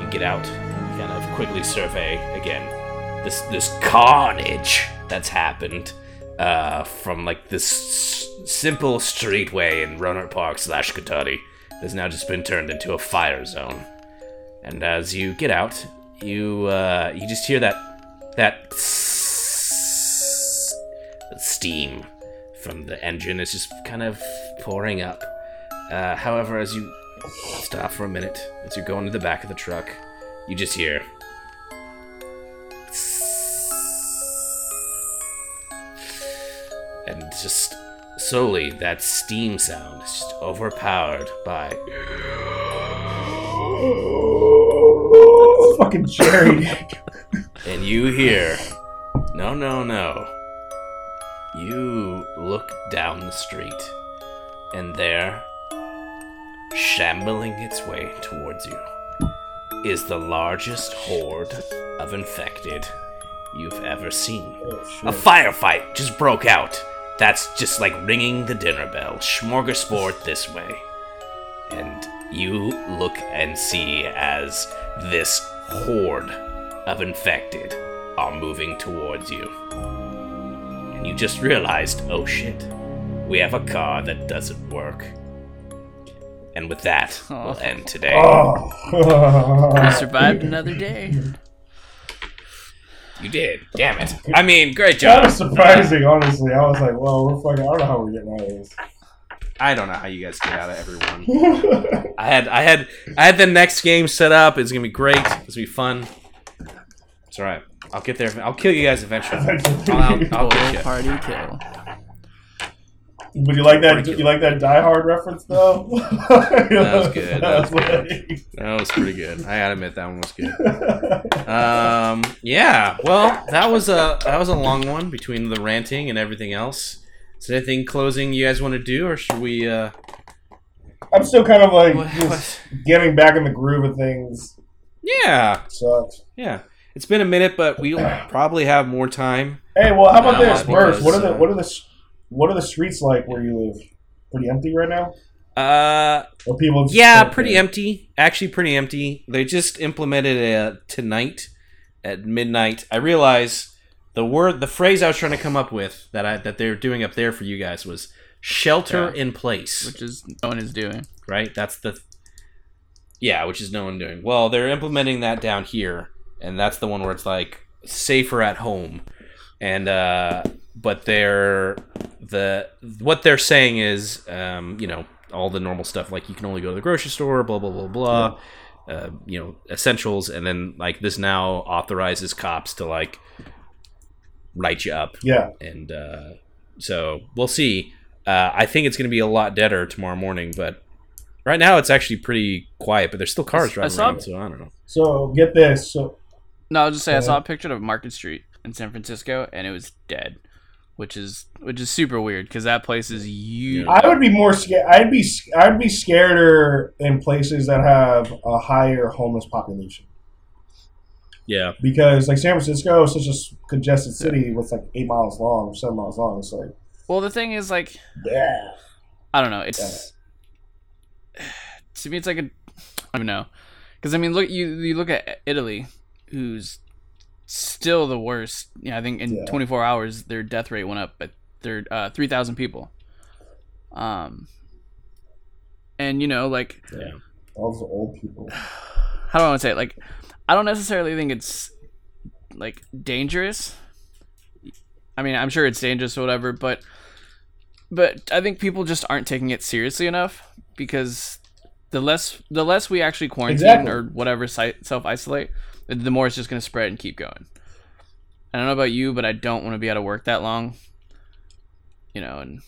you 0.02 0.08
get 0.10 0.22
out, 0.24 0.44
kind 0.98 1.12
of 1.12 1.24
quickly 1.36 1.64
survey 1.64 2.16
again 2.40 2.66
this 3.24 3.42
this 3.52 3.78
carnage 3.82 4.88
that's 5.10 5.28
happened 5.30 5.92
uh, 6.40 6.84
from 6.84 7.26
like 7.26 7.50
this 7.50 7.72
s- 7.72 8.52
simple 8.52 8.98
streetway 9.00 9.84
in 9.84 10.00
Rohnert 10.00 10.32
Park 10.32 10.58
slash 10.58 10.92
Cotati 10.94 11.38
has 11.82 11.94
now 11.94 12.08
just 12.08 12.28
been 12.28 12.44
turned 12.44 12.70
into 12.70 12.94
a 12.94 12.98
fire 12.98 13.46
zone. 13.46 13.86
And 14.64 14.84
as 14.84 15.14
you 15.16 15.36
get 15.36 15.52
out, 15.52 15.86
you 16.22 16.66
uh, 16.66 17.12
you 17.14 17.28
just 17.28 17.46
hear 17.46 17.60
that 17.60 17.76
that 18.36 18.74
steam 21.38 22.06
from 22.62 22.86
the 22.86 23.04
engine 23.04 23.40
is 23.40 23.52
just 23.52 23.72
kind 23.86 24.04
of 24.04 24.22
pouring 24.62 25.02
up. 25.02 25.22
Uh, 25.92 26.16
however, 26.16 26.60
as 26.60 26.74
you 26.74 26.94
stop 27.62 27.92
for 27.92 28.06
a 28.06 28.10
minute, 28.10 28.40
as 28.66 28.76
you 28.78 28.84
go 28.84 28.98
into 29.00 29.12
the 29.12 29.20
back 29.20 29.44
of 29.44 29.50
the 29.50 29.56
truck, 29.56 29.90
you 30.48 30.56
just 30.56 30.74
hear. 30.74 31.02
And 37.10 37.24
just 37.42 37.74
slowly, 38.18 38.70
that 38.80 39.02
steam 39.02 39.58
sound 39.58 40.04
is 40.04 40.10
just 40.12 40.34
overpowered 40.42 41.28
by. 41.46 41.70
Fucking 45.78 46.06
Jerry. 46.06 46.68
And 47.68 47.84
you 47.84 48.08
hear. 48.08 48.58
No, 49.36 49.54
no, 49.54 49.84
no. 49.84 50.28
You 51.56 52.26
look 52.38 52.72
down 52.90 53.20
the 53.20 53.32
street, 53.32 53.92
and 54.74 54.96
there, 54.96 55.44
shambling 56.74 57.52
its 57.54 57.86
way 57.86 58.12
towards 58.22 58.66
you, 58.66 58.80
is 59.86 60.06
the 60.06 60.18
largest 60.18 60.94
horde 60.94 61.54
of 62.00 62.14
infected 62.14 62.88
you've 63.58 63.84
ever 63.84 64.10
seen. 64.10 64.56
Oh, 64.66 64.80
A 65.04 65.12
firefight 65.12 65.96
just 65.96 66.18
broke 66.18 66.46
out. 66.46 66.82
That's 67.20 67.54
just 67.58 67.80
like 67.82 67.94
ringing 68.08 68.46
the 68.46 68.56
dinner 68.56 68.90
bell. 68.92 69.16
Smorgasbord 69.18 70.24
this 70.24 70.50
way. 70.54 70.74
And 71.72 72.08
you 72.32 72.54
look 72.98 73.18
and 73.18 73.58
see 73.58 74.06
as 74.06 74.68
this 75.12 75.40
horde 75.70 76.32
of 76.32 77.02
infected 77.02 77.74
are 78.18 78.34
moving 78.40 78.78
towards 78.78 79.30
you. 79.30 79.50
And 80.96 81.06
you 81.06 81.14
just 81.14 81.42
realized, 81.42 82.02
oh 82.10 82.26
shit, 82.26 82.64
we 83.28 83.38
have 83.40 83.54
a 83.54 83.60
car 83.66 84.02
that 84.04 84.28
doesn't 84.28 84.70
work. 84.70 85.06
And 86.56 86.68
with 86.70 86.82
that, 86.82 87.22
Oh. 87.30 87.46
we'll 87.46 87.60
end 87.60 87.86
today. 87.88 88.16
Oh. 88.92 89.72
We 89.76 89.92
survived 89.92 90.44
another 90.44 90.76
day. 90.76 91.14
You 93.22 93.30
did. 93.30 93.62
Damn 93.76 94.00
it. 94.00 94.14
I 94.34 94.42
mean, 94.44 94.74
great 94.74 95.00
That 95.02 95.22
job. 95.22 95.26
was 95.26 95.36
surprising, 95.38 96.04
honestly. 96.06 96.54
I 96.54 96.62
was 96.62 96.80
like, 96.80 96.98
well, 97.00 97.26
we're 97.28 97.42
fucking, 97.42 97.64
I 97.64 97.68
don't 97.68 97.80
know 97.80 97.86
how 97.86 98.00
we're 98.04 98.12
getting 98.12 98.34
out 98.34 98.42
of 98.42 98.48
this. 98.50 98.76
I 99.60 99.74
don't 99.76 99.88
know 99.90 99.94
how 99.94 100.08
you 100.08 100.26
guys 100.26 100.40
get 100.40 100.54
out 100.54 100.70
of 100.70 100.78
everyone. 100.78 102.14
I 102.18 102.26
had 102.28 102.48
I 102.48 102.62
had 102.62 102.88
I 103.18 103.26
had 103.26 103.38
the 103.38 103.46
next 103.46 103.82
game 103.82 104.08
set 104.08 104.32
up. 104.32 104.58
It's 104.58 104.72
gonna 104.72 104.82
be 104.84 104.88
great. 104.90 105.18
It's 105.18 105.28
gonna 105.30 105.46
be 105.56 105.66
fun. 105.66 106.08
It's 107.28 107.38
all 107.40 107.46
right. 107.46 107.62
I'll 107.92 108.00
get 108.02 108.18
there. 108.18 108.32
I'll 108.42 108.54
kill 108.54 108.72
you 108.74 108.84
guys 108.84 109.04
eventually. 109.04 109.42
I'll, 109.42 110.34
I'll, 110.34 110.50
I'll. 110.54 110.82
Party 110.82 111.10
kill. 111.26 111.60
But 113.36 113.56
you 113.56 113.64
like 113.64 113.82
that? 113.82 113.94
Pretty 114.04 114.12
You 114.20 114.24
like 114.26 114.42
that 114.42 114.60
Die 114.60 114.82
Hard 114.82 115.06
reference 115.06 115.44
though? 115.46 115.88
That 116.30 116.94
was 116.96 117.08
good. 117.14 117.42
That 117.42 117.62
was 117.62 117.70
good. 117.70 118.42
That 118.54 118.80
was 118.80 118.90
pretty 118.92 119.14
good. 119.14 119.40
I 119.46 119.60
gotta 119.60 119.74
admit 119.74 119.96
that 119.96 120.06
one 120.06 120.22
was 120.22 120.32
good. 120.32 120.54
Um, 121.50 122.22
yeah. 122.44 122.98
Well, 123.04 123.44
that 123.50 123.72
was 123.72 123.90
a 123.90 124.20
that 124.24 124.38
was 124.38 124.50
a 124.50 124.56
long 124.56 124.88
one 124.88 125.10
between 125.10 125.50
the 125.50 125.60
ranting 125.62 126.10
and 126.10 126.18
everything 126.20 126.54
else. 126.54 126.98
Is 127.40 127.48
there 127.48 127.58
anything 127.58 127.86
closing 127.86 128.34
you 128.34 128.46
guys 128.46 128.62
want 128.62 128.74
to 128.74 128.80
do, 128.80 129.08
or 129.08 129.18
should 129.18 129.40
we? 129.40 129.68
uh 129.68 129.90
I'm 131.14 131.24
still 131.24 131.44
kind 131.44 131.64
of 131.64 131.74
like 131.74 131.96
what- 131.96 132.08
just 132.12 132.60
getting 132.86 133.16
back 133.16 133.36
in 133.36 133.44
the 133.44 133.50
groove 133.52 133.84
of 133.86 133.96
things. 133.98 134.60
Yeah, 135.02 135.62
Sucks. 135.70 136.24
yeah. 136.36 136.62
It's 136.94 137.06
been 137.06 137.22
a 137.22 137.26
minute, 137.26 137.56
but 137.58 137.80
we'll 137.80 137.98
probably 138.30 138.66
have 138.66 138.88
more 138.88 139.08
time. 139.08 139.62
Hey, 139.76 139.92
well, 139.92 140.12
how 140.12 140.20
about 140.20 140.40
this, 140.40 140.62
Burst? 140.64 141.02
What 141.02 141.16
are 141.16 141.22
the 141.22 141.34
what 141.34 141.50
are 141.50 141.56
the 141.56 141.62
s- 141.62 141.88
what 142.30 142.50
are 142.50 142.54
the 142.56 142.62
streets 142.62 143.02
like 143.02 143.28
where 143.28 143.44
you 143.44 143.58
live? 143.60 143.82
Pretty 144.32 144.50
empty 144.50 144.74
right 144.76 144.90
now. 144.90 145.14
Uh, 145.62 146.24
Or 146.46 146.56
people? 146.58 146.86
Just 146.86 146.96
Yeah, 146.96 147.26
pretty 147.26 147.52
care? 147.52 147.60
empty. 147.60 148.12
Actually, 148.18 148.50
pretty 148.50 148.76
empty. 148.78 149.26
They 149.28 149.44
just 149.46 149.80
implemented 149.80 150.38
it 150.38 150.88
tonight 150.88 151.50
at 152.04 152.26
midnight. 152.26 152.86
I 152.92 152.98
realize 152.98 153.76
the 154.14 154.26
word, 154.26 154.60
the 154.62 154.68
phrase 154.68 155.02
I 155.04 155.08
was 155.08 155.18
trying 155.18 155.32
to 155.34 155.38
come 155.38 155.58
up 155.58 155.72
with 155.72 156.08
that 156.14 156.26
I 156.26 156.38
that 156.38 156.58
they're 156.58 156.76
doing 156.76 157.04
up 157.04 157.16
there 157.16 157.32
for 157.32 157.44
you 157.44 157.58
guys 157.58 157.86
was 157.86 158.08
shelter 158.40 159.12
Yeah. 159.14 159.22
in 159.22 159.32
place. 159.34 159.86
Which 159.86 160.02
is 160.02 160.24
no 160.42 160.50
one 160.50 160.60
is 160.60 160.72
doing. 160.72 161.06
right? 161.28 161.54
That's 161.54 161.78
the 161.78 162.00
yeah, 163.20 163.44
which 163.46 163.60
is 163.62 163.72
no 163.72 163.84
one 163.86 163.98
doing. 164.00 164.22
Well, 164.24 164.50
they're 164.50 164.70
implementing 164.70 165.20
that 165.20 165.42
down 165.42 165.64
here, 165.66 166.10
and 166.42 166.58
that's 166.60 166.78
the 166.78 166.88
one 166.88 167.02
where 167.02 167.12
it's 167.12 167.26
like 167.26 167.68
safer 167.86 168.42
at 168.42 168.58
home, 168.58 169.02
and 169.62 169.88
uh, 169.88 170.44
but 170.76 171.06
they're 171.06 171.78
the 172.22 172.70
what 173.00 173.24
they're 173.24 173.38
saying 173.38 173.78
is, 173.78 174.28
um, 174.30 174.80
you 174.80 174.88
know, 174.88 175.06
all 175.34 175.50
the 175.50 175.60
normal 175.60 175.84
stuff 175.84 176.12
like 176.12 176.30
you 176.30 176.36
can 176.36 176.46
only 176.46 176.62
go 176.62 176.70
to 176.70 176.76
the 176.76 176.82
grocery 176.82 177.12
store, 177.12 177.44
blah 177.44 177.60
blah 177.60 177.70
blah 177.72 177.88
blah. 177.88 178.40
Uh, 178.88 179.12
you 179.28 179.38
know, 179.40 179.56
essentials, 179.70 180.30
and 180.30 180.48
then 180.48 180.74
like 180.78 181.00
this 181.00 181.18
now 181.20 181.58
authorizes 181.58 182.34
cops 182.34 182.74
to 182.74 182.86
like 182.86 183.20
write 184.56 184.84
you 184.86 184.92
up 184.94 185.16
Yeah, 185.24 185.52
and 185.62 185.92
uh, 185.92 186.30
so 186.80 187.22
we'll 187.36 187.48
see. 187.48 187.94
Uh, 188.26 188.52
I 188.54 188.66
think 188.66 188.88
it's 188.88 188.98
going 188.98 189.06
to 189.06 189.10
be 189.10 189.20
a 189.20 189.28
lot 189.28 189.56
deader 189.56 189.86
tomorrow 189.86 190.16
morning, 190.16 190.54
but 190.56 190.84
right 191.46 191.60
now 191.60 191.78
it's 191.78 191.90
actually 191.90 192.18
pretty 192.18 192.68
quiet. 192.80 193.12
But 193.12 193.18
there's 193.18 193.32
still 193.32 193.44
cars 193.44 193.72
I 193.72 193.74
driving 193.74 193.90
saw- 193.92 194.10
around, 194.10 194.22
so 194.22 194.38
I 194.38 194.50
don't 194.50 194.60
know. 194.60 194.72
So 194.88 195.28
get 195.36 195.54
this. 195.54 195.92
So 195.92 196.18
No, 196.72 196.82
I'll 196.86 196.92
just 196.92 197.06
say 197.06 197.16
I 197.16 197.20
saw 197.20 197.38
a 197.38 197.42
picture 197.42 197.72
of 197.72 197.82
Market 197.82 198.12
Street 198.12 198.44
in 198.66 198.74
San 198.74 198.92
Francisco, 198.92 199.48
and 199.54 199.66
it 199.66 199.72
was 199.72 199.92
dead, 200.08 200.38
which 200.96 201.16
is 201.16 201.46
which 201.60 201.80
is 201.80 201.90
super 201.90 202.20
weird 202.20 202.48
because 202.48 202.64
that 202.66 202.84
place 202.84 203.10
is 203.10 203.28
huge. 203.28 203.88
I 203.88 204.08
would 204.08 204.20
be 204.20 204.30
more 204.30 204.54
scared. 204.54 204.86
I'd 204.90 205.12
be 205.12 205.24
sc- 205.24 205.56
I'd 205.56 205.80
be 205.80 205.86
scareder 205.88 206.92
in 207.00 207.20
places 207.20 207.68
that 207.68 207.82
have 207.82 208.34
a 208.46 208.60
higher 208.60 209.08
homeless 209.08 209.46
population 209.46 210.06
Yeah, 211.46 211.74
because 211.82 212.28
like 212.28 212.38
San 212.38 212.54
Francisco 212.54 213.04
is 213.04 213.14
such 213.14 213.28
a 213.28 213.68
congested 213.68 214.14
city 214.14 214.52
with 214.52 214.72
like 214.72 214.84
eight 214.96 215.08
miles 215.08 215.40
long, 215.40 215.74
seven 215.74 215.96
miles 215.96 216.18
long. 216.18 216.40
It's 216.40 216.52
like 216.52 216.70
Well, 217.08 217.22
the 217.22 217.30
thing 217.30 217.54
is, 217.54 217.72
like, 217.72 217.96
yeah. 218.26 218.72
I 219.34 219.42
don't 219.42 219.52
know. 219.52 219.62
It's 219.62 220.14
to 221.96 222.10
me, 222.10 222.18
it's 222.18 222.28
like 222.28 222.38
a 222.38 222.50
I 223.14 223.18
don't 223.18 223.22
even 223.22 223.28
know 223.28 223.46
because 223.96 224.14
I 224.14 224.18
mean, 224.18 224.34
look 224.34 224.50
you 224.50 224.68
you 224.80 224.96
look 224.96 225.10
at 225.10 225.42
Italy, 225.46 225.88
who's 226.28 226.80
still 227.52 228.06
the 228.08 228.20
worst. 228.20 228.68
Yeah, 228.80 228.98
I 228.98 229.02
think 229.02 229.22
in 229.22 229.36
Yeah. 229.36 229.46
24 229.46 229.84
hours 229.84 230.24
their 230.24 230.44
death 230.44 230.70
rate 230.70 230.84
went 230.84 231.00
up, 231.00 231.16
but 231.18 231.32
they're 231.62 231.84
uh, 231.90 232.10
3,000 232.12 232.56
people. 232.56 232.92
Um, 233.92 234.48
and 235.98 236.22
you 236.22 236.28
know, 236.28 236.48
like 236.48 236.82
yeah. 236.94 237.12
All 237.56 237.72
the 237.74 237.86
old 237.86 238.22
people. 238.22 238.50
how 238.54 239.40
do 239.40 239.46
I 239.46 239.50
want 239.50 239.62
to 239.62 239.68
say 239.68 239.72
it? 239.72 239.78
Like, 239.78 239.98
I 240.48 240.54
don't 240.56 240.66
necessarily 240.66 241.16
think 241.16 241.32
it's 241.32 241.72
like 242.54 242.84
dangerous. 243.04 243.76
I 245.18 245.24
mean, 245.24 245.36
I'm 245.36 245.50
sure 245.50 245.66
it's 245.66 245.80
dangerous 245.82 246.18
or 246.18 246.22
whatever, 246.22 246.54
but 246.54 246.82
but 247.92 248.32
I 248.32 248.42
think 248.42 248.60
people 248.60 248.84
just 248.84 249.04
aren't 249.10 249.26
taking 249.28 249.50
it 249.50 249.64
seriously 249.64 250.06
enough 250.08 250.48
because 250.78 251.40
the 251.90 252.00
less 252.00 252.42
the 252.52 252.64
less 252.64 252.90
we 252.92 253.02
actually 253.02 253.28
quarantine 253.30 253.66
Exactly. 253.68 253.92
or 253.92 254.04
whatever 254.04 254.48
self 254.48 255.06
isolate, 255.06 255.50
the 255.90 256.12
more 256.12 256.28
it's 256.28 256.36
just 256.36 256.50
going 256.50 256.60
to 256.60 256.66
spread 256.66 256.90
and 256.90 256.98
keep 257.00 257.18
going. 257.18 257.46
I 258.54 258.58
don't 258.58 258.68
know 258.68 258.74
about 258.74 258.92
you, 258.92 259.14
but 259.14 259.26
I 259.26 259.32
don't 259.32 259.64
want 259.64 259.76
to 259.76 259.80
be 259.80 259.90
out 259.90 259.98
of 259.98 260.04
work 260.04 260.26
that 260.26 260.42
long. 260.42 260.76
You 262.14 262.22
know, 262.22 262.40
and 262.40 262.62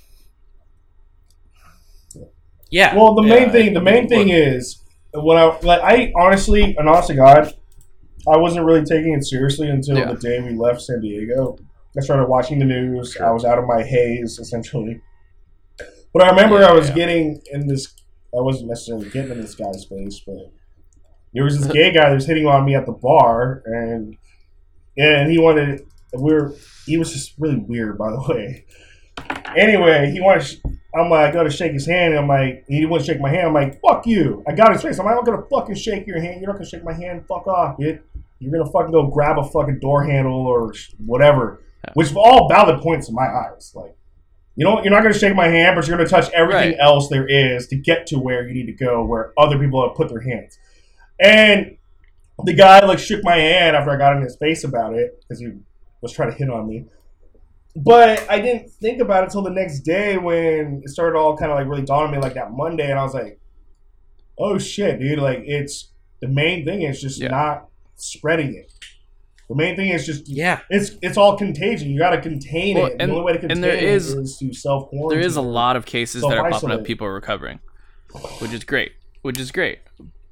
Yeah. 2.70 2.96
Well, 2.96 3.16
the 3.16 3.24
main 3.24 3.52
thing, 3.52 3.74
the 3.74 3.82
main 3.82 4.08
thing 4.08 4.30
is 4.30 4.82
when 5.14 5.38
I 5.38 5.58
like 5.62 5.82
I 5.82 6.12
honestly, 6.18 6.76
and 6.78 6.88
honest 6.88 7.08
to 7.10 7.16
God, 7.16 7.54
I 8.32 8.38
wasn't 8.38 8.66
really 8.66 8.86
taking 8.86 9.14
it 9.14 9.26
seriously 9.26 9.68
until 9.70 9.98
Yeah. 9.98 10.14
the 10.14 10.20
day 10.20 10.40
we 10.42 10.56
left 10.56 10.82
San 10.82 11.02
Diego. 11.02 11.58
I 11.98 12.02
started 12.02 12.28
watching 12.30 12.60
the 12.60 12.66
news. 12.66 13.14
Sure. 13.14 13.26
I 13.26 13.32
was 13.32 13.44
out 13.44 13.58
of 13.60 13.66
my 13.66 13.84
haze 13.84 14.40
essentially. 14.40 15.02
But 16.14 16.24
I 16.24 16.30
remember 16.30 16.60
Yeah, 16.60 16.68
I 16.68 16.74
was 16.74 16.90
yeah. 16.90 16.96
getting 16.96 17.42
in 17.52 17.68
this. 17.68 17.94
I 18.34 18.40
wasn't 18.42 18.70
necessarily 18.70 19.10
getting 19.10 19.32
in 19.32 19.42
this 19.42 19.56
guy's 19.56 19.84
face, 19.86 20.22
but 20.26 20.52
there 21.34 21.44
was 21.44 21.60
this 21.60 21.72
gay 21.72 21.92
guy 21.92 22.10
that 22.10 22.16
was 22.16 22.26
hitting 22.26 22.46
on 22.48 22.66
me 22.66 22.76
at 22.76 22.86
the 22.86 22.92
bar, 22.92 23.64
and 23.66 24.18
and 24.98 25.32
he 25.32 25.38
wanted. 25.40 25.86
We 26.14 26.34
were. 26.34 26.54
He 26.86 26.98
was 26.98 27.14
just 27.14 27.34
really 27.40 27.58
weird, 27.58 27.98
by 27.98 28.12
the 28.12 28.22
way. 28.28 28.66
Anyway, 29.56 30.12
he 30.12 30.20
wanted. 30.20 30.62
I'm 30.94 31.10
like, 31.10 31.30
I 31.30 31.32
gotta 31.32 31.50
shake 31.50 31.72
his 31.72 31.86
hand. 31.88 32.14
And 32.14 32.20
I'm 32.20 32.28
like, 32.28 32.66
he 32.68 32.86
wouldn't 32.86 33.06
shake 33.06 33.22
my 33.22 33.30
hand. 33.30 33.48
I'm 33.48 33.54
like, 33.54 33.80
fuck 33.82 34.06
you. 34.06 34.44
I 34.48 34.54
got 34.54 34.74
his 34.74 34.82
face. 34.82 35.00
I'm 35.00 35.06
like, 35.06 35.14
I'm 35.18 35.24
not 35.24 35.26
gonna 35.26 35.44
fucking 35.50 35.76
shake 35.76 36.06
your 36.06 36.20
hand. 36.20 36.42
You're 36.42 36.48
not 36.50 36.58
gonna 36.58 36.66
shake 36.70 36.84
my 36.84 36.94
hand. 36.94 37.26
Fuck 37.28 37.48
off, 37.48 37.78
bitch. 37.78 38.02
You're 38.40 38.52
gonna 38.52 38.70
fucking 38.70 38.92
go 38.92 39.08
grab 39.08 39.38
a 39.38 39.44
fucking 39.44 39.80
door 39.80 40.04
handle 40.04 40.46
or 40.48 40.74
whatever. 41.06 41.62
Which 41.94 42.14
all 42.16 42.50
valid 42.50 42.82
points 42.82 43.08
in 43.08 43.16
my 43.16 43.26
eyes. 43.28 43.72
Like, 43.74 43.96
you 44.56 44.66
know, 44.66 44.82
you're 44.84 44.92
not 44.92 45.02
gonna 45.04 45.14
shake 45.14 45.36
my 45.36 45.48
hand, 45.48 45.76
but 45.78 45.88
you're 45.88 45.96
gonna 45.98 46.10
touch 46.10 46.30
everything 46.34 46.72
Right. 46.72 46.78
else 46.80 47.08
there 47.08 47.26
is 47.28 47.68
to 47.68 47.78
get 47.78 48.06
to 48.08 48.20
where 48.20 48.46
you 48.48 48.54
need 48.54 48.66
to 48.66 48.74
go, 48.86 49.06
where 49.06 49.32
other 49.38 49.58
people 49.58 49.88
have 49.88 49.96
put 49.96 50.10
their 50.10 50.20
hands. 50.22 50.58
And 51.22 51.78
the 52.44 52.54
guy 52.54 52.84
like 52.86 53.00
shook 53.00 53.24
my 53.24 53.36
hand 53.38 53.76
after 53.76 53.92
I 53.92 53.98
got 53.98 54.16
in 54.18 54.24
his 54.24 54.36
face 54.38 54.64
about 54.64 54.96
it 54.96 55.22
because 55.22 55.40
he 55.40 55.50
was 56.02 56.12
trying 56.12 56.32
to 56.32 56.36
hit 56.38 56.50
on 56.50 56.68
me. 56.68 56.86
But 57.76 58.30
I 58.30 58.40
didn't 58.42 58.70
think 58.72 59.00
about 59.02 59.24
it 59.24 59.26
until 59.28 59.44
the 59.44 59.50
next 59.52 59.82
day 59.82 60.18
when 60.18 60.82
it 60.84 60.90
started 60.90 61.18
all 61.18 61.38
kind 61.38 61.52
of 61.52 61.58
like 61.58 61.68
really 61.68 61.84
dawning 61.84 62.08
on 62.08 62.12
me 62.12 62.18
like 62.20 62.34
that 62.34 62.52
Monday, 62.52 62.90
and 62.90 63.00
I 63.00 63.04
was 63.04 63.14
like, 63.14 63.40
"Oh 64.38 64.58
shit, 64.58 65.00
dude! 65.00 65.20
Like 65.20 65.44
it's 65.46 65.90
the 66.22 66.28
main 66.28 66.66
thing 66.66 66.82
is 66.82 67.00
just 67.00 67.22
Yeah. 67.22 67.30
not 67.30 67.68
spreading 67.96 68.56
it. 68.56 68.74
The 69.48 69.56
main 69.56 69.76
thing 69.78 69.90
is 69.90 70.06
just 70.06 70.28
Yeah. 70.28 70.60
it's 70.70 70.92
it's 71.02 71.18
all 71.18 71.38
contagion. 71.38 71.90
You 71.92 72.00
got 72.00 72.10
to 72.12 72.22
contain 72.22 72.76
Well, 72.78 72.88
it. 72.88 72.98
and- 73.00 73.10
the 73.12 73.16
only 73.16 73.26
way 73.26 73.34
to 73.34 73.40
contain 73.40 73.58
and 73.58 73.64
there 73.64 73.76
it 73.76 73.84
is- 73.84 74.14
is 74.16 74.38
to 74.40 74.54
self 74.54 74.90
quarantine. 74.90 75.20
there 75.20 75.26
is 75.28 75.36
a 75.38 75.42
lot 75.42 75.76
of 75.78 75.86
cases 75.86 76.24
that 76.24 76.38
are 76.38 76.50
popping 76.50 76.72
up. 76.72 76.84
People 76.84 77.08
are 77.08 77.14
recovering, 77.14 77.60
which 78.40 78.52
is 78.54 78.64
great. 78.66 78.94
Which 79.22 79.40
is 79.40 79.52
great. 79.52 79.80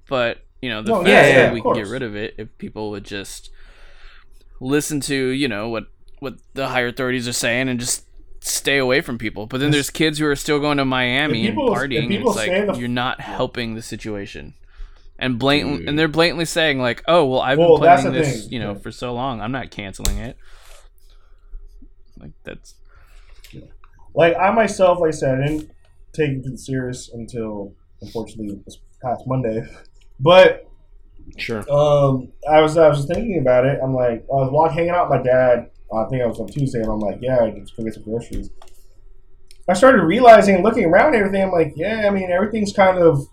But 0.10 0.40
you 0.62 0.70
know, 0.70 0.82
the 0.82 0.90
No, 0.92 0.96
fact 0.98 1.08
yeah, 1.10 1.22
that 1.22 1.34
yeah, 1.48 1.54
we 1.54 1.62
can 1.62 1.74
get 1.74 1.88
rid 1.88 2.02
of 2.04 2.16
it 2.16 2.36
if 2.38 2.56
people 2.58 2.90
would 2.92 3.04
just 3.06 3.50
listen 4.62 5.00
to 5.00 5.16
you 5.16 5.48
know 5.48 5.70
what 5.70 5.86
what 6.20 6.36
the 6.54 6.68
higher 6.68 6.88
authorities 6.88 7.28
are 7.28 7.34
saying 7.34 7.70
and 7.70 7.80
just 7.80 8.06
stay 8.42 8.78
away 8.78 9.02
from 9.02 9.18
people. 9.18 9.46
But 9.46 9.60
then 9.60 9.72
there's 9.72 9.90
kids 9.90 10.20
who 10.20 10.26
are 10.28 10.36
still 10.36 10.60
going 10.60 10.78
to 10.78 10.86
Miami 10.86 11.46
If 11.48 11.52
and 11.52 11.60
partying, 11.60 12.04
and 12.06 12.14
it's 12.14 12.36
like 12.36 12.52
the- 12.68 12.74
you're 12.78 12.88
not 12.90 13.22
helping 13.22 13.76
the 13.76 13.82
situation. 13.82 14.54
And 15.22 15.38
blatant, 15.38 15.80
Dude. 15.80 15.90
and 15.90 16.00
they're 16.00 16.08
blatantly 16.08 16.46
saying 16.46 16.80
like, 16.80 17.04
"Oh, 17.06 17.26
well, 17.26 17.42
I've 17.42 17.58
Well, 17.58 17.78
been 17.78 17.88
playing 18.02 18.14
this, 18.14 18.44
thing. 18.44 18.54
you 18.54 18.60
know, 18.60 18.72
Yeah. 18.72 18.78
for 18.80 18.92
so 18.92 19.14
long. 19.14 19.42
I'm 19.42 19.52
not 19.52 19.70
canceling 19.72 20.18
it." 20.18 20.38
Like 22.18 22.32
that's 22.44 22.76
like 24.16 24.36
I 24.36 24.52
myself, 24.52 25.00
like 25.00 25.10
I 25.10 25.12
said, 25.12 25.42
I 25.42 25.48
didn't 25.48 25.72
take 26.14 26.32
it 26.32 26.60
serious 26.60 27.10
until 27.14 27.74
unfortunately 28.02 28.62
this 28.66 28.78
past 29.02 29.24
Monday. 29.28 29.62
But 30.20 30.66
Sure. 31.38 31.60
um, 31.72 32.30
I 32.50 32.62
was 32.62 32.78
I 32.78 32.90
was 32.90 33.06
thinking 33.06 33.40
about 33.40 33.66
it. 33.66 33.80
I'm 33.82 33.94
like 33.94 34.26
I 34.30 34.36
was 34.36 34.52
walking, 34.52 34.78
hanging 34.78 34.92
out 34.92 35.10
with 35.10 35.20
my 35.20 35.24
dad. 35.24 35.70
I 35.94 36.06
think 36.10 36.22
I 36.22 36.28
was 36.28 36.40
on 36.40 36.48
Tuesday, 36.48 36.80
and 36.80 36.90
I'm 36.90 37.00
like, 37.00 37.20
yeah, 37.22 37.40
I 37.40 37.52
just 37.52 37.76
go 37.76 37.84
get 37.84 37.94
some 37.94 38.04
groceries. 38.04 38.50
I 39.68 39.74
started 39.74 40.04
realizing, 40.04 40.64
looking 40.64 40.86
around 40.86 41.16
everything, 41.16 41.44
I'm 41.44 41.52
like, 41.52 41.74
yeah, 41.76 42.06
I 42.08 42.10
mean, 42.10 42.32
everything's 42.32 42.74
kind 42.74 42.98
of 42.98 43.28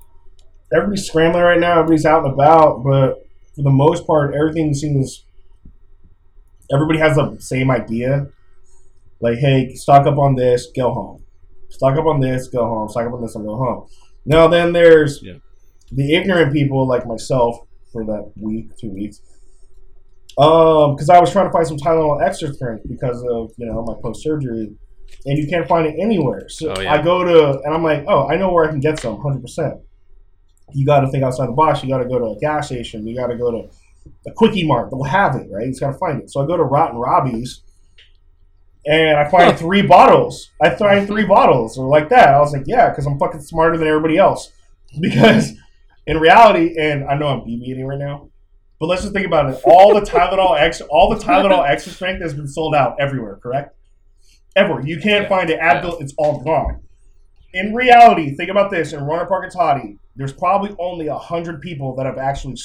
everybody's 0.72 1.06
scrambling 1.06 1.42
right 1.44 1.60
now. 1.60 1.80
Everybody's 1.80 2.06
out 2.06 2.24
and 2.24 2.32
about, 2.32 2.82
but 2.84 3.26
for 3.54 3.62
the 3.62 3.70
most 3.70 4.06
part, 4.06 4.34
everything 4.34 4.74
seems 4.74 5.24
everybody 6.72 6.98
has 6.98 7.16
the 7.16 7.36
same 7.40 7.70
idea. 7.70 8.26
Like, 9.20 9.38
hey, 9.38 9.74
stock 9.74 10.06
up 10.06 10.18
on 10.18 10.34
this, 10.34 10.68
go 10.76 10.92
home. 10.92 11.22
Stock 11.70 11.98
up 11.98 12.06
on 12.06 12.20
this, 12.20 12.48
go 12.48 12.66
home. 12.66 12.88
Stock 12.88 13.06
up 13.06 13.14
on 13.14 13.22
this, 13.22 13.34
and 13.34 13.44
go 13.46 13.56
home. 13.56 13.86
Now, 14.24 14.46
then 14.46 14.72
there's 14.72 15.20
Yeah. 15.22 15.34
The 15.92 16.14
ignorant 16.14 16.52
people 16.52 16.86
like 16.86 17.06
myself 17.06 17.58
for 17.92 18.04
that 18.04 18.32
week, 18.36 18.76
two 18.76 18.90
weeks. 18.90 19.20
Um, 20.38 20.94
because 20.94 21.08
I 21.08 21.18
was 21.18 21.32
trying 21.32 21.46
to 21.46 21.52
find 21.52 21.66
some 21.66 21.78
Tylenol 21.78 22.22
extra 22.22 22.52
strength 22.52 22.86
because 22.88 23.22
of 23.30 23.52
you 23.56 23.66
know 23.66 23.82
my 23.84 23.94
post 24.02 24.22
surgery, 24.22 24.70
and 25.24 25.38
you 25.38 25.46
can't 25.48 25.66
find 25.66 25.86
it 25.86 25.94
anywhere. 25.98 26.48
So 26.48 26.74
Oh, 26.76 26.80
yeah. 26.80 26.92
I 26.92 27.02
go 27.02 27.24
to 27.24 27.60
and 27.64 27.74
I'm 27.74 27.82
like, 27.82 28.04
oh, 28.06 28.28
I 28.28 28.36
know 28.36 28.52
where 28.52 28.66
I 28.66 28.68
can 28.68 28.80
get 28.80 28.98
some, 29.00 29.18
hundred 29.20 29.40
percent. 29.40 29.80
You 30.74 30.84
got 30.84 31.00
to 31.00 31.10
think 31.10 31.24
outside 31.24 31.48
the 31.48 31.52
box. 31.52 31.82
You 31.82 31.88
got 31.88 31.98
to 31.98 32.08
go 32.08 32.18
to 32.18 32.24
a 32.36 32.38
gas 32.38 32.66
station. 32.66 33.06
You 33.06 33.16
got 33.16 33.28
to 33.28 33.36
go 33.36 33.50
to 33.50 33.70
a 34.26 34.32
quickie 34.32 34.66
mart. 34.66 34.90
They'll 34.90 35.04
have 35.04 35.36
it, 35.36 35.48
right? 35.50 35.64
You 35.64 35.70
just 35.70 35.80
got 35.80 35.92
to 35.92 35.98
find 35.98 36.20
it. 36.22 36.30
So 36.30 36.42
I 36.42 36.46
go 36.46 36.56
to 36.56 36.64
Rotten 36.64 36.98
Robbie's, 36.98 37.62
and 38.84 39.16
I 39.16 39.30
find 39.30 39.56
three 39.56 39.82
bottles. 39.82 40.50
I 40.60 40.70
find 40.70 41.06
three 41.06 41.24
bottles, 41.24 41.78
or 41.78 41.88
like 41.88 42.08
that. 42.10 42.28
I 42.34 42.40
was 42.40 42.52
like, 42.52 42.64
yeah, 42.66 42.90
because 42.90 43.06
I'm 43.06 43.18
fucking 43.18 43.40
smarter 43.40 43.78
than 43.78 43.88
everybody 43.88 44.18
else. 44.18 44.52
Because 45.00 45.52
in 46.06 46.18
reality, 46.18 46.76
and 46.78 47.04
I 47.04 47.14
know 47.16 47.28
I'm 47.28 47.44
deviating 47.44 47.84
right 47.86 47.98
now, 47.98 48.28
but 48.78 48.86
let's 48.86 49.02
just 49.02 49.14
think 49.14 49.26
about 49.26 49.50
it. 49.50 49.60
All 49.64 49.94
the 49.94 50.00
Tylenol 50.00 50.58
X, 50.58 50.80
all 50.82 51.10
the 51.10 51.22
Tylenol 51.22 51.68
extra 51.68 51.92
strength 51.92 52.22
has 52.22 52.34
been 52.34 52.46
sold 52.48 52.74
out 52.74 52.96
everywhere. 53.00 53.36
Correct? 53.42 53.74
Everywhere. 54.54 54.86
You 54.86 55.00
can't 55.00 55.24
Yeah. 55.24 55.28
find 55.28 55.50
it. 55.50 55.60
Advil, 55.60 56.00
it's 56.00 56.14
all 56.18 56.40
gone. 56.42 56.80
In 57.52 57.74
reality, 57.74 58.34
think 58.34 58.50
about 58.50 58.70
this. 58.70 58.92
In 58.92 59.00
Rohnert 59.00 59.28
Park 59.28 59.44
and 59.44 59.52
Toddy, 59.52 59.98
there's 60.14 60.32
probably 60.32 60.74
only 60.78 61.08
hundred 61.08 61.60
people 61.60 61.94
that 61.96 62.06
have 62.06 62.18
actually 62.18 62.56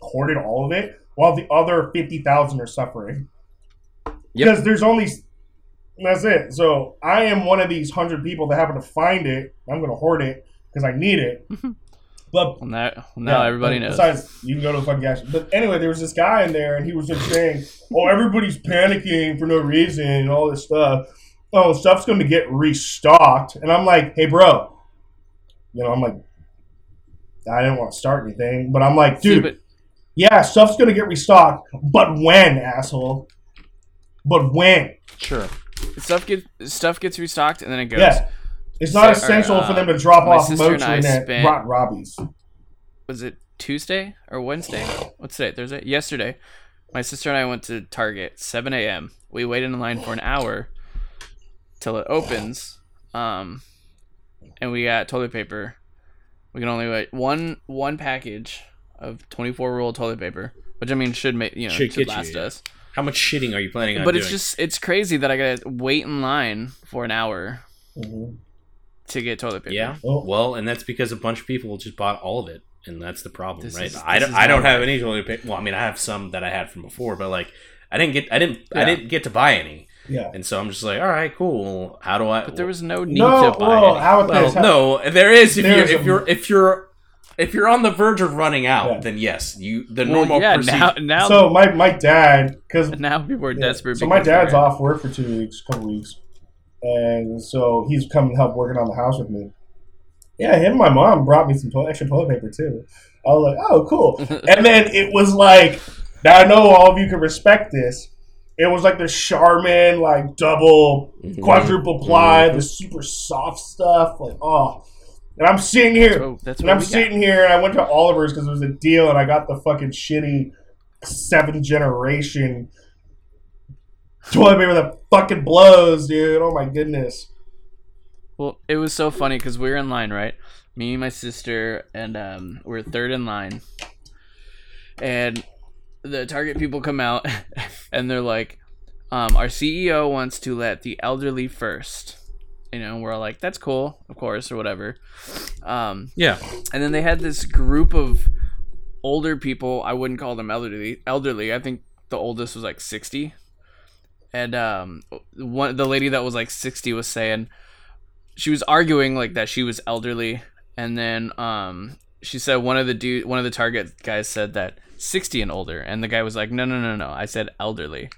hoarded 0.00 0.36
all 0.36 0.66
of 0.66 0.72
it, 0.72 1.00
while 1.14 1.34
the 1.34 1.46
other 1.50 1.90
fifty 1.94 2.18
thousand 2.22 2.60
are 2.60 2.66
suffering. 2.66 3.28
Yep. 4.06 4.14
Because 4.34 4.64
there's 4.64 4.82
only 4.82 5.08
that's 6.02 6.24
it. 6.24 6.52
So 6.54 6.96
I 7.02 7.24
am 7.24 7.44
one 7.44 7.60
of 7.60 7.68
these 7.68 7.90
hundred 7.90 8.22
people 8.24 8.46
that 8.48 8.56
happen 8.58 8.74
to 8.76 8.80
find 8.82 9.26
it. 9.26 9.54
I'm 9.70 9.78
going 9.80 9.90
to 9.90 9.96
hoard 9.96 10.22
it 10.22 10.46
because 10.72 10.84
I 10.84 10.92
need 10.92 11.18
it. 11.18 11.46
But 12.32 12.60
well, 12.60 12.70
now, 12.70 13.06
now 13.16 13.42
yeah, 13.42 13.48
everybody 13.48 13.78
knows. 13.78 13.92
Besides, 13.92 14.38
you 14.44 14.54
can 14.54 14.62
go 14.62 14.72
to 14.72 14.80
the 14.80 14.86
fucking 14.86 15.00
gas. 15.00 15.18
Station. 15.18 15.32
But 15.32 15.52
anyway, 15.52 15.78
there 15.78 15.88
was 15.88 16.00
this 16.00 16.12
guy 16.12 16.44
in 16.44 16.52
there, 16.52 16.76
and 16.76 16.86
he 16.86 16.92
was 16.92 17.08
just 17.08 17.28
saying, 17.30 17.64
"Oh, 17.92 18.06
everybody's 18.06 18.58
panicking 18.58 19.38
for 19.38 19.46
no 19.46 19.58
reason 19.58 20.06
and 20.06 20.30
all 20.30 20.50
this 20.50 20.64
stuff. 20.64 21.08
Oh, 21.52 21.72
stuff's 21.72 22.04
going 22.04 22.20
to 22.20 22.28
get 22.28 22.50
restocked." 22.50 23.56
And 23.56 23.72
I'm 23.72 23.84
like, 23.84 24.14
"Hey, 24.14 24.26
bro," 24.26 24.78
you 25.72 25.82
know, 25.82 25.92
I'm 25.92 26.00
like, 26.00 26.16
I 27.50 27.62
didn't 27.62 27.78
want 27.78 27.92
to 27.92 27.98
start 27.98 28.24
anything, 28.24 28.72
but 28.72 28.82
I'm 28.82 28.96
like, 28.96 29.20
See, 29.20 29.34
dude, 29.34 29.42
but 29.42 29.58
yeah, 30.14 30.42
stuff's 30.42 30.76
going 30.76 30.88
to 30.88 30.94
get 30.94 31.06
restocked, 31.06 31.68
but 31.82 32.18
when, 32.18 32.58
asshole? 32.58 33.28
But 34.24 34.52
when? 34.52 34.96
Sure. 35.16 35.48
stuff 35.98 36.26
gets 36.26 36.46
stuff 36.64 37.00
gets 37.00 37.18
restocked 37.18 37.62
and 37.62 37.72
then 37.72 37.80
it 37.80 37.86
goes. 37.86 38.00
Yeah. 38.00 38.28
It's 38.80 38.94
not 38.94 39.14
So- 39.16 39.22
essential 39.24 39.56
uh, 39.56 39.66
for 39.66 39.74
them 39.74 39.86
to 39.88 39.98
drop 39.98 40.24
off 40.26 40.46
sister 40.46 40.74
and 40.74 40.82
I 40.82 40.98
Motrin 40.98 41.04
at 41.04 41.22
spent- 41.24 41.46
Rotten 41.46 41.68
Robbie's. 41.68 42.18
Was 43.06 43.22
it 43.22 43.36
Tuesday 43.58 44.14
or 44.28 44.40
Wednesday? 44.40 44.84
What's 45.18 45.36
today? 45.36 45.52
Thursday? 45.54 45.82
Yesterday, 45.84 46.36
my 46.94 47.02
sister 47.02 47.28
and 47.28 47.36
I 47.38 47.44
went 47.44 47.62
to 47.64 47.82
Target 47.82 48.38
7 48.40 48.72
a.m. 48.72 49.10
We 49.30 49.44
waited 49.44 49.66
in 49.66 49.78
line 49.78 50.00
for 50.00 50.12
an 50.12 50.20
hour 50.20 50.68
till 51.80 51.96
it 51.98 52.06
opens, 52.08 52.78
um, 53.14 53.62
and 54.60 54.72
we 54.72 54.84
got 54.84 55.08
toilet 55.08 55.32
paper. 55.32 55.76
We 56.52 56.60
can 56.60 56.68
only 56.68 56.88
wait 56.88 57.12
one 57.12 57.60
one 57.66 57.96
package 57.98 58.62
of 58.98 59.28
24 59.30 59.76
roll 59.76 59.92
toilet 59.92 60.18
paper, 60.18 60.52
which 60.78 60.90
I 60.90 60.94
mean 60.94 61.12
should 61.12 61.34
make 61.34 61.54
you 61.54 61.68
know 61.68 61.74
Should 61.74 61.92
should, 61.92 62.06
get 62.06 62.12
you, 62.12 62.16
last 62.16 62.34
yeah. 62.34 62.40
us. 62.42 62.62
How 62.96 63.02
much 63.02 63.14
shitting 63.18 63.54
are 63.54 63.60
you 63.60 63.70
planning 63.70 63.98
on 63.98 64.04
But 64.04 64.12
doing? 64.12 64.22
it's 64.22 64.30
just 64.30 64.58
it's 64.58 64.78
crazy 64.78 65.16
that 65.18 65.30
I 65.30 65.36
gotta 65.36 65.68
wait 65.68 66.04
in 66.04 66.20
line 66.22 66.68
for 66.86 67.04
an 67.04 67.10
hour 67.12 67.60
Mhm. 67.96 68.38
To 69.10 69.22
get 69.22 69.38
toilet 69.38 69.62
paper. 69.64 69.74
yeah. 69.74 69.96
Oh. 70.04 70.24
Well, 70.24 70.54
and 70.54 70.66
that's 70.66 70.82
because 70.82 71.12
a 71.12 71.16
bunch 71.16 71.40
of 71.40 71.46
people 71.46 71.76
just 71.76 71.96
bought 71.96 72.20
all 72.22 72.40
of 72.40 72.48
it, 72.48 72.62
and 72.86 73.00
that's 73.00 73.22
the 73.22 73.30
problem, 73.30 73.64
This 73.64 73.76
right? 73.76 73.86
is- 73.86 73.96
I 74.04 74.18
don't. 74.18 74.34
I 74.34 74.46
don't 74.46 74.62
have 74.62 74.80
right. 74.80 74.88
any 74.88 74.98
toilet 75.00 75.26
paper. 75.26 75.48
Well, 75.48 75.58
I 75.58 75.60
mean, 75.62 75.74
I 75.74 75.80
have 75.80 75.98
some 75.98 76.30
that 76.30 76.42
I 76.42 76.50
had 76.50 76.70
from 76.70 76.82
before, 76.82 77.16
but 77.16 77.28
like, 77.28 77.52
I 77.92 77.98
didn't 77.98 78.12
get. 78.14 78.32
I 78.32 78.38
didn't. 78.38 78.60
I 78.74 78.84
didn't 78.84 79.08
get 79.08 79.24
to 79.24 79.30
buy 79.30 79.54
any, 79.54 79.88
Yeah. 80.08 80.30
and 80.32 80.44
so 80.46 80.58
I'm 80.60 80.68
just 80.70 80.82
like, 80.82 81.00
all 81.00 81.08
right, 81.08 81.34
cool. 81.34 81.98
How 82.02 82.18
do 82.18 82.28
I? 82.28 82.44
But 82.44 82.56
there 82.56 82.66
was 82.66 82.82
no 82.82 83.04
need 83.04 83.18
No, 83.18 83.52
to 83.52 83.58
buy 83.58 83.68
well, 83.68 83.96
it. 83.96 84.00
how 84.00 84.20
about 84.20 84.54
Well, 84.54 84.62
no, 85.02 85.10
there 85.10 85.32
is. 85.32 85.58
If 85.58 85.64
There's 85.64 85.90
you're 85.90 85.98
if 85.98 86.02
a- 86.02 86.04
you're 86.04 86.28
if 86.28 86.48
you're 86.50 86.86
if 87.38 87.54
you're 87.54 87.68
on 87.68 87.82
the 87.82 87.90
verge 87.90 88.20
of 88.20 88.34
running 88.34 88.66
out, 88.66 88.90
Yeah. 88.90 89.00
then 89.00 89.16
yes, 89.18 89.56
you 89.58 89.84
the 89.88 90.04
Well, 90.04 90.12
normal 90.12 90.40
yeah, 90.42 90.56
procedure. 90.56 90.78
now 90.78 90.92
now 91.00 91.28
So 91.28 91.48
my, 91.48 91.72
my 91.72 91.90
dad, 91.90 92.56
because 92.68 92.90
now 92.98 93.18
people 93.20 93.46
are 93.46 93.54
desperate. 93.54 93.96
So 93.96 94.06
my 94.06 94.20
dad's 94.20 94.52
off 94.52 94.78
work 94.78 95.00
for 95.00 95.08
two 95.08 95.38
weeks, 95.38 95.62
couple 95.62 95.86
weeks, 95.88 96.16
and 96.82 97.42
so 97.42 97.86
he's 97.88 98.06
come 98.12 98.28
and 98.28 98.36
help 98.36 98.56
working 98.56 98.80
on 98.80 98.88
the 98.88 98.94
house 98.94 99.18
with 99.18 99.30
me. 99.30 99.50
Yeah, 100.38 100.56
him 100.56 100.72
and 100.72 100.78
my 100.78 100.88
mom 100.88 101.24
brought 101.24 101.46
me 101.48 101.54
some 101.54 101.70
to- 101.72 101.88
extra 101.88 102.08
toilet 102.08 102.30
paper 102.34 102.50
too. 102.50 102.84
I 103.26 103.30
was 103.30 103.54
like, 103.54 103.66
oh, 103.70 103.86
cool. 103.86 104.16
and 104.48 104.64
then 104.64 104.94
it 104.94 105.12
was 105.12 105.34
like, 105.34 105.80
now 106.24 106.36
I 106.38 106.44
know 106.44 106.68
all 106.70 106.92
of 106.92 106.98
you 106.98 107.08
can 107.08 107.20
respect 107.20 107.72
this. 107.72 108.08
it 108.58 108.70
was 108.70 108.82
like 108.84 108.98
the 108.98 109.08
Charmin, 109.08 110.00
like 110.02 110.36
double, 110.36 111.14
Mhm. 111.24 111.40
quadruple 111.40 111.98
ply, 112.00 112.48
Mhm. 112.50 112.56
the 112.56 112.62
super 112.62 113.00
soft 113.02 113.58
stuff. 113.58 114.20
Like, 114.20 114.36
oh. 114.42 114.84
And 115.38 115.48
I'm 115.48 115.56
sitting 115.56 115.94
here, 115.94 116.12
So 116.18 116.38
that's 116.42 116.60
and 116.60 116.70
I'm 116.70 116.76
we 116.76 116.82
got. 116.82 116.90
sitting 116.90 117.22
here, 117.22 117.44
and 117.44 117.52
I 117.54 117.62
went 117.62 117.72
to 117.74 117.82
Oliver's 117.86 118.32
because 118.34 118.46
it 118.46 118.50
was 118.50 118.60
a 118.60 118.68
deal, 118.68 119.08
and 119.08 119.16
I 119.16 119.24
got 119.24 119.48
the 119.48 119.56
fucking 119.64 119.92
shitty 119.92 120.52
seven 121.02 121.62
generation 121.62 122.68
toilet 124.32 124.58
paper 124.58 124.74
that 124.74 124.98
fucking 125.10 125.44
blows, 125.44 126.06
dude. 126.06 126.42
Oh 126.42 126.52
my 126.52 126.64
goodness. 126.66 127.26
Well, 128.38 128.58
it 128.68 128.76
was 128.76 128.92
so 128.92 129.10
funny 129.10 129.36
because 129.36 129.58
we 129.58 129.70
were 129.70 129.76
in 129.76 129.90
line, 129.90 130.12
right? 130.12 130.34
Me, 130.76 130.96
my 130.96 131.08
sister, 131.10 131.84
and 131.94 132.16
um, 132.16 132.60
we're 132.64 132.82
third 132.82 133.10
in 133.10 133.26
line. 133.26 133.60
And 135.02 135.44
the 136.02 136.26
Target 136.26 136.58
people 136.58 136.80
come 136.80 137.00
out 137.00 137.26
and 137.92 138.10
they're 138.10 138.20
like, 138.20 138.58
um, 139.12 139.36
our 139.36 139.46
CEO 139.46 140.10
wants 140.10 140.38
to 140.40 140.54
let 140.56 140.82
the 140.82 140.98
elderly 141.02 141.48
first. 141.48 142.16
You 142.72 142.78
know, 142.78 142.98
we're 142.98 143.12
all 143.12 143.20
like, 143.20 143.40
that's 143.40 143.58
cool, 143.58 143.98
of 144.08 144.16
course, 144.16 144.52
or 144.52 144.56
whatever. 144.56 144.96
Um, 145.62 146.12
Yeah. 146.14 146.38
and 146.72 146.82
then 146.82 146.92
they 146.92 147.02
had 147.02 147.20
this 147.20 147.44
group 147.44 147.92
of 147.94 148.28
older 149.02 149.36
people. 149.36 149.82
I 149.84 149.92
wouldn't 149.92 150.20
call 150.20 150.36
them 150.36 150.50
elderly. 150.50 151.02
Elderly. 151.06 151.52
I 151.52 151.58
think 151.58 151.82
the 152.10 152.16
oldest 152.16 152.54
was 152.54 152.62
like 152.64 152.80
sixty. 152.80 153.34
And 154.32 154.54
um, 154.54 155.02
one 155.36 155.76
the 155.76 155.86
lady 155.86 156.08
that 156.10 156.22
was 156.22 156.34
like 156.34 156.50
sixty 156.50 156.92
was 156.92 157.06
saying 157.06 157.48
she 158.36 158.50
was 158.50 158.62
arguing 158.64 159.14
like 159.16 159.34
that 159.34 159.48
she 159.48 159.62
was 159.62 159.80
elderly, 159.86 160.42
and 160.76 160.96
then 160.96 161.32
um, 161.38 161.96
she 162.22 162.38
said 162.38 162.56
one 162.56 162.76
of 162.76 162.86
the 162.86 162.94
dude 162.94 163.24
one 163.26 163.38
of 163.38 163.44
the 163.44 163.50
target 163.50 163.92
guys 164.02 164.28
said 164.28 164.54
that 164.54 164.78
sixty 164.96 165.42
and 165.42 165.50
older, 165.50 165.80
and 165.80 166.02
the 166.02 166.08
guy 166.08 166.22
was 166.22 166.36
like, 166.36 166.50
no, 166.52 166.64
no, 166.64 166.80
no, 166.80 166.94
no, 166.96 167.10
I 167.10 167.24
said 167.26 167.48
elderly. 167.58 168.08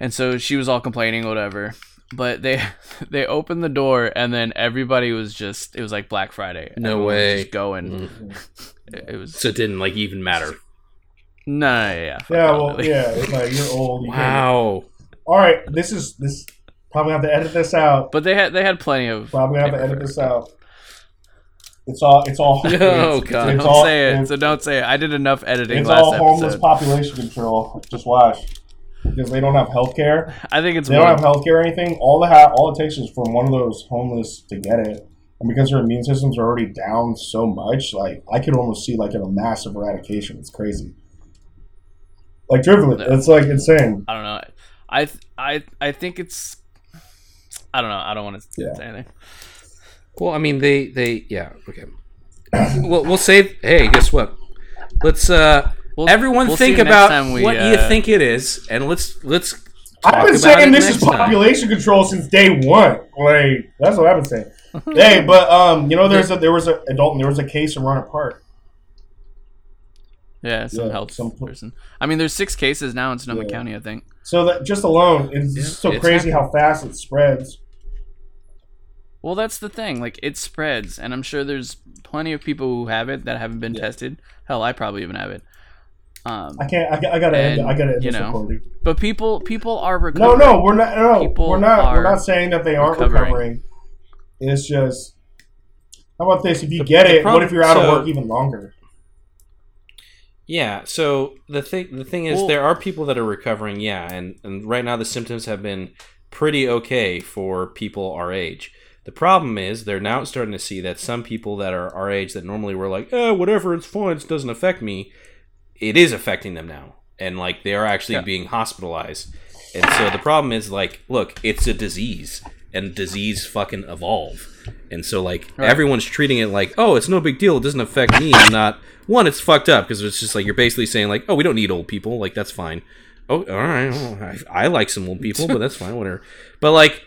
And 0.00 0.14
so 0.14 0.38
she 0.38 0.56
was 0.56 0.68
all 0.68 0.80
complaining, 0.80 1.26
whatever. 1.26 1.74
But 2.14 2.40
they 2.40 2.62
they 3.10 3.26
opened 3.26 3.62
the 3.62 3.68
door, 3.68 4.10
and 4.16 4.32
then 4.32 4.52
everybody 4.56 5.12
was 5.12 5.34
just 5.34 5.76
it 5.76 5.82
was 5.82 5.92
like 5.92 6.08
Black 6.08 6.32
Friday. 6.32 6.72
No 6.78 6.90
Everyone 6.92 7.06
was 7.06 7.12
way. 7.14 7.38
just 7.42 7.52
going. 7.52 8.08
Mm. 8.08 8.36
It, 8.90 9.04
it 9.10 9.16
was 9.18 9.34
So 9.34 9.48
it 9.48 9.56
didn't 9.56 9.78
like 9.78 9.92
even 9.96 10.24
matter. 10.24 10.54
no, 11.46 11.58
no, 11.68 11.92
yeah, 11.92 11.94
yeah, 11.94 12.18
Yeah, 12.30 12.50
well, 12.52 12.70
elderly. 12.70 12.88
yeah, 12.88 13.10
it's 13.10 13.30
like 13.30 13.52
you're 13.52 13.70
old. 13.78 14.06
You 14.06 14.12
can't- 14.12 14.22
Wow. 14.24 14.84
All 15.28 15.36
right, 15.36 15.60
this 15.70 15.92
is 15.92 16.16
this. 16.16 16.46
Probably 16.90 17.12
have 17.12 17.20
to 17.20 17.32
edit 17.34 17.52
this 17.52 17.74
out. 17.74 18.10
But 18.12 18.24
they 18.24 18.34
had 18.34 18.54
they 18.54 18.62
had 18.64 18.80
plenty 18.80 19.08
of. 19.08 19.30
Probably 19.30 19.60
have 19.60 19.72
to 19.72 19.80
edit 19.82 20.00
this 20.00 20.16
out. 20.18 20.50
It's 21.86 22.00
all. 22.02 22.24
It's 22.26 22.40
all. 22.40 22.62
Oh, 22.66 23.20
God. 23.20 23.50
It's 23.50 23.62
Don't 23.62 23.66
all, 23.66 23.84
say 23.84 24.12
it. 24.14 24.26
So 24.28 24.36
don't 24.36 24.62
say 24.62 24.78
it. 24.78 24.84
I 24.84 24.96
did 24.96 25.12
enough 25.12 25.44
editing 25.46 25.78
it's 25.80 25.88
last 25.88 26.00
all 26.02 26.14
homeless 26.16 26.54
episode. 26.54 26.60
population 26.60 27.16
control. 27.16 27.82
Just 27.90 28.06
watch. 28.06 28.38
Because 29.04 29.30
they 29.30 29.40
don't 29.40 29.54
have 29.54 29.68
health 29.68 29.94
care. 29.94 30.34
I 30.50 30.60
think 30.62 30.76
it's 30.78 30.88
They 30.88 30.96
don't 30.96 31.06
have 31.06 31.20
health 31.20 31.44
care 31.44 31.58
or 31.58 31.60
anything. 31.60 31.98
All 32.00 32.20
the 32.20 32.26
ha- 32.26 32.50
all 32.54 32.72
it 32.72 32.78
takes 32.78 32.96
is 32.98 33.10
from 33.14 33.32
one 33.34 33.44
of 33.46 33.52
those 33.52 33.86
homeless 33.90 34.40
to 34.48 34.58
get 34.58 34.80
it. 34.80 35.06
And 35.40 35.48
because 35.48 35.70
their 35.70 35.80
immune 35.80 36.04
systems 36.04 36.36
are 36.38 36.42
already 36.46 36.66
down 36.66 37.16
so 37.16 37.46
much, 37.46 37.92
like 37.94 38.22
I 38.32 38.38
could 38.40 38.56
almost 38.56 38.84
see 38.86 38.96
like 38.96 39.12
a 39.14 39.20
massive 39.26 39.76
eradication. 39.76 40.38
It's 40.38 40.50
crazy. 40.50 40.94
Like 42.50 42.66
No. 42.66 42.96
it's 42.98 43.28
like 43.28 43.44
insane. 43.44 44.04
I 44.08 44.14
don't 44.14 44.24
know. 44.24 44.40
I 44.88 45.08
I 45.36 45.62
I 45.80 45.92
think 45.92 46.18
it's. 46.18 46.56
I 47.74 47.80
don't 47.80 47.90
know. 47.90 47.96
I 47.98 48.14
don't 48.14 48.24
want 48.24 48.40
to 48.42 48.48
Yeah. 48.56 48.74
say 48.74 48.84
anything. 48.84 49.12
Well, 50.18 50.32
I 50.34 50.38
mean, 50.38 50.58
they 50.58 50.88
they 50.88 51.26
yeah 51.28 51.52
okay. 51.68 51.84
well, 52.80 53.04
we'll 53.04 53.16
save. 53.18 53.56
Hey, 53.62 53.88
guess 53.88 54.12
what? 54.12 54.34
Let's 55.02 55.28
uh, 55.30 55.72
We'll- 55.96 56.08
everyone 56.08 56.46
we'll 56.48 56.56
think 56.56 56.78
about 56.78 57.10
we, 57.32 57.42
what 57.42 57.56
you 57.56 57.74
uh, 57.74 57.88
think 57.88 58.08
it 58.08 58.22
is, 58.22 58.66
and 58.70 58.88
let's 58.88 59.22
let's. 59.24 59.54
I've 60.04 60.26
been 60.26 60.36
about 60.36 60.40
saying 60.40 60.68
it 60.68 60.72
this 60.72 60.84
is 60.88 61.02
next 61.02 61.04
time. 61.10 61.18
population 61.18 61.68
control 61.68 62.04
since 62.04 62.28
day 62.28 62.60
one. 62.66 63.00
Like 63.18 63.72
that's 63.80 63.96
what 63.96 64.06
I've 64.06 64.16
been 64.16 64.24
saying. 64.24 64.50
hey, 64.94 65.24
but 65.26 65.50
um, 65.50 65.90
you 65.90 65.96
know, 65.96 66.06
there's 66.08 66.30
a 66.30 66.36
there 66.36 66.52
was 66.52 66.68
a 66.68 66.80
adult 66.88 67.12
and 67.14 67.20
there 67.20 67.28
was 67.28 67.38
a 67.40 67.44
case 67.44 67.76
in 67.76 67.82
Rohnert 67.82 68.08
Park. 68.10 68.44
Yeah, 70.42 70.68
some 70.68 70.86
Yeah, 70.86 70.92
health 70.92 71.12
some- 71.12 71.32
person. 71.32 71.72
I 72.00 72.06
mean, 72.06 72.18
there's 72.18 72.32
six 72.32 72.54
cases 72.54 72.94
now 72.94 73.10
in 73.12 73.18
Sonoma 73.18 73.42
Yeah. 73.42 73.48
County. 73.50 73.74
I 73.74 73.80
think. 73.80 74.04
So 74.28 74.44
that 74.44 74.62
just 74.62 74.84
alone, 74.84 75.30
it's 75.32 75.56
Yeah, 75.56 75.62
so 75.64 75.90
it's 75.90 76.04
crazy 76.04 76.30
how 76.30 76.50
fast 76.50 76.84
it 76.84 76.94
spreads. 76.94 77.56
Well, 79.22 79.34
that's 79.34 79.56
the 79.56 79.70
thing. 79.70 80.02
Like, 80.02 80.20
it 80.22 80.36
spreads, 80.36 80.98
and 80.98 81.14
I'm 81.14 81.22
sure 81.22 81.44
there's 81.44 81.78
plenty 82.04 82.34
of 82.34 82.42
people 82.42 82.66
who 82.66 82.88
have 82.88 83.08
it 83.08 83.24
that 83.24 83.38
haven't 83.38 83.60
been 83.60 83.72
tested. 83.72 84.20
Hell, 84.46 84.62
I 84.62 84.74
probably 84.74 85.02
even 85.02 85.16
have 85.16 85.30
it. 85.30 85.42
Um, 86.26 86.58
I 86.60 86.66
can't. 86.66 86.92
I, 86.92 87.12
I 87.12 87.18
gotta. 87.18 87.38
End, 87.38 87.62
I 87.62 87.72
gotta 87.72 87.94
end 87.94 88.04
you 88.04 88.10
know, 88.10 88.26
recording. 88.26 88.60
but 88.82 88.98
people 88.98 89.40
people 89.40 89.78
are 89.78 89.98
No, 89.98 90.04
recovering. 90.04 90.38
no, 90.40 90.52
no, 90.56 90.60
we're 90.60 90.74
not. 90.74 90.94
No, 90.98 91.26
People 91.26 91.48
we're 91.48 91.58
not. 91.58 91.94
We're 91.94 92.02
not 92.02 92.20
saying 92.20 92.50
that 92.50 92.64
they 92.64 92.76
aren't 92.76 92.98
recovering. 93.00 93.22
recovering. 93.32 93.62
It's 94.40 94.68
just. 94.68 95.14
How 96.18 96.30
about 96.30 96.42
this? 96.42 96.62
If 96.62 96.70
you 96.70 96.84
get 96.84 97.06
the 97.06 97.20
it, 97.20 97.24
what 97.24 97.42
if 97.42 97.50
you're 97.50 97.64
out 97.64 97.78
of 97.78 97.88
work 97.90 98.06
even 98.08 98.28
longer? 98.28 98.74
Yeah. 100.48 100.82
So 100.84 101.34
the 101.48 101.62
thing 101.62 101.88
the 101.92 102.04
thing 102.04 102.26
is, 102.26 102.38
Well- 102.38 102.48
there 102.48 102.62
are 102.64 102.74
people 102.74 103.04
that 103.04 103.16
are 103.18 103.24
recovering. 103.24 103.78
Yeah, 103.78 104.12
and 104.12 104.40
and 104.42 104.68
right 104.68 104.84
now 104.84 104.96
the 104.96 105.04
symptoms 105.04 105.44
have 105.46 105.62
been 105.62 105.90
pretty 106.32 106.68
okay 106.68 107.20
for 107.20 107.66
people 107.68 108.10
our 108.12 108.32
age. 108.32 108.72
The 109.04 109.12
problem 109.12 109.56
is 109.56 109.84
they're 109.84 110.00
now 110.00 110.24
starting 110.24 110.52
to 110.52 110.58
see 110.58 110.80
that 110.82 110.98
some 110.98 111.22
people 111.22 111.56
that 111.58 111.72
are 111.72 111.94
our 111.94 112.10
age 112.10 112.32
that 112.34 112.44
normally 112.44 112.74
were 112.74 112.88
like, 112.88 113.10
eh, 113.12 113.30
whatever, 113.30 113.72
it's 113.72 113.86
fine, 113.86 114.16
it 114.16 114.28
doesn't 114.28 114.50
affect 114.50 114.82
me. 114.82 115.12
It 115.76 115.96
is 115.96 116.12
affecting 116.12 116.54
them 116.54 116.66
now, 116.66 116.96
and 117.18 117.38
like 117.38 117.62
they 117.62 117.74
are 117.74 117.86
actually 117.86 118.16
Yeah. 118.16 118.22
being 118.22 118.46
hospitalized. 118.46 119.34
And 119.74 119.84
so 119.92 120.10
the 120.10 120.18
problem 120.18 120.52
is 120.52 120.70
like, 120.70 121.00
look, 121.08 121.38
it's 121.42 121.66
a 121.66 121.72
disease, 121.74 122.42
and 122.74 122.94
disease 122.94 123.46
fucking 123.46 123.84
evolve. 123.88 124.46
And 124.90 125.04
so 125.04 125.22
like 125.22 125.48
Right. 125.56 125.68
everyone's 125.68 126.04
treating 126.04 126.38
it 126.38 126.46
like, 126.46 126.74
oh, 126.78 126.96
it's 126.96 127.08
no 127.08 127.20
big 127.20 127.38
deal, 127.38 127.56
it 127.58 127.62
doesn't 127.62 127.80
affect 127.80 128.18
me. 128.20 128.32
I'm 128.34 128.52
not 128.52 128.78
one, 129.06 129.26
it's 129.26 129.40
fucked 129.40 129.68
up 129.68 129.86
because 129.86 130.02
it's 130.02 130.20
just 130.20 130.34
like 130.34 130.44
you're 130.44 130.54
basically 130.54 130.86
saying 130.86 131.08
like, 131.08 131.24
oh, 131.28 131.34
we 131.34 131.42
don't 131.44 131.54
need 131.54 131.70
old 131.70 131.88
people, 131.88 132.18
like 132.18 132.34
that's 132.34 132.50
fine. 132.50 132.82
Oh, 133.30 133.42
all 133.44 133.56
right, 133.58 133.90
well, 133.90 134.18
I, 134.22 134.64
I 134.64 134.66
like 134.68 134.88
some 134.88 135.06
old 135.08 135.20
people, 135.20 135.46
but 135.48 135.58
that's 135.58 135.76
fine, 135.76 135.96
whatever. 135.96 136.22
But 136.60 136.72
like, 136.72 137.02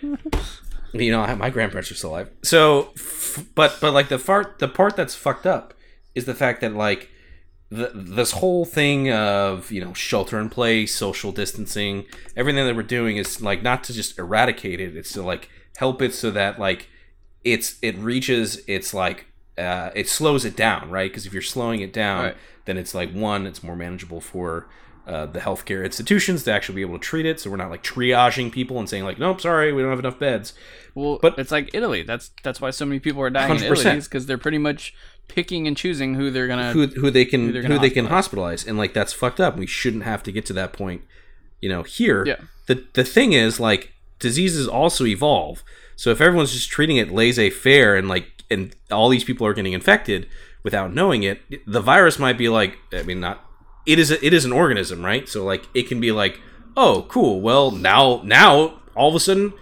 you 0.93 1.11
know, 1.11 1.35
my 1.35 1.49
grandparents 1.49 1.89
are 1.91 1.95
still 1.95 2.11
alive. 2.11 2.29
So, 2.43 2.89
f- 2.95 3.45
but 3.55 3.77
but 3.81 3.91
like 3.93 4.09
the 4.09 4.19
part 4.19 4.59
the 4.59 4.67
part 4.67 4.95
that's 4.95 5.15
fucked 5.15 5.45
up 5.45 5.73
is 6.15 6.25
the 6.25 6.35
fact 6.35 6.61
that 6.61 6.75
like 6.75 7.09
the, 7.69 7.89
this 7.93 8.31
whole 8.33 8.65
thing 8.65 9.11
of 9.11 9.71
you 9.71 9.83
know 9.83 9.93
shelter 9.93 10.39
in 10.39 10.49
place, 10.49 10.93
social 10.93 11.31
distancing, 11.31 12.05
everything 12.35 12.65
that 12.65 12.75
we're 12.75 12.83
doing 12.83 13.17
is 13.17 13.41
like 13.41 13.63
not 13.63 13.83
to 13.85 13.93
just 13.93 14.19
eradicate 14.19 14.79
it; 14.79 14.95
it's 14.97 15.13
to 15.13 15.21
like 15.23 15.49
help 15.77 16.01
it 16.01 16.13
so 16.13 16.29
that 16.31 16.59
like 16.59 16.87
it's 17.43 17.75
it 17.81 17.97
reaches 17.97 18.61
its 18.67 18.93
like 18.93 19.25
uh, 19.57 19.91
it 19.95 20.07
slows 20.07 20.45
it 20.45 20.55
down, 20.55 20.89
right? 20.89 21.09
Because 21.11 21.25
if 21.25 21.33
you're 21.33 21.41
slowing 21.41 21.81
it 21.81 21.93
down, 21.93 22.23
Right. 22.25 22.37
then 22.65 22.77
it's 22.77 22.93
like 22.95 23.11
one, 23.13 23.45
it's 23.45 23.61
more 23.63 23.75
manageable 23.75 24.21
for 24.21 24.67
uh, 25.07 25.25
the 25.25 25.39
healthcare 25.39 25.83
institutions 25.83 26.43
to 26.43 26.51
actually 26.51 26.75
be 26.75 26.81
able 26.81 26.97
to 26.97 27.03
treat 27.03 27.25
it. 27.25 27.39
So 27.39 27.49
we're 27.49 27.57
not 27.57 27.69
like 27.69 27.83
triaging 27.83 28.51
people 28.51 28.79
and 28.79 28.87
saying 28.87 29.03
like, 29.03 29.19
nope, 29.19 29.41
sorry, 29.41 29.73
we 29.73 29.81
don't 29.81 29.89
have 29.91 29.99
enough 29.99 30.19
beds. 30.19 30.53
Well, 30.95 31.19
But- 31.21 31.37
it's 31.37 31.51
like 31.51 31.71
Italy. 31.73 32.03
That's 32.03 32.31
that's 32.43 32.61
why 32.61 32.69
so 32.71 32.85
many 32.85 32.99
people 32.99 33.21
are 33.21 33.29
dying 33.29 33.57
100%. 33.57 33.71
Italy 33.71 33.99
because 34.01 34.25
they're 34.25 34.37
pretty 34.37 34.57
much 34.59 34.93
picking 35.27 35.65
and 35.67 35.75
choosing 35.77 36.15
who 36.15 36.29
they're 36.31 36.47
gonna. 36.47 36.71
who 36.73 36.87
who 36.87 37.09
they 37.11 37.25
can 37.25 37.53
who 37.53 37.61
who, 37.61 37.79
they 37.79 37.89
can 37.89 38.07
hospitalize 38.07 38.67
and 38.67 38.77
like 38.77 38.93
that's 38.93 39.13
fucked 39.13 39.39
up 39.39 39.57
we 39.57 39.65
shouldn't 39.65 40.03
have 40.03 40.21
to 40.23 40.31
get 40.31 40.45
to 40.45 40.53
that 40.53 40.73
point 40.73 41.01
you 41.61 41.69
know 41.69 41.83
here 41.83 42.25
Yeah. 42.25 42.35
the 42.67 42.85
the 42.93 43.05
thing 43.05 43.31
is 43.31 43.57
like 43.59 43.93
diseases 44.19 44.67
also 44.67 45.05
evolve 45.05 45.63
so 46.01 46.09
if 46.09 46.19
everyone's 46.19 46.53
just 46.53 46.69
treating 46.69 46.97
it 46.97 47.11
laissez-faire 47.11 47.95
and 47.95 48.07
like 48.07 48.25
and 48.49 48.75
all 48.89 49.09
these 49.09 49.23
people 49.23 49.45
are 49.45 49.53
getting 49.53 49.73
infected 49.73 50.27
without 50.63 50.93
knowing 50.93 51.23
it 51.23 51.41
the 51.65 51.81
virus 51.81 52.19
might 52.19 52.37
be 52.37 52.49
like 52.49 52.77
i 52.93 53.03
mean 53.03 53.19
not 53.19 53.45
it 53.85 53.99
is 53.99 54.11
a, 54.11 54.25
it 54.25 54.33
is 54.33 54.45
an 54.45 54.51
organism 54.51 55.03
right? 55.03 55.27
So 55.27 55.43
like 55.43 55.67
it 55.73 55.87
can 55.87 55.99
be 55.99 56.11
like 56.11 56.39
oh 56.77 57.05
cool 57.09 57.41
well 57.41 57.71
now 57.71 58.21
now 58.23 58.79
all 58.95 59.09
of 59.09 59.15
a 59.15 59.19
sudden 59.19 59.53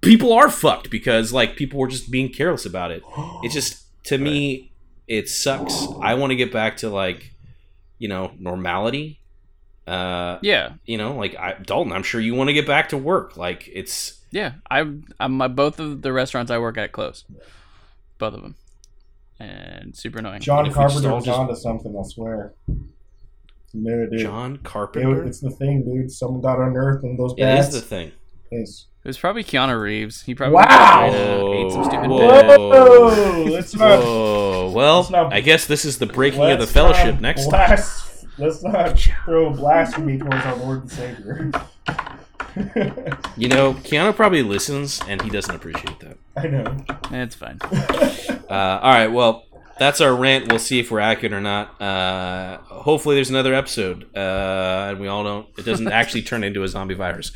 people 0.00 0.32
are 0.32 0.50
fucked 0.50 0.90
because 0.90 1.32
like 1.32 1.56
people 1.56 1.78
were 1.78 1.88
just 1.88 2.10
being 2.10 2.32
careless 2.32 2.66
about 2.66 2.90
it. 2.90 3.02
It 3.42 3.50
just 3.52 3.84
to 4.04 4.18
me 4.18 4.72
it 5.06 5.28
sucks. 5.28 5.86
I 6.00 6.14
want 6.14 6.30
to 6.30 6.36
get 6.36 6.52
back 6.52 6.78
to 6.78 6.90
like 6.90 7.32
you 7.98 8.08
know 8.08 8.32
normality. 8.38 9.20
Uh 9.86 10.38
yeah, 10.42 10.74
you 10.84 10.98
know 10.98 11.16
like 11.16 11.34
I, 11.36 11.54
dalton 11.54 11.92
i'm 11.92 12.02
sure 12.02 12.20
you 12.20 12.34
want 12.34 12.48
to 12.48 12.54
get 12.54 12.66
back 12.66 12.90
to 12.90 12.98
work. 12.98 13.36
Like 13.36 13.68
it's 13.72 14.19
yeah. 14.30 14.52
I'm. 14.70 15.04
I'm. 15.18 15.32
My, 15.32 15.48
both 15.48 15.78
of 15.80 16.02
the 16.02 16.12
restaurants 16.12 16.50
I 16.50 16.58
work 16.58 16.76
at 16.78 16.92
close, 16.92 17.24
Both 18.18 18.34
of 18.34 18.42
them, 18.42 18.54
and 19.38 19.96
super 19.96 20.18
annoying. 20.18 20.40
John 20.40 20.66
if 20.66 20.74
Carpenter 20.74 21.10
all 21.10 21.16
was 21.16 21.24
just- 21.24 21.38
onto 21.38 21.54
something. 21.54 21.96
I 21.98 22.02
swear. 22.08 22.54
No, 23.72 24.04
dude. 24.10 24.18
john 24.20 24.54
It- 24.56 24.64
carpenter 24.64 25.24
it's 25.24 25.38
the 25.38 25.50
thing, 25.50 25.84
dude. 25.84 26.10
Someone 26.10 26.40
got 26.40 26.58
unearthed 26.58 27.04
in 27.04 27.16
those 27.16 27.34
it 27.38 27.42
is 27.42 27.66
bats. 27.66 27.74
the 27.74 27.80
thing 27.80 28.10
It's... 28.50 28.86
It 29.04 29.08
was 29.08 29.16
probably 29.16 29.44
Keanu 29.44 29.80
Reeves. 29.80 30.22
He 30.22 30.34
probably 30.34 30.56
Wow! 30.56 31.02
went 31.48 31.54
ate 31.54 31.72
some 31.72 31.84
stupid 31.84 32.10
Whoa. 32.10 32.58
Whoa! 32.68 33.44
Let's 33.44 33.72
not. 33.76 34.00
Whoa. 34.02 34.72
Well, 34.74 34.96
Let's 34.98 35.10
not- 35.10 35.32
I 35.32 35.40
guess 35.40 35.66
this 35.68 35.84
is 35.84 35.98
the 36.00 36.06
breaking 36.06 36.42
of 36.50 36.58
the 36.58 36.66
fellowship 36.66 37.14
not 37.14 37.22
next 37.22 37.46
time. 37.48 37.78
Let's 38.38 38.62
not 38.64 38.98
throw 39.24 39.50
blasphemy 39.54 40.18
towards 40.18 40.44
our 40.44 40.56
Lord 40.56 40.80
and 40.82 40.90
Savior. 40.90 41.52
You 43.36 43.48
know, 43.48 43.74
Keanu 43.74 44.14
probably 44.14 44.42
listens 44.42 45.00
and 45.08 45.22
he 45.22 45.30
doesn't 45.30 45.54
appreciate 45.54 45.98
that. 46.00 46.18
I 46.36 46.46
know. 46.46 46.76
It's 47.10 47.34
fine. 47.34 47.58
Uh, 48.50 48.80
all 48.82 48.90
right, 48.92 49.06
well, 49.06 49.44
that's 49.78 50.00
our 50.00 50.12
rant. 50.12 50.48
We'll 50.50 50.58
see 50.58 50.80
if 50.80 50.90
we're 50.90 50.98
accurate 50.98 51.32
or 51.32 51.40
not. 51.40 51.80
Uh, 51.80 52.58
hopefully, 52.64 53.14
there's 53.14 53.30
another 53.30 53.54
episode, 53.54 54.08
uh, 54.16 54.88
and 54.90 54.98
we 54.98 55.06
all 55.06 55.22
don't. 55.22 55.46
It 55.56 55.64
doesn't 55.64 55.86
actually 55.92 56.22
turn 56.22 56.42
into 56.42 56.64
a 56.64 56.68
zombie 56.68 56.94
virus. 56.94 57.30